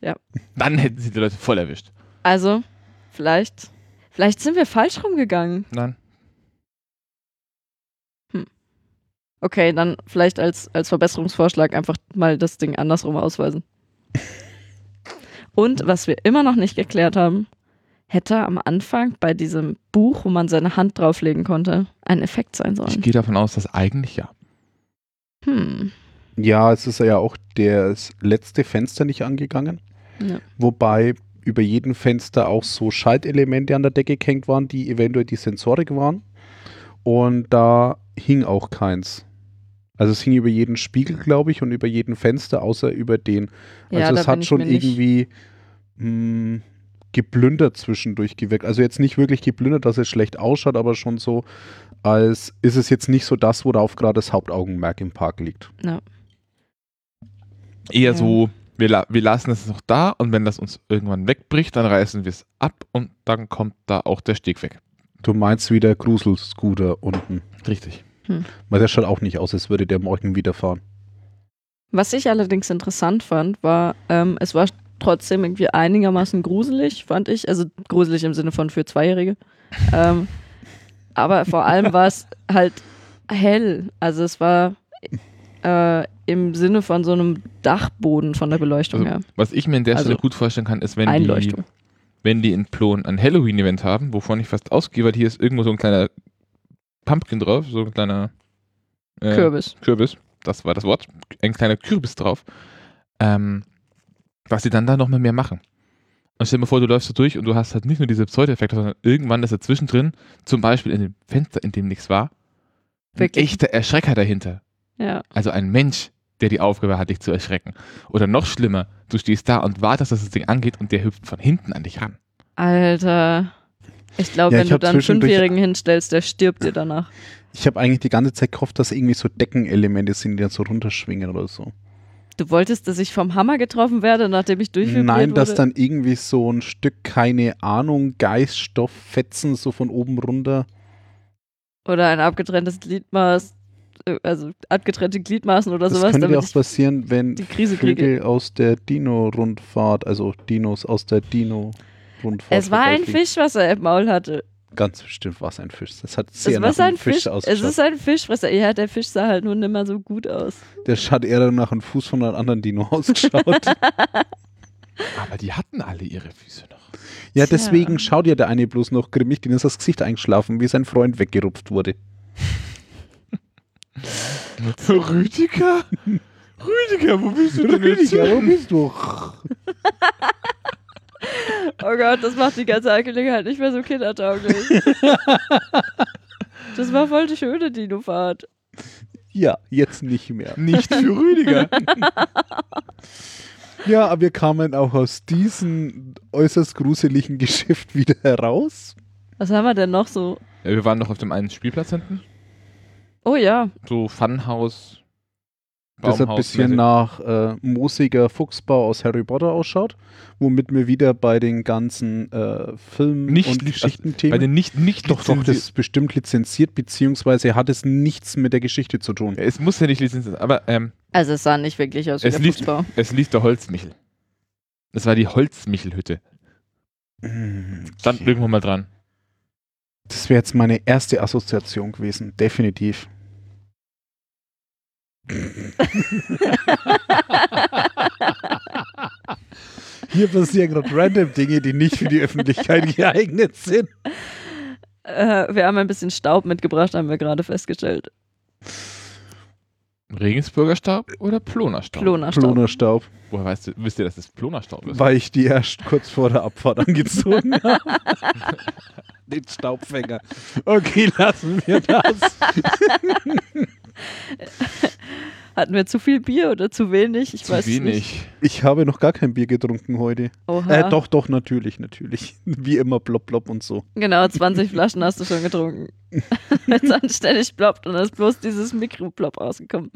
Ja. 0.00 0.14
Dann 0.56 0.78
hätten 0.78 0.98
sie 1.00 1.10
die 1.10 1.18
Leute 1.18 1.34
voll 1.36 1.58
erwischt. 1.58 1.90
Also, 2.22 2.62
vielleicht, 3.10 3.70
vielleicht 4.10 4.40
sind 4.40 4.54
wir 4.56 4.66
falsch 4.66 5.02
rumgegangen. 5.02 5.64
Nein. 5.70 5.96
Okay, 9.40 9.72
dann 9.72 9.96
vielleicht 10.06 10.40
als, 10.40 10.68
als 10.74 10.88
Verbesserungsvorschlag 10.88 11.72
einfach 11.72 11.94
mal 12.14 12.36
das 12.38 12.58
Ding 12.58 12.74
andersrum 12.76 13.16
ausweisen. 13.16 13.62
Und 15.54 15.86
was 15.86 16.08
wir 16.08 16.16
immer 16.24 16.42
noch 16.42 16.56
nicht 16.56 16.74
geklärt 16.74 17.14
haben, 17.14 17.46
hätte 18.08 18.38
am 18.38 18.60
Anfang 18.64 19.14
bei 19.20 19.34
diesem 19.34 19.76
Buch, 19.92 20.24
wo 20.24 20.28
man 20.30 20.48
seine 20.48 20.76
Hand 20.76 20.98
drauflegen 20.98 21.44
konnte, 21.44 21.86
ein 22.02 22.20
Effekt 22.22 22.56
sein 22.56 22.72
Ich 22.72 22.78
sollen. 22.78 23.00
gehe 23.00 23.12
davon 23.12 23.36
aus, 23.36 23.54
dass 23.54 23.72
eigentlich 23.72 24.16
ja. 24.16 24.30
Hm. 25.44 25.92
Ja, 26.36 26.72
es 26.72 26.86
ist 26.86 27.00
ja 27.00 27.18
auch 27.18 27.36
das 27.56 28.12
letzte 28.20 28.64
Fenster 28.64 29.04
nicht 29.04 29.22
angegangen. 29.22 29.80
Ja. 30.20 30.40
Wobei 30.56 31.14
über 31.44 31.62
jedem 31.62 31.94
Fenster 31.94 32.48
auch 32.48 32.64
so 32.64 32.90
Schaltelemente 32.90 33.74
an 33.74 33.82
der 33.82 33.90
Decke 33.90 34.16
gehängt 34.16 34.48
waren, 34.48 34.68
die 34.68 34.90
eventuell 34.90 35.24
die 35.24 35.36
Sensorik 35.36 35.94
waren. 35.94 36.22
Und 37.02 37.46
da 37.50 37.96
hing 38.18 38.44
auch 38.44 38.70
keins. 38.70 39.24
Also 39.96 40.12
es 40.12 40.20
hing 40.20 40.34
über 40.34 40.48
jeden 40.48 40.76
Spiegel, 40.76 41.16
glaube 41.16 41.50
ich, 41.50 41.62
und 41.62 41.72
über 41.72 41.86
jeden 41.88 42.14
Fenster, 42.14 42.62
außer 42.62 42.90
über 42.90 43.18
den. 43.18 43.50
Also 43.90 44.14
Ja, 44.14 44.20
es 44.20 44.28
hat 44.28 44.44
schon 44.44 44.60
irgendwie 44.60 45.28
mh, 45.96 46.60
geplündert 47.12 47.76
zwischendurch 47.76 48.36
gewirkt. 48.36 48.64
Also 48.64 48.82
jetzt 48.82 49.00
nicht 49.00 49.18
wirklich 49.18 49.40
geplündert, 49.40 49.86
dass 49.86 49.98
es 49.98 50.08
schlecht 50.08 50.38
ausschaut, 50.38 50.76
aber 50.76 50.94
schon 50.94 51.18
so, 51.18 51.44
als 52.02 52.54
ist 52.62 52.76
es 52.76 52.90
jetzt 52.90 53.08
nicht 53.08 53.24
so 53.24 53.36
das, 53.36 53.64
worauf 53.64 53.96
gerade 53.96 54.14
das 54.14 54.32
Hauptaugenmerk 54.32 55.00
im 55.00 55.10
Park 55.10 55.40
liegt. 55.40 55.70
Ja. 55.84 56.00
Eher 57.90 58.12
Ja. 58.12 58.16
so, 58.16 58.50
wir, 58.76 58.88
la 58.88 59.06
wir 59.08 59.22
lassen 59.22 59.50
es 59.50 59.66
noch 59.66 59.80
da 59.86 60.10
und 60.10 60.32
wenn 60.32 60.44
das 60.44 60.58
uns 60.58 60.80
irgendwann 60.88 61.26
wegbricht, 61.26 61.74
dann 61.76 61.86
reißen 61.86 62.24
wir 62.24 62.30
es 62.30 62.46
ab 62.58 62.84
und 62.92 63.10
dann 63.24 63.48
kommt 63.48 63.74
da 63.86 64.00
auch 64.00 64.20
der 64.20 64.34
Steg 64.34 64.62
weg. 64.62 64.80
Du 65.22 65.34
meinst 65.34 65.70
wie 65.70 65.80
der 65.80 65.96
Grusel-Scooter 65.96 67.02
unten. 67.02 67.42
Richtig. 67.66 68.04
Weil 68.68 68.78
der 68.78 68.88
schaut 68.88 69.04
auch 69.04 69.20
nicht 69.20 69.38
aus, 69.38 69.54
als 69.54 69.70
würde 69.70 69.86
der 69.86 69.98
morgen 69.98 70.36
wieder 70.36 70.52
fahren. 70.52 70.80
Was 71.90 72.12
ich 72.12 72.28
allerdings 72.28 72.68
interessant 72.68 73.22
fand, 73.22 73.62
war, 73.62 73.96
ähm, 74.10 74.36
es 74.40 74.54
war 74.54 74.66
trotzdem 74.98 75.44
irgendwie 75.44 75.70
einigermaßen 75.70 76.42
gruselig, 76.42 77.06
fand 77.06 77.28
ich. 77.28 77.48
Also 77.48 77.64
gruselig 77.88 78.24
im 78.24 78.34
Sinne 78.34 78.52
von 78.52 78.68
für 78.68 78.84
Zweijährige. 78.84 79.36
ähm, 79.92 80.28
aber 81.18 81.44
vor 81.44 81.64
allem 81.64 81.92
war 81.92 82.06
es 82.06 82.26
halt 82.50 82.72
hell. 83.30 83.90
Also 84.00 84.24
es 84.24 84.40
war 84.40 84.74
äh, 85.62 86.04
im 86.26 86.54
Sinne 86.54 86.82
von 86.82 87.04
so 87.04 87.12
einem 87.12 87.42
Dachboden 87.62 88.34
von 88.34 88.50
der 88.50 88.58
Beleuchtung 88.58 89.00
Also, 89.00 89.10
her. 89.10 89.20
was 89.36 89.52
ich 89.52 89.66
mir 89.66 89.76
an 89.78 89.84
der 89.84 89.96
Also, 89.96 90.06
Stelle 90.06 90.18
gut 90.20 90.34
vorstellen 90.34 90.66
kann, 90.66 90.82
ist, 90.82 90.96
wenn 90.96 91.08
die, 91.22 91.54
wenn 92.22 92.42
die 92.42 92.52
in 92.52 92.66
Plon 92.66 93.04
ein 93.06 93.20
Halloween-Event 93.20 93.84
haben, 93.84 94.12
wovon 94.12 94.40
ich 94.40 94.48
fast 94.48 94.72
ausgehe, 94.72 95.04
weil 95.04 95.12
hier 95.14 95.26
ist 95.26 95.40
irgendwo 95.40 95.62
so 95.62 95.70
ein 95.70 95.76
kleiner 95.76 96.08
Pumpkin 97.04 97.38
drauf, 97.40 97.66
so 97.70 97.80
ein 97.84 97.92
kleiner 97.92 98.30
äh, 99.20 99.34
Kürbis. 99.34 99.76
Kürbis, 99.80 100.16
das 100.42 100.64
war 100.64 100.74
das 100.74 100.84
Wort, 100.84 101.06
ein 101.42 101.52
kleiner 101.54 101.76
Kürbis 101.76 102.14
drauf, 102.14 102.44
ähm, 103.18 103.62
was 104.48 104.62
sie 104.62 104.70
dann 104.70 104.86
da 104.86 104.96
noch 104.96 105.08
mal 105.08 105.18
mehr 105.18 105.32
machen. 105.32 105.60
Und 106.38 106.46
stell 106.46 106.58
dir 106.58 106.60
mal 106.60 106.66
vor, 106.66 106.80
du 106.80 106.86
läufst 106.86 107.08
so 107.08 107.14
durch 107.14 107.36
und 107.36 107.44
du 107.44 107.54
hast 107.54 107.74
halt 107.74 107.84
nicht 107.84 107.98
nur 107.98 108.06
diese 108.06 108.24
Pseudo-Effekte, 108.24 108.76
sondern 108.76 108.94
irgendwann 109.02 109.42
ist 109.42 109.52
da 109.52 109.58
zwischendrin, 109.58 110.12
zum 110.44 110.60
Beispiel 110.60 110.92
in 110.92 111.00
dem 111.00 111.14
Fenster, 111.26 111.62
in 111.62 111.72
dem 111.72 111.88
nichts 111.88 112.08
war, 112.08 112.30
ein 113.16 113.30
echter 113.34 113.68
Erschrecker 113.68 114.14
dahinter. 114.14 114.62
Ja. 114.98 115.22
Also 115.30 115.50
ein 115.50 115.70
Mensch, 115.70 116.10
der 116.40 116.48
die 116.48 116.60
Aufgabe 116.60 116.96
hat, 116.98 117.10
dich 117.10 117.18
zu 117.18 117.32
erschrecken. 117.32 117.74
Oder 118.10 118.28
noch 118.28 118.46
schlimmer, 118.46 118.86
du 119.08 119.18
stehst 119.18 119.48
da 119.48 119.58
und 119.58 119.80
wartest, 119.80 120.12
dass 120.12 120.20
das 120.20 120.30
Ding 120.30 120.44
angeht 120.44 120.80
und 120.80 120.92
der 120.92 121.02
hüpft 121.02 121.26
von 121.26 121.40
hinten 121.40 121.72
an 121.72 121.82
dich 121.82 122.00
ran. 122.00 122.16
Alter. 122.54 123.52
Ich 124.16 124.32
glaube, 124.32 124.54
Ja, 124.54 124.60
wenn 124.60 124.66
ich 124.66 124.72
du 124.72 124.78
dann 124.78 124.92
einen 124.92 125.02
Fünfjährigen 125.02 125.58
hinstellst, 125.58 126.12
der 126.12 126.22
stirbt 126.22 126.62
dir 126.62 126.72
danach. 126.72 127.10
Ich 127.52 127.66
habe 127.66 127.78
eigentlich 127.80 128.00
die 128.00 128.08
ganze 128.08 128.32
Zeit 128.32 128.52
gehofft, 128.52 128.78
dass 128.78 128.92
irgendwie 128.92 129.14
so 129.14 129.28
Deckenelemente 129.28 130.14
sind, 130.14 130.36
die 130.36 130.42
dann 130.42 130.50
so 130.50 130.62
runterschwingen 130.62 131.30
oder 131.30 131.48
so. 131.48 131.72
Du 132.38 132.50
wolltest, 132.50 132.86
dass 132.86 133.00
ich 133.00 133.12
vom 133.12 133.34
Hammer 133.34 133.58
getroffen 133.58 134.00
werde, 134.02 134.28
nachdem 134.28 134.60
ich 134.60 134.70
durchvibriert 134.70 135.04
Nein, 135.04 135.34
dass 135.34 135.48
wurde? 135.50 135.56
dann 135.56 135.72
irgendwie 135.74 136.14
so 136.14 136.52
ein 136.52 136.62
Stück, 136.62 137.02
keine 137.02 137.60
Ahnung, 137.62 138.14
Geiststofffetzen 138.16 139.56
so 139.56 139.72
von 139.72 139.90
oben 139.90 140.18
runter. 140.20 140.64
Oder 141.86 142.06
ein 142.06 142.20
abgetrenntes 142.20 142.78
Gliedmaß, 142.78 143.54
äh, 144.04 144.18
also 144.22 144.52
abgetrennte 144.68 145.18
Gliedmaßen 145.18 145.72
oder 145.72 145.88
Das 145.88 145.98
sowas, 145.98 146.12
könnte 146.12 146.28
damit 146.28 146.44
auch 146.44 146.52
passieren, 146.52 147.10
wenn 147.10 147.34
die 147.34 147.44
Krise. 147.44 147.76
Vögel 147.76 148.22
aus 148.22 148.54
der 148.54 148.76
Dino-Rundfahrt, 148.76 150.06
also 150.06 150.32
Dinos 150.48 150.86
aus 150.86 151.06
der 151.06 151.20
Dino-Rundfahrt. 151.20 152.52
Es 152.52 152.70
war 152.70 152.84
ein. 152.84 153.02
Fisch, 153.02 153.36
was 153.36 153.56
er 153.56 153.72
im 153.72 153.82
Maul 153.82 154.08
hatte. 154.08 154.44
Ganz 154.76 155.02
bestimmt 155.02 155.40
war 155.40 155.48
es 155.48 155.58
ein 155.60 155.70
Fisch. 155.70 155.92
Das 156.02 156.18
hat 156.18 156.32
sehr 156.32 156.56
Es 156.56 156.62
war 156.62 156.70
nach 156.70 156.78
einem 156.78 156.94
ein 156.94 156.98
Fisch. 156.98 157.16
Es 157.16 157.26
ausgeschaut. 157.26 157.70
ist 157.70 157.80
ein 157.80 157.96
Fischfresser. 157.96 158.50
Ja, 158.52 158.72
der 158.74 158.88
Fisch 158.88 159.08
sah 159.08 159.26
halt 159.26 159.44
nur 159.44 159.54
nicht 159.54 159.70
mehr 159.70 159.86
so 159.86 159.98
gut 159.98 160.26
aus. 160.28 160.54
Der 160.86 160.96
schaut 160.96 161.24
eher 161.24 161.50
nach 161.50 161.72
einem 161.72 161.80
Fuß 161.80 162.06
von 162.06 162.22
einem 162.22 162.34
anderen 162.34 162.62
Dino 162.62 162.82
ausgeschaut. 162.90 163.44
Aber 163.66 165.36
die 165.40 165.52
hatten 165.52 165.80
alle 165.80 166.04
ihre 166.04 166.30
Füße 166.30 166.64
noch. 166.70 166.78
ja, 167.34 167.46
Tja. 167.46 167.56
deswegen 167.56 167.98
schaut 167.98 168.26
ja 168.26 168.34
der 168.34 168.48
eine 168.48 168.66
bloß 168.66 168.90
noch 168.90 169.10
grimmig, 169.10 169.40
den 169.40 169.52
ist 169.52 169.64
das 169.64 169.78
Gesicht 169.78 170.02
eingeschlafen, 170.02 170.60
wie 170.60 170.68
sein 170.68 170.84
Freund 170.84 171.18
weggerupft 171.18 171.70
wurde. 171.70 171.94
Rüdiger? 174.88 175.84
Rüdiger, 176.60 177.22
wo 177.22 177.30
bist 177.30 177.58
du 177.58 177.66
denn 177.68 177.82
jetzt? 177.84 178.12
wo 178.12 178.40
bist 178.40 178.70
du? 178.70 178.92
Oh 181.82 181.96
Gott, 181.96 182.22
das 182.22 182.36
macht 182.36 182.56
die 182.56 182.66
ganze 182.66 182.92
Angelegenheit 182.92 183.44
nicht 183.44 183.60
mehr 183.60 183.72
so 183.72 183.82
kindertauglich. 183.82 184.56
das 186.76 186.92
war 186.92 187.06
voll 187.08 187.26
die 187.26 187.36
schöne 187.36 187.70
Dinofahrt. 187.70 188.48
Ja, 189.30 189.58
jetzt 189.70 190.02
nicht 190.02 190.30
mehr. 190.30 190.54
Nicht 190.56 190.92
für 190.92 191.16
Rüdiger. 191.16 191.68
Ja, 193.86 194.08
aber 194.08 194.20
wir 194.22 194.30
kamen 194.32 194.74
auch 194.74 194.92
aus 194.92 195.24
diesem 195.24 196.14
äußerst 196.32 196.74
gruseligen 196.74 197.38
Geschäft 197.38 197.94
wieder 197.94 198.16
heraus. 198.22 198.96
Was 199.38 199.50
haben 199.50 199.64
wir 199.64 199.74
denn 199.74 199.92
noch 199.92 200.08
so? 200.08 200.38
Ja, 200.64 200.72
wir 200.72 200.84
waren 200.84 200.98
noch 200.98 201.10
auf 201.10 201.18
dem 201.18 201.32
einen 201.32 201.48
Spielplatz 201.48 201.90
hinten. 201.90 202.20
Oh 203.24 203.36
ja, 203.36 203.70
So 203.88 204.08
Funhaus. 204.08 205.00
Das 206.00 206.20
ein 206.20 206.34
bisschen 206.36 206.76
nach 206.76 207.18
äh, 207.20 207.56
moosiger 207.60 208.28
Fuchsbau 208.28 208.86
aus 208.88 209.04
Harry 209.04 209.24
Potter 209.24 209.48
ausschaut, 209.50 209.96
womit 210.38 210.72
wir 210.72 210.86
wieder 210.86 211.12
bei 211.12 211.40
den 211.40 211.64
ganzen 211.64 212.30
äh, 212.30 212.76
Film- 212.76 213.26
Nicht 213.26 213.48
und 213.50 213.64
Geschichtenthemen. 213.66 214.30
Bei 214.30 214.38
den 214.38 214.52
nicht, 214.52 214.76
nicht 214.78 215.10
doch, 215.10 215.24
doch, 215.24 215.42
das 215.42 215.56
ist 215.56 215.74
bestimmt 215.74 216.14
lizenziert, 216.14 216.74
beziehungsweise 216.76 217.56
hat 217.56 217.68
es 217.68 217.84
nichts 217.84 218.36
mit 218.36 218.52
der 218.52 218.60
Geschichte 218.60 219.00
zu 219.00 219.12
tun. 219.12 219.34
Es 219.36 219.58
muss 219.58 219.80
ja 219.80 219.86
nicht 219.88 220.00
lizenziert 220.00 220.40
aber 220.40 220.68
ähm, 220.68 220.92
also 221.10 221.32
es 221.32 221.42
sah 221.42 221.58
nicht 221.58 221.78
wirklich 221.78 222.12
aus 222.12 222.22
wie 222.22 222.28
Es 222.28 222.34
der 222.34 222.42
liegt- 222.44 222.58
Fußbau. 222.58 222.84
es 222.94 223.12
lief 223.12 223.28
der 223.30 223.42
Holzmichel. 223.42 223.90
Das 224.92 225.04
war 225.04 225.14
die 225.16 225.26
Holzmichelhütte. 225.26 226.20
Stand 227.20 228.20
Okay. 228.20 228.24
irgendwo 228.24 228.46
mal 228.48 228.60
dran. 228.60 228.86
Das 230.06 230.30
wäre 230.30 230.38
jetzt 230.38 230.54
meine 230.54 230.80
erste 230.86 231.22
Assoziation 231.22 231.92
gewesen, 231.92 232.34
definitiv. 232.38 233.08
Hier 240.10 240.28
passieren 240.28 240.72
gerade 240.72 240.88
random 240.92 241.32
Dinge, 241.32 241.60
die 241.60 241.72
nicht 241.72 241.96
für 241.96 242.06
die 242.06 242.20
Öffentlichkeit 242.20 242.94
geeignet 242.96 243.56
sind. 243.56 243.88
Äh, 245.04 245.54
wir 245.54 245.66
haben 245.66 245.78
ein 245.78 245.86
bisschen 245.86 246.10
Staub 246.10 246.44
mitgebracht, 246.44 246.94
haben 246.94 247.08
wir 247.08 247.18
gerade 247.18 247.42
festgestellt. 247.42 248.10
Regensburger 250.18 250.76
Staub 250.76 251.10
oder 251.18 251.38
Plonerstaub? 251.38 252.02
Plonerstaub. 252.02 252.42
Plonerstaub, 252.42 253.04
Woher 253.30 253.44
weißt 253.44 253.66
du, 253.68 253.72
wisst 253.76 253.98
ihr, 253.98 254.06
dass 254.06 254.14
das 254.14 254.28
Plonerstaub 254.28 254.86
ist? 254.86 254.98
weil 254.98 255.16
ich 255.16 255.30
die 255.30 255.44
erst 255.44 255.84
kurz 255.84 256.08
vor 256.08 256.30
der 256.30 256.42
Abfahrt 256.42 256.78
angezogen 256.78 257.54
habe. 257.62 257.78
Den 259.26 259.46
Staubfänger. 259.46 260.20
Okay, 260.64 261.12
lassen 261.18 261.62
wir 261.66 261.80
das. 261.80 262.16
Hatten 265.56 265.74
wir 265.74 265.86
zu 265.86 265.98
viel 265.98 266.20
Bier 266.20 266.52
oder 266.52 266.70
zu 266.70 266.92
wenig? 266.92 267.34
Ich 267.34 267.42
Zu 267.42 267.52
weiß 267.52 267.66
es 267.66 267.74
wenig. 267.74 267.94
nicht. 267.94 268.28
Ich 268.40 268.62
habe 268.62 268.86
noch 268.86 269.00
gar 269.00 269.12
kein 269.12 269.34
Bier 269.34 269.48
getrunken 269.48 269.98
heute. 269.98 270.30
Oha. 270.46 270.72
Äh, 270.72 270.88
doch, 270.88 271.08
doch, 271.08 271.28
natürlich, 271.28 271.80
natürlich. 271.80 272.36
Wie 272.44 272.76
immer, 272.76 273.00
blopp, 273.00 273.26
blopp 273.26 273.50
und 273.50 273.64
so. 273.64 273.82
Genau, 273.96 274.28
20 274.28 274.70
Flaschen 274.70 275.02
hast 275.02 275.18
du 275.18 275.24
schon 275.24 275.42
getrunken. 275.42 275.88
Wenn 276.66 276.80
es 276.80 276.90
anständig 276.92 277.56
ploppt 277.56 277.88
und 277.88 277.94
dann 277.94 278.04
ist 278.04 278.14
bloß 278.14 278.38
dieses 278.38 278.72
Mikroplop 278.72 279.40
rausgekommen. 279.40 279.90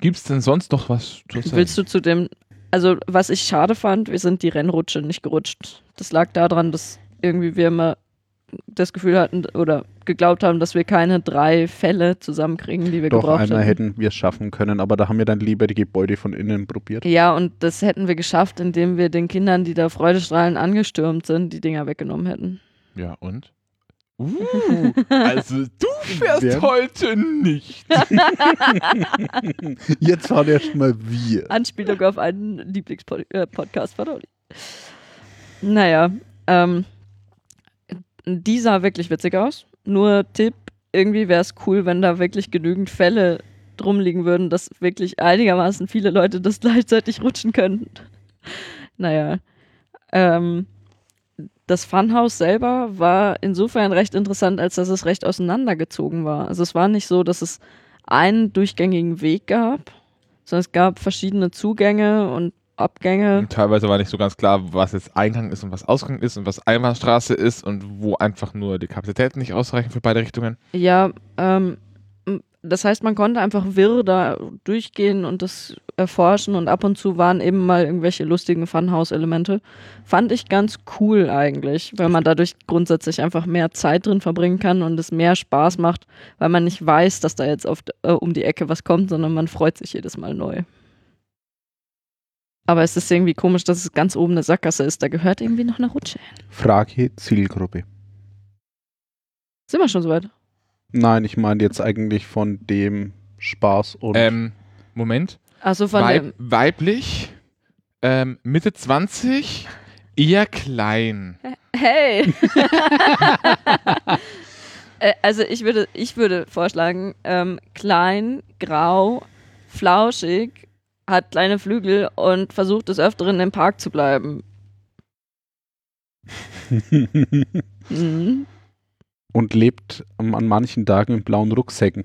Gibt 0.00 0.18
es 0.18 0.24
denn 0.24 0.42
sonst 0.42 0.70
noch 0.70 0.90
was 0.90 1.22
zu 1.30 1.40
sagen? 1.40 1.56
Willst 1.56 1.78
du 1.78 1.84
zu 1.84 2.00
dem, 2.00 2.28
also 2.70 2.96
was 3.06 3.30
ich 3.30 3.40
schade 3.40 3.74
fand, 3.74 4.10
wir 4.10 4.18
sind 4.18 4.42
die 4.42 4.50
Rennrutsche 4.50 5.00
nicht 5.00 5.22
gerutscht. 5.22 5.82
Das 5.96 6.12
lag 6.12 6.30
daran, 6.32 6.72
dass 6.72 6.98
irgendwie 7.22 7.56
wir 7.56 7.68
immer 7.68 7.96
das 8.66 8.92
Gefühl 8.92 9.18
hatten 9.18 9.44
oder 9.54 9.84
geglaubt 10.04 10.42
haben, 10.42 10.58
dass 10.60 10.74
wir 10.74 10.84
keine 10.84 11.20
drei 11.20 11.68
Fälle 11.68 12.18
zusammenkriegen, 12.18 12.86
die 12.90 13.02
wir 13.02 13.10
Doch, 13.10 13.20
gebraucht 13.20 13.42
einmal 13.42 13.62
hätten. 13.64 13.88
hätten 13.88 14.00
wir 14.00 14.08
es 14.08 14.14
schaffen 14.14 14.50
können, 14.50 14.80
aber 14.80 14.96
da 14.96 15.08
haben 15.08 15.18
wir 15.18 15.24
dann 15.26 15.40
lieber 15.40 15.66
die 15.66 15.74
Gebäude 15.74 16.16
von 16.16 16.32
innen 16.32 16.66
probiert. 16.66 17.04
Ja, 17.04 17.34
und 17.34 17.52
das 17.60 17.82
hätten 17.82 18.08
wir 18.08 18.14
geschafft, 18.14 18.60
indem 18.60 18.96
wir 18.96 19.08
den 19.10 19.28
Kindern, 19.28 19.64
die 19.64 19.74
da 19.74 19.88
freudestrahlend 19.88 20.56
angestürmt 20.56 21.26
sind, 21.26 21.52
die 21.52 21.60
Dinger 21.60 21.86
weggenommen 21.86 22.26
hätten. 22.26 22.60
Ja, 22.94 23.14
und? 23.20 23.52
Uh, 24.20 24.92
also 25.10 25.58
du 25.64 25.86
fährst 26.02 26.42
Wer- 26.42 26.60
heute 26.62 27.16
nicht. 27.16 27.86
Jetzt 30.00 30.28
fahren 30.28 30.48
erstmal 30.48 30.94
wir. 30.98 31.50
Anspielung 31.50 32.00
auf 32.02 32.18
einen 32.18 32.58
Lieblingspodcast 32.58 33.94
von 33.94 34.08
Olli. 34.08 34.28
Naja, 35.62 36.10
ähm, 36.46 36.84
die 38.28 38.58
sah 38.60 38.82
wirklich 38.82 39.10
witzig 39.10 39.34
aus. 39.34 39.66
Nur 39.84 40.24
Tipp, 40.32 40.54
irgendwie 40.92 41.28
wäre 41.28 41.40
es 41.40 41.54
cool, 41.66 41.84
wenn 41.84 42.02
da 42.02 42.18
wirklich 42.18 42.50
genügend 42.50 42.90
Fälle 42.90 43.38
drum 43.76 44.00
liegen 44.00 44.24
würden, 44.24 44.50
dass 44.50 44.70
wirklich 44.80 45.20
einigermaßen 45.20 45.88
viele 45.88 46.10
Leute 46.10 46.40
das 46.40 46.60
gleichzeitig 46.60 47.22
rutschen 47.22 47.52
können. 47.52 47.88
Naja, 48.96 49.38
ähm, 50.12 50.66
das 51.66 51.84
Funhaus 51.84 52.38
selber 52.38 52.98
war 52.98 53.36
insofern 53.42 53.92
recht 53.92 54.14
interessant, 54.14 54.58
als 54.60 54.74
dass 54.76 54.88
es 54.88 55.06
recht 55.06 55.24
auseinandergezogen 55.24 56.24
war. 56.24 56.48
Also 56.48 56.62
es 56.62 56.74
war 56.74 56.88
nicht 56.88 57.06
so, 57.06 57.22
dass 57.22 57.42
es 57.42 57.60
einen 58.04 58.52
durchgängigen 58.52 59.20
Weg 59.20 59.46
gab, 59.46 59.92
sondern 60.44 60.60
es 60.60 60.72
gab 60.72 60.98
verschiedene 60.98 61.50
Zugänge 61.50 62.32
und 62.32 62.54
Abgänge. 62.78 63.38
Und 63.40 63.50
teilweise 63.50 63.88
war 63.88 63.98
nicht 63.98 64.10
so 64.10 64.18
ganz 64.18 64.36
klar, 64.36 64.72
was 64.72 64.92
jetzt 64.92 65.16
Eingang 65.16 65.50
ist 65.50 65.64
und 65.64 65.70
was 65.72 65.86
Ausgang 65.86 66.18
ist 66.20 66.36
und 66.36 66.46
was 66.46 66.66
Einbahnstraße 66.66 67.34
ist 67.34 67.64
und 67.64 67.84
wo 68.00 68.16
einfach 68.16 68.54
nur 68.54 68.78
die 68.78 68.86
Kapazitäten 68.86 69.38
nicht 69.40 69.52
ausreichen 69.52 69.90
für 69.90 70.00
beide 70.00 70.20
Richtungen. 70.20 70.56
Ja, 70.72 71.10
ähm, 71.36 71.78
das 72.62 72.84
heißt, 72.84 73.04
man 73.04 73.14
konnte 73.14 73.40
einfach 73.40 73.64
wirr 73.70 74.02
da 74.02 74.36
durchgehen 74.64 75.24
und 75.24 75.42
das 75.42 75.76
erforschen 75.96 76.54
und 76.56 76.68
ab 76.68 76.82
und 76.84 76.98
zu 76.98 77.16
waren 77.16 77.40
eben 77.40 77.64
mal 77.64 77.84
irgendwelche 77.84 78.24
lustigen 78.24 78.66
Funhouse-Elemente. 78.66 79.60
Fand 80.04 80.32
ich 80.32 80.48
ganz 80.48 80.78
cool 81.00 81.30
eigentlich, 81.30 81.92
weil 81.96 82.08
man 82.08 82.24
dadurch 82.24 82.56
grundsätzlich 82.66 83.22
einfach 83.22 83.46
mehr 83.46 83.70
Zeit 83.70 84.06
drin 84.06 84.20
verbringen 84.20 84.58
kann 84.58 84.82
und 84.82 84.98
es 84.98 85.12
mehr 85.12 85.36
Spaß 85.36 85.78
macht, 85.78 86.06
weil 86.38 86.48
man 86.48 86.64
nicht 86.64 86.84
weiß, 86.84 87.20
dass 87.20 87.36
da 87.36 87.44
jetzt 87.44 87.64
d- 87.64 87.92
äh, 88.02 88.10
um 88.12 88.32
die 88.32 88.44
Ecke 88.44 88.68
was 88.68 88.84
kommt, 88.84 89.08
sondern 89.10 89.32
man 89.34 89.48
freut 89.48 89.78
sich 89.78 89.92
jedes 89.92 90.16
Mal 90.16 90.34
neu. 90.34 90.62
Aber 92.68 92.82
es 92.82 92.98
ist 92.98 93.10
irgendwie 93.10 93.32
komisch, 93.32 93.64
dass 93.64 93.82
es 93.82 93.92
ganz 93.92 94.14
oben 94.14 94.34
eine 94.34 94.42
Sackgasse 94.42 94.84
ist. 94.84 95.02
Da 95.02 95.08
gehört 95.08 95.40
irgendwie 95.40 95.64
noch 95.64 95.78
eine 95.78 95.86
Rutsche 95.88 96.18
hin. 96.18 96.44
Frage 96.50 97.10
Zielgruppe. 97.16 97.84
Sind 99.70 99.80
wir 99.80 99.88
schon 99.88 100.02
soweit? 100.02 100.28
Nein, 100.92 101.24
ich 101.24 101.38
meine 101.38 101.62
jetzt 101.62 101.80
eigentlich 101.80 102.26
von 102.26 102.58
dem 102.66 103.14
Spaß 103.38 103.94
und 103.94 104.16
Ähm, 104.18 104.52
Moment. 104.92 105.38
Also 105.62 105.88
von 105.88 106.02
Weib, 106.02 106.22
dem, 106.22 106.34
weiblich, 106.36 107.32
ähm, 108.02 108.38
Mitte 108.42 108.74
20, 108.74 109.66
eher 110.14 110.44
klein. 110.44 111.38
Hey! 111.74 112.34
Äh, 115.00 115.12
also 115.22 115.42
ich 115.42 115.62
würde, 115.62 115.86
ich 115.92 116.16
würde 116.16 116.44
vorschlagen, 116.50 117.14
ähm, 117.22 117.60
klein, 117.72 118.42
grau, 118.58 119.22
flauschig, 119.68 120.67
hat 121.08 121.30
kleine 121.32 121.58
Flügel 121.58 122.10
und 122.14 122.52
versucht 122.52 122.88
des 122.88 123.00
Öfteren 123.00 123.40
im 123.40 123.50
Park 123.50 123.80
zu 123.80 123.90
bleiben. 123.90 124.44
Mhm. 127.90 128.46
und 129.32 129.54
lebt 129.54 130.04
an 130.18 130.46
manchen 130.46 130.84
Tagen 130.84 131.14
in 131.14 131.22
blauen 131.24 131.52
Rucksäcken. 131.52 132.04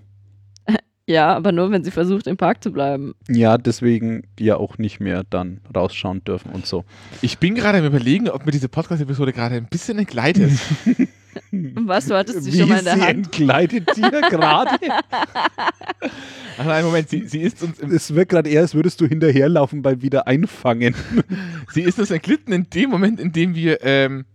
Ja, 1.06 1.36
aber 1.36 1.52
nur, 1.52 1.70
wenn 1.72 1.84
sie 1.84 1.92
versucht, 1.92 2.28
im 2.28 2.38
Park 2.38 2.64
zu 2.64 2.72
bleiben. 2.72 3.14
Ja, 3.28 3.58
deswegen 3.58 4.24
ja 4.40 4.56
auch 4.56 4.78
nicht 4.78 5.02
mehr 5.02 5.24
dann 5.30 5.60
rausschauen 5.76 6.24
dürfen 6.24 6.52
und 6.52 6.66
so. 6.66 6.86
Ich 7.22 7.40
bin 7.40 7.56
gerade 7.56 7.80
am 7.80 7.86
überlegen, 7.86 8.30
ob 8.30 8.46
mir 8.46 8.54
diese 8.54 8.70
Podcast-Episode 8.70 9.34
gerade 9.34 9.56
ein 9.56 9.66
bisschen 9.68 10.00
entgleitet. 10.00 10.52
Was, 11.52 12.06
du 12.08 12.16
hattest 12.16 12.44
sie 12.44 12.54
Wie 12.54 12.60
schon 12.60 12.70
mal 12.70 12.80
in 12.80 12.86
der 12.86 12.96
sie 12.96 13.02
Hand? 13.02 13.10
entkleidet 13.26 13.98
dir 13.98 14.10
gerade. 14.30 14.78
Ach 16.58 16.66
nein, 16.66 16.86
Moment, 16.86 17.10
sie, 17.10 17.28
sie, 17.28 17.42
ist 17.42 17.64
uns 17.64 17.80
im, 17.80 17.92
Es 17.92 18.14
wirkt 18.14 18.32
gerade 18.32 18.50
eher, 18.50 18.62
als 18.62 18.76
würdest 18.76 19.02
du 19.02 19.08
hinterherlaufen 19.08 19.82
beim 19.82 20.02
Wiedereinfangen. 20.02 20.96
sie 21.74 21.82
ist 21.82 22.00
uns 22.00 22.12
entglitten 22.12 22.54
in 22.54 22.70
dem 22.70 22.90
Moment, 22.92 23.20
in 23.20 23.32
dem 23.32 23.56
wir 23.56 23.80
ähm, 23.84 24.26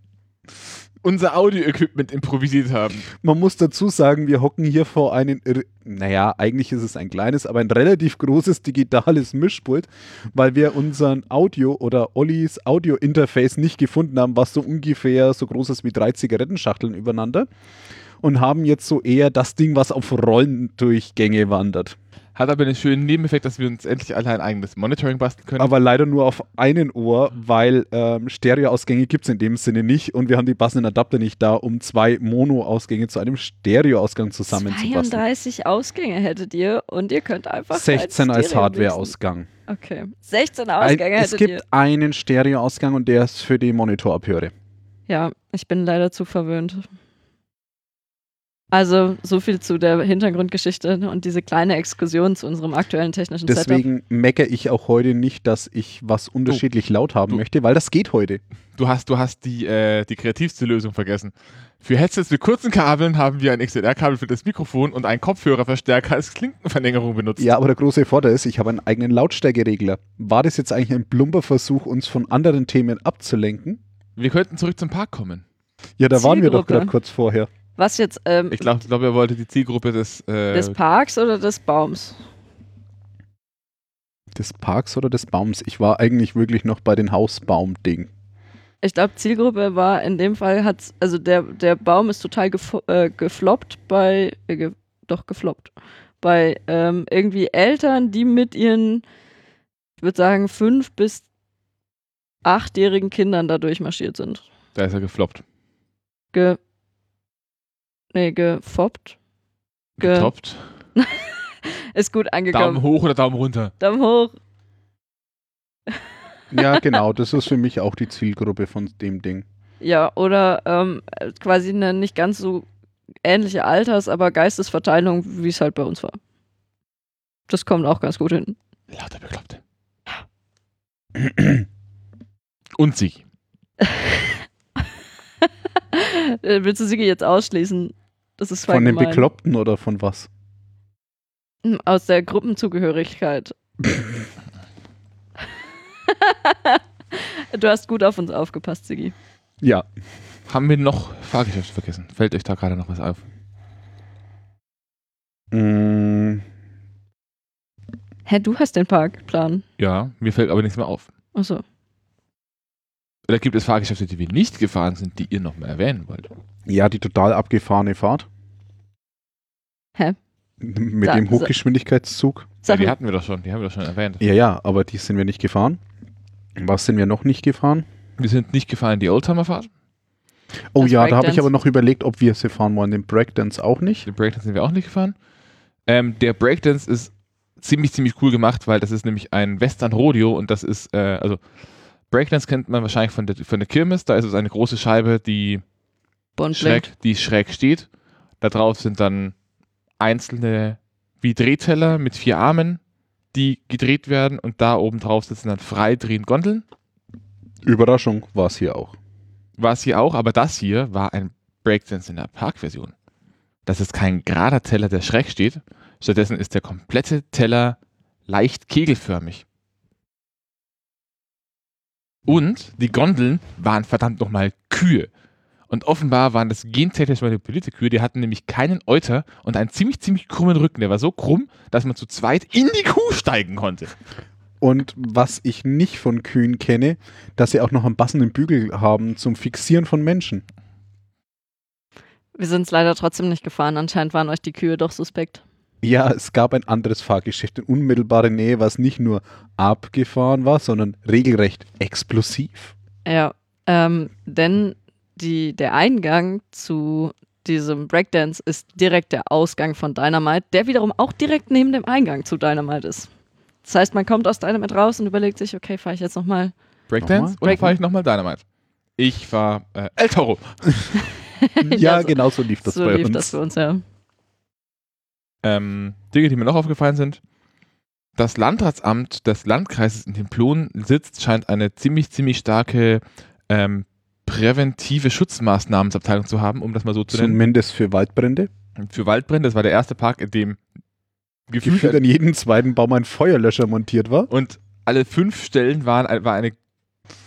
unser 1.03 1.37
Audio-Equipment 1.37 2.13
improvisiert 2.13 2.71
haben. 2.71 2.95
Man 3.23 3.39
muss 3.39 3.57
dazu 3.57 3.89
sagen, 3.89 4.27
wir 4.27 4.41
hocken 4.41 4.65
hier 4.65 4.85
vor 4.85 5.15
einem, 5.15 5.41
naja, 5.85 6.35
eigentlich 6.39 6.73
ist 6.73 6.83
es 6.83 6.97
ein 6.97 7.11
kleines, 7.11 7.47
aber 7.47 7.61
ein 7.61 7.71
relativ 7.71 8.19
großes 8.19 8.63
digitales 8.63 9.35
Mischpult, 9.35 9.87
weil 10.35 10.55
wir 10.55 10.77
unseren 10.77 11.25
Audio 11.29 11.77
oder 11.79 12.17
Ollis 12.17 12.59
Audio-Interface 12.65 13.57
nicht 13.57 13.79
gefunden 13.79 14.19
haben, 14.19 14.37
was 14.37 14.53
so 14.55 14.61
ungefähr 14.61 15.33
so 15.35 15.47
groß 15.47 15.71
ist 15.71 15.85
wie 15.85 15.93
drei 15.93 16.13
Zigarettenschachteln 16.13 16.95
übereinander. 16.95 17.47
Und 18.21 18.41
haben 18.41 18.65
jetzt 18.65 18.89
so 18.89 19.01
eher 19.01 19.31
das 19.31 19.55
Ding, 19.55 19.77
was 19.77 19.93
auf 19.93 20.11
Rollendurchgänge 20.11 21.51
wandert. 21.51 21.97
Hat 22.39 22.51
aber 22.51 22.65
den 22.65 22.77
schönen 22.77 23.05
Nebeneffekt, 23.05 23.45
dass 23.45 23.59
wir 23.59 23.67
uns 23.67 23.85
endlich 23.85 24.15
alle 24.15 24.31
ein 24.31 24.41
eigenes 24.41 24.77
Monitoring 24.77 25.19
basteln 25.19 25.45
können. 25.45 25.61
Aber 25.61 25.81
leider 25.81 26.07
nur 26.07 26.25
auf 26.25 26.45
einen 26.57 26.93
Ohr, 26.93 27.33
weil 27.35 27.85
ähm, 27.91 28.29
Stereoausgänge 28.29 29.09
gibt 29.09 29.25
es 29.25 29.29
in 29.29 29.39
dem 29.39 29.57
Sinne 29.57 29.83
nicht 29.83 30.15
und 30.15 30.29
wir 30.29 30.37
haben 30.37 30.47
die 30.47 30.55
passenden 30.55 30.87
Adapter 30.87 31.19
nicht 31.19 31.43
da, 31.43 31.55
um 31.55 31.81
zwei 31.81 32.17
Mono-Ausgänge 32.21 33.09
zu 33.09 33.19
einem 33.19 33.37
Stereoausgang 33.37 34.31
zusammenzubasteln. 34.31 35.11
32 35.11 35.67
Ausgänge 35.67 36.15
hättet 36.21 36.55
ihr 36.55 36.85
und 36.87 37.11
ihr 37.11 37.23
könnt 37.23 37.49
einfach 37.49 37.75
16 37.75 38.31
als 38.31 38.47
Stereo 38.47 38.63
Hardware-Ausgang. 38.63 39.49
Okay. 39.67 40.05
16 40.21 40.71
Ein- 40.71 40.93
Ausgänge 40.93 41.17
Es 41.17 41.23
hättet 41.33 41.39
gibt 41.39 41.51
ihr. 41.51 41.61
einen 41.73 42.13
Stereoausgang 42.13 42.95
und 42.95 43.09
der 43.09 43.25
ist 43.25 43.41
für 43.41 43.59
die 43.59 43.73
Monitorabhöre. 43.73 44.53
Ja, 45.09 45.33
ich 45.51 45.67
bin 45.67 45.85
leider 45.85 46.13
zu 46.13 46.25
verwöhnt. 46.25 46.77
Also, 48.71 49.17
so 49.23 49.41
viel 49.41 49.61
zu 49.61 49.79
der 49.79 49.99
Hintergrundgeschichte 50.03 51.09
und 51.11 51.25
diese 51.25 51.41
kleine 51.41 51.77
Exkursion 51.77 52.37
zu 52.37 52.47
unserem 52.47 52.75
aktuellen 52.75 53.13
technischen 53.13 53.49
Setup. 53.49 53.65
Deswegen 53.67 54.03
meckere 54.11 54.47
ich 54.47 54.69
auch 54.69 54.89
heute 54.89 55.15
nicht, 55.15 55.47
dass 55.47 55.71
ich 55.73 56.01
was 56.03 56.29
unterschiedlich 56.29 56.91
laut 56.91 57.15
haben 57.15 57.31
du- 57.33 57.37
möchte, 57.39 57.63
weil 57.63 57.73
das 57.73 57.91
geht 57.91 58.13
heute. 58.13 58.41
Du 58.77 58.87
hast, 58.87 59.09
du 59.09 59.17
hast 59.17 59.47
die, 59.47 59.65
äh, 59.67 60.05
die 60.05 60.17
kreativste 60.17 60.67
Lösung 60.67 60.93
vergessen. 60.93 61.33
Für 61.81 61.97
Headsets 61.97 62.31
mit 62.31 62.41
kurzen 62.41 62.71
Kabeln 62.71 63.17
haben 63.17 63.41
wir 63.41 63.53
ein 63.53 63.61
XLR-Kabel 63.61 64.19
für 64.19 64.27
das 64.27 64.45
Mikrofon 64.45 64.93
und 64.93 65.07
einen 65.07 65.21
Kopfhörerverstärker 65.21 66.15
als 66.17 66.35
Klinkenverlängerung 66.35 67.15
benutzt. 67.15 67.43
Ja, 67.43 67.57
aber 67.57 67.69
der 67.69 67.77
große 67.77 68.05
Vorteil 68.05 68.33
ist, 68.33 68.45
ich 68.47 68.59
habe 68.59 68.69
einen 68.71 68.81
eigenen 68.81 69.11
Lautstärkeregler. 69.13 69.99
War 70.19 70.43
das 70.43 70.57
jetzt 70.59 70.73
eigentlich 70.73 70.93
ein 70.93 71.07
plumper 71.09 71.41
Versuch, 71.43 71.87
uns 71.87 72.07
von 72.07 72.31
anderen 72.31 72.67
Themen 72.67 72.99
abzulenken? 73.05 73.79
Wir 74.15 74.31
könnten 74.31 74.59
zurück 74.59 74.79
zum 74.79 74.91
Park 74.91 75.11
kommen. 75.13 75.45
Ja, 75.97 76.09
da 76.09 76.23
waren 76.23 76.43
wir 76.43 76.51
doch 76.51 76.67
Zielgruppe. 76.67 76.73
gerade 76.75 76.87
kurz 76.87 77.09
vorher. 77.09 77.49
Was 77.79 77.97
jetzt, 77.97 78.21
ähm, 78.25 78.51
Ich 78.53 78.59
glaube, 78.59 78.85
glaub, 78.85 79.03
er 79.03 79.15
wollte 79.15 79.37
die 79.37 79.47
Zielgruppe 79.47 79.93
des, 79.93 80.21
äh, 80.23 80.53
des 80.53 80.73
Parks 80.73 81.17
oder 81.17 81.39
des 81.39 81.61
Baums? 81.61 82.17
Des 84.37 84.53
Parks 84.53 84.97
oder 84.97 85.09
des 85.09 85.27
Baums? 85.27 85.63
Ich 85.65 85.79
war 85.79 86.01
eigentlich 86.01 86.35
wirklich 86.35 86.65
noch 86.65 86.81
bei 86.81 86.97
den 86.97 87.13
Hausbaum-Ding. 87.13 88.09
Ich 88.81 88.95
glaube, 88.95 89.15
Zielgruppe 89.15 89.77
war 89.77 90.03
in 90.03 90.19
dem 90.19 90.35
Fall, 90.35 90.65
hat's, 90.65 90.93
also 90.99 91.19
der, 91.19 91.43
der 91.43 91.77
Baum 91.77 92.11
ist 92.11 92.19
total 92.19 92.49
gefo- 92.49 92.83
äh, 92.89 93.11
gefloppt 93.11 93.79
bei, 93.87 94.33
äh, 94.49 94.57
ge, 94.57 94.73
doch 95.07 95.27
gefloppt, 95.27 95.71
bei 96.21 96.61
ähm, 96.67 97.07
irgendwie 97.11 97.47
Eltern, 97.53 98.11
die 98.11 98.25
mit 98.25 98.57
ihren, 98.57 99.03
ich 99.97 100.03
würde 100.03 100.17
sagen, 100.17 100.49
fünf 100.49 100.91
bis 100.93 101.23
achtjährigen 102.43 103.11
Kindern 103.11 103.47
da 103.47 103.59
durchmarschiert 103.59 104.17
sind. 104.17 104.43
da 104.75 104.85
ist 104.85 104.95
er 104.95 105.01
gefloppt. 105.01 105.45
Ge, 106.33 106.57
nee, 108.15 108.33
gefoppt. 108.33 109.19
Ge, 109.99 110.15
Getoppt. 110.15 110.57
ist 111.95 112.13
gut 112.13 112.33
angekommen. 112.33 112.75
Daumen 112.75 112.83
hoch 112.83 113.03
oder 113.03 113.15
Daumen 113.15 113.37
runter? 113.37 113.73
Daumen 113.79 114.01
hoch. 114.01 114.33
Ja, 116.51 116.79
genau, 116.81 117.13
das 117.13 117.33
ist 117.33 117.49
für 117.49 117.57
mich 117.57 117.81
auch 117.81 117.95
die 117.95 118.09
Zielgruppe 118.09 118.67
von 118.67 118.91
dem 119.01 119.23
Ding. 119.23 119.45
Ja, 119.81 120.11
oder 120.15 120.63
ähm, 120.65 121.03
quasi 121.41 121.71
eine 121.71 121.93
nicht 121.93 122.15
ganz 122.15 122.39
so 122.39 122.65
ähnliche 123.23 123.65
Alters-, 123.65 124.09
aber 124.09 124.31
Geistesverteilung, 124.31 125.25
wie 125.25 125.49
es 125.49 125.61
halt 125.61 125.75
bei 125.75 125.85
uns 125.85 126.03
war. 126.03 126.13
Das 127.49 127.65
kommt 127.65 127.87
auch 127.87 128.01
ganz 128.01 128.19
gut 128.19 128.33
hin. 128.33 128.57
Lauter 128.89 129.19
bekloppt. 129.19 129.61
Und 132.77 132.97
sie. 132.97 133.13
Äh, 136.43 136.63
Willst 136.65 136.81
du 136.81 136.87
Sigi 136.87 137.05
jetzt 137.05 137.25
ausschließen? 137.25 137.93
Das 138.37 138.51
ist 138.53 138.65
Von 138.67 138.85
den 138.85 138.95
gemein. 138.97 139.07
Bekloppten 139.11 139.57
oder 139.57 139.77
von 139.77 140.01
was? 140.03 140.29
Hm, 141.65 141.79
Aus 141.85 142.07
der 142.07 142.23
Gruppenzugehörigkeit. 142.23 143.55
du 147.59 147.69
hast 147.69 147.89
gut 147.89 148.03
auf 148.05 148.19
uns 148.19 148.31
aufgepasst, 148.31 148.87
Sigi. 148.87 149.13
Ja. 149.61 149.85
Haben 150.53 150.69
wir 150.69 150.77
noch 150.77 151.15
Fahrgeschäfte 151.17 151.73
vergessen? 151.75 152.07
Fällt 152.15 152.35
euch 152.35 152.43
da 152.45 152.55
gerade 152.55 152.77
noch 152.77 152.89
was 152.89 153.01
auf? 153.01 153.19
Mm, 155.51 156.39
Hä, 158.25 158.39
du 158.41 158.55
hast 158.59 158.77
den 158.77 158.87
Parkplan. 158.87 159.63
Ja, 159.79 160.11
mir 160.21 160.33
fällt 160.35 160.51
aber 160.51 160.61
nichts 160.63 160.77
mehr 160.77 160.87
auf. 160.87 161.11
Achso. 161.33 161.61
Oder 163.29 163.39
gibt 163.39 163.55
es 163.57 163.65
Fahrgeschäfte, 163.65 164.07
die 164.07 164.19
wir 164.19 164.29
nicht 164.29 164.59
gefahren 164.59 164.97
sind, 164.97 165.19
die 165.19 165.27
ihr 165.31 165.41
noch 165.41 165.57
mal 165.59 165.67
erwähnen 165.69 166.05
wollt? 166.09 166.29
ja, 166.65 166.89
die 166.89 166.99
total 166.99 167.33
abgefahrene 167.33 167.95
Fahrt. 167.95 168.29
Hä? 169.97 170.15
Mit 170.59 171.07
Sa- 171.07 171.15
dem 171.17 171.31
Hochgeschwindigkeitszug. 171.31 172.47
Ja, 172.67 172.77
die 172.77 172.89
hatten 172.89 173.05
wir 173.05 173.13
doch 173.13 173.23
schon, 173.23 173.43
die 173.43 173.53
haben 173.53 173.61
wir 173.63 173.69
doch 173.69 173.75
schon 173.75 173.85
erwähnt. 173.85 174.17
Ja, 174.21 174.33
ja, 174.35 174.61
aber 174.65 174.85
die 174.85 174.99
sind 174.99 175.17
wir 175.17 175.25
nicht 175.25 175.41
gefahren. 175.41 175.79
Was 176.61 176.85
sind 176.85 176.97
wir 176.99 177.07
noch 177.07 177.25
nicht 177.25 177.43
gefahren? 177.43 177.85
Wir 178.19 178.29
sind 178.29 178.53
nicht 178.53 178.69
gefahren, 178.69 178.99
die 179.01 179.09
Oldtimer-Fahrt. 179.09 179.71
Oh 180.75 180.83
Das 180.83 180.91
ja, 180.91 181.07
da 181.07 181.17
habe 181.17 181.29
ich 181.29 181.39
aber 181.39 181.51
noch 181.51 181.65
überlegt, 181.67 182.05
ob 182.05 182.21
wir 182.21 182.35
sie 182.35 182.49
fahren 182.49 182.75
wollen. 182.77 182.91
Den 182.91 183.05
Breakdance 183.05 183.63
auch 183.63 183.81
nicht. 183.81 184.07
Den 184.07 184.15
Breakdance 184.15 184.45
sind 184.47 184.55
wir 184.55 184.65
auch 184.65 184.73
nicht 184.73 184.87
gefahren. 184.87 185.15
Ähm, 185.87 186.19
der 186.19 186.33
Breakdance 186.35 186.91
ist 186.91 187.13
ziemlich, 187.61 187.93
ziemlich 187.93 188.21
cool 188.21 188.31
gemacht, 188.31 188.67
weil 188.67 188.81
das 188.81 188.91
ist 188.91 189.05
nämlich 189.07 189.33
ein 189.33 189.61
Western-Rodeo 189.61 190.33
und 190.37 190.51
das 190.51 190.65
ist, 190.65 190.93
äh, 190.95 190.99
also 191.21 191.39
Breakdance 192.11 192.47
kennt 192.47 192.69
man 192.69 192.83
wahrscheinlich 192.83 193.13
von 193.13 193.27
der, 193.27 193.37
von 193.37 193.61
der 193.61 193.67
Kirmes. 193.67 194.05
Da 194.05 194.17
ist 194.17 194.25
es 194.25 194.35
eine 194.35 194.49
große 194.49 194.77
Scheibe, 194.77 195.21
die 195.21 195.61
Bond 196.37 196.57
schräg, 196.57 196.85
blinkt. 196.85 197.05
die 197.05 197.17
schräg 197.17 197.51
steht. 197.51 197.89
Da 198.41 198.49
drauf 198.49 198.81
sind 198.81 199.01
dann 199.01 199.35
einzelne 199.99 200.79
wie 201.21 201.35
Drehteller 201.35 201.99
mit 201.99 202.15
vier 202.15 202.39
Armen, 202.39 202.79
die 203.35 203.61
gedreht 203.69 204.09
werden 204.09 204.39
und 204.39 204.61
da 204.61 204.77
oben 204.77 205.01
drauf 205.01 205.25
sitzen 205.25 205.49
dann 205.49 205.59
frei 205.59 205.97
drehend 205.97 206.27
Gondeln. 206.27 206.65
Überraschung 207.63 208.27
war 208.35 208.47
es 208.47 208.57
hier 208.57 208.77
auch. 208.77 208.95
War 209.57 209.73
es 209.73 209.83
hier 209.83 210.01
auch, 210.01 210.15
aber 210.15 210.33
das 210.33 210.57
hier 210.57 210.93
war 210.95 211.13
ein 211.13 211.33
Breakdance 211.65 212.11
in 212.11 212.17
der 212.17 212.29
Parkversion. 212.29 212.95
Das 213.65 213.81
ist 213.81 213.93
kein 213.93 214.25
gerader 214.25 214.63
Teller, 214.63 214.89
der 214.89 215.01
schräg 215.01 215.29
steht. 215.29 215.61
Stattdessen 216.01 216.39
ist 216.39 216.55
der 216.55 216.61
komplette 216.61 217.25
Teller 217.31 217.79
leicht 218.25 218.69
kegelförmig. 218.69 219.48
Und 222.29 222.73
die 222.77 222.93
Gondeln 222.93 223.41
waren 223.57 223.85
verdammt 223.85 224.21
nochmal 224.21 224.53
Kühe. 224.69 225.09
Und 225.67 225.85
offenbar 225.85 226.35
waren 226.35 226.51
das 226.51 226.67
gentechnisch 226.67 227.23
manipulierte 227.23 227.71
Kühe, 227.71 227.89
die 227.89 228.03
hatten 228.03 228.21
nämlich 228.21 228.45
keinen 228.45 228.81
Euter 228.87 229.25
und 229.45 229.57
einen 229.57 229.71
ziemlich, 229.71 230.01
ziemlich 230.01 230.29
krummen 230.29 230.59
Rücken. 230.59 230.81
Der 230.81 230.91
war 230.91 230.99
so 230.99 231.11
krumm, 231.11 231.49
dass 231.71 231.87
man 231.87 231.97
zu 231.97 232.05
zweit 232.05 232.45
in 232.55 232.69
die 232.79 232.83
Kuh 232.83 233.13
steigen 233.13 233.57
konnte. 233.57 233.87
Und 234.59 234.93
was 234.95 235.41
ich 235.43 235.65
nicht 235.65 235.99
von 235.99 236.23
Kühen 236.23 236.59
kenne, 236.59 236.99
dass 237.37 237.53
sie 237.53 237.63
auch 237.63 237.71
noch 237.71 237.87
einen 237.87 237.97
passenden 237.97 238.31
Bügel 238.31 238.79
haben 238.79 239.17
zum 239.17 239.35
Fixieren 239.35 239.87
von 239.87 240.03
Menschen. 240.03 240.43
Wir 242.37 242.47
sind 242.47 242.61
es 242.63 242.71
leider 242.71 242.95
trotzdem 242.95 243.31
nicht 243.31 243.43
gefahren. 243.43 243.79
Anscheinend 243.79 244.13
waren 244.13 244.29
euch 244.29 244.43
die 244.43 244.53
Kühe 244.53 244.77
doch 244.77 244.91
suspekt. 244.91 245.45
Ja, 245.83 246.11
es 246.11 246.33
gab 246.33 246.55
ein 246.55 246.67
anderes 246.67 247.01
Fahrgeschäft 247.01 247.59
in 247.59 247.65
unmittelbarer 247.65 248.31
Nähe, 248.31 248.59
was 248.59 248.79
nicht 248.79 248.99
nur 248.99 249.23
abgefahren 249.57 250.45
war, 250.45 250.59
sondern 250.59 250.97
regelrecht 251.09 251.65
explosiv. 251.79 252.75
Ja, 253.07 253.33
ähm, 253.67 254.11
denn 254.27 254.75
die, 255.17 255.55
der 255.55 255.75
Eingang 255.75 256.41
zu 256.51 257.13
diesem 257.47 257.89
Breakdance 257.89 258.43
ist 258.45 258.69
direkt 258.75 259.13
der 259.13 259.23
Ausgang 259.31 259.75
von 259.75 259.95
Dynamite, 259.95 260.47
der 260.53 260.67
wiederum 260.67 260.93
auch 260.97 261.13
direkt 261.13 261.51
neben 261.51 261.73
dem 261.73 261.85
Eingang 261.87 262.25
zu 262.25 262.37
Dynamite 262.37 262.89
ist. 262.89 263.09
Das 263.65 263.75
heißt, 263.75 263.95
man 263.95 264.07
kommt 264.07 264.27
aus 264.27 264.39
Dynamite 264.39 264.75
raus 264.75 265.01
und 265.01 265.07
überlegt 265.07 265.39
sich, 265.39 265.55
okay, 265.55 265.79
fahre 265.79 265.95
ich 265.95 266.01
jetzt 266.01 266.17
nochmal. 266.17 266.53
Breakdance 266.89 267.35
Nochmal? 267.35 267.53
oder 267.53 267.59
fahre 267.59 267.75
ich 267.75 267.81
nochmal 267.81 268.03
Dynamite? 268.03 268.43
Ich 268.97 269.31
war 269.33 269.63
äh, 269.75 269.89
El 269.95 270.09
Toro. 270.09 270.39
ja, 271.77 272.01
so, 272.01 272.07
genau 272.07 272.31
so 272.31 272.43
lief 272.43 272.63
das 272.63 272.75
so 272.75 272.85
bei 272.85 272.97
lief 272.97 273.07
uns. 273.07 273.15
das 273.15 273.31
für 273.31 273.41
uns, 273.41 273.55
ja. 273.55 273.77
Ähm, 275.43 275.95
Dinge, 276.15 276.29
die 276.29 276.37
mir 276.37 276.45
noch 276.45 276.55
aufgefallen 276.55 276.97
sind. 276.97 277.23
Das 278.17 278.37
Landratsamt 278.37 279.27
des 279.27 279.47
Landkreises 279.47 280.07
in 280.07 280.15
Templon 280.15 280.71
sitzt, 280.75 281.23
scheint 281.23 281.49
eine 281.49 281.75
ziemlich, 281.75 282.11
ziemlich 282.11 282.39
starke 282.39 283.01
ähm, 283.49 283.85
präventive 284.27 285.11
Schutzmaßnahmenabteilung 285.11 286.27
zu 286.27 286.41
haben, 286.41 286.63
um 286.63 286.73
das 286.73 286.85
mal 286.85 286.95
so 286.95 287.05
zu 287.05 287.17
nennen. 287.17 287.35
Zumindest 287.35 287.73
für 287.73 287.93
Waldbrände. 287.93 288.51
Für 288.91 289.07
Waldbrände, 289.07 289.47
das 289.49 289.55
war 289.55 289.63
der 289.63 289.73
erste 289.73 289.95
Park, 289.95 290.21
in 290.21 290.31
dem 290.31 290.57
gefühlt 291.51 291.77
Gefühlt 291.77 291.95
an 291.95 292.05
jedem 292.05 292.35
zweiten 292.35 292.75
Baum 292.75 292.93
ein 292.93 293.05
Feuerlöscher 293.05 293.67
montiert 293.67 294.11
war. 294.11 294.31
und 294.31 294.61
alle 294.85 295.05
fünf 295.05 295.45
Stellen 295.45 295.85
waren, 295.85 296.25
war 296.25 296.35
eine 296.35 296.53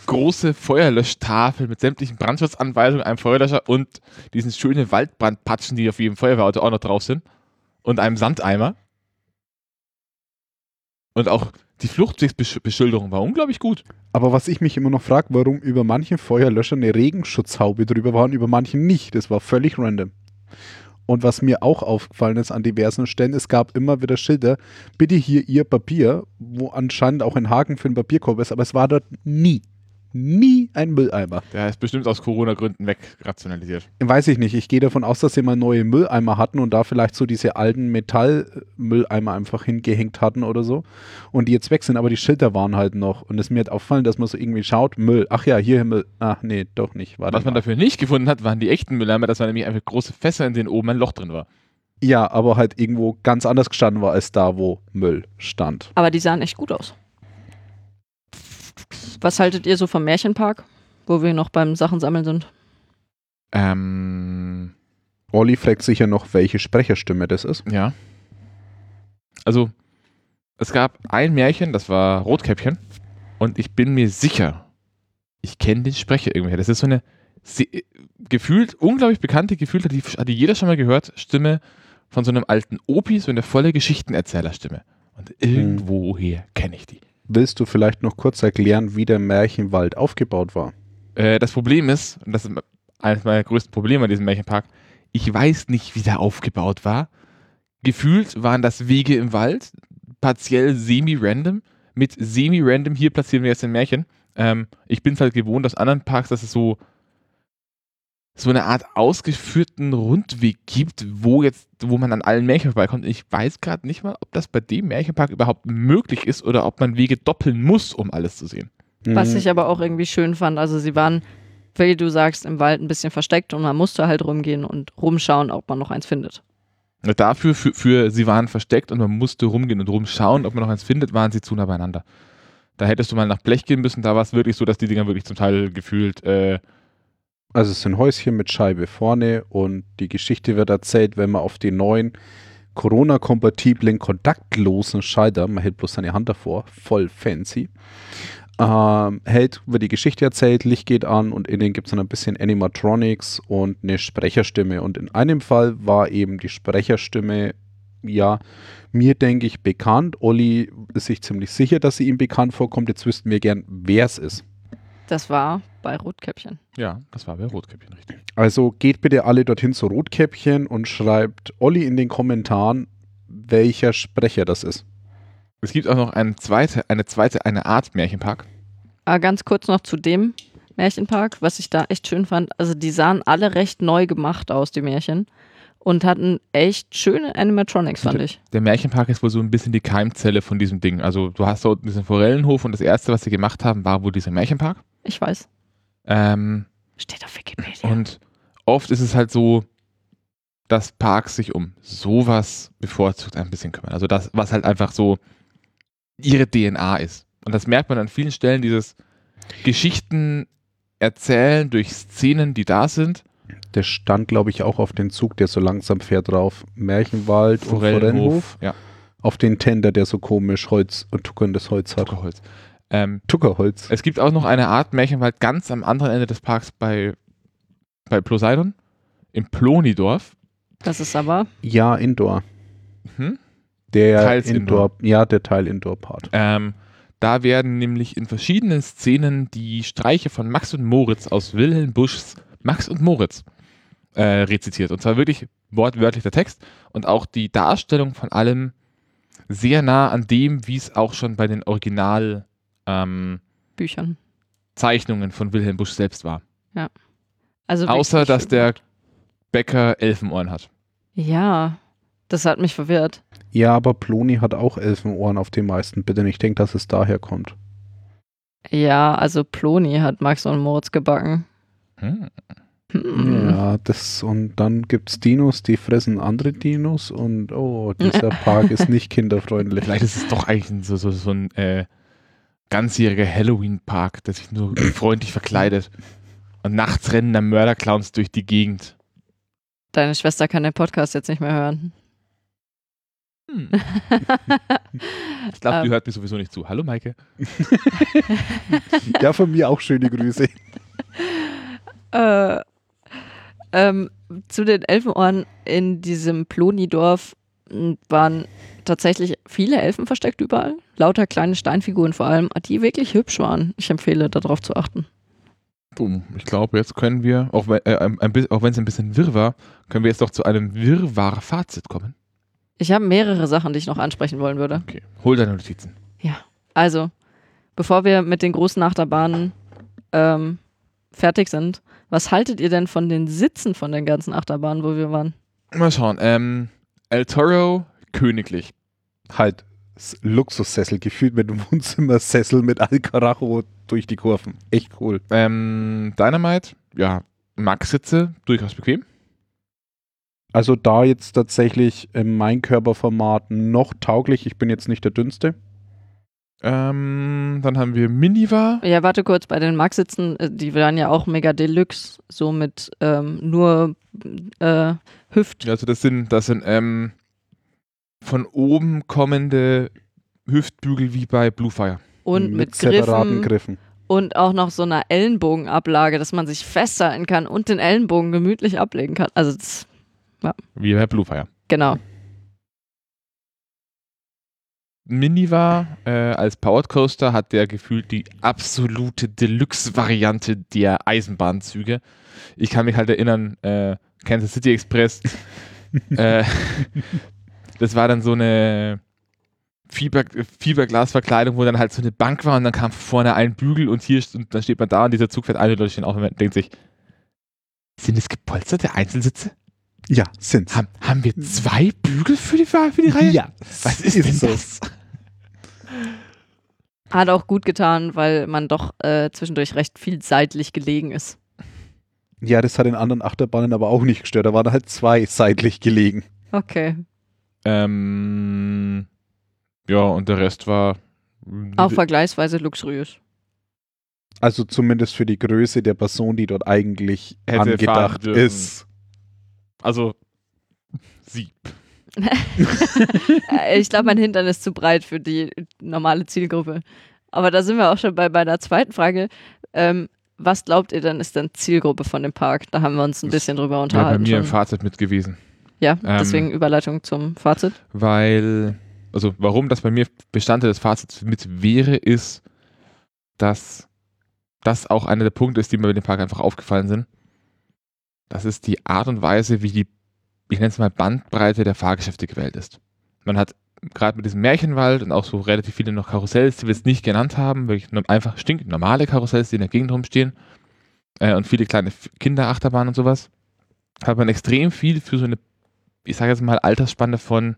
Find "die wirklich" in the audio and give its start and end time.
312.66-313.14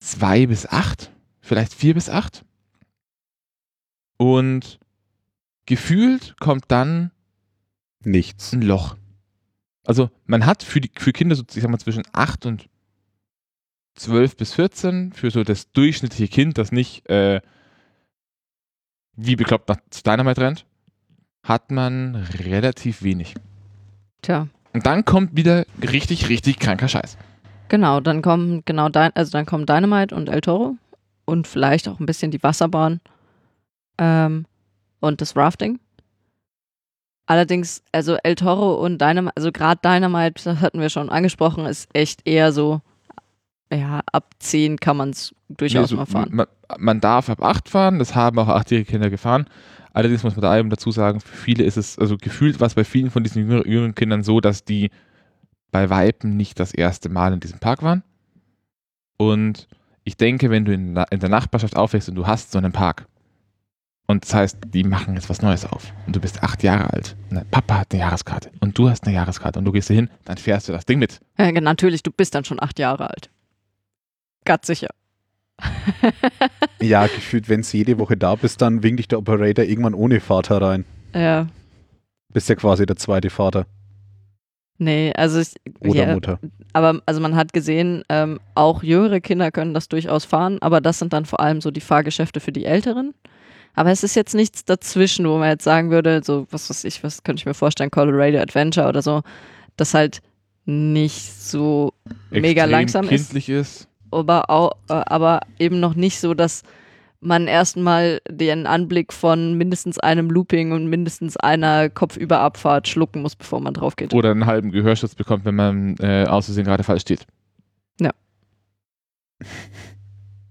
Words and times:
zwei 0.00 0.46
bis 0.46 0.66
acht, 0.66 1.10
vielleicht 1.40 1.74
vier 1.74 1.94
bis 1.94 2.08
acht. 2.08 2.44
Und 4.16 4.78
gefühlt 5.66 6.36
kommt 6.38 6.64
dann 6.68 7.10
Nichts. 8.02 8.52
ein 8.52 8.62
Loch. 8.62 8.96
Also 9.84 10.10
man 10.26 10.46
hat 10.46 10.62
für, 10.62 10.80
die, 10.80 10.90
für 10.96 11.12
Kinder 11.12 11.36
so, 11.36 11.44
ich 11.48 11.62
sag 11.62 11.70
mal, 11.70 11.78
zwischen 11.78 12.04
8 12.12 12.46
und 12.46 12.68
12 13.96 14.36
bis 14.36 14.54
14, 14.54 15.12
für 15.12 15.30
so 15.30 15.44
das 15.44 15.70
durchschnittliche 15.72 16.28
Kind, 16.28 16.58
das 16.58 16.72
nicht 16.72 17.08
äh, 17.08 17.40
wie 19.16 19.36
bekloppt 19.36 19.68
nach 19.68 19.78
Dynamite 20.04 20.40
rennt, 20.40 20.66
hat 21.42 21.70
man 21.70 22.16
relativ 22.16 23.02
wenig. 23.02 23.34
Tja, 24.22 24.48
Und 24.74 24.84
dann 24.86 25.04
kommt 25.04 25.36
wieder 25.36 25.64
richtig, 25.80 26.28
richtig 26.28 26.58
kranker 26.58 26.88
Scheiß. 26.88 27.16
genau, 27.68 28.00
dann 28.00 28.20
kommen 28.22 28.62
genau 28.66 28.88
dein, 28.88 29.12
also 29.14 29.30
dann 29.30 29.46
kommen 29.46 29.66
Dynamite 29.66 30.14
und 30.14 30.28
El 30.28 30.40
Toro 30.40 30.76
und 31.24 31.46
vielleicht 31.46 31.88
auch 31.88 32.00
ein 32.00 32.06
bisschen 32.06 32.30
die 32.30 32.42
Wasserbahn 32.42 33.00
ähm, 33.98 34.44
und 35.00 35.20
das 35.20 35.36
Rafting. 35.36 35.78
Allerdings, 37.26 37.82
also 37.92 38.16
El 38.22 38.34
Toro 38.34 38.74
und 38.84 39.00
Dynamite, 39.00 39.36
also 39.36 39.50
gerade 39.50 39.80
Dynamite, 39.82 40.44
das 40.44 40.60
hatten 40.60 40.80
wir 40.80 40.90
schon 40.90 41.08
angesprochen, 41.08 41.64
ist 41.66 41.88
echt 41.94 42.26
eher 42.26 42.52
so, 42.52 42.82
ja, 43.72 44.00
ab 44.12 44.34
10 44.40 44.78
kann 44.78 44.96
man 44.96 45.10
es 45.10 45.34
durchaus 45.48 45.90
Nee, 45.90 45.94
so, 45.94 45.96
mal 45.96 46.06
fahren. 46.06 46.30
Man, 46.32 46.46
man 46.78 47.00
darf 47.00 47.30
ab 47.30 47.42
8 47.42 47.68
fahren, 47.68 47.98
das 47.98 48.14
haben 48.14 48.38
auch 48.38 48.48
achtjährige 48.48 48.90
Kinder 48.90 49.08
gefahren. 49.08 49.46
Allerdings 49.94 50.24
muss 50.24 50.34
man 50.34 50.42
da 50.42 50.58
eben 50.58 50.70
dazu 50.70 50.90
sagen, 50.90 51.20
für 51.20 51.36
viele 51.36 51.62
ist 51.62 51.76
es, 51.76 51.98
also 51.98 52.18
gefühlt 52.18 52.58
war 52.60 52.66
es 52.66 52.74
bei 52.74 52.84
vielen 52.84 53.12
von 53.12 53.22
diesen 53.22 53.48
jüngeren, 53.48 53.94
Kindern 53.94 54.24
so, 54.24 54.40
dass 54.40 54.64
die 54.64 54.90
bei 55.70 55.88
Weipen 55.88 56.36
nicht 56.36 56.58
das 56.58 56.74
erste 56.74 57.08
Mal 57.08 57.32
in 57.32 57.40
diesem 57.40 57.60
Park 57.60 57.82
waren. 57.82 58.02
Und 59.16 59.68
ich 60.02 60.16
denke, 60.16 60.50
wenn 60.50 60.64
du 60.64 60.74
in, 60.74 60.96
in 61.10 61.20
der 61.20 61.28
Nachbarschaft 61.28 61.76
aufwächst 61.76 62.08
und 62.08 62.16
du 62.16 62.26
hast 62.26 62.50
so 62.50 62.58
einen 62.58 62.72
Park, 62.72 63.06
und 64.06 64.24
das 64.24 64.34
heißt, 64.34 64.58
die 64.66 64.82
machen 64.82 65.14
jetzt 65.14 65.30
was 65.30 65.42
Neues 65.42 65.64
auf, 65.64 65.92
und 66.06 66.14
du 66.16 66.20
bist 66.20 66.42
acht 66.42 66.64
Jahre 66.64 66.92
alt, 66.92 67.16
und 67.30 67.36
dein 67.36 67.48
Papa 67.48 67.78
hat 67.78 67.92
eine 67.92 68.00
Jahreskarte, 68.00 68.50
und 68.60 68.76
du 68.76 68.90
hast 68.90 69.04
eine 69.06 69.14
Jahreskarte, 69.14 69.60
und 69.60 69.64
du 69.64 69.72
gehst 69.72 69.88
da 69.88 69.94
hin, 69.94 70.10
dann 70.24 70.36
fährst 70.36 70.68
du 70.68 70.72
das 70.72 70.86
Ding 70.86 70.98
mit. 70.98 71.20
Ja, 71.38 71.52
natürlich, 71.52 72.02
du 72.02 72.10
bist 72.10 72.34
dann 72.34 72.44
schon 72.44 72.60
acht 72.60 72.80
Jahre 72.80 73.08
alt. 73.08 73.30
Ganz 74.44 74.66
sicher. 74.66 74.88
Ja, 76.80 77.06
gefühlt, 77.06 77.48
wenn 77.48 77.62
du 77.62 77.68
jede 77.72 77.98
Woche 77.98 78.16
da 78.16 78.34
bist, 78.34 78.60
dann 78.60 78.82
winkt 78.82 78.98
dich 78.98 79.08
der 79.08 79.18
Operator 79.18 79.64
irgendwann 79.64 79.94
ohne 79.94 80.20
Vater 80.20 80.60
rein. 80.60 80.84
Ja, 81.14 81.46
Bist 82.32 82.48
ja 82.48 82.56
quasi 82.56 82.84
der 82.84 82.96
zweite 82.96 83.30
Vater 83.30 83.66
nee, 84.78 85.12
also 85.16 85.40
ich, 85.40 85.54
oder 85.80 86.06
ja, 86.06 86.14
Mutter. 86.14 86.38
aber 86.72 87.00
also 87.06 87.20
man 87.20 87.36
hat 87.36 87.52
gesehen, 87.52 88.04
ähm, 88.08 88.38
auch 88.54 88.82
jüngere 88.82 89.20
Kinder 89.20 89.50
können 89.50 89.74
das 89.74 89.88
durchaus 89.88 90.24
fahren, 90.24 90.58
aber 90.60 90.80
das 90.80 90.98
sind 90.98 91.12
dann 91.12 91.24
vor 91.24 91.40
allem 91.40 91.60
so 91.60 91.70
die 91.70 91.80
Fahrgeschäfte 91.80 92.40
für 92.40 92.52
die 92.52 92.64
Älteren. 92.64 93.14
Aber 93.76 93.90
es 93.90 94.04
ist 94.04 94.14
jetzt 94.14 94.34
nichts 94.36 94.64
dazwischen, 94.64 95.26
wo 95.26 95.36
man 95.36 95.48
jetzt 95.48 95.64
sagen 95.64 95.90
würde, 95.90 96.22
so 96.22 96.46
was 96.50 96.70
weiß 96.70 96.84
ich, 96.84 97.02
was 97.02 97.24
könnte 97.24 97.40
ich 97.40 97.46
mir 97.46 97.54
vorstellen, 97.54 97.90
Colorado 97.90 98.38
Adventure 98.38 98.88
oder 98.88 99.02
so, 99.02 99.22
das 99.76 99.94
halt 99.94 100.20
nicht 100.64 101.32
so 101.42 101.92
mega 102.30 102.62
Extrem 102.62 102.70
langsam 102.70 103.08
ist 103.08 103.10
kindlich 103.10 103.48
ist. 103.48 103.88
Aber, 104.14 104.50
auch, 104.50 104.72
äh, 104.88 104.94
aber 104.94 105.40
eben 105.58 105.80
noch 105.80 105.94
nicht 105.94 106.20
so, 106.20 106.34
dass 106.34 106.62
man 107.20 107.46
erstmal 107.46 108.20
den 108.28 108.66
Anblick 108.66 109.12
von 109.12 109.56
mindestens 109.56 109.98
einem 109.98 110.30
Looping 110.30 110.72
und 110.72 110.88
mindestens 110.88 111.36
einer 111.36 111.88
Kopfüberabfahrt 111.88 112.86
schlucken 112.86 113.22
muss, 113.22 113.34
bevor 113.34 113.60
man 113.60 113.74
drauf 113.74 113.96
geht. 113.96 114.12
Oder 114.12 114.30
einen 114.30 114.46
halben 114.46 114.70
Gehörschutz 114.70 115.14
bekommt, 115.14 115.44
wenn 115.44 115.54
man 115.54 115.96
äh, 115.98 116.26
aus 116.28 116.46
Versehen 116.46 116.64
gerade 116.64 116.84
falsch 116.84 117.02
steht. 117.02 117.26
Ja. 118.00 118.10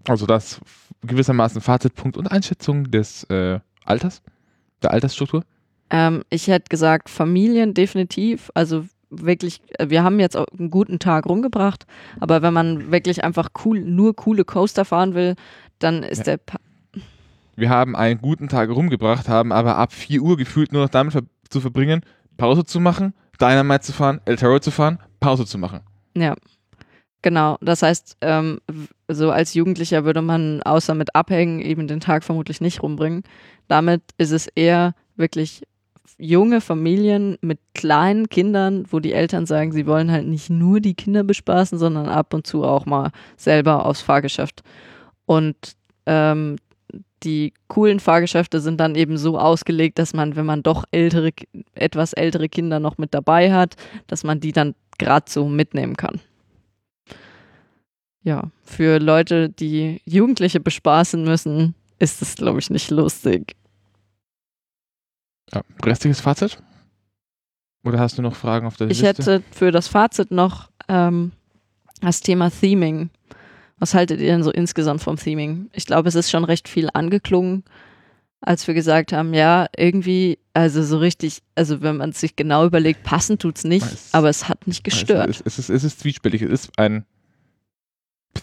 Also 0.06 0.26
das 0.26 0.60
gewissermaßen 1.02 1.62
Fazitpunkt 1.62 2.18
und 2.18 2.30
Einschätzung 2.30 2.92
des 2.92 3.24
äh, 3.30 3.62
Alters, 3.86 4.22
der 4.82 4.92
Altersstruktur. 4.92 5.46
Ähm, 5.90 6.24
ich 6.30 6.48
hätte 6.48 6.68
gesagt, 6.70 7.10
Familien 7.10 7.74
definitiv. 7.74 8.52
Also 8.54 8.86
wirklich, 9.22 9.62
äh, 9.80 9.90
wir 9.90 10.04
haben 10.04 10.20
jetzt 10.20 10.36
auch 10.38 10.46
einen 10.58 10.70
guten 10.72 11.00
Tag 11.00 11.26
rumgebracht, 11.26 11.86
aber 12.20 12.42
wenn 12.42 12.54
man 12.54 12.92
wirklich 12.92 13.24
einfach 13.24 13.50
cool, 13.66 13.80
nur 13.82 14.16
coole 14.16 14.46
Coaster 14.46 14.86
fahren 14.86 15.14
will, 15.14 15.36
dann 15.80 16.04
ist 16.04 16.20
Ja. 16.20 16.24
der 16.24 16.38
pa 16.38 16.58
Wir 17.56 17.70
haben 17.70 17.96
einen 17.96 18.20
guten 18.20 18.48
Tag 18.50 18.70
rumgebracht, 18.70 19.30
haben 19.30 19.52
aber 19.52 19.78
ab 19.78 19.94
4 19.94 20.22
Uhr 20.22 20.38
gefühlt 20.38 20.74
nur 20.74 20.82
noch 20.84 20.90
damit 20.90 21.14
ver 21.14 21.22
zu 21.50 21.62
verbringen, 21.62 22.02
Pause 22.38 22.64
zu 22.66 22.80
machen, 22.80 23.14
Dynamite 23.40 23.82
zu 23.82 23.94
fahren, 23.94 24.22
El 24.26 24.38
Toro 24.38 24.60
zu 24.60 24.72
fahren, 24.72 24.98
Pause 25.20 25.46
zu 25.46 25.60
machen. 25.60 25.82
Ja, 26.18 26.34
genau. 27.22 27.58
Das 27.62 27.84
heißt, 27.84 28.18
ähm, 28.22 28.60
so 29.08 29.30
als 29.30 29.54
Jugendlicher 29.54 30.04
würde 30.04 30.24
man 30.24 30.64
außer 30.64 30.96
mit 30.96 31.14
Abhängen 31.16 31.60
eben 31.60 31.88
den 31.88 32.00
Tag 32.00 32.24
vermutlich 32.24 32.60
nicht 32.60 32.82
rumbringen. 32.82 33.22
Damit 33.68 34.02
ist 34.18 34.32
es 34.32 34.48
eher 34.48 34.96
wirklich 35.16 35.62
junge 36.18 36.62
Familien 36.62 37.38
mit 37.42 37.60
kleinen 37.74 38.30
Kindern, 38.30 38.86
wo 38.90 39.00
die 39.00 39.14
Eltern 39.14 39.46
sagen, 39.46 39.72
sie 39.72 39.88
wollen 39.88 40.12
halt 40.12 40.28
nicht 40.28 40.50
nur 40.50 40.80
die 40.80 40.94
Kinder 40.94 41.24
bespaßen, 41.24 41.78
sondern 41.78 42.08
ab 42.08 42.34
und 42.34 42.46
zu 42.46 42.64
auch 42.64 42.86
mal 42.86 43.12
selber 43.38 43.86
aufs 43.86 44.02
Fahrgeschäft. 44.02 44.64
Und 45.26 45.56
ähm, 46.06 46.58
die 47.24 47.54
coolen 47.68 48.00
Fahrgeschäfte 48.00 48.60
sind 48.60 48.80
dann 48.80 48.96
eben 48.96 49.18
so 49.18 49.40
ausgelegt, 49.40 49.98
dass 49.98 50.14
man, 50.14 50.36
wenn 50.36 50.46
man 50.46 50.64
doch 50.64 50.84
ältere, 50.92 51.32
etwas 51.74 52.14
ältere 52.14 52.50
Kinder 52.50 52.80
noch 52.80 52.98
mit 52.98 53.14
dabei 53.14 53.54
hat, 53.54 53.76
dass 54.08 54.24
man 54.24 54.40
die 54.40 54.52
dann 54.52 54.76
gerade 54.98 55.30
so 55.30 55.48
mitnehmen 55.48 55.96
kann. 55.96 56.20
Ja, 58.24 58.52
für 58.64 59.00
Leute, 59.00 59.50
die 59.50 60.02
Jugendliche 60.06 60.60
bespaßen 60.60 61.24
müssen, 61.24 61.76
ist 62.00 62.22
es, 62.22 62.36
glaube 62.36 62.60
ich, 62.60 62.70
nicht 62.70 62.90
lustig. 62.90 63.56
Ja. 65.54 65.62
Restliches 65.84 66.22
Fazit? 66.22 66.58
Oder 67.84 68.00
hast 68.00 68.18
du 68.18 68.22
noch 68.22 68.36
Fragen 68.36 68.66
auf 68.66 68.78
der 68.78 68.90
Ich 68.90 69.02
Liste? 69.02 69.08
hätte 69.08 69.44
für 69.52 69.72
das 69.72 69.88
Fazit 69.88 70.32
noch 70.32 70.70
ähm, 70.88 71.32
das 72.02 72.22
Thema 72.22 72.50
Theming. 72.50 73.10
Was 73.78 73.94
haltet 73.94 74.20
ihr 74.22 74.28
denn 74.28 74.44
so 74.44 74.52
insgesamt 74.52 75.02
vom 75.02 75.18
Theming? 75.18 75.70
Ich 75.74 75.86
glaube, 75.86 76.08
es 76.08 76.16
ist 76.16 76.32
schon 76.32 76.46
recht 76.46 76.70
viel 76.70 76.90
angeklungen, 76.94 77.64
als 78.40 78.66
wir 78.68 78.74
gesagt 78.74 79.12
haben, 79.12 79.34
ja, 79.34 79.68
irgendwie, 79.76 80.38
also 80.54 80.82
so 80.84 80.98
richtig, 80.98 81.40
also 81.56 81.82
wenn 81.82 81.98
man 81.98 82.12
es 82.12 82.20
sich 82.22 82.36
genau 82.38 82.66
überlegt, 82.66 83.04
passend 83.04 83.42
tut's 83.42 83.64
nicht, 83.66 83.86
Es- 83.86 84.14
aber 84.14 84.30
es 84.30 84.48
hat 84.48 84.68
nicht 84.68 84.84
gestört. 84.86 85.30
Es, 85.30 85.42
es, 85.42 85.60
ist, 85.60 85.70
es 85.70 85.84
ist 85.84 86.00
zwiespältig. 86.00 86.42
Es 86.44 86.52
ist 86.66 86.72
ein 86.80 87.06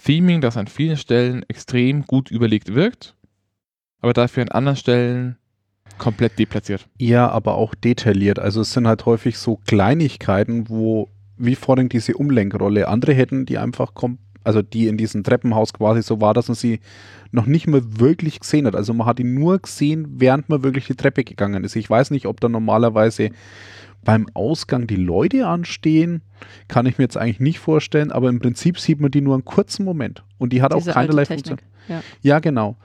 Theming, 0.04 0.40
das 0.40 0.56
an 0.56 0.66
vielen 0.66 0.96
Stellen 0.96 1.44
extrem 1.48 2.04
gut 2.06 2.30
überlegt 2.30 2.74
wirkt, 2.74 3.16
aber 4.00 4.12
dafür 4.12 4.42
an 4.42 4.48
anderen 4.50 4.76
Stellen 4.76 5.36
komplett 5.98 6.38
deplatziert. 6.38 6.86
Ja, 6.98 7.28
aber 7.30 7.54
auch 7.54 7.74
detailliert. 7.74 8.38
Also 8.38 8.62
es 8.62 8.72
sind 8.72 8.86
halt 8.86 9.06
häufig 9.06 9.38
so 9.38 9.56
Kleinigkeiten, 9.66 10.68
wo, 10.68 11.08
wie 11.36 11.54
vorhin 11.54 11.88
diese 11.88 12.14
Umlenkrolle, 12.14 12.88
andere 12.88 13.14
hätten 13.14 13.46
die 13.46 13.58
einfach 13.58 13.94
kom 13.94 14.18
also 14.42 14.62
die 14.62 14.86
in 14.86 14.96
diesem 14.96 15.22
Treppenhaus 15.22 15.72
quasi 15.74 16.02
so 16.02 16.20
war, 16.20 16.32
dass 16.32 16.48
man 16.48 16.54
sie 16.54 16.80
noch 17.30 17.46
nicht 17.46 17.66
mal 17.66 17.82
wirklich 18.00 18.40
gesehen 18.40 18.66
hat. 18.66 18.74
Also 18.74 18.94
man 18.94 19.06
hat 19.06 19.20
ihn 19.20 19.34
nur 19.34 19.58
gesehen, 19.58 20.06
während 20.16 20.48
man 20.48 20.62
wirklich 20.62 20.86
die 20.86 20.94
Treppe 20.94 21.24
gegangen 21.24 21.62
ist. 21.62 21.76
Ich 21.76 21.88
weiß 21.88 22.10
nicht, 22.10 22.26
ob 22.26 22.40
da 22.40 22.48
normalerweise 22.48 23.30
beim 24.02 24.28
Ausgang 24.34 24.86
die 24.86 24.96
Leute 24.96 25.46
anstehen, 25.46 26.22
kann 26.68 26.86
ich 26.86 26.96
mir 26.96 27.04
jetzt 27.04 27.18
eigentlich 27.18 27.40
nicht 27.40 27.58
vorstellen, 27.58 28.10
aber 28.10 28.30
im 28.30 28.40
Prinzip 28.40 28.78
sieht 28.78 29.00
man 29.00 29.10
die 29.10 29.20
nur 29.20 29.34
einen 29.34 29.44
kurzen 29.44 29.84
Moment. 29.84 30.24
Und 30.38 30.52
die 30.52 30.62
hat 30.62 30.72
auch 30.72 30.78
Diese 30.78 30.96
alte 30.96 31.12
keinerlei. 31.12 31.26
Funktion. 31.26 31.58
Ja. 31.88 32.02
Ja, 32.22 32.38
genau. 32.38 32.76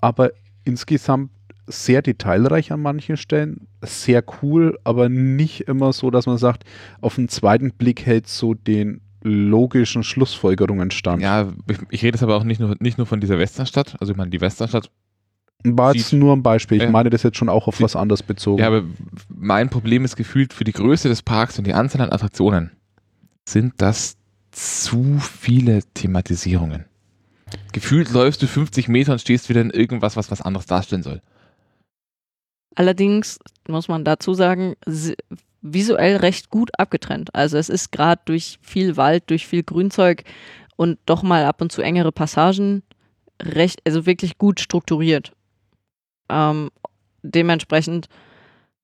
Aber 0.00 0.32
insgesamt 0.64 1.30
sehr 1.66 2.02
detailreich 2.02 2.72
an 2.72 2.82
manchen 2.82 3.16
Stellen, 3.16 3.68
sehr 3.82 4.22
cool, 4.42 4.78
aber 4.84 5.08
nicht 5.08 5.62
immer 5.62 5.92
so, 5.92 6.10
dass 6.10 6.26
man 6.26 6.38
sagt, 6.38 6.64
auf 7.00 7.14
den 7.16 7.28
zweiten 7.28 7.72
Blick 7.72 8.04
hält 8.04 8.28
so 8.28 8.54
den 8.54 9.00
logischen 9.22 10.02
Schlussfolgerungen 10.02 10.90
stand. 10.90 11.22
Ja, 11.22 11.52
ich, 11.68 11.78
ich 11.90 12.02
rede 12.02 12.16
jetzt 12.16 12.22
aber 12.22 12.36
auch 12.36 12.44
nicht 12.44 12.60
nur, 12.60 12.76
nicht 12.80 12.98
nur 12.98 13.06
von 13.06 13.20
dieser 13.20 13.38
Westernstadt. 13.38 13.96
Also 14.00 14.12
ich 14.12 14.16
meine, 14.16 14.30
die 14.30 14.40
Westernstadt 14.40 14.90
War 15.64 15.94
jetzt 15.94 16.12
nur 16.12 16.36
ein 16.36 16.42
Beispiel. 16.42 16.82
Ich 16.82 16.90
meine 16.90 17.08
das 17.08 17.22
jetzt 17.22 17.38
schon 17.38 17.48
auch 17.48 17.66
auf 17.66 17.80
was 17.80 17.96
anderes 17.96 18.22
bezogen. 18.22 18.60
Ja, 18.60 18.66
aber 18.66 18.82
mein 19.28 19.70
Problem 19.70 20.04
ist 20.04 20.16
gefühlt 20.16 20.52
für 20.52 20.64
die 20.64 20.72
Größe 20.72 21.08
des 21.08 21.22
Parks 21.22 21.58
und 21.58 21.66
die 21.66 21.72
Anzahl 21.72 22.02
an 22.02 22.12
Attraktionen 22.12 22.72
sind 23.48 23.74
das 23.78 24.16
zu 24.50 25.18
viele 25.18 25.80
Thematisierungen. 25.94 26.84
Gefühlt 27.72 28.10
läufst 28.12 28.42
du 28.42 28.46
50 28.46 28.88
Meter 28.88 29.12
und 29.12 29.20
stehst 29.20 29.48
wieder 29.48 29.60
in 29.60 29.70
irgendwas, 29.70 30.16
was 30.16 30.30
was 30.30 30.42
anderes 30.42 30.66
darstellen 30.66 31.02
soll. 31.02 31.22
Allerdings 32.74 33.38
muss 33.68 33.88
man 33.88 34.04
dazu 34.04 34.34
sagen, 34.34 34.74
visuell 35.62 36.16
recht 36.16 36.50
gut 36.50 36.70
abgetrennt. 36.78 37.34
Also 37.34 37.56
es 37.56 37.68
ist 37.68 37.92
gerade 37.92 38.22
durch 38.26 38.58
viel 38.62 38.96
Wald, 38.96 39.24
durch 39.28 39.46
viel 39.46 39.62
Grünzeug 39.62 40.24
und 40.76 40.98
doch 41.06 41.22
mal 41.22 41.44
ab 41.44 41.60
und 41.60 41.72
zu 41.72 41.82
engere 41.82 42.12
Passagen 42.12 42.82
recht, 43.40 43.80
also 43.86 44.06
wirklich 44.06 44.38
gut 44.38 44.60
strukturiert. 44.60 45.32
Ähm, 46.28 46.70
dementsprechend, 47.22 48.08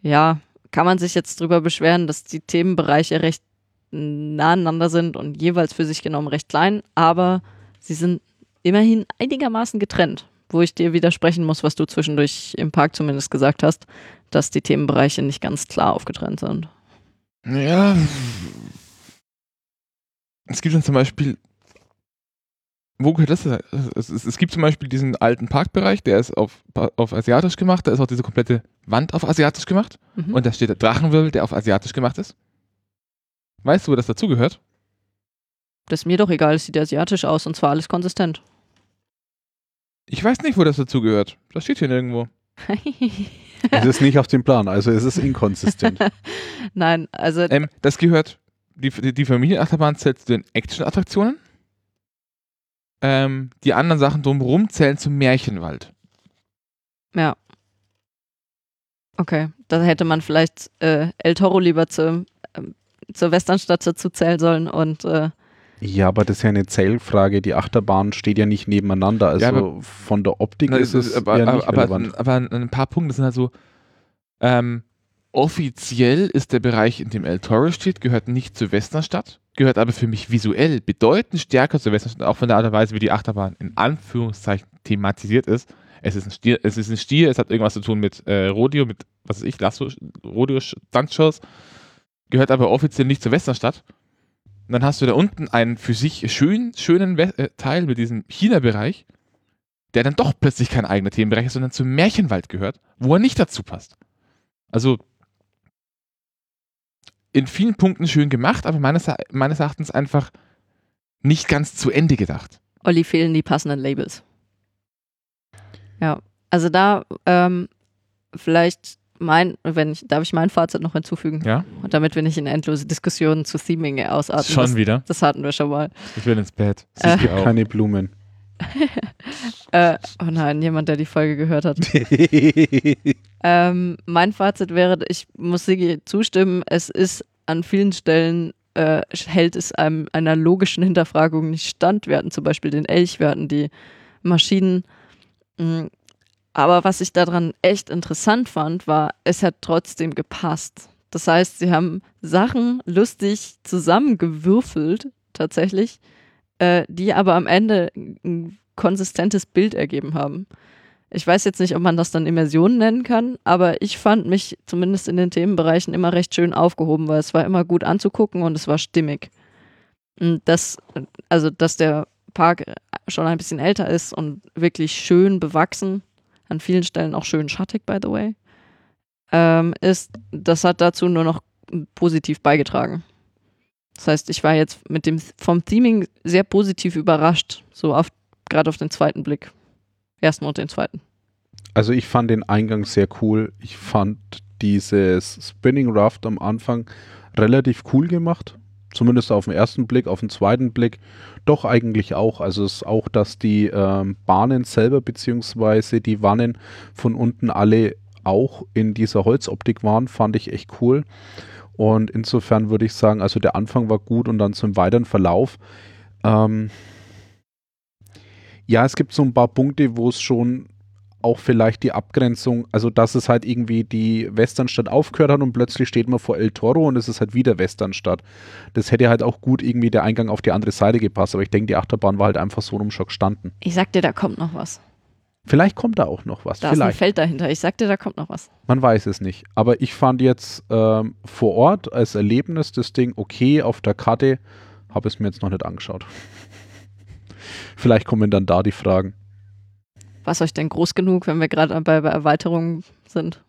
ja, 0.02 0.40
kann 0.70 0.86
man 0.86 0.98
sich 0.98 1.14
jetzt 1.14 1.40
drüber 1.40 1.60
beschweren, 1.60 2.06
dass 2.06 2.24
die 2.24 2.40
Themenbereiche 2.40 3.22
recht 3.22 3.42
nah 3.90 4.52
aneinander 4.52 4.88
sind 4.88 5.16
und 5.16 5.42
jeweils 5.42 5.72
für 5.72 5.84
sich 5.84 6.02
genommen 6.02 6.28
recht 6.28 6.48
klein, 6.48 6.82
aber 6.94 7.42
sie 7.80 7.94
sind 7.94 8.22
immerhin 8.62 9.04
einigermaßen 9.18 9.80
getrennt, 9.80 10.28
wo 10.52 10.60
ich 10.60 10.74
dir 10.74 10.92
widersprechen 10.92 11.44
muss, 11.44 11.62
was 11.62 11.74
du 11.74 11.86
zwischendurch 11.86 12.54
im 12.56 12.70
Park 12.70 12.94
zumindest 12.96 13.30
gesagt 13.30 13.62
hast, 13.62 13.86
dass 14.30 14.50
die 14.50 14.62
Themenbereiche 14.62 15.22
nicht 15.22 15.40
ganz 15.40 15.66
klar 15.66 15.94
aufgetrennt 15.94 16.40
sind. 16.40 16.68
Ja. 17.46 17.96
Es 20.46 20.60
gibt 20.62 20.74
dann 20.74 20.82
zum 20.82 20.94
Beispiel. 20.94 21.38
Wo 22.98 23.14
gehört 23.14 23.30
das? 23.30 23.44
denn? 23.44 23.58
Es, 23.94 24.10
es, 24.10 24.26
es 24.26 24.36
gibt 24.36 24.52
zum 24.52 24.60
Beispiel 24.60 24.88
diesen 24.88 25.16
alten 25.16 25.48
Parkbereich, 25.48 26.02
der 26.02 26.18
ist 26.18 26.36
auf, 26.36 26.62
auf 26.74 27.14
asiatisch 27.14 27.56
gemacht. 27.56 27.86
Da 27.86 27.92
ist 27.92 28.00
auch 28.00 28.06
diese 28.06 28.22
komplette 28.22 28.62
Wand 28.84 29.14
auf 29.14 29.26
asiatisch 29.26 29.64
gemacht. 29.64 29.98
Mhm. 30.16 30.34
Und 30.34 30.44
da 30.44 30.52
steht 30.52 30.68
der 30.68 30.76
Drachenwirbel, 30.76 31.30
der 31.30 31.44
auf 31.44 31.54
asiatisch 31.54 31.94
gemacht 31.94 32.18
ist. 32.18 32.36
Weißt 33.62 33.86
du, 33.86 33.92
wo 33.92 33.96
das 33.96 34.06
dazugehört? 34.06 34.60
das 35.90 36.00
ist 36.00 36.06
mir 36.06 36.16
doch 36.16 36.30
egal, 36.30 36.54
es 36.54 36.66
sieht 36.66 36.78
asiatisch 36.78 37.24
aus 37.24 37.46
und 37.46 37.56
zwar 37.56 37.70
alles 37.70 37.88
konsistent. 37.88 38.42
Ich 40.12 40.24
weiß 40.24 40.40
nicht, 40.40 40.58
wo 40.58 40.64
das 40.64 40.76
dazugehört. 40.76 41.38
Das 41.52 41.62
steht 41.62 41.78
hier 41.78 41.88
nirgendwo. 41.88 42.26
Es 43.70 43.84
ist 43.84 44.00
nicht 44.00 44.18
auf 44.18 44.26
dem 44.26 44.42
Plan, 44.42 44.68
also 44.68 44.90
es 44.90 45.04
ist 45.04 45.18
inkonsistent. 45.18 45.98
Nein, 46.74 47.08
also 47.12 47.42
Ähm, 47.42 47.68
das 47.82 47.98
gehört, 47.98 48.38
die, 48.74 48.88
die, 49.12 49.26
Familienachterbahn 49.26 49.96
zählt 49.96 50.18
zu 50.18 50.26
den 50.28 50.46
Action-Attraktionen. 50.54 51.36
Ähm, 53.02 53.50
die 53.62 53.74
anderen 53.74 53.98
Sachen 53.98 54.22
drumherum 54.22 54.70
zählen 54.70 54.96
zum 54.96 55.18
Märchenwald. 55.18 55.92
Ja. 57.14 57.36
Okay, 59.18 59.50
da 59.68 59.82
hätte 59.82 60.06
man 60.06 60.22
vielleicht 60.22 60.70
äh, 60.80 61.08
El 61.18 61.34
Toro 61.34 61.58
lieber 61.58 61.86
zu, 61.86 62.24
ähm, 62.54 62.74
zur 63.12 63.30
Westernstadt 63.30 63.86
dazu 63.86 64.08
zählen 64.08 64.38
sollen 64.38 64.68
und 64.68 65.04
äh, 65.04 65.28
ja, 65.80 66.08
aber 66.08 66.24
das 66.24 66.38
ist 66.38 66.42
ja 66.42 66.50
eine 66.50 66.66
Zählfrage. 66.66 67.40
Die 67.42 67.54
Achterbahn 67.54 68.12
steht 68.12 68.38
ja 68.38 68.46
nicht 68.46 68.68
nebeneinander. 68.68 69.28
Also 69.28 69.44
Ja, 69.44 69.80
von 69.80 70.22
der 70.22 70.40
Optik 70.40 70.70
Na, 70.70 70.76
ist 70.76 70.94
es 70.94 71.14
aber, 71.16 71.38
ja 71.38 71.44
aber, 71.46 71.56
nicht 71.56 71.68
aber, 71.68 71.78
relevant. 71.78 72.18
aber 72.18 72.34
ein 72.36 72.68
paar 72.68 72.86
Punkte 72.86 73.14
sind 73.14 73.24
halt 73.24 73.34
so, 73.34 73.50
ähm, 74.40 74.82
offiziell 75.32 76.26
ist 76.28 76.52
der 76.52 76.60
Bereich, 76.60 77.00
in 77.00 77.10
dem 77.10 77.24
El 77.24 77.38
Toro 77.38 77.70
steht, 77.70 78.00
gehört 78.00 78.28
nicht 78.28 78.56
zur 78.56 78.72
Westernstadt, 78.72 79.40
gehört 79.56 79.78
aber 79.78 79.92
für 79.92 80.06
mich 80.06 80.30
visuell 80.30 80.80
bedeutend 80.80 81.40
stärker 81.40 81.78
zur 81.80 81.92
Westernstadt, 81.92 82.26
auch 82.26 82.36
von 82.36 82.48
der 82.48 82.56
Art 82.56 82.66
und 82.66 82.72
Weise, 82.72 82.94
wie 82.94 82.98
die 82.98 83.12
Achterbahn 83.12 83.56
in 83.58 83.76
Anführungszeichen 83.76 84.66
thematisiert 84.84 85.46
ist. 85.46 85.72
Es 86.02 86.16
ist 86.16 86.26
ein 86.26 86.30
Stier, 86.30 86.58
es 86.62 86.78
ist 86.78 86.90
ein 86.90 86.96
Stier, 86.96 87.30
es 87.30 87.38
hat 87.38 87.50
irgendwas 87.50 87.74
zu 87.74 87.80
tun 87.80 88.00
mit 88.00 88.26
äh, 88.26 88.46
Rodeo, 88.46 88.86
mit, 88.86 89.04
was 89.24 89.38
weiß 89.38 89.44
ich, 89.44 89.60
Lasso, 89.60 89.88
Rodeo, 90.24 90.58
Stuntshows, 90.60 91.40
gehört 92.30 92.50
aber 92.50 92.70
offiziell 92.70 93.06
nicht 93.06 93.22
zur 93.22 93.32
Westernstadt. 93.32 93.84
Und 94.70 94.74
dann 94.74 94.84
hast 94.84 95.02
du 95.02 95.06
da 95.06 95.14
unten 95.14 95.48
einen 95.48 95.76
für 95.76 95.94
sich 95.94 96.32
schön, 96.32 96.72
schönen 96.76 97.18
äh, 97.18 97.48
Teil 97.56 97.86
mit 97.86 97.98
diesem 97.98 98.24
China-Bereich, 98.28 99.04
der 99.94 100.04
dann 100.04 100.14
doch 100.14 100.32
plötzlich 100.38 100.70
kein 100.70 100.84
eigener 100.84 101.10
Themenbereich 101.10 101.46
ist, 101.46 101.54
sondern 101.54 101.72
zum 101.72 101.88
Märchenwald 101.88 102.48
gehört, 102.48 102.78
wo 102.96 103.14
er 103.14 103.18
nicht 103.18 103.36
dazu 103.40 103.64
passt. 103.64 103.96
Also 104.70 104.98
in 107.32 107.48
vielen 107.48 107.74
Punkten 107.74 108.06
schön 108.06 108.28
gemacht, 108.28 108.64
aber 108.64 108.78
meines, 108.78 109.10
meines 109.32 109.58
Erachtens 109.58 109.90
einfach 109.90 110.30
nicht 111.20 111.48
ganz 111.48 111.74
zu 111.74 111.90
Ende 111.90 112.14
gedacht. 112.14 112.60
Olli 112.84 113.02
fehlen 113.02 113.34
die 113.34 113.42
passenden 113.42 113.80
Labels. 113.80 114.22
Ja, 116.00 116.20
also 116.50 116.68
da 116.68 117.04
ähm, 117.26 117.68
vielleicht 118.36 118.99
mein, 119.20 119.54
wenn 119.62 119.92
ich, 119.92 120.04
darf 120.06 120.22
ich 120.22 120.32
mein 120.32 120.50
Fazit 120.50 120.82
noch 120.82 120.94
hinzufügen? 120.94 121.42
Ja? 121.44 121.64
Und 121.82 121.94
damit 121.94 122.14
wir 122.14 122.22
nicht 122.22 122.38
in 122.38 122.46
endlose 122.46 122.86
Diskussionen 122.86 123.44
zu 123.44 123.58
Theming 123.58 124.04
ausatmen. 124.04 124.44
Schon 124.44 124.64
das, 124.64 124.76
wieder. 124.76 125.04
das 125.06 125.22
hatten 125.22 125.42
wir 125.42 125.52
schon 125.52 125.70
mal. 125.70 125.90
Ich 126.16 126.26
will 126.26 126.38
ins 126.38 126.52
Bett. 126.52 126.86
Äh. 127.00 127.18
Siehst 127.18 127.24
du 127.24 127.36
auch. 127.36 127.44
Keine 127.44 127.64
Blumen. 127.64 128.10
Äh, 129.72 129.98
oh 130.20 130.30
nein, 130.30 130.60
jemand, 130.62 130.88
der 130.88 130.96
die 130.96 131.06
Folge 131.06 131.36
gehört 131.36 131.64
hat. 131.64 131.78
Ähm, 133.42 133.96
mein 134.04 134.32
Fazit 134.32 134.74
wäre, 134.74 134.98
ich 135.08 135.26
muss 135.36 135.64
Sigi 135.64 136.00
zustimmen, 136.04 136.62
es 136.66 136.90
ist 136.90 137.24
an 137.46 137.62
vielen 137.62 137.92
Stellen, 137.92 138.52
äh, 138.74 139.00
hält 139.26 139.56
es 139.56 139.72
einem 139.72 140.08
einer 140.12 140.36
logischen 140.36 140.84
Hinterfragung 140.84 141.48
nicht 141.48 141.66
stand. 141.66 142.06
Wir 142.06 142.18
hatten 142.18 142.30
zum 142.30 142.44
Beispiel 142.44 142.70
den 142.70 142.84
Elch, 142.84 143.18
wir 143.18 143.30
hatten 143.30 143.48
die 143.48 143.70
Maschinen. 144.22 144.84
Mm, 145.56 145.86
Aber 146.52 146.84
was 146.84 147.00
ich 147.00 147.12
daran 147.12 147.52
echt 147.62 147.90
interessant 147.90 148.48
fand, 148.48 148.86
war, 148.86 149.14
es 149.24 149.42
hat 149.42 149.56
trotzdem 149.60 150.14
gepasst. 150.14 150.88
Das 151.10 151.26
heißt, 151.26 151.58
sie 151.58 151.70
haben 151.70 152.02
Sachen 152.22 152.82
lustig 152.86 153.56
zusammengewürfelt, 153.62 155.08
tatsächlich, 155.32 156.00
äh, 156.58 156.84
die 156.88 157.14
aber 157.14 157.34
am 157.34 157.46
Ende 157.46 157.90
ein 157.94 158.58
konsistentes 158.76 159.46
Bild 159.46 159.74
ergeben 159.74 160.14
haben. 160.14 160.46
Ich 161.12 161.26
weiß 161.26 161.44
jetzt 161.44 161.58
nicht, 161.58 161.74
ob 161.74 161.82
man 161.82 161.96
das 161.96 162.12
dann 162.12 162.26
Immersion 162.26 162.78
nennen 162.78 163.02
kann, 163.02 163.36
aber 163.42 163.82
ich 163.82 163.98
fand 163.98 164.26
mich 164.26 164.56
zumindest 164.66 165.08
in 165.08 165.16
den 165.16 165.32
Themenbereichen 165.32 165.92
immer 165.92 166.12
recht 166.12 166.34
schön 166.34 166.54
aufgehoben, 166.54 167.08
weil 167.08 167.18
es 167.18 167.34
war 167.34 167.44
immer 167.44 167.64
gut 167.64 167.82
anzugucken 167.82 168.42
und 168.42 168.56
es 168.56 168.68
war 168.68 168.78
stimmig. 168.78 169.30
Und 170.20 170.42
das, 170.44 170.76
also 171.28 171.50
dass 171.50 171.76
der 171.76 172.06
Park 172.32 172.64
schon 173.08 173.26
ein 173.26 173.38
bisschen 173.38 173.58
älter 173.58 173.88
ist 173.88 174.12
und 174.12 174.42
wirklich 174.54 174.92
schön 174.92 175.40
bewachsen, 175.40 176.02
an 176.50 176.60
vielen 176.60 176.82
Stellen 176.82 177.14
auch 177.14 177.24
schön 177.24 177.48
schattig, 177.48 177.86
by 177.86 177.98
the 178.02 178.10
way, 178.10 178.34
ähm, 179.32 179.74
ist, 179.80 180.10
das 180.30 180.64
hat 180.64 180.80
dazu 180.80 181.08
nur 181.08 181.24
noch 181.24 181.42
positiv 181.94 182.40
beigetragen. 182.40 183.02
Das 183.94 184.08
heißt, 184.08 184.30
ich 184.30 184.42
war 184.42 184.54
jetzt 184.54 184.88
mit 184.90 185.06
dem 185.06 185.18
vom 185.36 185.64
Theming 185.64 186.06
sehr 186.24 186.42
positiv 186.42 186.96
überrascht, 186.96 187.62
so 187.72 187.94
auf 187.94 188.08
gerade 188.48 188.68
auf 188.68 188.76
den 188.76 188.90
zweiten 188.90 189.22
Blick. 189.22 189.52
Ersten 190.20 190.44
und 190.44 190.58
den 190.58 190.68
zweiten. 190.68 191.00
Also 191.72 191.92
ich 191.92 192.06
fand 192.06 192.30
den 192.30 192.42
Eingang 192.42 192.84
sehr 192.84 193.08
cool. 193.22 193.52
Ich 193.58 193.76
fand 193.76 194.18
dieses 194.60 195.38
Spinning 195.40 195.96
Raft 195.96 196.26
am 196.26 196.38
Anfang 196.38 196.90
relativ 197.36 197.82
cool 197.92 198.08
gemacht. 198.08 198.58
Zumindest 198.92 199.30
auf 199.30 199.44
den 199.44 199.54
ersten 199.54 199.86
Blick, 199.86 200.06
auf 200.08 200.20
den 200.20 200.30
zweiten 200.30 200.72
Blick 200.72 200.98
doch 201.44 201.64
eigentlich 201.64 202.14
auch. 202.14 202.40
Also 202.40 202.64
es 202.64 202.76
ist 202.76 202.86
auch, 202.86 203.08
dass 203.08 203.38
die 203.38 203.66
ähm, 203.66 204.16
Bahnen 204.26 204.64
selber 204.64 205.00
beziehungsweise 205.00 206.00
die 206.00 206.22
Wannen 206.22 206.58
von 206.92 207.14
unten 207.14 207.50
alle 207.50 207.94
auch 208.24 208.66
in 208.74 208.94
dieser 208.94 209.24
Holzoptik 209.24 209.82
waren, 209.82 210.08
fand 210.08 210.36
ich 210.36 210.52
echt 210.52 210.80
cool. 210.80 211.04
Und 211.76 212.10
insofern 212.10 212.68
würde 212.68 212.84
ich 212.84 212.92
sagen, 212.92 213.22
also 213.22 213.40
der 213.40 213.56
Anfang 213.56 213.88
war 213.88 213.98
gut 213.98 214.28
und 214.28 214.38
dann 214.38 214.52
zum 214.52 214.76
weiteren 214.76 215.04
Verlauf. 215.06 215.58
Ähm, 216.24 216.70
ja, 218.66 218.84
es 218.84 218.96
gibt 218.96 219.12
so 219.12 219.22
ein 219.22 219.32
paar 219.32 219.48
Punkte, 219.48 219.96
wo 219.96 220.08
es 220.08 220.20
schon 220.20 220.68
auch 221.22 221.38
vielleicht 221.38 221.82
die 221.82 221.92
Abgrenzung, 221.92 222.66
also 222.72 222.90
dass 222.90 223.14
es 223.14 223.28
halt 223.28 223.44
irgendwie 223.44 223.84
die 223.84 224.28
Westernstadt 224.32 224.88
aufgehört 224.88 225.32
hat 225.32 225.40
und 225.40 225.52
plötzlich 225.52 225.88
steht 225.88 226.08
man 226.08 226.18
vor 226.18 226.38
El 226.38 226.50
Toro 226.50 226.86
und 226.86 226.96
es 226.96 227.08
ist 227.08 227.20
halt 227.20 227.34
wieder 227.34 227.58
Westernstadt. 227.58 228.22
Das 228.74 228.90
hätte 228.92 229.08
halt 229.08 229.22
auch 229.22 229.40
gut 229.40 229.62
irgendwie 229.62 229.90
der 229.90 230.02
Eingang 230.02 230.28
auf 230.28 230.42
die 230.42 230.52
andere 230.52 230.72
Seite 230.72 230.98
gepasst, 230.98 231.34
aber 231.34 231.42
ich 231.42 231.50
denke, 231.50 231.66
die 231.66 231.76
Achterbahn 231.76 232.18
war 232.18 232.26
halt 232.26 232.36
einfach 232.36 232.62
so 232.62 232.76
rum 232.76 232.90
schon 232.90 233.06
gestanden. 233.06 233.52
Ich 233.60 233.74
sag 233.74 233.92
dir, 233.92 234.02
da 234.02 234.12
kommt 234.12 234.38
noch 234.38 234.54
was. 234.54 234.80
Vielleicht 235.46 235.74
kommt 235.74 235.98
da 235.98 236.04
auch 236.04 236.24
noch 236.24 236.44
was, 236.44 236.60
Da 236.60 236.68
ist 236.68 236.72
ein 236.72 236.76
vielleicht. 236.76 236.98
Feld 236.98 237.18
dahinter. 237.18 237.50
Ich 237.50 237.60
sag 237.60 237.78
dir, 237.78 237.88
da 237.88 237.96
kommt 237.96 238.18
noch 238.18 238.28
was. 238.28 238.50
Man 238.66 238.82
weiß 238.82 239.06
es 239.06 239.20
nicht. 239.20 239.44
Aber 239.54 239.80
ich 239.80 239.94
fand 239.94 240.20
jetzt 240.20 240.62
ähm, 240.68 241.14
vor 241.24 241.54
Ort 241.54 241.92
als 241.92 242.14
Erlebnis 242.14 242.72
das 242.72 242.92
Ding 242.92 243.14
okay 243.16 243.62
auf 243.62 243.80
der 243.80 243.94
Karte, 243.94 244.38
habe 244.90 245.08
es 245.08 245.18
mir 245.18 245.26
jetzt 245.26 245.42
noch 245.42 245.50
nicht 245.50 245.64
angeschaut. 245.64 246.04
vielleicht 247.76 248.06
kommen 248.06 248.30
dann 248.30 248.46
da 248.46 248.62
die 248.62 248.70
Fragen. 248.70 249.14
War 250.24 250.32
es 250.32 250.42
euch 250.42 250.52
denn 250.52 250.68
groß 250.68 250.94
genug, 250.94 251.26
wenn 251.26 251.40
wir 251.40 251.48
gerade 251.48 251.80
bei, 251.80 252.00
bei 252.00 252.10
Erweiterungen 252.10 252.84
sind? 253.06 253.42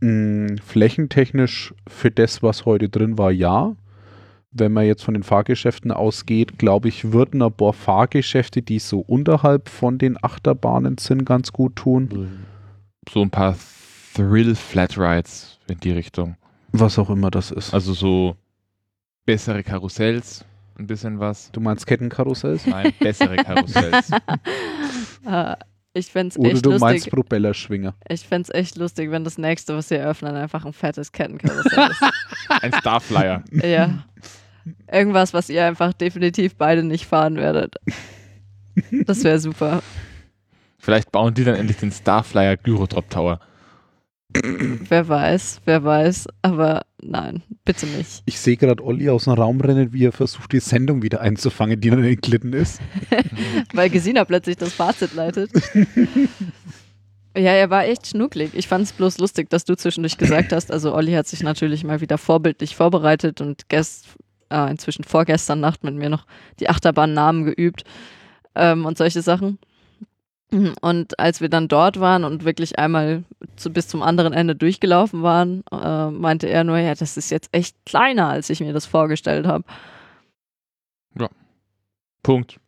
Mm, 0.00 0.56
flächentechnisch 0.56 1.74
für 1.86 2.10
das, 2.10 2.42
was 2.42 2.66
heute 2.66 2.88
drin 2.88 3.18
war, 3.18 3.30
ja. 3.30 3.76
Wenn 4.50 4.72
man 4.72 4.84
jetzt 4.84 5.04
von 5.04 5.14
den 5.14 5.22
Fahrgeschäften 5.22 5.92
ausgeht, 5.92 6.58
glaube 6.58 6.88
ich, 6.88 7.12
würden 7.12 7.40
ein 7.40 7.52
paar 7.52 7.72
Fahrgeschäfte, 7.72 8.62
die 8.62 8.80
so 8.80 9.00
unterhalb 9.00 9.68
von 9.68 9.98
den 9.98 10.22
Achterbahnen 10.22 10.98
sind, 10.98 11.24
ganz 11.24 11.52
gut 11.52 11.76
tun. 11.76 12.44
So 13.08 13.22
ein 13.22 13.30
paar 13.30 13.56
Thrill-Flatrides 14.14 15.58
in 15.68 15.78
die 15.80 15.92
Richtung. 15.92 16.36
Was 16.72 16.98
auch 16.98 17.08
immer 17.08 17.30
das 17.30 17.50
ist. 17.50 17.72
Also 17.72 17.94
so 17.94 18.36
bessere 19.24 19.62
Karussells, 19.62 20.44
ein 20.78 20.86
bisschen 20.86 21.20
was. 21.20 21.50
du 21.52 21.60
meinst 21.60 21.86
Kettenkarussells? 21.86 22.66
Nein, 22.66 22.92
bessere 22.98 23.36
Karussells. 23.36 24.10
Äh, 25.26 25.56
ich 25.94 26.06
fände 26.10 26.30
es 26.30 26.38
Oder 26.38 26.50
echt 26.52 26.64
du 26.64 26.70
meinst 26.70 26.82
lustig. 27.06 27.12
Propellerschwinger? 27.12 27.94
Ich 28.08 28.26
fänd's 28.26 28.48
echt 28.50 28.76
lustig, 28.76 29.10
wenn 29.10 29.24
das 29.24 29.36
nächste, 29.36 29.76
was 29.76 29.88
sie 29.88 29.96
eröffnen, 29.96 30.34
einfach 30.36 30.64
ein 30.64 30.72
fettes 30.72 31.12
Kettenkarussell 31.12 31.90
ist. 31.90 32.02
Ein 32.62 32.72
Starflyer. 32.72 33.44
ja. 33.50 34.04
Irgendwas, 34.90 35.34
was 35.34 35.48
ihr 35.50 35.66
einfach 35.66 35.92
definitiv 35.92 36.54
beide 36.56 36.82
nicht 36.82 37.04
fahren 37.04 37.36
werdet. 37.36 37.74
Das 39.06 39.22
wäre 39.24 39.38
super. 39.38 39.82
Vielleicht 40.78 41.12
bauen 41.12 41.34
die 41.34 41.44
dann 41.44 41.56
endlich 41.56 41.76
den 41.78 41.90
Starflyer 41.92 42.56
Gyrodrop 42.56 43.10
Tower. 43.10 43.40
Wer 44.88 45.08
weiß, 45.08 45.60
wer 45.64 45.84
weiß. 45.84 46.28
Aber 46.42 46.82
nein, 47.00 47.42
bitte 47.64 47.86
nicht. 47.86 48.22
Ich 48.26 48.38
sehe 48.38 48.56
gerade 48.56 48.84
Olli 48.84 49.08
aus 49.08 49.24
dem 49.24 49.34
Raum 49.34 49.60
rennen, 49.60 49.92
wie 49.92 50.06
er 50.06 50.12
versucht, 50.12 50.52
die 50.52 50.60
Sendung 50.60 51.02
wieder 51.02 51.20
einzufangen, 51.20 51.80
die 51.80 51.90
dann 51.90 52.04
entglitten 52.04 52.52
ist. 52.52 52.80
Weil 53.74 53.90
Gesina 53.90 54.24
plötzlich 54.24 54.56
das 54.56 54.72
Fazit 54.72 55.14
leitet. 55.14 55.50
Ja, 57.36 57.52
er 57.52 57.70
war 57.70 57.86
echt 57.86 58.08
schnucklig. 58.08 58.50
Ich 58.52 58.68
fand 58.68 58.84
es 58.84 58.92
bloß 58.92 59.18
lustig, 59.18 59.48
dass 59.48 59.64
du 59.64 59.74
zwischendurch 59.74 60.18
gesagt 60.18 60.52
hast, 60.52 60.70
also 60.70 60.94
Olli 60.94 61.12
hat 61.12 61.26
sich 61.26 61.42
natürlich 61.42 61.82
mal 61.82 62.00
wieder 62.00 62.18
vorbildlich 62.18 62.76
vorbereitet 62.76 63.40
und 63.40 63.68
gest, 63.70 64.06
äh, 64.50 64.70
inzwischen 64.70 65.04
vorgestern 65.04 65.60
Nacht 65.60 65.82
mit 65.82 65.94
mir 65.94 66.10
noch 66.10 66.26
die 66.60 66.68
Achterbahnnamen 66.68 67.44
geübt 67.44 67.84
ähm, 68.54 68.84
und 68.84 68.98
solche 68.98 69.22
Sachen. 69.22 69.58
Und 70.82 71.18
als 71.18 71.40
wir 71.40 71.48
dann 71.48 71.66
dort 71.68 71.98
waren 71.98 72.24
und 72.24 72.44
wirklich 72.44 72.78
einmal 72.78 73.24
zu, 73.56 73.70
bis 73.72 73.88
zum 73.88 74.02
anderen 74.02 74.32
Ende 74.34 74.54
durchgelaufen 74.54 75.22
waren, 75.22 75.64
äh, 75.72 76.10
meinte 76.10 76.46
er 76.48 76.62
nur, 76.64 76.76
ja, 76.78 76.94
das 76.94 77.16
ist 77.16 77.30
jetzt 77.30 77.48
echt 77.52 77.74
kleiner, 77.86 78.28
als 78.28 78.50
ich 78.50 78.60
mir 78.60 78.72
das 78.74 78.84
vorgestellt 78.86 79.46
habe. 79.46 79.64
Punkt. 82.22 82.60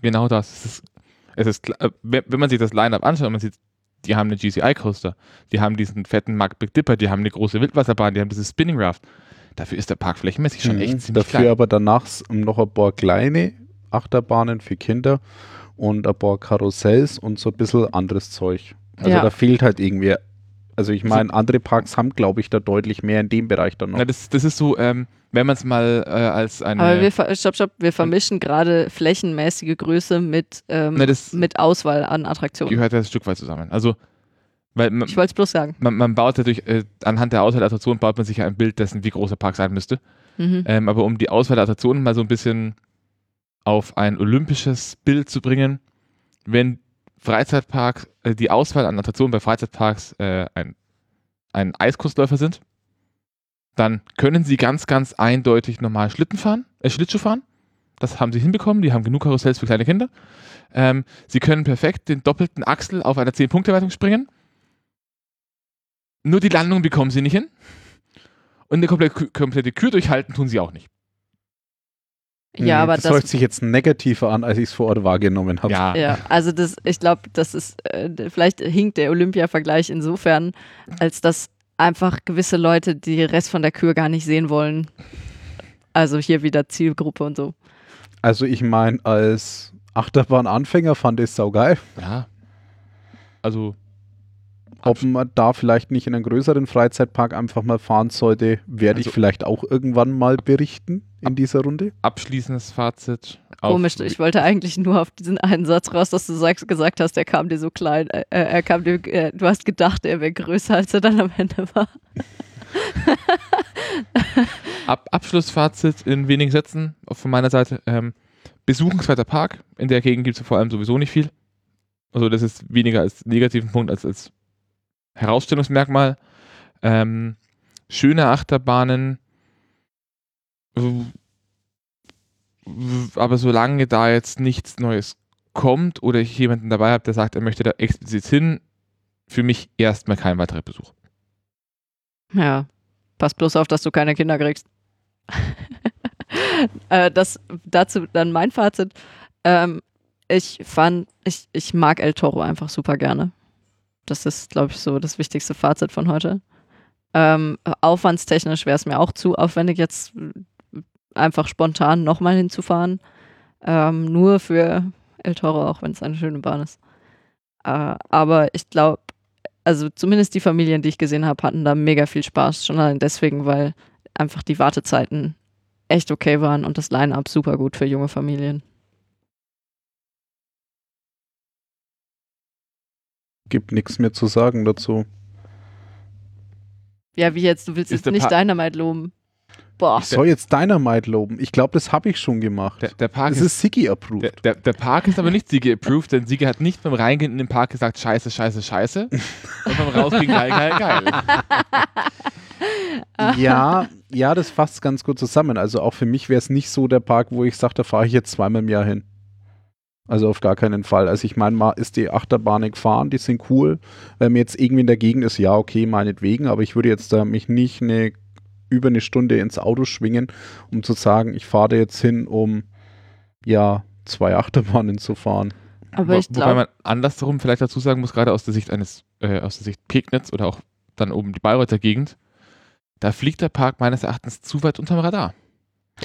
Genau 0.00 0.28
das. 0.28 0.50
Es 0.50 0.64
ist, 0.64 0.84
es 1.36 1.46
ist, 1.46 1.80
äh, 1.80 1.90
wenn 2.02 2.40
man 2.40 2.48
sich 2.48 2.58
das 2.58 2.72
Line-Up 2.72 3.04
anschaut, 3.04 3.30
man 3.30 3.40
sieht, 3.40 3.54
die 4.06 4.16
haben 4.16 4.28
eine 4.28 4.36
GCI-Coaster, 4.38 5.14
die 5.52 5.60
haben 5.60 5.76
diesen 5.76 6.04
fetten 6.06 6.36
Mark 6.36 6.58
Big 6.58 6.72
Dipper, 6.72 6.96
die 6.96 7.10
haben 7.10 7.20
eine 7.20 7.30
große 7.30 7.60
Wildwasserbahn, 7.60 8.14
die 8.14 8.20
haben 8.20 8.30
dieses 8.30 8.48
Spinning 8.48 8.80
Raft. 8.80 9.02
Dafür 9.56 9.76
ist 9.78 9.90
der 9.90 9.96
Park 9.96 10.18
flächenmäßig 10.18 10.62
schon 10.62 10.80
echt 10.80 10.94
Mhm. 10.94 11.00
ziemlich 11.00 11.24
Dafür 11.24 11.40
klein. 11.40 11.52
aber 11.52 11.66
danach 11.66 12.06
noch 12.30 12.58
ein 12.58 12.70
paar 12.70 12.92
kleine 12.92 13.52
Achterbahnen 13.90 14.60
für 14.62 14.76
Kinder 14.76 15.20
und 15.76 16.06
ein 16.06 16.14
paar 16.14 16.38
Karussells 16.38 17.18
und 17.18 17.38
so 17.38 17.50
ein 17.50 17.56
bisschen 17.56 17.92
anderes 17.92 18.30
Zeug. 18.30 18.74
Also 18.96 19.10
Ja. 19.10 19.22
da 19.22 19.30
fehlt 19.30 19.62
halt 19.62 19.80
irgendwie. 19.80 20.14
Also 20.74 20.92
ich 20.92 21.04
meine, 21.04 21.32
andere 21.34 21.60
Parks 21.60 21.96
haben, 21.98 22.10
glaube 22.10 22.40
ich, 22.40 22.48
da 22.48 22.58
deutlich 22.58 23.02
mehr 23.02 23.20
in 23.20 23.28
dem 23.28 23.46
Bereich 23.46 23.76
dann 23.76 23.90
noch. 23.90 23.98
Na, 23.98 24.04
das, 24.06 24.30
das 24.30 24.42
ist 24.42 24.56
so, 24.56 24.78
ähm, 24.78 25.06
wenn 25.30 25.46
man 25.46 25.54
es 25.54 25.64
mal 25.64 26.02
äh, 26.06 26.10
als 26.10 26.62
eine. 26.62 26.82
Aber 26.82 27.00
wir, 27.00 27.12
ver- 27.12 27.34
stopp, 27.34 27.54
stopp, 27.54 27.72
wir 27.78 27.92
vermischen 27.92 28.40
gerade 28.40 28.88
flächenmäßige 28.88 29.76
Größe 29.76 30.20
mit, 30.20 30.62
ähm, 30.68 30.94
Na, 30.96 31.04
das 31.04 31.32
mit 31.34 31.58
Auswahl 31.58 32.04
an 32.04 32.24
Attraktionen. 32.24 32.74
gehört 32.74 32.92
ja 32.94 33.00
ein 33.00 33.04
Stück 33.04 33.26
weit 33.26 33.36
zusammen. 33.36 33.70
Also, 33.70 33.96
weil 34.74 34.90
man, 34.90 35.06
Ich 35.08 35.16
wollte 35.18 35.30
es 35.30 35.34
bloß 35.34 35.50
sagen. 35.50 35.76
man, 35.78 35.94
man 35.94 36.14
baut 36.14 36.38
natürlich, 36.38 36.66
äh, 36.66 36.84
anhand 37.04 37.34
der 37.34 37.42
Auswahl 37.42 37.60
der 37.60 37.66
Attraktionen 37.66 37.98
baut 37.98 38.16
man 38.16 38.24
sich 38.24 38.38
ja 38.38 38.46
ein 38.46 38.54
Bild 38.54 38.78
dessen, 38.78 39.04
wie 39.04 39.10
groß 39.10 39.28
der 39.28 39.36
Park 39.36 39.56
sein 39.56 39.72
müsste. 39.74 40.00
Mhm. 40.38 40.64
Ähm, 40.66 40.88
aber 40.88 41.04
um 41.04 41.18
die 41.18 41.28
Auswahl 41.28 41.56
der 41.56 41.64
Attraktionen 41.64 42.02
mal 42.02 42.14
so 42.14 42.22
ein 42.22 42.28
bisschen 42.28 42.74
auf 43.64 43.96
ein 43.96 44.18
olympisches 44.18 44.96
Bild 44.96 45.28
zu 45.28 45.40
bringen, 45.40 45.80
wenn 46.46 46.80
Freizeitpark, 47.18 48.08
äh, 48.24 48.34
die 48.34 48.50
Auswahl 48.50 48.86
an 48.86 48.98
Attraktionen 48.98 49.30
bei 49.30 49.40
Freizeitparks 49.40 50.12
äh, 50.18 50.46
ein, 50.54 50.74
ein 51.52 51.74
Eiskunstläufer 51.76 52.36
sind, 52.36 52.60
dann 53.76 54.02
können 54.16 54.44
sie 54.44 54.56
ganz, 54.56 54.86
ganz 54.86 55.12
eindeutig 55.14 55.80
normal 55.80 56.10
Schlitten 56.10 56.38
fahren, 56.38 56.66
äh, 56.80 56.90
Schlittschuh 56.90 57.18
fahren. 57.18 57.42
Das 57.98 58.18
haben 58.18 58.32
sie 58.32 58.40
hinbekommen, 58.40 58.82
die 58.82 58.92
haben 58.92 59.04
genug 59.04 59.22
Karussells 59.22 59.60
für 59.60 59.66
kleine 59.66 59.84
Kinder. 59.84 60.08
Ähm, 60.74 61.04
sie 61.28 61.38
können 61.38 61.62
perfekt 61.62 62.08
den 62.08 62.22
doppelten 62.22 62.64
Achsel 62.64 63.02
auf 63.02 63.18
einer 63.18 63.30
10-Punkte-Wertung 63.30 63.90
springen. 63.90 64.28
Nur 66.24 66.40
die 66.40 66.48
Landung 66.48 66.82
bekommen 66.82 67.10
sie 67.10 67.22
nicht 67.22 67.32
hin. 67.32 67.48
Und 68.68 68.78
eine 68.78 68.86
komplette 68.88 69.72
Kür 69.72 69.90
durchhalten 69.90 70.34
tun 70.34 70.48
sie 70.48 70.58
auch 70.58 70.72
nicht. 70.72 70.88
Ja, 72.58 72.82
aber 72.82 72.94
das, 72.94 73.04
das, 73.04 73.12
hört 73.12 73.28
sich 73.28 73.40
jetzt 73.40 73.62
negativer 73.62 74.30
an, 74.30 74.44
als 74.44 74.58
ich 74.58 74.64
es 74.64 74.72
vor 74.72 74.88
Ort 74.88 75.02
wahrgenommen 75.02 75.62
habe. 75.62 75.72
Ja, 75.72 75.96
Ja, 75.96 76.18
also 76.28 76.52
das, 76.52 76.76
ich 76.84 77.00
glaube, 77.00 77.22
das 77.32 77.54
ist, 77.54 77.82
äh, 77.84 78.10
vielleicht 78.28 78.60
hinkt 78.60 78.98
der 78.98 79.10
Olympia-Vergleich 79.10 79.88
insofern, 79.88 80.52
als 80.98 81.22
dass 81.22 81.48
einfach 81.78 82.18
gewisse 82.24 82.58
Leute 82.58 82.94
die 82.94 83.22
Rest 83.24 83.48
von 83.48 83.62
der 83.62 83.72
Kür 83.72 83.94
gar 83.94 84.10
nicht 84.10 84.26
sehen 84.26 84.50
wollen. 84.50 84.86
Also 85.94 86.18
hier 86.18 86.42
wieder 86.42 86.68
Zielgruppe 86.68 87.24
und 87.24 87.36
so. 87.36 87.54
Also 88.20 88.44
ich 88.44 88.62
meine, 88.62 88.98
als 89.04 89.72
Achterbahn-Anfänger 89.94 90.94
fand 90.94 91.20
ich 91.20 91.24
es 91.24 91.36
saugeil. 91.36 91.78
ja. 92.00 92.26
Also, 93.42 93.74
Ob 94.84 95.02
man 95.02 95.30
da 95.34 95.52
vielleicht 95.52 95.90
nicht 95.90 96.06
in 96.06 96.14
einen 96.14 96.24
größeren 96.24 96.66
Freizeitpark 96.66 97.34
einfach 97.34 97.62
mal 97.62 97.78
fahren 97.78 98.10
sollte, 98.10 98.60
werde 98.66 98.98
Also- 98.98 99.08
ich 99.08 99.14
vielleicht 99.14 99.44
auch 99.44 99.64
irgendwann 99.68 100.12
mal 100.12 100.36
berichten 100.36 101.02
in 101.20 101.34
dieser 101.36 101.60
Runde. 101.60 101.92
abschließendes 102.02 102.72
Fazit. 102.72 103.38
Komisch, 103.60 104.00
ich 104.00 104.18
wollte 104.18 104.42
eigentlich 104.42 104.76
nur 104.76 105.00
auf 105.00 105.12
diesen 105.12 105.38
einen 105.38 105.66
Satz 105.66 105.94
raus, 105.94 106.10
dass 106.10 106.26
du 106.26 106.32
sagst, 106.34 106.66
gesagt 106.66 106.98
hast, 106.98 107.16
er 107.16 107.24
kam 107.24 107.48
dir 107.48 107.58
so 107.58 107.70
klein, 107.70 108.08
äh, 108.10 108.24
er 108.30 108.62
kam 108.64 108.82
dir, 108.82 108.94
äh, 109.06 109.30
du 109.32 109.46
hast 109.46 109.64
gedacht, 109.64 110.04
er 110.04 110.20
wäre 110.20 110.32
größer, 110.32 110.74
als 110.74 110.92
er 110.94 111.00
dann 111.00 111.20
am 111.20 111.30
Ende 111.36 111.66
war. 111.74 111.88
Ab 114.86 115.08
Abschlussfazit 115.12 116.02
in 116.06 116.28
wenigen 116.28 116.50
Sätzen 116.50 116.94
von 117.10 117.30
meiner 117.30 117.50
Seite. 117.50 117.80
Ähm, 117.86 118.14
besuchenswerter 118.66 119.24
Park. 119.24 119.60
In 119.78 119.88
der 119.88 120.00
Gegend 120.00 120.24
gibt 120.24 120.38
es 120.40 120.46
vor 120.46 120.58
allem 120.58 120.70
sowieso 120.70 120.98
nicht 120.98 121.10
viel. 121.10 121.30
Also 122.12 122.28
das 122.28 122.42
ist 122.42 122.64
weniger 122.72 123.00
als 123.00 123.24
negativen 123.26 123.70
Punkt 123.70 123.90
als 123.90 124.04
als 124.04 124.30
Herausstellungsmerkmal. 125.14 126.16
Ähm, 126.82 127.36
schöne 127.88 128.26
Achterbahnen. 128.26 129.18
Aber 133.16 133.38
solange 133.38 133.86
da 133.86 134.10
jetzt 134.10 134.40
nichts 134.40 134.78
Neues 134.78 135.16
kommt 135.52 136.02
oder 136.02 136.20
ich 136.20 136.36
jemanden 136.38 136.70
dabei 136.70 136.92
habe, 136.92 137.04
der 137.04 137.14
sagt, 137.14 137.34
er 137.34 137.42
möchte 137.42 137.62
da 137.62 137.72
explizit 137.72 138.26
hin, 138.26 138.60
für 139.28 139.42
mich 139.42 139.70
erstmal 139.76 140.16
kein 140.16 140.38
weiterer 140.38 140.62
Besuch. 140.62 140.92
Ja, 142.32 142.66
pass 143.18 143.34
bloß 143.34 143.56
auf, 143.56 143.68
dass 143.68 143.82
du 143.82 143.90
keine 143.90 144.14
Kinder 144.14 144.38
kriegst. 144.38 144.66
äh, 146.88 147.10
das 147.10 147.38
dazu 147.64 148.06
dann 148.12 148.32
mein 148.32 148.50
Fazit. 148.50 148.92
Ähm, 149.44 149.82
ich 150.28 150.60
fand, 150.62 151.08
ich, 151.24 151.48
ich 151.52 151.74
mag 151.74 152.00
El 152.00 152.14
Toro 152.14 152.40
einfach 152.40 152.68
super 152.68 152.96
gerne. 152.96 153.32
Das 154.06 154.26
ist, 154.26 154.50
glaube 154.50 154.72
ich, 154.72 154.78
so 154.78 154.98
das 154.98 155.18
wichtigste 155.18 155.54
Fazit 155.54 155.92
von 155.92 156.08
heute. 156.08 156.40
Ähm, 157.14 157.58
aufwandstechnisch 157.80 158.66
wäre 158.66 158.76
es 158.76 158.86
mir 158.86 158.98
auch 158.98 159.12
zu 159.12 159.34
aufwendig, 159.34 159.78
jetzt 159.78 160.14
äh, 160.16 160.80
einfach 161.14 161.46
spontan 161.46 162.04
nochmal 162.04 162.36
hinzufahren. 162.36 163.00
Ähm, 163.64 164.06
nur 164.06 164.40
für 164.40 164.90
El 165.22 165.34
Toro, 165.34 165.68
auch 165.68 165.82
wenn 165.82 165.92
es 165.92 166.02
eine 166.02 166.16
schöne 166.16 166.38
Bahn 166.38 166.62
ist. 166.62 166.80
Äh, 167.64 167.94
aber 168.08 168.54
ich 168.54 168.70
glaube, 168.70 169.00
also 169.64 169.88
zumindest 169.90 170.34
die 170.34 170.40
Familien, 170.40 170.82
die 170.82 170.88
ich 170.88 170.98
gesehen 170.98 171.26
habe, 171.26 171.42
hatten 171.46 171.64
da 171.64 171.74
mega 171.74 172.06
viel 172.06 172.22
Spaß. 172.22 172.66
Schon 172.66 172.78
allein 172.78 172.98
deswegen, 172.98 173.44
weil 173.46 173.74
einfach 174.14 174.42
die 174.42 174.58
Wartezeiten 174.58 175.36
echt 175.88 176.10
okay 176.10 176.40
waren 176.40 176.64
und 176.64 176.78
das 176.78 176.90
Line-Up 176.90 177.28
super 177.28 177.56
gut 177.56 177.76
für 177.76 177.84
junge 177.84 178.08
Familien. 178.08 178.62
Gibt 183.48 183.72
nichts 183.72 183.98
mehr 183.98 184.12
zu 184.12 184.26
sagen 184.26 184.64
dazu. 184.64 185.04
Ja, 187.16 187.34
wie 187.34 187.42
jetzt? 187.42 187.68
Du 187.68 187.76
willst 187.76 187.92
Ist 187.92 188.06
jetzt 188.06 188.12
nicht 188.12 188.28
Pa- 188.28 188.40
Dynamite 188.40 188.78
loben. 188.78 189.12
Boah. 189.78 189.98
Ich 189.98 190.06
soll 190.06 190.28
jetzt 190.28 190.52
Dynamite 190.52 191.10
loben. 191.10 191.38
Ich 191.40 191.50
glaube, 191.52 191.72
das 191.72 191.90
habe 191.92 192.08
ich 192.08 192.18
schon 192.18 192.40
gemacht. 192.40 192.80
Der, 192.82 192.90
der 192.90 193.08
Park 193.08 193.30
das 193.30 193.40
ist 193.40 193.46
ist 193.46 193.60
Sigi 193.60 193.88
approved. 193.88 194.22
Der, 194.22 194.30
der, 194.42 194.54
der 194.54 194.72
Park 194.74 195.08
ist 195.08 195.18
aber 195.18 195.30
nicht 195.30 195.48
Sigi 195.48 195.72
approved, 195.72 196.12
denn 196.12 196.26
Sigi 196.26 196.44
hat 196.44 196.60
nicht 196.60 196.82
beim 196.82 196.94
Reingehen 196.94 197.32
in 197.32 197.38
den 197.38 197.48
Park 197.48 197.70
gesagt, 197.70 197.98
scheiße, 197.98 198.30
scheiße, 198.30 198.62
scheiße. 198.62 199.08
Und 199.64 199.78
beim 199.78 199.88
Rausgehen, 199.88 200.28
geil, 200.28 200.50
geil, 200.50 200.72
geil. 200.78 201.22
ja, 203.36 203.88
ja, 204.12 204.34
das 204.34 204.50
fasst 204.50 204.80
ganz 204.82 205.04
gut 205.04 205.18
zusammen. 205.18 205.58
Also 205.58 205.80
auch 205.82 205.94
für 205.94 206.06
mich 206.06 206.28
wäre 206.28 206.38
es 206.38 206.48
nicht 206.48 206.70
so 206.70 206.86
der 206.86 207.00
Park, 207.00 207.28
wo 207.30 207.44
ich 207.44 207.56
sage, 207.56 207.74
da 207.74 207.82
fahre 207.82 208.06
ich 208.06 208.12
jetzt 208.12 208.30
zweimal 208.30 208.62
im 208.62 208.68
Jahr 208.68 208.84
hin. 208.84 209.04
Also 210.08 210.28
auf 210.28 210.40
gar 210.40 210.56
keinen 210.56 210.84
Fall. 210.84 211.08
Also 211.08 211.24
ich 211.24 211.36
meine, 211.36 211.56
mal 211.56 211.70
ist 211.72 211.96
die 211.96 212.10
Achterbahn 212.10 212.70
gefahren, 212.70 213.08
die 213.10 213.18
sind 213.18 213.48
cool. 213.50 213.78
Wenn 214.18 214.32
mir 214.32 214.40
jetzt 214.40 214.58
irgendwie 214.58 214.80
in 214.80 214.86
der 214.86 214.96
Gegend 214.96 215.24
ist, 215.24 215.38
ja, 215.38 215.54
okay, 215.56 215.86
meinetwegen, 215.86 216.46
aber 216.48 216.62
ich 216.62 216.74
würde 216.74 216.88
jetzt 216.88 217.12
da 217.12 217.24
mich 217.24 217.48
nicht 217.48 217.82
eine, 217.82 218.12
über 218.68 218.88
eine 218.88 219.00
Stunde 219.00 219.38
ins 219.38 219.58
Auto 219.58 219.84
schwingen, 219.84 220.26
um 220.70 220.82
zu 220.82 220.94
sagen, 220.94 221.34
ich 221.34 221.46
fahre 221.46 221.68
da 221.68 221.76
jetzt 221.76 222.00
hin, 222.00 222.26
um 222.26 222.64
ja, 223.46 223.84
zwei 224.04 224.36
Achterbahnen 224.36 224.98
zu 224.98 225.14
fahren. 225.14 225.54
Aber 225.92 226.14
Wo- 226.14 226.18
ich 226.18 226.28
Wobei 226.30 226.34
glaube, 226.40 226.54
man 226.54 226.66
andersrum 226.82 227.38
vielleicht 227.38 227.62
dazu 227.62 227.78
sagen 227.78 228.00
muss, 228.00 228.12
gerade 228.12 228.32
aus 228.32 228.44
der 228.44 228.54
Sicht 228.54 228.70
eines, 228.70 229.04
äh, 229.20 229.40
aus 229.40 229.58
der 229.58 229.64
Sicht 229.64 229.86
Pegnitz 229.88 230.32
oder 230.32 230.46
auch 230.46 230.60
dann 230.96 231.12
oben 231.12 231.32
die 231.32 231.40
Bayreuther 231.40 231.78
Gegend, 231.78 232.16
da 232.98 233.12
fliegt 233.12 233.40
der 233.40 233.48
Park 233.50 233.78
meines 233.80 234.02
Erachtens 234.02 234.40
zu 234.42 234.62
weit 234.62 234.78
unterm 234.78 234.98
Radar. 234.98 235.34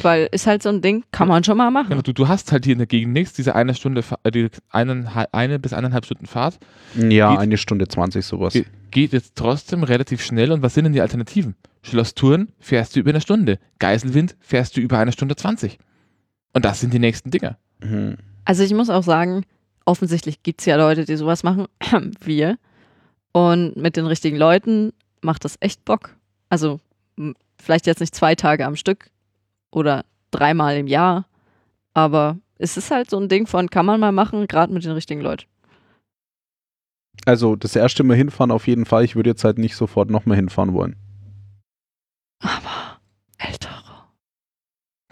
Weil 0.01 0.27
ist 0.31 0.45
halt 0.47 0.61
so 0.63 0.69
ein 0.69 0.81
Ding, 0.81 1.03
kann 1.11 1.27
man 1.27 1.43
schon 1.43 1.57
mal 1.57 1.71
machen. 1.71 1.89
Genau, 1.89 2.01
du, 2.01 2.13
du 2.13 2.27
hast 2.27 2.51
halt 2.51 2.65
hier 2.65 2.73
in 2.73 2.77
der 2.79 2.87
Gegend 2.87 3.13
nichts, 3.13 3.33
diese 3.33 3.55
eine 3.55 3.73
Stunde, 3.73 4.03
äh, 4.23 4.31
die 4.31 4.49
einen, 4.69 5.07
eine 5.31 5.59
bis 5.59 5.73
eineinhalb 5.73 6.05
Stunden 6.05 6.25
Fahrt, 6.27 6.59
Ja, 6.95 7.31
Geht- 7.31 7.39
eine 7.39 7.57
Stunde 7.57 7.87
20 7.87 8.25
sowas. 8.25 8.53
Ge 8.53 8.65
geht 8.91 9.13
jetzt 9.13 9.35
trotzdem 9.35 9.83
relativ 9.83 10.23
schnell. 10.23 10.51
Und 10.51 10.61
was 10.61 10.73
sind 10.73 10.85
denn 10.85 10.93
die 10.93 11.01
Alternativen? 11.01 11.55
Schloss 11.83 12.13
Thurn 12.15 12.49
fährst 12.59 12.95
du 12.95 12.99
über 12.99 13.09
eine 13.11 13.21
Stunde. 13.21 13.59
Geiselwind 13.79 14.35
fährst 14.39 14.77
du 14.77 14.81
über 14.81 14.97
eine 14.97 15.11
Stunde 15.11 15.35
20. 15.35 15.77
Und 16.53 16.63
das 16.65 16.79
sind 16.79 16.93
die 16.93 16.99
nächsten 16.99 17.29
Dinger. 17.31 17.57
Mhm. 17.83 18.17
Also 18.45 18.63
ich 18.63 18.73
muss 18.73 18.89
auch 18.89 19.03
sagen, 19.03 19.43
offensichtlich 19.85 20.41
gibt 20.43 20.61
es 20.61 20.65
ja 20.65 20.77
Leute, 20.77 21.05
die 21.05 21.15
sowas 21.17 21.43
machen, 21.43 21.65
wir. 22.23 22.57
Und 23.33 23.75
mit 23.77 23.97
den 23.97 24.05
richtigen 24.07 24.37
Leuten 24.37 24.93
macht 25.21 25.45
das 25.45 25.57
echt 25.59 25.83
Bock. 25.85 26.15
Also 26.49 26.79
vielleicht 27.61 27.85
jetzt 27.87 27.99
nicht 27.99 28.15
zwei 28.15 28.35
Tage 28.35 28.65
am 28.65 28.75
Stück 28.75 29.09
oder 29.77 30.05
dreimal 30.31 30.75
im 30.77 30.87
Jahr, 30.87 31.27
aber 31.93 32.37
es 32.57 32.77
ist 32.77 32.89
halt 32.89 33.09
so 33.11 33.19
ein 33.19 33.29
Ding 33.29 33.45
von, 33.45 33.69
kann 33.69 33.85
man 33.85 33.99
mal 33.99 34.11
machen, 34.11 34.47
gerade 34.47 34.73
mit 34.73 34.83
den 34.83 34.91
richtigen 34.91 35.21
Leuten. 35.21 35.45
Also 37.25 37.55
das 37.55 37.75
erste 37.75 38.03
Mal 38.03 38.17
hinfahren 38.17 38.51
auf 38.51 38.67
jeden 38.67 38.85
Fall. 38.85 39.03
Ich 39.03 39.15
würde 39.15 39.29
jetzt 39.29 39.43
halt 39.43 39.57
nicht 39.59 39.75
sofort 39.75 40.09
nochmal 40.09 40.37
hinfahren 40.37 40.73
wollen. 40.73 40.95
Aber 42.39 42.99
El 43.37 43.55
Toro. 43.57 44.05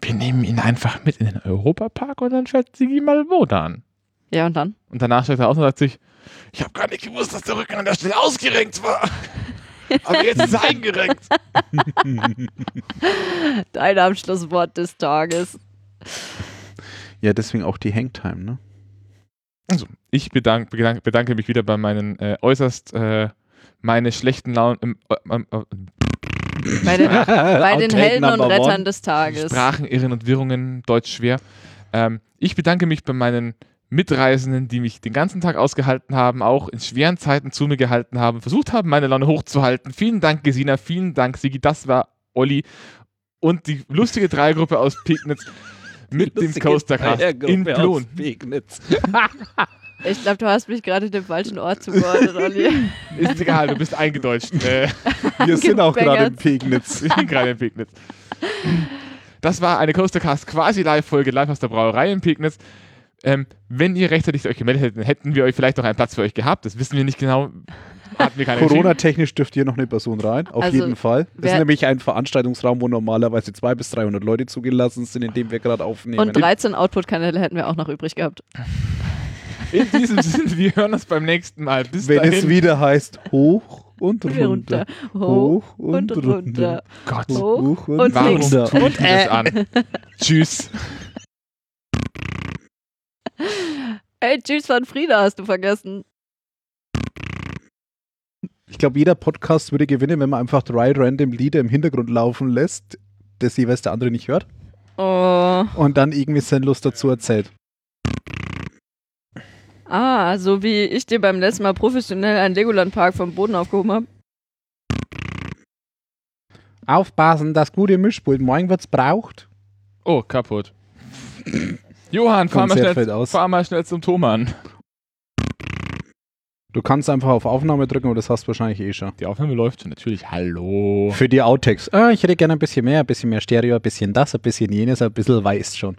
Wir 0.02 0.14
nehmen 0.14 0.44
ihn 0.44 0.60
einfach 0.60 1.04
mit 1.04 1.18
in 1.18 1.28
den 1.28 1.42
Europapark 1.42 2.22
und 2.22 2.32
dann 2.32 2.48
fährt 2.48 2.76
Sigi 2.76 3.02
mal 3.02 3.26
wo 3.30 3.44
an. 3.44 3.84
Ja, 4.32 4.48
und 4.48 4.56
dann? 4.56 4.76
Und 4.90 5.02
danach 5.02 5.24
steigt 5.24 5.40
er 5.40 5.50
aus 5.50 5.58
und 5.58 5.64
sagt 5.64 5.78
sich, 5.78 6.00
ich 6.52 6.62
habe 6.62 6.74
gar 6.74 6.88
nicht 6.88 7.04
gewusst, 7.04 7.34
dass 7.34 7.42
der 7.44 7.58
Rücken 7.58 7.76
an 7.76 7.86
der 7.86 7.94
Stelle 7.94 8.18
ausgerenkt 8.18 8.82
war. 8.82 9.08
Aber 10.04 10.24
jetzt 10.24 10.42
ist 10.44 10.54
er 10.54 10.64
eingerenkt. 10.64 11.24
Dein 13.72 14.00
Abschlusswort 14.00 14.78
des 14.78 14.98
Tages. 14.98 15.60
ja, 17.22 17.34
deswegen 17.34 17.64
auch 17.64 17.78
die 17.78 17.94
Hangtime, 17.94 18.44
ne? 18.44 18.58
Also, 19.68 19.88
ich 20.12 20.30
bedank, 20.30 20.70
bedank, 20.70 21.04
bedanke 21.04 21.34
mich 21.36 21.48
wieder 21.48 21.64
bei 21.64 21.78
meinen 21.78 22.20
äh, 22.20 22.38
äußerst 22.42 22.94
äh, 22.94 23.30
meine 23.82 24.12
schlechten 24.12 24.54
Launen 24.54 25.00
äh, 25.10 25.16
äh, 25.36 25.44
Bei 26.84 26.98
den, 26.98 27.10
bei 27.10 27.76
den 27.78 27.92
Helden 27.92 28.26
und 28.26 28.42
Rettern 28.42 28.76
one. 28.76 28.84
des 28.84 29.02
Tages. 29.02 29.52
Sprachen, 29.52 29.86
Irren 29.86 30.12
und 30.12 30.26
Wirrungen, 30.28 30.84
Deutsch 30.86 31.16
schwer. 31.16 31.40
Ähm, 31.94 32.20
ich 32.38 32.56
bedanke 32.56 32.86
mich 32.86 33.04
bei 33.04 33.14
meinen 33.14 33.56
Mitreisenden, 33.90 34.68
die 34.68 34.80
mich 34.80 35.02
den 35.02 35.14
ganzen 35.14 35.42
Tag 35.42 35.56
ausgehalten 35.56 36.16
haben, 36.16 36.42
auch 36.42 36.70
in 36.70 36.80
schweren 36.80 37.18
Zeiten 37.18 37.52
zu 37.52 37.68
mir 37.68 37.78
gehalten 37.78 38.20
haben, 38.20 38.42
versucht 38.42 38.74
haben, 38.74 38.90
meine 38.90 39.08
Laune 39.08 39.28
hochzuhalten. 39.28 39.94
Vielen 39.94 40.20
Dank, 40.20 40.44
Gesina, 40.44 40.78
vielen 40.78 41.14
Dank, 41.14 41.38
Sigi, 41.38 41.60
das 41.60 41.88
war 41.88 42.10
Olli 42.34 42.64
und 43.40 43.68
die 43.68 43.84
lustige 43.90 44.28
Dreiergruppe 44.28 44.80
aus 44.80 44.96
Pegnitz 45.04 45.46
mit 46.10 46.40
dem 46.40 46.54
Coastercast 46.54 47.22
in 47.44 47.64
Plon. 47.64 48.06
Ich 50.04 50.22
glaube, 50.22 50.38
du 50.38 50.46
hast 50.46 50.68
mich 50.68 50.84
gerade 50.84 51.10
dem 51.10 51.24
falschen 51.24 51.58
Ort 51.58 51.82
zugeordnet, 51.82 52.36
Olli. 52.36 52.68
Ist 53.18 53.40
egal, 53.40 53.68
du 53.68 53.76
bist 53.76 53.94
eingedeutscht. 53.94 54.54
Äh, 54.66 54.90
Wir 55.46 55.58
sind 55.58 55.80
auch 55.80 55.96
gerade 55.96 56.26
in. 56.26 56.36
Pegnitz. 56.36 57.02
ich 57.02 57.16
bin 57.16 57.26
gerade 57.26 57.52
in 57.52 57.58
Pegnitz. 57.58 57.90
Das 59.42 59.62
war 59.62 59.80
eine 59.80 59.94
Coastercast 59.94 60.48
quasi 60.48 60.82
Live-Folge 60.82 61.32
live 61.32 61.50
aus 61.50 61.60
der 61.60 61.70
Brauerei 61.70 62.12
in 62.12 62.22
Pegnitz. 62.22 62.58
Ähm, 63.26 63.48
wenn 63.70 63.96
ihr 63.96 64.12
rechtzeitig 64.12 64.48
euch 64.48 64.56
gemeldet 64.58 64.84
hättet, 64.84 65.08
hätten 65.08 65.36
wir 65.36 65.44
euch 65.44 65.56
vielleicht 65.56 65.78
noch 65.78 65.84
einen 65.84 65.96
Platz 65.96 66.16
für 66.16 66.22
euch 66.22 66.34
gehabt. 66.34 66.66
Das 66.66 66.78
wissen 66.80 66.96
wir 66.96 67.04
nicht 67.04 67.18
genau. 67.18 67.50
Corona-technisch 68.60 69.34
dürft 69.36 69.56
hier 69.56 69.66
noch 69.66 69.78
eine 69.78 69.88
Person 69.88 70.22
rein, 70.22 70.48
auf 70.48 70.64
Also, 70.64 70.78
jeden 70.78 70.96
Fall. 70.96 71.28
Das 71.38 71.52
ist 71.52 71.58
nämlich 71.58 71.86
ein 71.86 72.00
Veranstaltungsraum, 72.00 72.80
wo 72.80 72.88
normalerweise 72.88 73.52
200 73.52 73.78
bis 73.78 73.90
300 73.90 74.24
Leute 74.24 74.46
zugelassen 74.46 75.06
sind, 75.06 75.24
in 75.24 75.34
dem 75.34 75.52
wir 75.52 75.60
gerade 75.60 75.84
aufnehmen. 75.84 76.20
Und 76.20 76.34
13 76.34 76.76
Output-Kanäle 76.76 77.40
hätten 77.40 77.56
wir 77.56 77.68
auch 77.68 77.76
noch 77.76 77.90
übrig 77.90 78.16
gehabt. 78.16 78.44
In 79.72 79.90
diesem 79.92 80.22
Sinne, 80.22 80.56
wir 80.56 80.76
hören 80.76 80.94
uns 80.94 81.06
beim 81.06 81.26
nächsten 81.26 81.64
Mal. 81.64 81.84
Bis 81.84 82.08
Wenn 82.08 82.18
dahin. 82.18 82.34
es 82.34 82.48
wieder 82.48 82.80
heißt, 82.80 83.20
hoch 83.32 83.86
und 84.00 84.24
runter. 84.24 84.46
Runter, 84.48 84.86
hoch 85.14 85.78
und 85.78 86.16
runter. 86.16 86.84
Gott, 87.06 87.28
Hoch 87.30 87.88
und 87.88 88.14
warum 88.14 88.42
runter. 88.42 88.66
tue 88.70 88.88
ich 88.90 89.00
mir 89.00 89.08
das 89.18 89.28
an? 89.30 89.68
Tschüss. 90.22 90.70
Hey, 94.22 94.40
Jules 94.46 94.68
van 94.68 94.86
Frieda 94.86 95.22
hast 95.22 95.38
du 95.40 95.46
vergessen. 95.46 96.04
Ich 98.68 98.78
glaube, 98.78 98.98
jeder 98.98 99.16
Podcast 99.16 99.72
würde 99.72 99.86
gewinnen, 99.86 100.20
wenn 100.20 100.30
man 100.30 100.40
einfach 100.40 100.64
drei 100.64 100.92
random 100.92 101.32
Lieder 101.32 101.60
im 101.60 101.70
Hintergrund 101.70 102.10
laufen 102.10 102.50
lässt, 102.50 102.98
das 103.40 103.56
jeweils 103.58 103.84
der 103.84 103.92
andere 103.92 104.12
nicht 104.12 104.28
hört. 104.28 104.48
Oh. 104.98 105.64
Und 105.76 105.98
dann 105.98 106.12
irgendwie 106.12 106.42
sinnlos 106.42 106.82
dazu 106.82 107.10
erzählt. 107.10 107.52
Ah, 109.86 110.38
so 110.40 110.64
wie 110.64 110.84
ich 110.86 111.06
dir 111.06 111.22
beim 111.22 111.40
letzten 111.40 111.64
Mal 111.64 111.74
professionell 111.74 112.38
einen 112.38 112.56
Legoland-Park 112.56 113.14
vom 113.14 113.36
Boden 113.36 113.56
aufgehoben 113.56 113.92
habe. 113.92 114.08
Aufpassen, 116.88 117.54
das 117.54 117.72
gute 117.72 117.98
Mischpult. 117.98 118.42
Morgen 118.42 118.70
wird's 118.70 118.88
braucht. 118.88 119.48
Oh, 120.04 120.22
kaputt. 120.22 120.74
Johann, 122.16 122.48
fahr 122.48 122.66
mal, 122.66 122.78
schnell, 122.78 123.26
fahr 123.26 123.48
mal 123.50 123.66
schnell 123.66 123.86
zum 123.86 124.00
Thomann. 124.00 124.54
Du 126.72 126.82
kannst 126.82 127.10
einfach 127.10 127.28
auf 127.28 127.46
Aufnahme 127.46 127.88
drücken, 127.88 128.08
aber 128.08 128.16
das 128.16 128.30
hast 128.30 128.44
du 128.44 128.48
wahrscheinlich 128.48 128.80
eh 128.80 128.94
schon. 128.94 129.12
Die 129.20 129.26
Aufnahme 129.26 129.54
läuft 129.54 129.82
schon, 129.82 129.90
natürlich. 129.90 130.32
Hallo. 130.32 131.12
Für 131.12 131.28
die 131.28 131.42
Outtakes. 131.42 131.90
Ah, 131.90 132.12
ich 132.12 132.24
hätte 132.24 132.38
gerne 132.38 132.54
ein 132.54 132.60
bisschen 132.60 132.86
mehr, 132.86 133.02
ein 133.02 133.06
bisschen 133.06 133.30
mehr 133.30 133.42
Stereo, 133.42 133.76
ein 133.76 133.82
bisschen 133.82 134.14
das, 134.14 134.34
ein 134.34 134.40
bisschen 134.40 134.72
jenes, 134.72 135.02
ein 135.02 135.12
bisschen 135.12 135.44
weiß 135.44 135.76
schon. 135.76 135.98